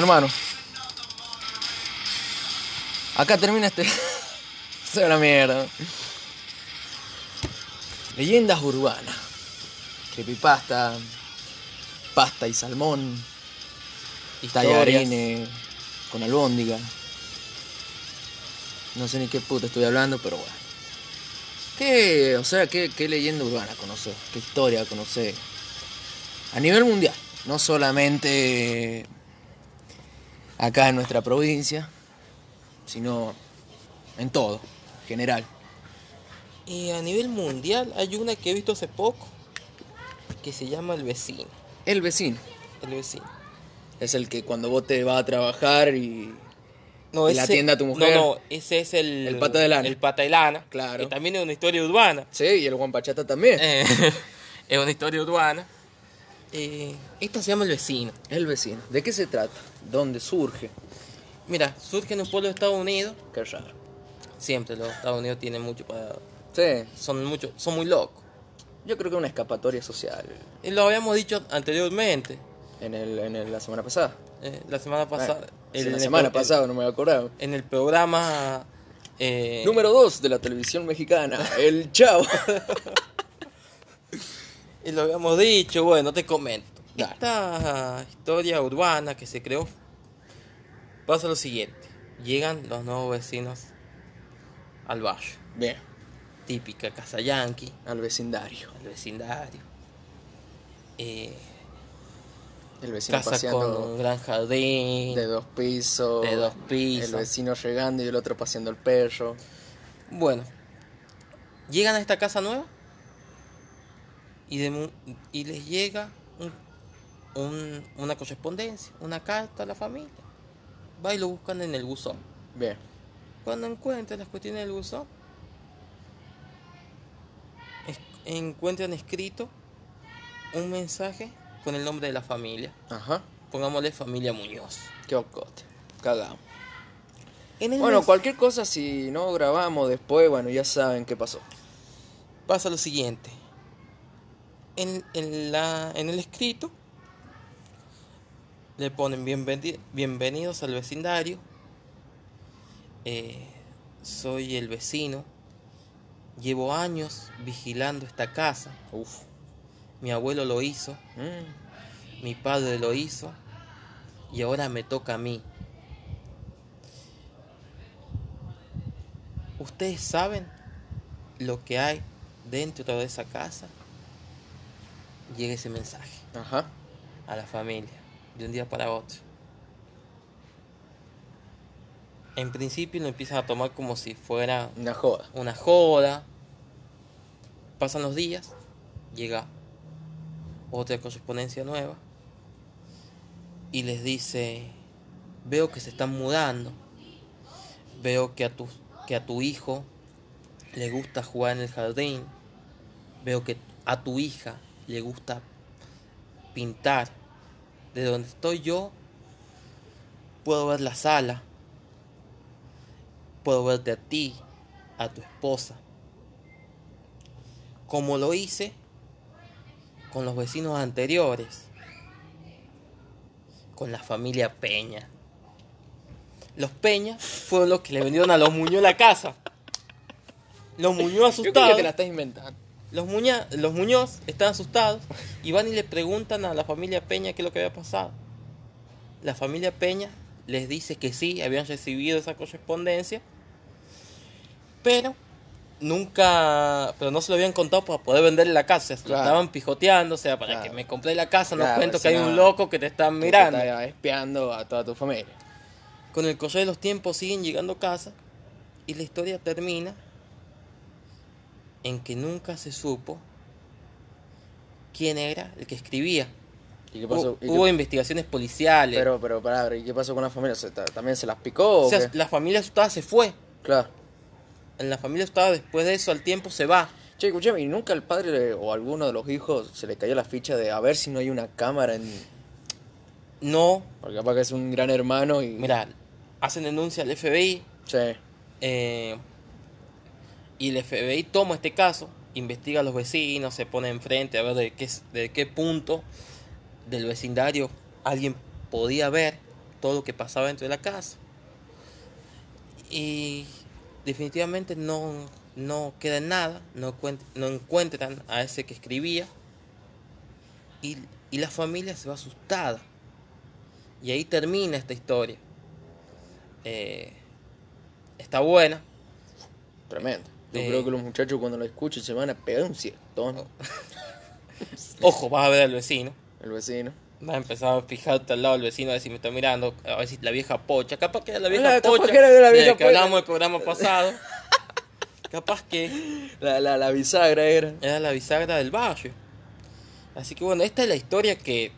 Hermano. 0.10 0.34
Acá 3.16 3.38
termina 3.38 3.68
este. 3.68 3.88
Se 4.92 5.08
la 5.08 5.18
mierda. 5.18 5.68
Leyendas 8.18 8.62
urbanas. 8.62 9.16
Creepypasta. 10.16 10.98
Pasta 12.16 12.48
y 12.48 12.54
salmón. 12.54 13.24
Historias. 14.42 14.74
Tallarines. 14.74 15.48
Con 16.12 16.24
albóndiga. 16.24 16.78
No 18.96 19.08
sé 19.08 19.20
ni 19.20 19.28
qué 19.28 19.40
puta 19.40 19.68
estoy 19.68 19.84
hablando, 19.84 20.18
pero 20.18 20.38
bueno. 20.38 20.54
¿Qué, 21.78 22.36
o 22.36 22.44
sea, 22.44 22.68
qué, 22.68 22.90
qué 22.90 23.08
leyenda 23.08 23.46
urbana 23.46 23.74
conoces? 23.76 24.16
¿Qué 24.34 24.40
historia 24.40 24.84
conoces? 24.86 25.36
A 26.56 26.60
nivel 26.60 26.84
mundial. 26.84 27.14
No 27.46 27.60
solamente 27.60 29.06
acá 30.60 30.90
en 30.90 30.96
nuestra 30.96 31.22
provincia, 31.22 31.90
sino 32.86 33.34
en 34.20 34.30
todo, 34.30 34.60
general. 35.08 35.44
Y 36.68 36.92
a 36.92 37.02
nivel 37.02 37.30
mundial 37.30 37.92
hay 37.96 38.16
una 38.16 38.36
que 38.36 38.52
he 38.52 38.54
visto 38.54 38.74
hace 38.74 38.88
poco. 38.88 39.28
Que 40.44 40.54
se 40.54 40.68
llama 40.68 40.94
El 40.94 41.04
Vecino. 41.04 41.46
El 41.86 42.02
vecino 42.02 42.38
El 42.84 42.92
Vecino. 42.92 43.26
es 44.00 44.14
el 44.14 44.30
que 44.30 44.44
cuando 44.44 44.70
vos 44.70 44.86
te 44.86 45.04
vas 45.04 45.20
a 45.20 45.26
trabajar 45.26 45.96
y... 45.96 46.36
No, 47.12 47.28
¿Y 47.28 47.34
la 47.34 47.44
atiende 47.44 47.72
a 47.72 47.78
tu 47.78 47.88
mujer? 47.88 48.16
No, 48.16 48.36
no, 48.36 48.42
ese 48.52 48.80
es 48.80 48.94
el... 48.94 49.28
El 49.28 49.40
pata 49.40 49.58
de 49.58 49.68
lana. 49.68 49.88
El 49.88 49.98
pata 49.98 50.22
de 50.22 50.30
lana. 50.30 50.64
Claro. 50.70 51.06
Que 51.06 51.10
también 51.10 51.38
es 51.38 51.42
una 51.42 51.54
historia 51.54 51.84
urbana. 51.84 52.28
Sí, 52.30 52.46
y 52.46 52.68
el 52.68 52.76
Juan 52.76 52.92
Pachata 52.92 53.26
también. 53.26 53.58
Eh, 53.60 53.84
es 54.70 54.78
una 54.78 54.92
historia 54.92 55.24
urbana. 55.24 55.66
Eh, 56.52 56.96
esta 57.20 57.42
se 57.42 57.52
llama 57.52 57.64
El 57.66 57.70
Vecino. 57.72 58.12
El 58.30 58.46
vecino. 58.48 58.80
¿De 58.90 59.04
qué 59.04 59.12
se 59.14 59.28
trata? 59.28 59.54
¿Dónde 59.92 60.20
surge? 60.20 60.70
Mira, 61.48 61.76
surge 61.80 62.14
en 62.14 62.22
un 62.22 62.30
pueblo 62.30 62.48
de 62.48 62.54
Estados 62.54 62.76
Unidos. 62.76 63.14
Qué 63.34 63.44
raro. 63.44 63.74
Siempre 64.38 64.76
los 64.76 64.88
Estados 64.90 65.20
Unidos 65.20 65.40
tienen 65.40 65.62
mucho 65.62 65.86
para... 65.86 66.16
Sí, 66.54 66.88
Son, 66.98 67.24
mucho, 67.26 67.52
son 67.56 67.76
muy 67.76 67.86
locos. 67.86 68.22
yo 68.86 68.98
creo 68.98 69.12
que 69.12 69.18
una 69.18 69.28
escapatoria 69.28 69.82
social 69.84 70.26
Y 70.64 70.72
lo 70.72 70.84
habíamos 70.84 71.16
dicho 71.16 71.44
anteriormente. 71.52 72.40
en, 72.82 72.94
el, 72.96 73.20
en 73.20 73.36
el- 73.36 73.52
la 73.52 73.60
semana 73.60 73.84
pasada. 73.84 74.16
eh, 74.42 74.62
la 74.70 74.80
semana 74.80 75.08
pasada. 75.08 75.48
Bueno, 75.72 75.88
en 75.88 75.92
la 75.92 76.00
semana 76.00 76.32
pasada, 76.32 76.66
no 76.66 76.74
me 76.74 76.80
había 76.82 76.92
acordado. 76.94 77.30
En 77.40 77.54
el 77.54 77.64
programa... 77.64 78.66
eh, 79.20 79.62
Número 79.66 79.92
2 79.92 80.22
de 80.22 80.30
la 80.30 80.40
televisión 80.40 80.86
mexicana, 80.88 81.38
El 81.60 81.92
Chavo. 81.92 82.26
Y 84.90 84.92
lo 84.92 85.04
habíamos 85.04 85.38
dicho, 85.38 85.84
bueno, 85.84 86.12
te 86.12 86.26
comento. 86.26 86.82
Dale. 86.96 87.14
Esta 87.14 88.04
historia 88.10 88.60
urbana 88.60 89.16
que 89.16 89.28
se 89.28 89.44
creó 89.44 89.68
pasa 91.06 91.28
lo 91.28 91.36
siguiente. 91.36 91.88
Llegan 92.24 92.68
los 92.68 92.84
nuevos 92.84 93.12
vecinos 93.12 93.66
al 94.88 95.04
barrio. 95.04 95.36
Bien, 95.56 95.78
Típica 96.48 96.90
casa 96.90 97.22
yankee, 97.22 97.72
al 97.86 98.02
vecindario. 98.02 98.72
al 98.80 98.88
vecindario. 98.88 99.62
Eh, 100.98 101.38
El 102.82 102.92
vecino 102.92 103.20
casa 103.20 103.30
paseando 103.30 103.76
con 103.82 103.92
un 103.92 103.98
gran 104.00 104.18
jardín. 104.18 105.14
de 105.14 105.26
dos 105.26 105.46
pisos. 105.56 106.24
de 106.24 106.36
dos 106.36 106.56
pisos. 106.68 107.10
El 107.12 107.16
vecino 107.16 107.54
llegando 107.54 108.02
y 108.04 108.08
el 108.08 108.16
otro 108.16 108.36
paseando 108.36 108.72
el 108.72 108.76
perro. 108.78 109.36
Bueno, 110.10 110.44
llegan 111.70 111.96
a 111.96 112.00
esta 112.00 112.18
casa 112.18 112.42
nueva 112.42 112.66
y, 114.50 114.58
de 114.58 114.72
mu- 114.72 114.90
y 115.32 115.44
les 115.46 115.66
llega 115.68 116.10
un- 116.40 117.42
un- 117.42 117.84
una 117.98 118.16
correspondencia, 118.18 118.92
una 119.00 119.24
carta 119.24 119.64
a 119.64 119.66
la 119.66 119.76
familia. 119.76 120.10
Va 121.06 121.14
y 121.14 121.18
lo 121.18 121.30
buscan 121.30 121.62
en 121.62 121.76
el 121.76 121.84
buzón. 121.86 122.18
Bien. 122.56 122.78
Cuando 123.46 123.68
encuentran 123.68 124.20
las 124.20 124.28
cuestiones 124.28 124.62
del 124.62 124.72
buzón, 124.72 125.06
es- 127.88 128.00
encuentran 128.26 128.94
escrito 128.94 129.48
un 130.54 130.70
mensaje 130.72 131.32
con 131.64 131.76
el 131.76 131.84
nombre 131.84 132.08
de 132.08 132.14
la 132.14 132.22
familia. 132.22 132.74
Ajá. 132.90 133.22
Pongámosle 133.52 133.92
familia 133.92 134.34
Muñoz. 134.34 134.78
Qué 135.08 135.16
ocote. 135.16 135.64
Cagamos. 136.02 136.38
Bueno, 137.60 138.04
cualquier 138.04 138.38
cosa, 138.38 138.64
si 138.64 139.12
no 139.12 139.34
grabamos 139.34 139.90
después, 139.90 140.30
bueno, 140.30 140.50
ya 140.50 140.64
saben 140.64 141.06
qué 141.06 141.18
pasó. 141.18 141.40
pasa 142.48 142.70
lo 142.70 142.78
siguiente. 142.78 143.30
En, 144.80 145.04
en 145.14 145.52
la, 145.52 145.92
en 145.94 146.10
el 146.10 146.20
escrito 146.20 146.72
le 148.78 148.90
ponen 148.90 149.26
"Bienveni- 149.26 149.78
bienvenidos 149.92 150.64
al 150.64 150.74
vecindario. 150.74 151.38
Eh, 153.04 153.46
soy 154.02 154.56
el 154.56 154.70
vecino. 154.70 155.26
Llevo 156.42 156.74
años 156.74 157.30
vigilando 157.44 158.06
esta 158.06 158.32
casa. 158.32 158.72
Uf. 158.94 159.24
Mi 160.00 160.12
abuelo 160.12 160.46
lo 160.46 160.62
hizo, 160.62 160.94
Mm. 161.18 162.24
mi 162.24 162.36
padre 162.36 162.80
lo 162.80 162.94
hizo 162.94 163.34
y 164.32 164.44
ahora 164.44 164.70
me 164.70 164.84
toca 164.84 165.16
a 165.16 165.18
mí. 165.18 165.42
¿Ustedes 169.60 170.00
saben 170.00 170.48
lo 171.38 171.66
que 171.66 171.80
hay 171.80 172.02
dentro 172.50 172.86
de 172.98 173.04
esa 173.04 173.26
casa? 173.26 173.68
Llega 175.38 175.54
ese 175.54 175.70
mensaje 175.70 176.10
Ajá. 176.36 176.66
a 177.28 177.36
la 177.36 177.46
familia 177.46 177.90
de 178.38 178.46
un 178.46 178.52
día 178.52 178.68
para 178.68 178.92
otro. 178.92 179.18
En 182.36 182.52
principio 182.52 183.02
lo 183.02 183.08
empiezan 183.08 183.38
a 183.38 183.46
tomar 183.46 183.72
como 183.72 183.96
si 183.96 184.16
fuera 184.16 184.70
Una 184.78 184.94
joda. 184.94 185.30
una 185.34 185.54
joda. 185.54 186.24
Pasan 187.78 188.02
los 188.02 188.16
días, 188.16 188.54
llega 189.16 189.46
otra 190.72 190.98
correspondencia 191.00 191.64
nueva 191.64 191.96
y 193.72 193.84
les 193.84 194.04
dice, 194.04 194.70
veo 195.46 195.72
que 195.72 195.80
se 195.80 195.90
están 195.90 196.12
mudando, 196.12 196.74
veo 198.02 198.36
que 198.36 198.44
a 198.46 198.56
tu, 198.56 198.68
que 199.08 199.16
a 199.16 199.26
tu 199.26 199.42
hijo 199.42 199.84
le 200.76 200.90
gusta 200.90 201.24
jugar 201.24 201.56
en 201.56 201.64
el 201.64 201.70
jardín, 201.70 202.24
veo 203.24 203.44
que 203.44 203.58
a 203.86 204.04
tu 204.04 204.20
hija 204.20 204.60
le 204.90 205.02
gusta 205.02 205.42
pintar. 206.54 207.08
De 207.94 208.04
donde 208.04 208.28
estoy 208.28 208.60
yo, 208.60 208.92
puedo 210.44 210.68
ver 210.68 210.82
la 210.82 210.94
sala, 210.94 211.42
puedo 213.44 213.64
verte 213.64 213.92
a 213.92 213.98
ti, 213.98 214.36
a 214.98 215.10
tu 215.10 215.22
esposa. 215.22 215.76
Como 217.88 218.18
lo 218.18 218.34
hice 218.34 218.74
con 220.12 220.26
los 220.26 220.36
vecinos 220.36 220.78
anteriores, 220.78 221.66
con 223.76 223.92
la 223.92 224.00
familia 224.00 224.54
Peña. 224.54 225.08
Los 226.56 226.72
Peña 226.72 227.18
fueron 227.18 227.70
los 227.70 227.82
que 227.82 227.94
le 227.94 228.02
vendieron 228.02 228.32
a 228.32 228.38
los 228.38 228.52
Muñoz 228.54 228.82
la 228.82 228.98
casa. 228.98 229.34
Los 230.78 230.96
Muñoz 230.96 231.38
Yo 231.38 231.44
creo 231.44 231.54
que 231.54 231.60
asustados. 231.60 231.78
te 231.78 231.84
la 231.84 231.90
estás 231.90 232.06
inventando. 232.06 232.69
Los, 232.92 233.06
Muña- 233.06 233.48
los 233.52 233.74
Muñoz 233.74 234.20
están 234.28 234.50
asustados 234.50 235.02
y 235.44 235.52
van 235.52 235.68
y 235.68 235.72
le 235.72 235.84
preguntan 235.84 236.44
a 236.46 236.54
la 236.54 236.64
familia 236.64 237.02
Peña 237.02 237.34
qué 237.34 237.42
es 237.42 237.46
lo 237.46 237.52
que 237.52 237.60
había 237.60 237.74
pasado. 237.74 238.12
La 239.22 239.36
familia 239.36 239.72
Peña 239.72 240.10
les 240.48 240.68
dice 240.68 240.96
que 240.96 241.14
sí, 241.14 241.42
habían 241.42 241.68
recibido 241.68 242.18
esa 242.18 242.34
correspondencia, 242.36 243.22
pero 244.82 245.14
nunca, 245.80 246.94
pero 246.98 247.12
no 247.12 247.22
se 247.22 247.32
lo 247.32 247.36
habían 247.36 247.52
contado 247.54 247.86
para 247.86 248.02
poder 248.02 248.24
venderle 248.24 248.54
la 248.54 248.66
casa. 248.66 248.96
Se 248.98 249.04
lo 249.04 249.10
Claro. 249.10 249.24
estaban 249.24 249.52
pijoteando, 249.52 250.16
o 250.16 250.18
sea, 250.18 250.40
para 250.40 250.54
Claro. 250.54 250.70
que 250.70 250.76
me 250.76 250.88
compré 250.88 251.16
la 251.16 251.30
casa, 251.30 251.56
no 251.56 251.64
Claro, 251.64 251.78
cuento 251.78 251.98
si 252.00 252.04
que 252.04 252.08
hay 252.10 252.16
un 252.18 252.36
loco 252.36 252.70
que 252.70 252.80
te 252.80 252.90
te 252.90 253.12
mirando. 253.12 253.58
está 253.60 253.86
espiando 253.86 254.54
a 254.54 254.68
toda 254.68 254.84
tu 254.84 254.96
familia. 254.96 255.26
Con 256.14 256.26
el 256.26 256.38
correr 256.38 256.62
de 256.62 256.66
los 256.66 256.80
tiempos 256.80 257.18
siguen 257.18 257.44
llegando 257.44 257.74
a 257.74 257.80
casa 257.80 258.12
y 258.88 258.96
la 258.96 259.04
historia 259.04 259.38
termina 259.38 259.94
en 261.84 262.00
que 262.02 262.16
nunca 262.16 262.58
se 262.58 262.72
supo 262.72 263.18
quién 264.96 265.18
era 265.18 265.54
el 265.58 265.66
que 265.68 265.76
escribía. 265.76 266.28
¿Y 266.94 267.02
qué 267.02 267.08
pasó? 267.08 267.32
Hubo, 267.34 267.38
¿Y 267.42 267.50
hubo 267.50 267.64
qué- 267.66 267.70
investigaciones 267.70 268.26
policiales. 268.26 268.98
Pero, 269.00 269.20
pero, 269.20 269.42
pará, 269.42 269.76
¿y 269.76 269.84
qué 269.84 269.94
pasó 269.94 270.14
con 270.16 270.24
la 270.24 270.30
familia? 270.30 270.56
¿Se 270.56 270.72
ta- 270.72 270.86
¿También 270.86 271.16
se 271.16 271.26
las 271.28 271.38
picó 271.38 271.82
o, 271.82 271.86
o 271.86 271.90
sea, 271.90 272.10
qué? 272.10 272.18
la 272.18 272.28
familia 272.28 272.60
asustada 272.60 272.90
se 272.90 273.02
fue. 273.02 273.34
Claro. 273.64 273.90
En 274.80 274.90
la 274.90 274.98
familia 274.98 275.26
asustada 275.26 275.52
después 275.52 275.86
de 275.86 275.94
eso 275.94 276.12
al 276.12 276.24
tiempo 276.24 276.50
se 276.50 276.66
va. 276.66 276.90
Che, 277.18 277.28
escuchame, 277.28 277.62
¿y 277.62 277.66
nunca 277.68 277.94
al 277.94 278.02
padre 278.04 278.32
le- 278.32 278.54
o 278.54 278.72
a 278.72 278.76
alguno 278.76 279.06
de 279.06 279.14
los 279.14 279.28
hijos 279.30 279.72
se 279.74 279.86
le 279.88 279.98
cayó 279.98 280.16
la 280.16 280.24
ficha 280.24 280.56
de 280.58 280.72
a 280.72 280.80
ver 280.80 280.96
si 280.96 281.10
no 281.12 281.20
hay 281.20 281.30
una 281.30 281.48
cámara 281.48 281.96
en... 281.96 282.10
No, 283.42 283.84
Porque 284.02 284.16
capaz 284.18 284.36
que 284.36 284.42
es 284.42 284.52
un 284.52 284.72
gran 284.72 284.90
hermano 284.90 285.42
y... 285.42 285.50
mira, 285.50 285.88
hacen 286.42 286.64
denuncia 286.64 287.04
al 287.04 287.16
FBI 287.16 287.62
Sí. 287.86 287.98
eh, 288.62 289.18
y 290.60 290.70
el 290.70 290.84
FBI 290.84 291.24
toma 291.24 291.56
este 291.56 291.72
caso, 291.72 292.10
investiga 292.34 292.82
a 292.82 292.84
los 292.84 292.94
vecinos, 292.94 293.56
se 293.56 293.66
pone 293.66 293.88
enfrente 293.88 294.38
a 294.38 294.44
ver 294.44 294.56
de 294.56 294.72
qué, 294.72 294.90
de 295.14 295.30
qué 295.30 295.46
punto 295.46 296.04
del 296.90 297.06
vecindario 297.06 297.70
alguien 298.04 298.36
podía 298.70 299.10
ver 299.10 299.38
todo 299.82 299.94
lo 299.94 300.04
que 300.04 300.14
pasaba 300.14 300.48
dentro 300.48 300.66
de 300.66 300.70
la 300.70 300.82
casa. 300.82 301.18
Y 302.90 303.46
definitivamente 304.06 304.76
no, 304.76 305.26
no 305.56 305.94
queda 306.00 306.20
nada, 306.20 306.62
no, 306.76 306.94
no 307.36 307.48
encuentran 307.48 308.22
a 308.28 308.42
ese 308.42 308.66
que 308.66 308.74
escribía. 308.74 309.28
Y, 310.82 310.98
y 311.32 311.38
la 311.38 311.50
familia 311.50 311.96
se 311.96 312.10
va 312.10 312.16
asustada. 312.16 312.82
Y 314.04 314.12
ahí 314.12 314.26
termina 314.26 314.76
esta 314.76 314.94
historia. 314.94 315.38
Eh, 316.66 317.14
está 318.18 318.42
buena. 318.42 318.82
Tremendo. 319.88 320.39
Yo 320.54 320.60
Eh. 320.60 320.68
creo 320.68 320.84
que 320.86 320.92
los 320.92 321.02
muchachos 321.02 321.40
cuando 321.40 321.58
lo 321.58 321.66
escuchen 321.66 322.02
se 322.04 322.14
van 322.14 322.30
a 322.30 322.34
pegar 322.36 322.64
un 322.64 322.76
siestón. 322.76 323.46
Ojo, 325.02 325.30
vas 325.30 325.46
a 325.46 325.50
ver 325.50 325.64
al 325.64 325.72
vecino. 325.74 326.14
El 326.44 326.52
vecino. 326.52 326.92
Vas 327.22 327.36
a 327.36 327.38
empezar 327.38 327.78
a 327.78 327.82
fijarte 327.82 328.34
al 328.34 328.42
lado 328.42 328.54
del 328.56 328.64
vecino 328.64 328.92
a 328.92 328.94
ver 328.94 329.02
si 329.02 329.10
me 329.10 329.16
está 329.16 329.30
mirando. 329.32 329.74
A 329.86 329.98
ver 329.98 330.08
si 330.08 330.18
la 330.22 330.32
vieja 330.32 330.58
pocha. 330.58 330.98
Capaz 330.98 331.24
que 331.24 331.32
era 331.32 331.40
la 331.40 331.50
vieja 331.50 331.82
capaz 331.82 331.98
pocha. 331.98 332.12
que 332.12 332.18
era 332.18 332.30
de 332.30 332.42
la 332.42 332.48
de 332.48 332.54
vieja 332.54 332.72
que 332.78 332.86
pocha. 332.86 332.88
hablamos 332.88 333.18
del 333.18 333.24
programa 333.26 333.60
pasado. 333.60 334.12
Capaz 335.32 335.62
que 335.64 336.32
La, 336.40 336.60
la, 336.60 336.76
la 336.78 336.90
bisagra 336.92 337.44
era. 337.44 337.74
era 337.82 338.00
la 338.00 338.12
bisagra 338.12 338.56
del 338.58 338.72
barrio. 338.72 339.12
Así 340.16 340.34
que 340.34 340.44
bueno, 340.44 340.64
esta 340.64 340.82
es 340.82 340.90
la 340.90 340.96
historia 340.96 341.38
que 341.38 341.72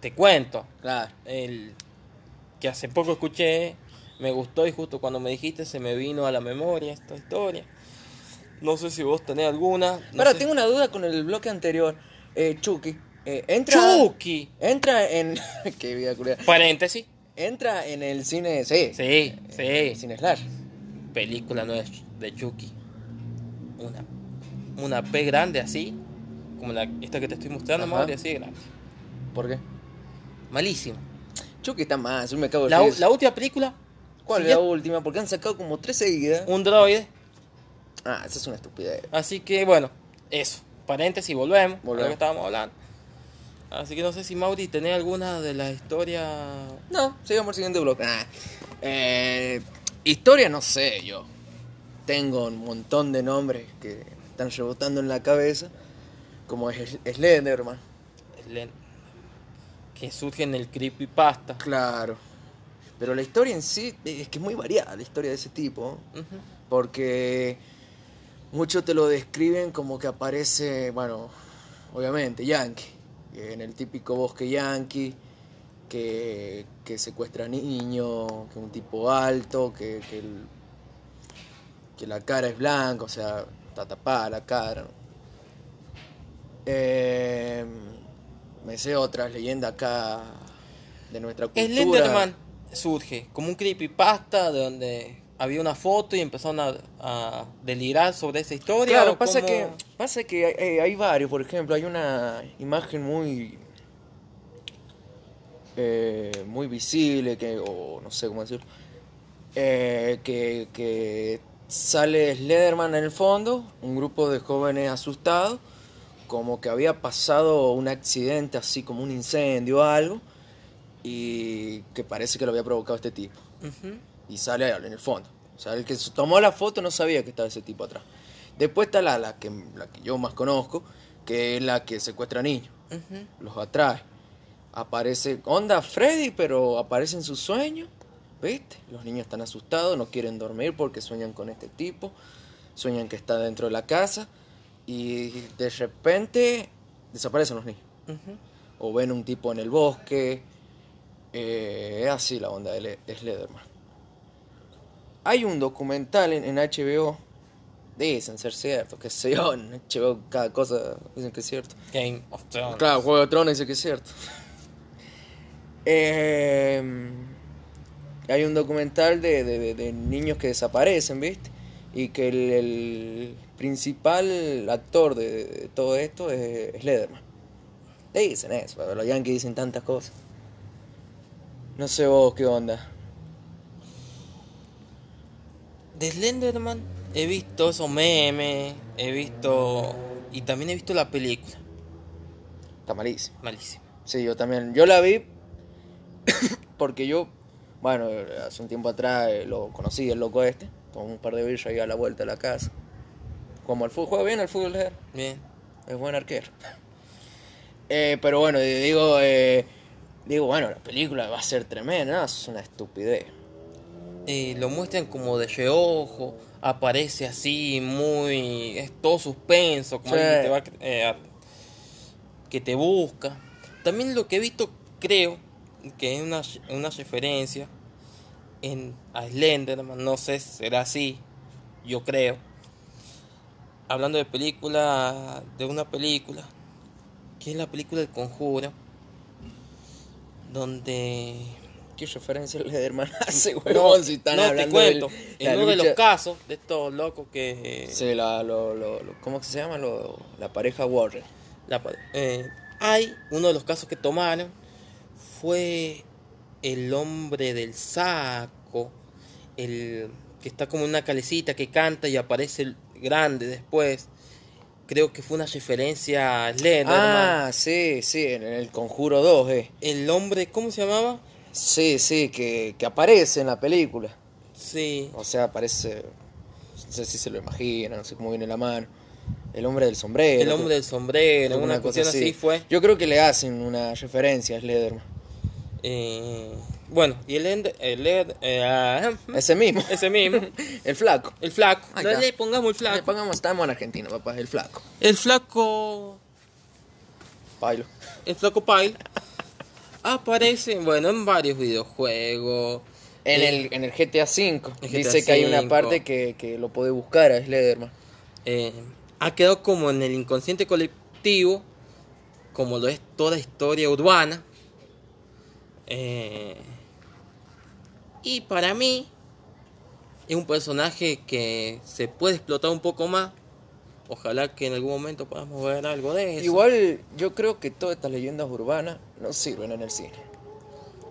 te 0.00 0.12
cuento. 0.12 0.66
Claro. 0.80 1.12
El 1.24 1.74
que 2.60 2.66
hace 2.68 2.88
poco 2.88 3.12
escuché, 3.12 3.76
me 4.18 4.32
gustó 4.32 4.66
y 4.66 4.72
justo 4.72 5.00
cuando 5.00 5.20
me 5.20 5.30
dijiste 5.30 5.64
se 5.64 5.78
me 5.78 5.94
vino 5.94 6.26
a 6.26 6.32
la 6.32 6.40
memoria 6.40 6.92
esta 6.92 7.14
historia. 7.14 7.64
No 8.60 8.76
sé 8.76 8.90
si 8.90 9.02
vos 9.02 9.24
tenés 9.24 9.46
alguna. 9.46 9.98
No 10.12 10.18
Ahora, 10.20 10.32
sé. 10.32 10.38
tengo 10.38 10.52
una 10.52 10.64
duda 10.66 10.88
con 10.88 11.04
el 11.04 11.24
bloque 11.24 11.48
anterior. 11.48 11.96
Eh, 12.34 12.56
Chucky. 12.60 12.96
eh, 13.24 13.44
entra... 13.48 13.80
Chucky. 13.98 14.48
Entra 14.60 15.08
en... 15.10 15.36
Qué 15.78 15.94
vida 15.94 16.14
culiada. 16.14 16.42
Paréntesis. 16.44 17.04
Entra 17.36 17.86
en 17.86 18.02
el 18.02 18.24
cine... 18.24 18.64
Sí. 18.64 18.90
Sí, 18.94 19.34
El 19.58 19.94
sí. 19.94 20.00
cine 20.00 20.16
Slash. 20.18 20.40
Película 21.14 21.64
no 21.64 21.74
es 21.74 21.90
de 22.18 22.34
Chucky. 22.34 22.72
Una, 23.78 24.04
una 24.82 25.02
P 25.02 25.22
grande 25.24 25.60
así. 25.60 25.94
Como 26.58 26.72
la, 26.72 26.88
esta 27.00 27.20
que 27.20 27.28
te 27.28 27.34
estoy 27.34 27.50
mostrando, 27.50 27.86
Ajá. 27.86 27.94
Mauri, 27.94 28.12
así 28.14 28.28
de 28.30 28.34
grande. 28.34 28.58
¿Por 29.34 29.48
qué? 29.48 29.58
Malísimo. 30.50 30.96
Chucky 31.62 31.82
está 31.82 31.96
más. 31.96 32.30
Yo 32.30 32.38
me 32.38 32.46
acabo 32.46 32.64
de 32.64 32.70
La, 32.70 32.84
la 32.98 33.08
última 33.08 33.32
película, 33.34 33.74
¿Cuál 34.24 34.42
si 34.42 34.48
es 34.50 34.56
la 34.56 34.60
ya- 34.62 34.68
última? 34.68 35.00
Porque 35.02 35.18
han 35.20 35.28
sacado 35.28 35.56
como 35.56 35.78
tres 35.78 35.96
seguidas. 35.96 36.42
un 36.48 36.64
droide. 36.64 37.06
Ah, 38.04 38.22
esa 38.26 38.38
es 38.38 38.46
una 38.46 38.56
estupidez. 38.56 39.02
Así 39.12 39.40
que 39.40 39.64
bueno, 39.64 39.90
eso. 40.30 40.60
Paréntesis, 40.86 41.34
volvemos, 41.36 41.78
a 41.78 41.80
lo 41.82 41.86
Volvemos. 41.86 42.08
que 42.08 42.12
estábamos 42.14 42.44
hablando. 42.46 42.74
Así 43.70 43.94
que 43.94 44.02
no 44.02 44.12
sé 44.12 44.24
si 44.24 44.34
Mauri 44.34 44.68
tenés 44.68 44.94
alguna 44.94 45.40
de 45.40 45.52
las 45.52 45.72
historias. 45.74 46.26
No, 46.90 47.16
sigamos 47.24 47.48
al 47.48 47.54
siguiente 47.54 47.78
bloque. 47.80 48.04
Ah, 48.04 48.24
eh, 48.80 49.60
historia 50.04 50.48
no 50.48 50.62
sé 50.62 51.02
yo. 51.04 51.26
Tengo 52.06 52.46
un 52.46 52.56
montón 52.64 53.12
de 53.12 53.22
nombres 53.22 53.66
que 53.82 54.02
están 54.30 54.50
rebotando 54.50 55.00
en 55.00 55.08
la 55.08 55.22
cabeza. 55.22 55.68
Como 56.46 56.70
es 56.70 56.98
Slenderman. 57.04 57.78
len- 58.48 58.70
que 59.94 60.10
surge 60.10 60.44
en 60.44 60.54
el 60.54 60.68
creepypasta. 60.68 61.58
Claro. 61.58 62.16
Pero 62.98 63.14
la 63.14 63.20
historia 63.20 63.54
en 63.54 63.60
sí 63.62 63.94
es 64.04 64.28
que 64.28 64.38
es 64.38 64.42
muy 64.42 64.54
variada 64.54 64.96
la 64.96 65.02
historia 65.02 65.28
de 65.30 65.34
ese 65.34 65.50
tipo. 65.50 65.98
Porque 66.70 67.58
muchos 68.52 68.84
te 68.84 68.94
lo 68.94 69.06
describen 69.08 69.70
como 69.72 69.98
que 69.98 70.06
aparece, 70.06 70.90
bueno, 70.90 71.28
obviamente, 71.94 72.44
yankee. 72.44 72.94
En 73.34 73.60
el 73.60 73.74
típico 73.74 74.14
bosque 74.16 74.48
yankee, 74.48 75.14
que, 75.88 76.66
que 76.84 76.98
secuestra 76.98 77.46
niños, 77.48 78.26
que 78.52 78.58
un 78.58 78.70
tipo 78.70 79.10
alto, 79.10 79.72
que, 79.72 80.00
que, 80.10 80.18
el- 80.18 80.46
que 81.96 82.06
la 82.06 82.20
cara 82.20 82.48
es 82.48 82.58
blanca, 82.58 83.04
o 83.04 83.08
sea, 83.08 83.44
está 83.68 83.86
tapada 83.86 84.30
la 84.30 84.44
cara. 84.44 84.82
¿no? 84.82 84.88
Eh, 86.66 87.64
me 88.66 88.76
sé 88.76 88.96
otras 88.96 89.32
leyendas 89.32 89.72
acá 89.72 90.22
de 91.12 91.20
nuestra 91.20 91.46
cultura. 91.48 91.66
Slenderman 91.66 92.36
surge 92.72 93.28
como 93.32 93.48
un 93.48 93.54
creepypasta 93.54 94.52
de 94.52 94.62
donde 94.62 95.22
había 95.38 95.60
una 95.60 95.74
foto 95.74 96.16
y 96.16 96.20
empezaron 96.20 96.58
a, 96.60 96.74
a 97.00 97.44
delirar 97.64 98.12
sobre 98.14 98.40
esa 98.40 98.54
historia. 98.54 98.94
Claro, 99.02 99.16
pasa 99.18 99.40
cómo- 99.40 99.46
que, 99.46 99.66
pasa 99.96 100.24
que 100.24 100.46
hay, 100.46 100.54
hay- 100.58 100.78
hay 100.80 100.94
varios, 100.96 101.30
por 101.30 101.40
ejemplo, 101.40 101.74
hay 101.74 101.84
una 101.84 102.42
imagen 102.58 103.02
muy 103.02 103.56
eh, 105.76 106.44
muy 106.46 106.66
visible, 106.66 107.36
que, 107.36 107.58
o 107.58 108.00
no 108.02 108.10
sé 108.10 108.26
cómo 108.28 108.40
decirlo, 108.40 108.66
eh, 109.54 110.18
que, 110.24 110.68
que 110.72 111.40
sale 111.68 112.34
Slenderman 112.34 112.94
en 112.94 113.04
el 113.04 113.10
fondo, 113.10 113.64
un 113.82 113.96
grupo 113.96 114.28
de 114.30 114.40
jóvenes 114.40 114.90
asustados, 114.90 115.58
como 116.26 116.60
que 116.60 116.68
había 116.68 117.00
pasado 117.00 117.72
un 117.72 117.88
accidente 117.88 118.58
así 118.58 118.82
como 118.82 119.02
un 119.02 119.10
incendio 119.10 119.78
o 119.78 119.82
algo, 119.82 120.20
y 121.04 121.82
que 121.94 122.02
parece 122.02 122.38
que 122.38 122.44
lo 122.44 122.50
había 122.50 122.64
provocado 122.64 122.96
este 122.96 123.12
tipo 123.12 123.38
Ujú. 123.62 123.94
Y 124.28 124.38
sale 124.38 124.70
en 124.70 124.92
el 124.92 124.98
fondo. 124.98 125.28
O 125.56 125.60
sea, 125.60 125.74
el 125.74 125.84
que 125.84 125.96
tomó 126.14 126.40
la 126.40 126.52
foto 126.52 126.80
no 126.80 126.90
sabía 126.90 127.22
que 127.24 127.30
estaba 127.30 127.48
ese 127.48 127.62
tipo 127.62 127.84
atrás. 127.84 128.02
Después 128.58 128.88
está 128.88 129.02
la, 129.02 129.18
la, 129.18 129.38
que, 129.38 129.50
la 129.74 129.88
que 129.88 130.00
yo 130.02 130.18
más 130.18 130.34
conozco, 130.34 130.82
que 131.24 131.56
es 131.56 131.62
la 131.62 131.84
que 131.84 132.00
secuestra 132.00 132.42
niños, 132.42 132.70
los 133.40 133.56
atrae. 133.56 134.02
Aparece, 134.72 135.40
onda 135.44 135.82
Freddy, 135.82 136.30
pero 136.30 136.78
aparece 136.78 137.16
en 137.16 137.22
sus 137.22 137.40
sueños, 137.40 137.88
¿viste? 138.40 138.76
Los 138.90 139.04
niños 139.04 139.22
están 139.22 139.40
asustados, 139.40 139.96
no 139.96 140.06
quieren 140.06 140.38
dormir 140.38 140.76
porque 140.76 141.00
sueñan 141.00 141.32
con 141.32 141.48
este 141.48 141.68
tipo, 141.68 142.12
sueñan 142.74 143.08
que 143.08 143.16
está 143.16 143.38
dentro 143.38 143.66
de 143.66 143.72
la 143.72 143.86
casa 143.86 144.28
y 144.86 145.30
de 145.58 145.70
repente 145.70 146.68
desaparecen 147.12 147.56
los 147.56 147.64
niños. 147.64 147.82
O 148.78 148.92
ven 148.92 149.12
un 149.12 149.24
tipo 149.24 149.52
en 149.52 149.58
el 149.58 149.70
bosque. 149.70 150.42
Eh, 151.32 152.02
es 152.04 152.10
así 152.10 152.40
la 152.40 152.50
onda 152.50 152.72
de 152.72 152.98
Slenderman. 153.06 153.77
Hay 155.28 155.44
un 155.44 155.58
documental 155.58 156.32
en, 156.32 156.44
en 156.44 156.56
HBO. 156.56 157.18
Dicen 157.98 158.38
ser 158.38 158.52
cierto, 158.54 158.96
que 158.98 159.10
sé 159.10 159.34
yo, 159.34 159.52
en 159.54 159.72
HBO 159.88 160.20
cada 160.30 160.52
cosa 160.52 160.96
dicen 161.16 161.32
que 161.32 161.40
es 161.40 161.46
cierto. 161.46 161.74
Game 161.92 162.22
of 162.30 162.44
Thrones. 162.48 162.76
Claro, 162.76 163.02
Juego 163.02 163.20
de 163.20 163.26
Tronos 163.26 163.52
dice 163.54 163.66
que 163.66 163.72
es 163.72 163.80
cierto. 163.80 164.10
Eh, 165.84 166.82
hay 168.28 168.44
un 168.44 168.54
documental 168.54 169.20
de, 169.20 169.42
de- 169.44 169.58
de- 169.58 169.74
de 169.74 169.92
niños 169.92 170.38
que 170.38 170.48
desaparecen, 170.48 171.18
¿viste? 171.20 171.50
Y 171.94 172.10
que 172.10 172.28
el, 172.28 172.36
el 172.52 173.34
principal 173.56 174.68
actor 174.68 175.14
de, 175.14 175.44
de 175.46 175.68
todo 175.74 175.96
esto 175.96 176.30
es 176.30 176.80
Slenderman. 176.80 177.22
Dicen 178.14 178.52
eso, 178.52 178.76
pero 178.78 178.94
los 178.94 179.06
yankees 179.06 179.34
dicen 179.34 179.54
tantas 179.54 179.82
cosas. 179.82 180.12
No 181.78 181.88
sé 181.88 182.06
vos 182.06 182.34
qué 182.34 182.46
onda. 182.46 182.90
De 185.98 186.10
Slenderman 186.10 186.80
he 187.14 187.26
visto 187.26 187.70
esos 187.70 187.88
memes, 187.88 188.74
he 188.96 189.10
visto... 189.10 189.94
Y 190.30 190.42
también 190.42 190.70
he 190.70 190.74
visto 190.74 190.94
la 190.94 191.10
película. 191.10 191.58
Está 192.80 192.94
malísimo. 192.94 193.38
Malísimo. 193.42 193.82
Sí, 194.04 194.22
yo 194.22 194.36
también. 194.36 194.74
Yo 194.74 194.86
la 194.86 195.00
vi 195.00 195.24
porque 196.78 197.06
yo, 197.06 197.28
bueno, 197.80 198.08
hace 198.46 198.62
un 198.62 198.68
tiempo 198.68 198.90
atrás 198.90 199.28
eh, 199.30 199.44
lo 199.46 199.68
conocí, 199.68 200.10
el 200.10 200.20
loco 200.20 200.42
este. 200.42 200.68
Tomó 200.92 201.06
un 201.06 201.18
par 201.18 201.34
de 201.34 201.44
birras 201.44 201.66
ahí 201.66 201.78
a 201.78 201.86
la 201.86 201.94
vuelta 201.94 202.22
de 202.22 202.26
la 202.26 202.36
casa. 202.36 202.70
Como 203.66 203.84
el 203.84 203.90
fútbol, 203.90 204.08
juega 204.08 204.24
bien 204.24 204.40
el 204.40 204.48
fútbol, 204.48 204.76
eh, 204.76 204.90
Bien. 205.12 205.40
es 205.86 205.96
buen 205.96 206.14
arquero. 206.14 206.48
Eh, 207.90 208.18
pero 208.20 208.38
bueno, 208.38 208.60
y 208.62 208.66
digo, 208.66 209.18
eh, 209.18 209.64
digo, 210.26 210.44
bueno, 210.44 210.68
la 210.68 210.76
película 210.76 211.30
va 211.30 211.38
a 211.38 211.42
ser 211.42 211.64
tremenda, 211.64 212.18
¿no? 212.18 212.24
es 212.26 212.46
una 212.46 212.60
estupidez. 212.60 213.24
Eh, 214.30 214.54
lo 214.58 214.68
muestran 214.68 215.06
como 215.06 215.38
de 215.38 215.46
reojo, 215.46 216.34
aparece 216.60 217.26
así 217.26 217.80
muy... 217.80 218.76
Es 218.76 218.92
todo 219.00 219.18
suspenso, 219.18 220.02
como 220.02 220.14
Sí. 220.14 220.20
alguien 220.20 220.36
que 220.36 220.42
te, 220.42 220.48
va, 220.50 220.62
eh, 220.86 221.04
a- 221.06 221.16
que 222.50 222.60
te 222.60 222.74
busca. 222.74 223.38
También 223.82 224.14
lo 224.14 224.28
que 224.28 224.36
he 224.36 224.38
visto, 224.40 224.68
creo, 225.00 225.38
que 225.96 226.16
es 226.16 226.22
una, 226.22 226.42
una 226.68 226.90
referencia 226.90 227.68
en, 228.60 228.94
a 229.14 229.26
Slenderman, 229.26 230.04
no 230.04 230.18
sé, 230.18 230.40
será 230.40 230.82
así, 230.82 231.16
yo 231.86 232.04
creo. 232.04 232.36
Hablando 233.88 234.18
de 234.18 234.26
película, 234.26 235.42
de 235.56 235.64
una 235.64 235.88
película, 235.90 236.44
que 237.40 237.52
es 237.52 237.56
la 237.56 237.66
película 237.66 238.02
El 238.02 238.08
Conjuro, 238.10 238.72
donde 240.52 241.36
¿Qué 241.98 242.06
referencia 242.06 242.60
le 242.60 242.84
hermano 242.84 243.10
hace, 243.26 243.54
no, 243.54 243.60
huevón? 243.64 244.04
si 244.04 244.14
están 244.14 244.36
no, 244.36 244.42
te 244.42 244.48
hablando 244.48 244.72
cuento. 244.74 245.08
del- 245.38 245.48
en 245.48 245.58
uno 245.58 245.66
de 245.66 245.76
los 245.76 245.86
casos 245.88 246.36
de 246.46 246.54
estos 246.54 246.92
locos 246.94 247.26
que 247.32 247.88
Sí, 247.92 248.14
la, 248.14 248.42
lo, 248.42 248.74
lo, 248.74 249.02
lo- 249.02 249.20
¿cómo 249.20 249.42
se 249.42 249.58
llama? 249.58 249.78
Lo- 249.78 250.18
la 250.38 250.52
pareja 250.52 250.86
Warren. 250.86 251.24
la 251.66 251.82
eh, 252.14 252.46
hay 252.80 253.14
uno 253.32 253.48
de 253.48 253.54
los 253.54 253.64
casos 253.64 253.88
que 253.88 253.96
tomaron 253.96 254.50
fue 255.40 256.04
el 256.62 256.92
hombre 256.94 257.54
del 257.54 257.74
saco, 257.74 258.90
el 259.56 260.08
que 260.42 260.48
está 260.48 260.68
como 260.68 260.84
una 260.84 261.02
calecita 261.04 261.54
que 261.54 261.68
canta 261.68 262.08
y 262.08 262.16
aparece 262.16 262.62
el 262.62 262.76
grande 263.00 263.46
después. 263.46 264.08
Creo 264.86 265.12
que 265.12 265.20
fue 265.22 265.34
una 265.34 265.46
referencia 265.46 266.46
a 266.46 266.52
Slenderman. 266.56 266.96
Ah, 266.96 267.50
sí, 267.52 268.00
sí, 268.02 268.24
en 268.24 268.42
el 268.42 268.70
Conjuro 268.70 269.20
2, 269.22 269.50
eh. 269.50 269.70
El 269.82 270.08
hombre, 270.08 270.46
¿cómo 270.50 270.70
se 270.70 270.80
llamaba? 270.86 271.20
Sí, 271.52 271.98
sí, 271.98 272.28
que, 272.28 272.74
que 272.78 272.86
aparece 272.86 273.40
en 273.40 273.46
la 273.48 273.58
película. 273.60 274.14
Sí. 274.56 275.10
O 275.14 275.24
sea, 275.24 275.44
aparece. 275.44 276.04
No 276.86 276.92
sé 276.92 277.04
si 277.04 277.18
se 277.18 277.30
lo 277.30 277.38
imagina, 277.38 277.96
no 277.96 278.04
sé 278.04 278.14
cómo 278.14 278.30
viene 278.30 278.46
la 278.46 278.56
mano. 278.56 278.86
El 279.52 279.66
hombre 279.66 279.86
del 279.86 279.96
sombrero. 279.96 280.42
El 280.42 280.52
hombre 280.52 280.74
del 280.74 280.84
sombrero, 280.84 281.54
Alguna 281.54 281.74
una 281.74 281.82
cosa 281.82 282.00
cuestión 282.02 282.22
así 282.24 282.32
fue. 282.32 282.62
Yo 282.70 282.80
creo 282.80 282.96
que 282.96 283.06
le 283.06 283.20
hacen 283.20 283.60
una 283.62 283.94
referencia 283.94 284.56
a 284.56 284.60
Slenderman. 284.60 285.02
Eh, 285.82 286.52
bueno, 286.88 287.16
y 287.26 287.36
el, 287.36 287.46
Ender- 287.46 287.74
eh, 288.40 288.62
ah, 288.64 289.10
Ese 289.34 289.54
mismo. 289.54 289.82
ese 289.90 290.10
mismo, 290.10 290.40
El 290.84 290.96
flaco. 290.96 291.32
el 291.40 291.52
flaco. 291.52 291.86
Ahí 291.94 292.04
No 292.04 292.18
le 292.18 292.32
pongamos 292.32 292.66
el 292.70 292.72
Le 292.72 292.78
flaco. 292.90 293.04
pongamos, 293.06 293.36
estamos 293.36 293.64
en 293.64 293.70
Argentina, 293.70 294.08
papá, 294.08 294.36
el 294.38 294.48
flaco. 294.48 294.82
El 295.00 295.16
flaco, 295.16 296.18
Pailo. 297.60 297.84
el 298.26 298.34
flaco 298.36 298.64
Pile 298.64 298.94
aparece, 300.14 300.78
bueno, 300.78 301.08
en 301.10 301.24
varios 301.24 301.58
videojuegos. 301.58 302.82
En 303.24 303.40
Eh, 303.40 303.48
el, 303.48 303.72
en 303.72 303.84
el 303.84 303.90
GTA 303.92 304.24
V. 304.24 304.62
El 304.82 304.90
Dice 304.90 305.24
que 305.24 305.32
hay 305.32 305.44
una 305.44 305.68
parte 305.68 306.02
que, 306.04 306.34
que 306.38 306.58
lo 306.58 306.68
puede 306.70 306.90
buscar 306.90 307.32
a 307.32 307.38
Slenderman. 307.44 307.90
eh, 308.44 308.72
ha 309.20 309.34
quedado 309.34 309.62
como 309.62 309.90
en 309.90 310.00
el 310.02 310.12
inconsciente 310.12 310.66
colectivo, 310.66 311.62
como 312.52 312.78
lo 312.78 312.86
es 312.88 313.00
toda 313.16 313.36
historia 313.36 313.90
urbana. 313.90 314.44
Eh, 315.88 316.56
y 318.22 318.42
para 318.42 318.74
mí 318.74 319.08
es 320.28 320.36
un 320.36 320.46
personaje 320.46 321.20
que 321.26 321.80
se 321.84 322.08
puede 322.08 322.36
explotar 322.36 322.70
un 322.70 322.80
poco 322.80 323.08
más. 323.08 323.32
Ojalá 324.10 324.54
que 324.54 324.66
en 324.66 324.72
algún 324.72 324.90
momento 324.90 325.28
podamos 325.28 325.62
ver 325.64 325.86
algo 325.86 326.14
de 326.14 326.36
eso. 326.36 326.44
Igual 326.44 327.00
yo 327.16 327.34
creo 327.34 327.60
que 327.60 327.70
todas 327.70 327.96
estas 327.96 328.10
leyendas 328.10 328.48
urbanas 328.48 328.98
no 329.20 329.32
sirven 329.32 329.72
en 329.72 329.82
el 329.82 329.90
cine. 329.90 330.12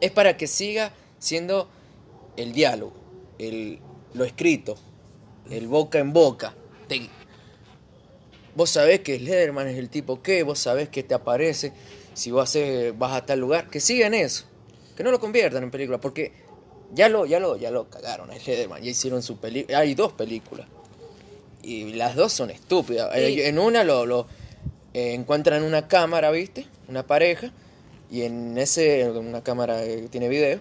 Es 0.01 0.11
para 0.11 0.35
que 0.37 0.47
siga 0.47 0.93
siendo 1.19 1.67
el 2.37 2.53
diálogo, 2.53 2.93
el, 3.37 3.79
lo 4.13 4.23
escrito, 4.25 4.75
el 5.49 5.67
boca 5.67 5.99
en 5.99 6.11
boca. 6.13 6.55
Vos 8.55 8.71
sabés 8.71 9.01
que 9.01 9.17
Slenderman 9.19 9.67
es 9.67 9.77
el 9.77 9.89
tipo 9.89 10.21
que, 10.23 10.41
vos 10.41 10.57
sabés 10.57 10.89
que 10.89 11.03
te 11.03 11.13
aparece 11.13 11.73
si 12.15 12.31
vos 12.31 12.43
haces- 12.49 12.97
vas 12.97 13.13
a 13.13 13.23
tal 13.25 13.39
lugar. 13.39 13.69
Que 13.69 13.79
sigan 13.79 14.15
eso, 14.15 14.45
que 14.95 15.03
no 15.03 15.11
lo 15.11 15.19
conviertan 15.19 15.61
en 15.63 15.69
película, 15.69 15.99
porque 16.01 16.31
ya 16.91 17.09
lo, 17.09 17.27
ya 17.27 17.39
lo, 17.39 17.55
ya 17.57 17.69
lo 17.69 17.87
cagaron 17.89 18.31
a 18.31 18.39
Slenderman, 18.39 18.81
ya 18.81 18.89
hicieron 18.89 19.21
su 19.21 19.37
película. 19.37 19.77
Hay 19.77 19.93
dos 19.93 20.13
películas. 20.13 20.67
Y 21.67 21.93
las 21.93 22.15
dos 22.15 22.31
son 22.31 22.49
estúpidas. 22.49 23.09
Eh, 23.15 23.47
En 23.49 23.59
una 23.59 23.83
lo, 23.83 24.05
lo 24.05 24.25
eh, 24.93 25.13
encuentran 25.13 25.63
una 25.63 25.87
cámara, 25.89 26.31
¿viste? 26.31 26.65
Una 26.87 27.05
pareja. 27.05 27.51
Y 28.09 28.21
en 28.21 28.57
ese, 28.57 29.09
una 29.09 29.43
cámara 29.43 29.83
que 29.83 30.07
tiene 30.09 30.29
video. 30.29 30.59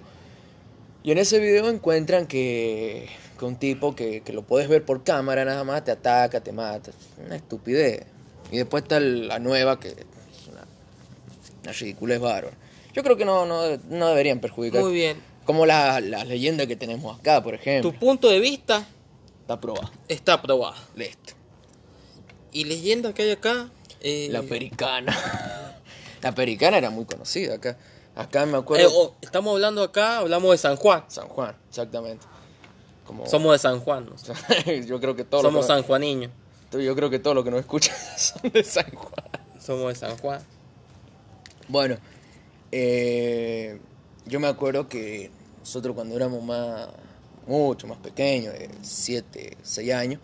Y 1.04 1.12
en 1.12 1.18
ese 1.18 1.38
video 1.38 1.68
encuentran 1.70 2.26
que, 2.26 3.06
que 3.38 3.44
un 3.44 3.54
tipo 3.54 3.94
que, 3.94 4.22
que 4.22 4.32
lo 4.32 4.42
puedes 4.42 4.68
ver 4.68 4.84
por 4.84 5.04
cámara 5.04 5.44
nada 5.44 5.62
más 5.62 5.84
te 5.84 5.92
ataca, 5.92 6.40
te 6.40 6.50
mata. 6.50 6.90
Una 7.24 7.36
estupidez. 7.36 8.02
Y 8.50 8.56
después 8.56 8.82
está 8.82 8.98
la 8.98 9.38
nueva, 9.38 9.78
que 9.78 9.88
es 9.90 9.94
una, 10.50 10.64
una 11.62 11.72
ridiculez 11.72 12.18
bárbara. 12.18 12.56
Yo 12.92 13.04
creo 13.04 13.16
que 13.16 13.24
no, 13.24 13.46
no, 13.46 13.62
no 13.90 14.08
deberían 14.08 14.40
perjudicar. 14.40 14.80
Muy 14.82 14.92
bien. 14.94 15.18
Como 15.44 15.66
la- 15.66 16.00
las 16.00 16.26
leyendas 16.26 16.66
que 16.66 16.74
tenemos 16.74 17.16
acá, 17.16 17.40
por 17.44 17.54
ejemplo. 17.54 17.92
Tu 17.92 17.96
punto 17.96 18.28
de 18.28 18.40
vista 18.40 18.84
Está 19.46 19.60
probado. 19.60 19.90
está 20.08 20.32
aprobado. 20.32 20.74
Listo. 20.96 21.34
Y 22.50 22.64
leyenda 22.64 23.14
que 23.14 23.22
hay 23.22 23.30
acá. 23.30 23.70
eh, 24.00 24.26
La 24.32 24.42
pericana. 24.42 25.16
la 26.22 26.34
pericana 26.34 26.78
era 26.78 26.90
muy 26.90 27.04
conocida 27.04 27.54
acá. 27.54 27.78
Acá 28.16 28.44
me 28.44 28.56
eh, 28.56 28.60
acuerdo. 28.60 28.90
oh, 28.92 29.14
estamos 29.20 29.52
hablando 29.54 29.84
acá, 29.84 30.18
hablamos 30.18 30.50
de 30.50 30.58
San 30.58 30.74
Juan. 30.74 31.04
San 31.06 31.28
Juan, 31.28 31.54
exactamente. 31.68 32.26
Como... 33.06 33.24
Somos 33.28 33.52
de 33.52 33.58
San 33.60 33.78
Juan. 33.78 34.06
¿no? 34.06 34.72
yo 34.84 34.98
creo 34.98 35.14
que 35.14 35.22
todo 35.22 35.42
Somos 35.42 35.64
que 35.66 35.72
sanjuaniños. 35.74 36.32
yo 36.72 36.96
creo 36.96 37.08
que 37.08 37.20
todo 37.20 37.34
lo 37.34 37.44
que 37.44 37.52
nos 37.52 37.60
escuchan 37.60 37.94
son 38.16 38.50
de 38.50 38.64
San 38.64 38.90
Juan. 38.90 39.30
Somos 39.60 39.88
de 39.90 39.94
San 39.94 40.18
Juan. 40.18 40.40
Bueno, 41.68 41.98
eh, 42.72 43.78
yo 44.24 44.40
me 44.40 44.48
acuerdo 44.48 44.88
que 44.88 45.30
nosotros 45.60 45.94
cuando 45.94 46.16
éramos 46.16 46.42
más, 46.42 46.88
mucho 47.46 47.86
más 47.86 47.98
pequeños, 47.98 48.54
de 48.54 48.68
7, 48.82 49.56
6 49.62 49.92
años, 49.94 50.20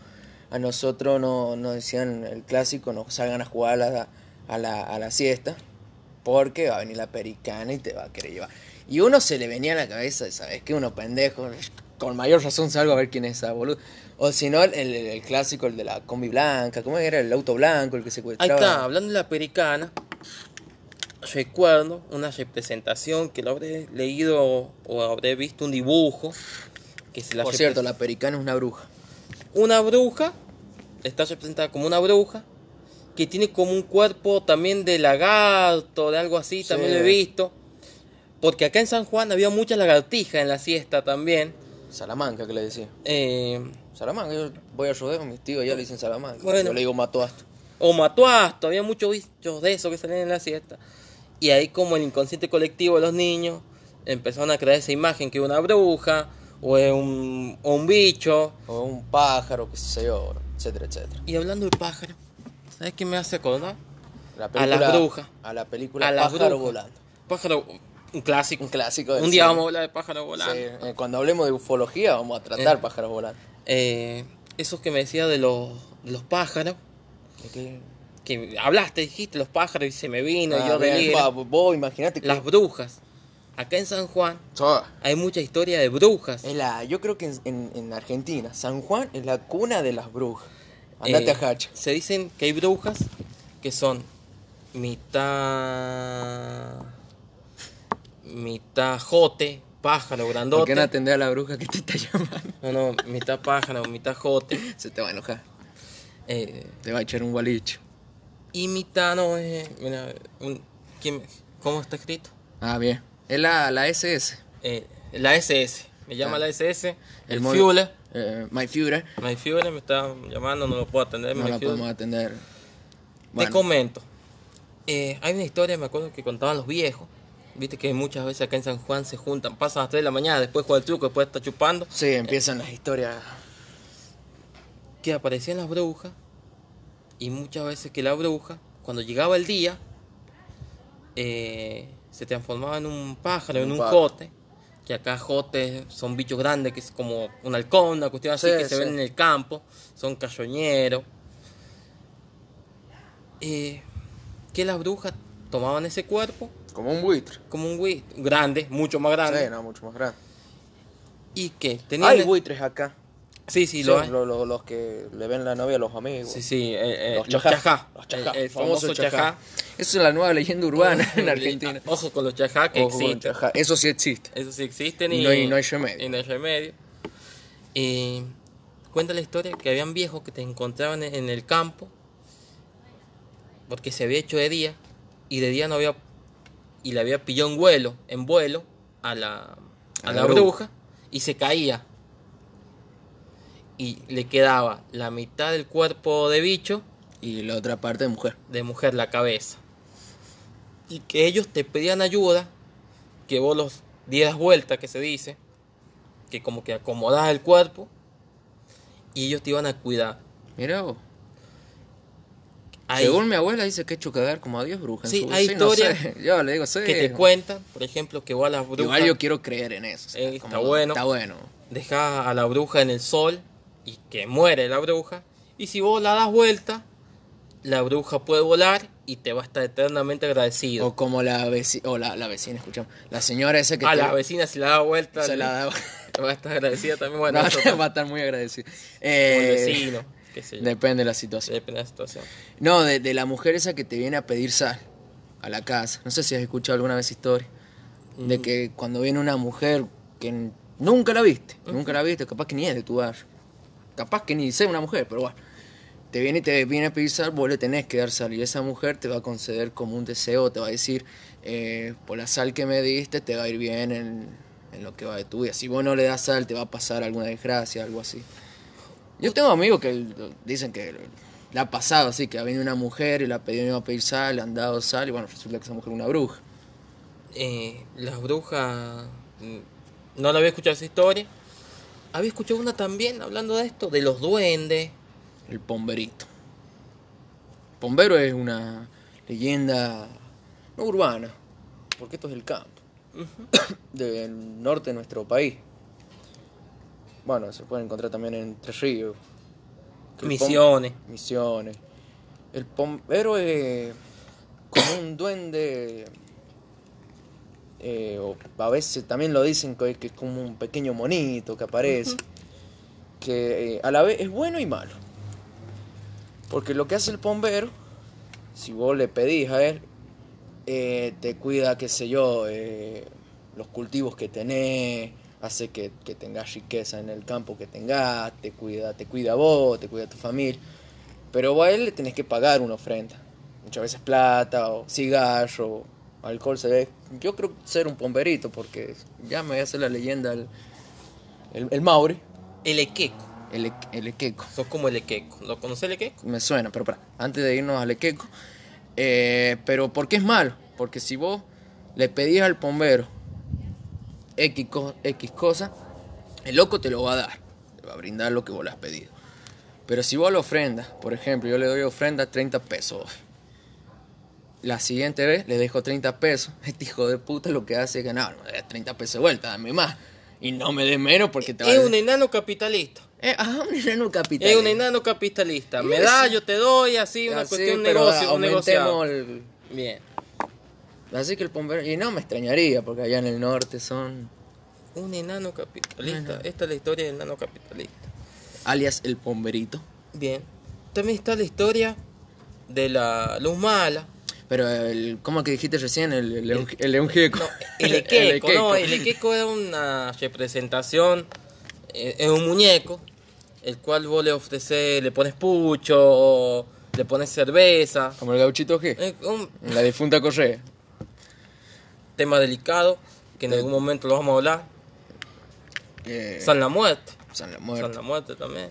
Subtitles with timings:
[0.51, 4.09] a nosotros no- nos decían el clásico, nos salgan a jugar a la,
[4.49, 5.57] a, la, a la siesta,
[6.24, 8.51] porque va a venir la pericana y te va a querer llevar.
[8.89, 10.74] Y uno se le venía a la cabeza, ¿sabes qué?
[10.74, 11.49] Uno pendejo,
[11.99, 13.78] con mayor razón salgo a ver quién es esa boludo.
[14.19, 17.19] O si no, el, el- clásico, el de la combi blanca, ¿cómo era?
[17.20, 18.55] El auto blanco, el que Ahí secuestraba.
[18.61, 19.90] está, hablando de la pericana.
[21.32, 26.32] Recuerdo una representación que lo habré leído o habré visto un dibujo.
[27.12, 28.84] Que se la Por cierto, la pericana es una bruja.
[29.55, 30.32] Una bruja,
[31.05, 32.44] está representada como una bruja,
[33.16, 36.68] que tiene como un cuerpo también de lagarto, de algo así, Sí.
[36.70, 37.52] también lo he visto.
[38.40, 41.55] Porque acá en San Juan había muchas lagartijas en la siesta también.
[41.90, 42.89] Salamanca, que le decía.
[43.05, 43.60] Eh,
[43.94, 46.43] Salamanca, yo voy a rodeo, mis tíos ya le dicen Salamanca.
[46.43, 46.68] Bueno.
[46.68, 47.44] Yo le digo Matoasto.
[47.78, 50.78] o matuasto, había muchos bichos de esos que salían en la siesta.
[51.40, 53.60] Y ahí como el inconsciente colectivo de los niños
[54.06, 56.28] empezaron a crear esa imagen que una bruja
[56.62, 58.52] o es un, o un bicho.
[58.66, 61.20] O un pájaro, qué sé yo, etcétera, etcétera.
[61.26, 62.14] Y hablando de pájaro,
[62.78, 63.74] ¿sabes qué me hace acordar?
[64.39, 65.26] La A las brujas.
[65.43, 66.59] A la película A Pájaro.
[66.59, 66.93] Volando.
[67.28, 67.66] Pájaro,
[68.14, 68.64] un clásico.
[68.64, 70.55] Un clásico Un día vamos a hablar de pájaro volando.
[70.55, 72.80] Sí, eh, cuando hablemos de ufología vamos a tratar Eh.
[72.80, 73.39] pájaros volando.
[73.66, 74.24] Eh,
[74.56, 75.70] esos que me decía de los,
[76.05, 76.76] de los pájaros,
[78.24, 82.20] que hablaste, dijiste los pájaros y se me vino y Ah, yo pa, vos imaginate
[82.20, 82.26] que...
[82.26, 83.01] Las brujas.
[83.57, 84.91] Acá en San Juan Toda.
[85.03, 86.43] hay mucha historia de brujas.
[86.45, 90.12] La, yo creo que en, en- en Argentina, San Juan es la cuna de las
[90.12, 90.49] brujas.
[91.01, 91.70] Andate Eh, a Hacha.
[91.74, 92.99] Se dicen que hay brujas
[93.61, 94.03] que son
[94.73, 95.33] mitad
[98.24, 100.65] mitad jote, pájaro ¿Por grandote.
[100.65, 102.41] qué no atender a la bruja que te está llamando?
[102.62, 104.59] No, no, mitad pájaro, mitad jote.
[104.79, 105.43] Se te va a enojar.
[106.29, 107.81] eh, Te va a echar un gualicho.
[108.53, 109.69] y mitad no es.
[109.81, 110.62] Mira, un-
[111.03, 111.23] ¿quién-
[111.62, 112.31] ¿cómo está escrito?
[112.61, 113.03] Ah, bien.
[113.28, 114.39] Es la, la SS.
[114.62, 115.86] Eh, la SS.
[116.07, 116.40] Me llama Ah.
[116.40, 116.97] la SS.
[117.28, 117.94] El, Fueler.
[118.15, 119.05] eh, My Führer.
[119.23, 121.36] My Fueler me está llamando, no lo puedo atender.
[121.36, 122.31] No la podemos atender.
[122.32, 122.36] Te
[123.32, 124.03] Bueno, comento.
[124.86, 127.09] Eh, hay una historia, me acuerdo que contaban los viejos.
[127.55, 130.05] Viste que muchas veces acá en San Juan se juntan, pasan a las 3 de
[130.05, 131.86] la mañana, después juega el truco, después está chupando.
[131.90, 133.16] Sí, empiezan las historias.
[135.03, 136.12] Que aparecían las brujas.
[137.19, 139.78] Y muchas veces que la bruja, cuando llegaba el día,
[141.16, 144.30] eh, se transformaba en un pájaro, en Un jote.
[144.86, 148.59] Que acá jotes son bichos grandes, que es como un halcón, una cuestión así, Sí,
[148.59, 149.62] que se ven en el campo.
[149.94, 151.05] Son cañoneros.
[153.40, 153.82] Eh,
[154.52, 155.14] que las brujas
[155.51, 157.39] tomaban ese cuerpo Como un buitre.
[157.48, 159.44] como un buitre grande, mucho más grande.
[159.44, 160.16] Sí, no, mucho más grande.
[161.34, 162.10] Y que tenían.
[162.10, 162.94] Hay buitres acá.
[163.53, 164.09] Sí, sí, Sí, lo hay.
[164.09, 166.33] lo- lo- los que le ven la novia a los amigos.
[166.33, 167.89] Sí, sí, eh, eh, Los los, chajá.
[167.95, 168.31] Los chajá.
[168.31, 169.11] El, el Famoso famoso chajá.
[169.11, 169.39] chajá.
[169.77, 171.83] Eso es la nueva leyenda urbana en Argentina.
[171.87, 173.20] Ojo con los chajá que Ojo existen.
[173.20, 173.51] chajá.
[173.55, 174.31] Eso sí existe.
[174.35, 176.07] Eso sí existen Y y, no hay- no hay remedio.
[176.07, 176.73] Y no hay remedio.
[177.74, 178.23] Y
[178.91, 181.89] cuenta la historia que habían viejos que te encontraban en el campo
[183.69, 184.74] porque se había hecho de día
[185.29, 185.95] y de día no había
[186.83, 188.65] y le había pillado en vuelo, en vuelo
[189.03, 189.57] a la, a
[190.05, 190.70] A la la bruja
[191.11, 191.85] y se caía.
[193.82, 196.82] Y le quedaba la mitad del cuerpo de bicho
[197.20, 198.36] Y la otra parte de mujer.
[198.50, 199.56] de mujer la cabeza.
[200.88, 202.48] Y que ellos te pedían ayuda,
[203.28, 205.36] que vos los dieras vuelta, que se dice,
[206.30, 207.88] que como que acomodás el cuerpo
[209.14, 210.18] y ellos te iban a cuidar.
[210.56, 210.96] Mira vos.
[212.88, 215.04] Ahí, Según mi abuela dice que he hecho cagar como a Dios bruja.
[215.06, 216.14] en Sí, su- hay historias sé.
[216.22, 216.80] Yo le digo, sí.
[216.84, 219.84] que te cuentan, por ejemplo, que vos a la bruja Igual yo quiero creer en
[219.86, 220.09] eso.
[220.09, 220.92] o sea, Eh, está bueno.
[220.92, 221.36] Está bueno.
[221.70, 223.40] dejás a la bruja en el sol
[223.84, 225.22] y que muere la bruja.
[225.59, 226.84] Y si vos la das vuelta,
[227.62, 230.86] la bruja puede volar y te va a estar eternamente agradecido.
[230.86, 232.90] O como la vecina, o la, la vecina, escuchamos.
[233.10, 235.66] La señora esa que a te- la vecina si la da vuelta, se la da.
[236.22, 237.20] va a estar agradecida también.
[237.20, 238.64] Bueno, eso va a estar muy agradecido.
[238.66, 240.04] como Eh, el vecino,
[240.34, 240.62] qué sé yo.
[240.64, 241.54] Depende de la situación.
[241.54, 242.24] Depende de la situación.
[242.60, 244.78] No, de, de la mujer esa que te viene a pedir sal
[245.40, 246.00] a la casa.
[246.04, 247.48] No sé si has escuchado alguna vez historia.
[248.18, 248.42] De Mm.
[248.42, 249.86] que cuando viene una mujer
[250.20, 253.24] que nunca la viste, nunca la viste, capaz que ni es de tu barrio.
[253.97, 255.36] Capaz que ni sea una mujer, pero bueno.
[256.10, 258.32] te viene y te viene a pedir sal, vos le tenés que dar sal.
[258.35, 261.05] Y esa mujer te va a conceder como un deseo, te va a decir,
[261.43, 264.28] eh, por la sal que me diste, te va a ir bien en,
[264.73, 265.55] en lo que va de tu vida.
[265.55, 268.23] Si vos no le das sal, te va a pasar alguna desgracia, algo así.
[269.20, 270.06] Yo tengo amigos que
[270.44, 270.94] dicen que
[271.52, 274.36] le ha pasado así, que ha venido una mujer y la pedido a pedir sal,
[274.36, 276.40] le han dado sal, y bueno, resulta que esa mujer es una bruja.
[277.35, 279.06] Eh, las brujas.
[279.40, 281.27] mm, No la había escuchado esa historia.
[282.12, 284.90] Había escuchado una también hablando de esto, de los duendes.
[285.48, 286.26] El pomberito.
[287.80, 288.89] Pombero es una
[289.26, 290.09] leyenda
[290.76, 291.32] no urbana,
[291.98, 292.80] porque esto es el campo,
[293.93, 295.56] del norte de nuestro país.
[297.24, 299.16] Bueno, se puede encontrar también en Tres Ríos.
[300.22, 300.93] Misiones.
[301.09, 301.76] Misiones.
[302.52, 303.94] El pombero es
[304.70, 306.05] como un duende,
[307.82, 311.64] eh, o a veces también lo dicen que que es como un pequeño monito que
[311.64, 312.16] aparece,
[313.20, 314.92] que eh, a la vez es bueno y malo.
[316.50, 317.68] Porque lo que hace el pombero,
[318.54, 319.80] si vos le pedís a él,
[320.66, 323.04] eh, te cuida, qué sé yo, eh,
[323.56, 328.52] los cultivos que tenés, hace que, que tengas riqueza en el campo que tengas, te
[328.52, 330.60] cuida, te cuida a vos, te cuida a tu familia.
[331.32, 333.16] Pero vos a él le tenés que pagar una ofrenda.
[333.64, 335.84] Muchas veces plata, o cigarro,
[336.23, 336.89] alcohol se ve.
[337.20, 338.94] Yo creo ser un pomberito, porque
[339.28, 340.49] ya me hacer la leyenda el,
[341.55, 342.19] el, el Mauri,
[342.65, 343.16] El equeco.
[343.53, 344.44] el, e- el Equeco.
[344.55, 345.39] Sos como el equeco.
[345.44, 346.27] ¿Lo conoces el equeco?
[346.27, 348.27] Me suena, pero para, antes de irnos al Equeco.
[348.97, 350.55] eh, pero ¿por qué es malo?
[350.77, 351.43] Porque si vos
[351.97, 353.07] le pedís al pombero
[354.36, 354.66] X,
[355.05, 355.73] X cosa,
[356.44, 357.39] el loco te lo va a dar.
[357.81, 359.11] Te va a brindar lo que vos le has pedido.
[359.86, 363.11] Pero si vos lo ofrendas, por ejemplo, yo le doy ofrenda 30 pesos.
[364.62, 366.52] La siguiente vez le dejo 30 pesos.
[366.64, 368.36] Este hijo de puta lo que hace es ganar.
[368.36, 369.97] No me des 30 pesos de vuelta, dame más.
[370.40, 373.01] Y no me des menos porque te va Es a un enano capitalista.
[373.20, 374.48] Eh, ajá, un enano capital.
[374.48, 375.82] Es un enano capitalista.
[375.82, 379.05] Me da, yo te doy, así, una Así, cuestión, pero negocio, un negociado.
[379.05, 380.01] el- Bien.
[381.12, 381.82] Así que el pombero...
[381.82, 384.28] Y no me extrañaría, porque allá en el norte son...
[384.94, 386.32] Un enano capitalista.
[386.34, 386.40] Ajá.
[386.43, 387.94] Esta es la historia del enano capitalista.
[388.64, 389.80] Alias el pomberito.
[390.14, 390.43] Bien.
[390.93, 391.97] También está la historia
[392.68, 394.06] de la luz mala.
[394.53, 395.19] Pero el...
[395.23, 396.12] ¿Cómo que dijiste recién?
[396.12, 397.39] El, el león, el gieco.
[397.39, 397.47] No,
[397.79, 401.27] el equeco, no, el equeco es una representación,
[401.95, 403.01] eh, es un muñeco,
[403.62, 408.12] el cual vos le ofreces, le pones pucho, o le pones cerveza.
[408.19, 409.15] Como el gauchito G.
[409.23, 410.61] Un En la difunta Correa.
[412.16, 412.99] tema delicado
[413.39, 414.65] que en algún momento lo vamos a hablar.
[416.05, 417.12] Eh, San la Muerte.
[417.33, 417.97] San la San Muerte.
[417.97, 418.69] la Muerte también.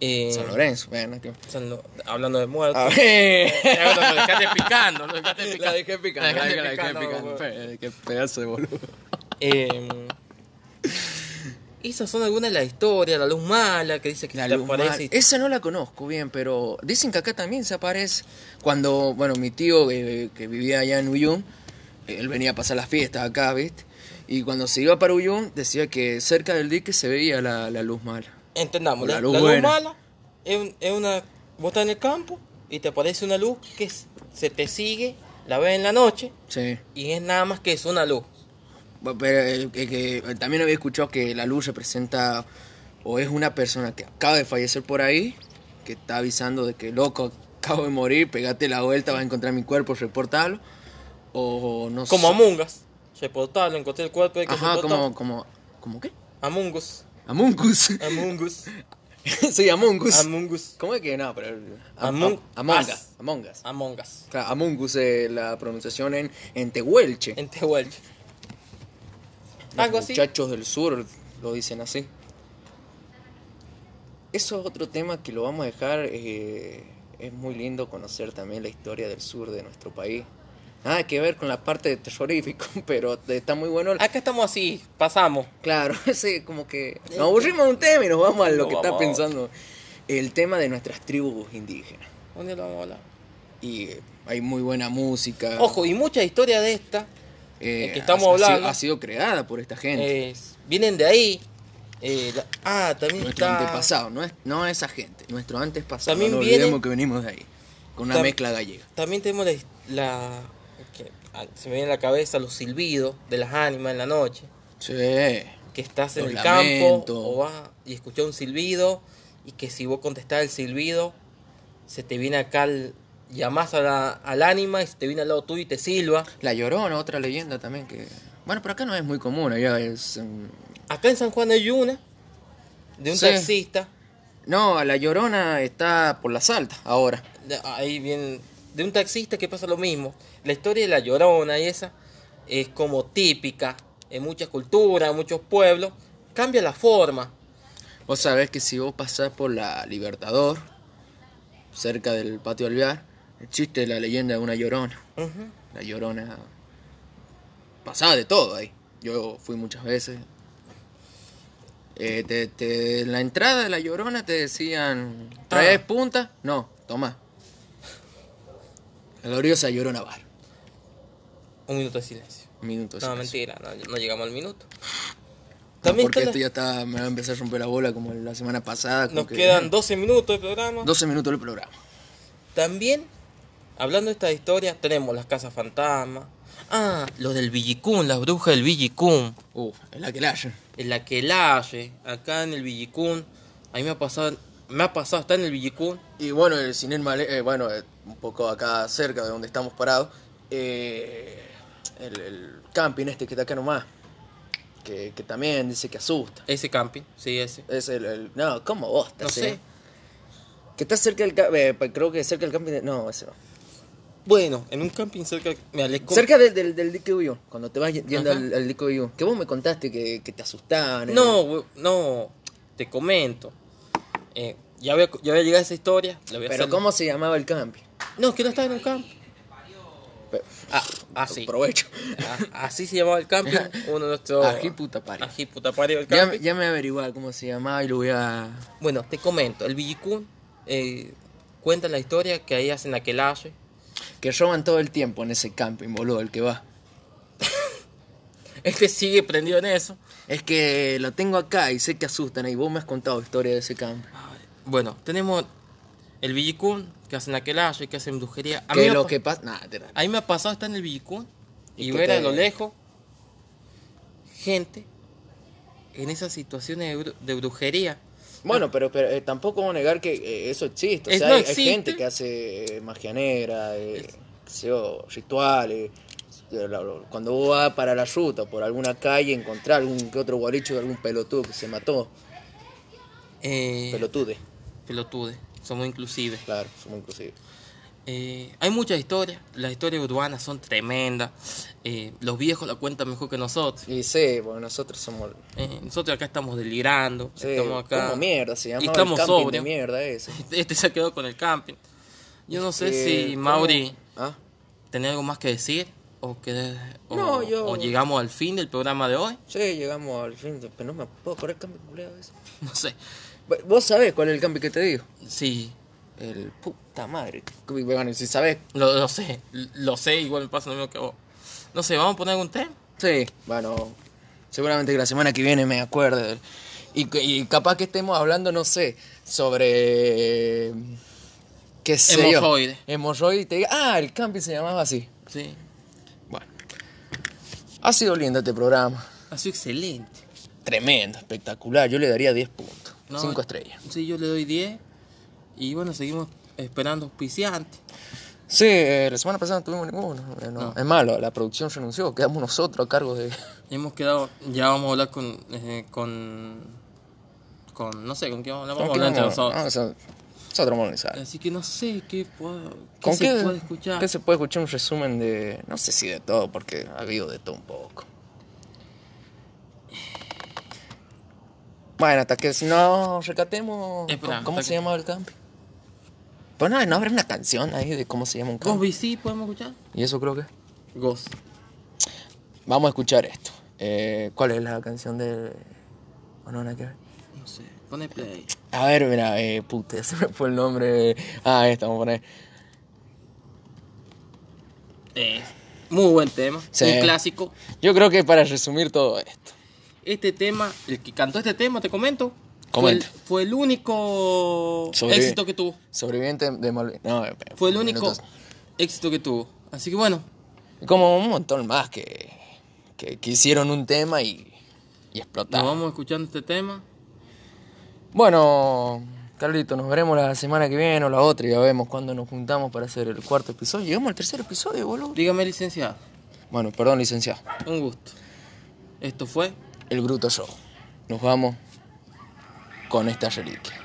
[0.00, 0.88] Eh, San Lorenzo.
[0.90, 1.32] Bueno, que...
[1.48, 2.78] San Lo- hablando de muerte.
[2.78, 3.52] A ver.
[3.64, 5.64] Lo dejaste picando, lo dejaste picando.
[5.66, 6.26] La dejé picando.
[6.26, 7.36] La La dejaste dejé picando, picando.
[7.36, 8.78] Fe- Qué pedazo de boludo.
[9.40, 9.88] Eh,
[11.82, 14.64] esas son algunas de las historias, la luz mala que dice que La te luz
[14.64, 18.24] aparece Esa no la conozco bien, pero dicen que acá también se aparece.
[18.62, 21.44] Cuando, bueno, mi tío eh, que vivía allá en Uyun,
[22.06, 23.84] eh, él venía a pasar las fiestas acá, ¿viste?
[24.28, 27.82] Y cuando se iba para Uyun, decía que cerca del dique se veía la, la
[27.82, 28.26] luz mala.
[28.60, 29.94] Entendamos, La la, luz la luz mala
[30.44, 31.22] es, es una...
[31.58, 32.38] Vos estás en el campo
[32.68, 33.90] y te aparece una luz que
[34.32, 35.14] se te sigue,
[35.46, 36.78] la ves en la noche Sí.
[36.94, 38.22] y es nada más que es una luz.
[39.18, 42.44] Pero eh, que- que también había escuchado que la luz representa
[43.04, 45.34] o es una persona que acaba de fallecer por ahí,
[45.84, 49.52] que está avisando de que loco, acabo de morir, pegate la vuelta, vas a encontrar
[49.54, 50.60] mi cuerpo, reportalo.
[51.32, 52.34] O no Como sé.
[52.34, 52.80] Among Us.
[53.20, 55.46] Reportarlo, encontré el cuerpo de que Ajá, como, como,
[55.80, 56.10] ¿cómo qué?
[56.40, 56.74] Among
[57.30, 57.36] Us.
[57.36, 57.90] Among Us.
[58.02, 58.64] Among Us.
[59.52, 60.20] sí, Among Us.
[60.20, 60.74] Among Us.
[60.78, 61.34] ¿Cómo es que no?
[61.34, 61.58] Pero,
[61.96, 62.88] Among Among Us.
[62.88, 63.08] Us.
[63.18, 63.60] Among Us.
[63.64, 64.24] Among Us.
[64.30, 67.34] Claro, Among Us es la pronunciación en, en Tehuelche.
[67.36, 67.98] En Tehuelche.
[69.76, 70.12] Los Algo así.
[70.12, 71.04] muchachos del sur
[71.42, 72.06] lo dicen así.
[74.32, 76.06] Eso es otro tema que lo vamos a dejar.
[76.10, 76.84] eh,
[77.18, 80.24] es muy lindo conocer también la historia del sur de nuestro país.
[80.84, 83.92] Nada que ver con la parte de terrorífico, pero está muy bueno.
[83.98, 85.46] Acá estamos así, pasamos.
[85.62, 88.68] Claro, sí, como que nos aburrimos de un tema y nos vamos a lo No,
[88.68, 89.50] que está pensando.
[90.08, 92.08] El tema de nuestras tribus indígenas.
[92.34, 92.98] ¿Dónde lo vamos a hablar?
[93.60, 95.56] Y eh, hay muy buena música.
[95.60, 97.06] Ojo, y mucha historia de esta
[97.60, 98.66] eh, que estamos ha- hablando.
[98.68, 100.32] Ha sido creada por esta gente.
[100.66, 101.40] vienen de ahí.
[102.00, 103.58] Eh, la- ah, también Nuestro está.
[103.60, 106.12] antepasado, no es, no esa gente, nuestro antepasado.
[106.12, 107.46] También no olvidemos que venimos de ahí,
[107.94, 108.84] con una Tam- mezcla gallega.
[108.94, 109.46] También tenemos
[109.90, 110.30] la.
[111.54, 114.44] Se me viene a la cabeza los silbidos de las ánimas en la noche.
[114.78, 117.52] Sí, Que estás en Los el campo o vas
[117.84, 119.02] y escuchas un silbido.
[119.46, 121.12] Y que si vos contestás el silbido,
[121.86, 122.64] se te viene acá.
[122.64, 122.94] El,
[123.30, 126.24] llamás a la, al ánima y se te viene al lado tuyo y te silba.
[126.40, 128.06] La Llorona, otra leyenda también que...
[128.44, 130.18] Bueno, pero acá no es muy común, allá es...
[130.18, 130.46] mm,
[130.88, 132.00] Acá en San Juan hay una
[132.98, 133.26] de un Sí.
[133.26, 133.86] taxista
[134.46, 137.22] No, la llorona está por la salta ahora.
[137.64, 138.40] Ahí viene
[138.74, 140.14] de un taxista que pasa lo mismo.
[140.44, 141.92] La historia de la llorona y esa
[142.46, 143.76] es como típica
[144.10, 145.92] en muchas culturas, en muchos pueblos.
[146.34, 147.32] Cambia la forma.
[148.06, 150.58] Vos sabés que si vos pasás por la Libertador,
[151.72, 153.04] cerca del patio alvear,
[153.40, 154.98] existe la leyenda de una llorona.
[155.74, 156.38] La llorona
[157.84, 158.72] pasaba de todo ahí.
[159.02, 160.18] Yo fui muchas veces.
[161.96, 165.86] Eh, te- te- en la entrada de la llorona te decían, ¿traes Ah.
[165.86, 166.30] punta?
[166.42, 167.16] No, toma.
[169.22, 170.20] La gloriosa llorona bar.
[171.66, 172.48] Un minuto de silencio.
[172.62, 172.98] Un minuto.
[172.98, 173.38] de No, silencio.
[173.38, 174.66] mentira, no, no llegamos al minuto.
[174.70, 177.66] No, También porque está esto la- ya está, me va a empezar a romper la
[177.66, 179.08] bola como la semana pasada.
[179.12, 180.82] nos que- quedan 12 minutos de programa.
[180.84, 181.70] 12 minutos del programa.
[182.54, 183.04] También,
[183.78, 186.24] hablando de esta historia, tenemos las casas fantasmas.
[186.70, 189.34] Ah, lo del Villicún, las brujas del Villicún.
[189.54, 190.54] Uf, es la que la hayan.
[190.76, 193.24] En la que laye, acá en el Villicún.
[193.72, 194.36] A mí me ha pasado,
[194.68, 195.98] me ha pasado estar en el Villicún.
[196.18, 200.08] Y bueno, el cinema, eh, bueno, eh, un poco acá cerca de donde estamos parados,
[200.50, 201.38] eh,
[202.00, 203.84] el, el camping este que está acá nomás,
[204.84, 206.42] que, que también dice que asusta.
[206.46, 207.64] Ese camping, sí, ese.
[207.68, 209.12] Es el, el- no, ¿cómo vos?
[209.20, 209.58] No sé.
[210.76, 213.32] Que está cerca del camping, creo que cerca del camping, de- no, ese no.
[214.26, 215.50] Bueno, en un camping cerca.
[215.72, 216.14] Me alejo.
[216.14, 217.02] Cerca del, del, del
[217.48, 218.38] cuando te vas yendo Ajá.
[218.38, 221.08] al, al Uyú, que vos me contaste que, que te asustaban.
[221.08, 221.12] eh.
[221.14, 222.30] No, no,
[222.76, 223.50] te comento.
[224.34, 226.20] Eh, ya, voy a, ya voy a llegar a esa historia.
[226.30, 227.82] la voy a Pero hacer- ¿cómo se llamaba el camping?
[228.18, 228.80] No, es que no estaba en un.
[230.30, 230.84] Pe- Ah,
[231.16, 231.44] así.
[231.44, 231.86] Provecho.
[232.52, 233.52] Ah, así se llamaba el camping.
[233.88, 234.46] Uno de nuestros.
[234.46, 235.24] Ají puta pari.
[235.24, 236.38] Ají puta pari del Ya, camping.
[236.40, 238.48] ya me averiguar cómo se llamaba y lo voy a...
[238.80, 239.64] Bueno, te comento.
[239.66, 240.28] El Villicún
[240.66, 241.12] eh,
[241.60, 243.52] cuenta la historia que ahí hacen aquelaje.
[244.20, 246.62] Que roban todo el tiempo en ese camping, boludo, el que va.
[248.62, 249.96] Este sigue prendido en eso.
[250.28, 253.52] Es que lo tengo acá y sé que asustan y vos me has contado historia
[253.52, 254.08] de ese camping.
[254.66, 255.44] Bueno, tenemos
[256.20, 258.64] el Villicún que hacen aquelaje, que hacen brujería.
[258.68, 259.42] A mí, lo que pasa...
[259.42, 259.58] Nah,
[259.94, 261.26] a mí me ha pasado estar en el Villicún
[261.76, 262.72] ¿Y y ver te- a lo lejos
[264.38, 264.84] gente
[265.94, 267.98] en esas situaciones de, bru- de brujería.
[268.44, 271.14] Bueno, pero, pero eh, tampoco vamos a negar que eh, eso existe.
[271.14, 273.72] O sea, no hay, gente que hace eh, magia negra,
[274.62, 275.90] yo, rituales.
[277.10, 280.80] Cuando vos vas para la ruta, por alguna calle, encontrar algún que otro guaricho de
[280.80, 282.08] algún pelotudo que se mató.
[283.42, 284.36] Pelotude,
[284.86, 285.36] pelotude,
[285.70, 286.36] somos inclusive.
[286.44, 287.32] claro, somos inclusive.
[288.06, 291.30] Eh, hay muchas historias, las historias urbanas son tremendas.
[291.84, 293.86] Eh, los viejos la cuentan mejor que nosotros.
[293.88, 295.30] Y sí, porque nosotros somos...
[295.56, 298.06] Eh, nosotros acá estamos delirando, Sí, estamos acá.
[298.06, 299.64] como mierda, se llama y el estamos camping de sobrios.
[299.64, 300.32] mierda ese.
[300.50, 301.74] Este se quedó con el camping.
[302.48, 303.44] Yo no sé Eh, si ¿cómo?
[303.44, 304.34] Mauri ¿Ah?
[304.90, 305.86] tenía algo más que decir
[306.20, 306.74] o que
[307.08, 309.38] o, No, yo- o llegamos al fin del programa de hoy.
[309.46, 311.78] Sí, llegamos al fin, pero no me puedo correr el camping
[312.18, 312.32] ese.
[312.60, 312.94] No sé.
[313.66, 315.04] Vos sabés cuál es el camping que te digo.
[315.26, 315.72] Sí,
[316.18, 317.42] El puta madre.
[317.66, 318.58] Bueno, si sabés.
[318.74, 319.40] lo, lo sé,
[319.74, 321.14] lo sé, igual me pasa lo mismo que vos.
[321.74, 322.70] No sé, vamos a poner algún tema.
[322.98, 323.92] Sí, bueno.
[324.50, 326.38] Seguramente que la semana que viene me acuerde.
[326.92, 330.72] Y, que- y capaz que estemos hablando, no sé, sobre.
[331.84, 332.74] ¿Qué sé Hemorroide.
[332.74, 332.78] yo?
[332.94, 333.42] Hemorroide.
[333.42, 335.08] y te diga, ah, el camping se llamaba así.
[335.28, 335.54] Sí,
[336.28, 336.46] Bueno.
[337.82, 339.04] Ha sido lindo este programa.
[339.30, 340.20] ha sido excelente.
[340.64, 341.88] Tremendo, espectacular.
[341.88, 342.76] Yo le daría 10 puntos.
[343.10, 343.82] No, 5 estrellas.
[343.90, 344.78] Sí, yo le doy 10.
[345.56, 347.80] Y bueno, seguimos esperando auspiciantes.
[348.46, 350.22] Sí, eh, la semana pasada no tuvimos ninguno.
[350.40, 350.60] eh, no.
[350.72, 350.74] No.
[350.76, 352.14] Es malo, la producción renunció.
[352.14, 353.30] Quedamos nosotros a cargo de.
[353.70, 356.58] Hemos quedado, ya vamos a hablar con, eh, con,
[357.74, 359.76] con, no sé, con quién vamos a hablar, vamos a hablar entre nosotros.
[359.76, 359.94] Ah,
[360.48, 361.08] nosotros vamos a.
[361.10, 364.00] Así que no sé qué, puedo, qué ¿Con se qué, puede escuchar.
[364.00, 364.62] qué se puede escuchar?
[364.64, 365.62] Un resumen de.
[365.68, 368.04] No sé si de todo, porque ha habido de todo un poco.
[372.00, 374.10] Bueno, hasta que si no recatemos.
[374.10, 375.32] Espera, ¿Cómo, se que- llamaba el camping?
[376.58, 378.90] Pues no, no habrá una canción ahí de cómo se llama un ¿Ghost camping.
[378.90, 379.72] BC podemos escuchar?
[379.94, 380.42] Y eso creo que.
[380.94, 381.28] Ghost.
[382.66, 383.50] Vamos a escuchar esto.
[383.78, 385.52] Eh, ¿Cuál es la canción de.?
[386.46, 386.94] ¿O no, nada que ver?
[387.38, 388.44] No sé, pone play.
[388.72, 391.16] A ver, mira, eh, puta, se me fue el nombre.
[391.44, 392.22] Ah, esta, vamos a poner.
[395.14, 395.42] Eh,
[395.90, 396.84] muy buen tema, Sí.
[396.84, 397.52] un clásico.
[397.82, 399.52] Yo creo que para resumir todo esto.
[400.04, 402.32] Este tema, el que cantó este tema, te comento,
[402.72, 405.74] fue el, fue el único éxito que tuvo.
[405.90, 407.00] Sobreviviente de Malvin.
[407.04, 408.22] No, eh, Fue el único minutos.
[408.78, 409.48] éxito que tuvo.
[409.72, 410.22] Así que bueno,
[410.86, 412.30] Como un montón más que,
[412.96, 414.28] que, que hicieron un tema y,
[415.12, 415.66] y nos explotaron.
[415.66, 416.82] vamos escuchando este tema.
[418.12, 419.02] Bueno,
[419.38, 422.28] Carlito, nos veremos la semana que viene o la otra y ya vemos cuándo nos
[422.28, 423.84] juntamos para hacer el cuarto episodio.
[423.86, 425.12] Llegamos al tercer episodio, boludo.
[425.14, 425.94] Dígame, licenciado,
[426.50, 427.40] Bueno, perdón, licenciado.
[427.66, 428.12] un gusto.
[429.00, 429.52] Esto fue
[429.90, 430.48] el Bruto Show.
[431.08, 431.56] Nos vamos
[432.88, 433.78] con esta reliquia.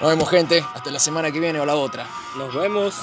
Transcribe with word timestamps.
Nos 0.00 0.10
vemos 0.10 0.28
gente, 0.28 0.62
hasta 0.74 0.90
la 0.90 0.98
semana 0.98 1.32
que 1.32 1.40
viene 1.40 1.58
o 1.58 1.64
la 1.64 1.76
otra. 1.76 2.06
Nos 2.36 2.54
vemos. 2.54 2.94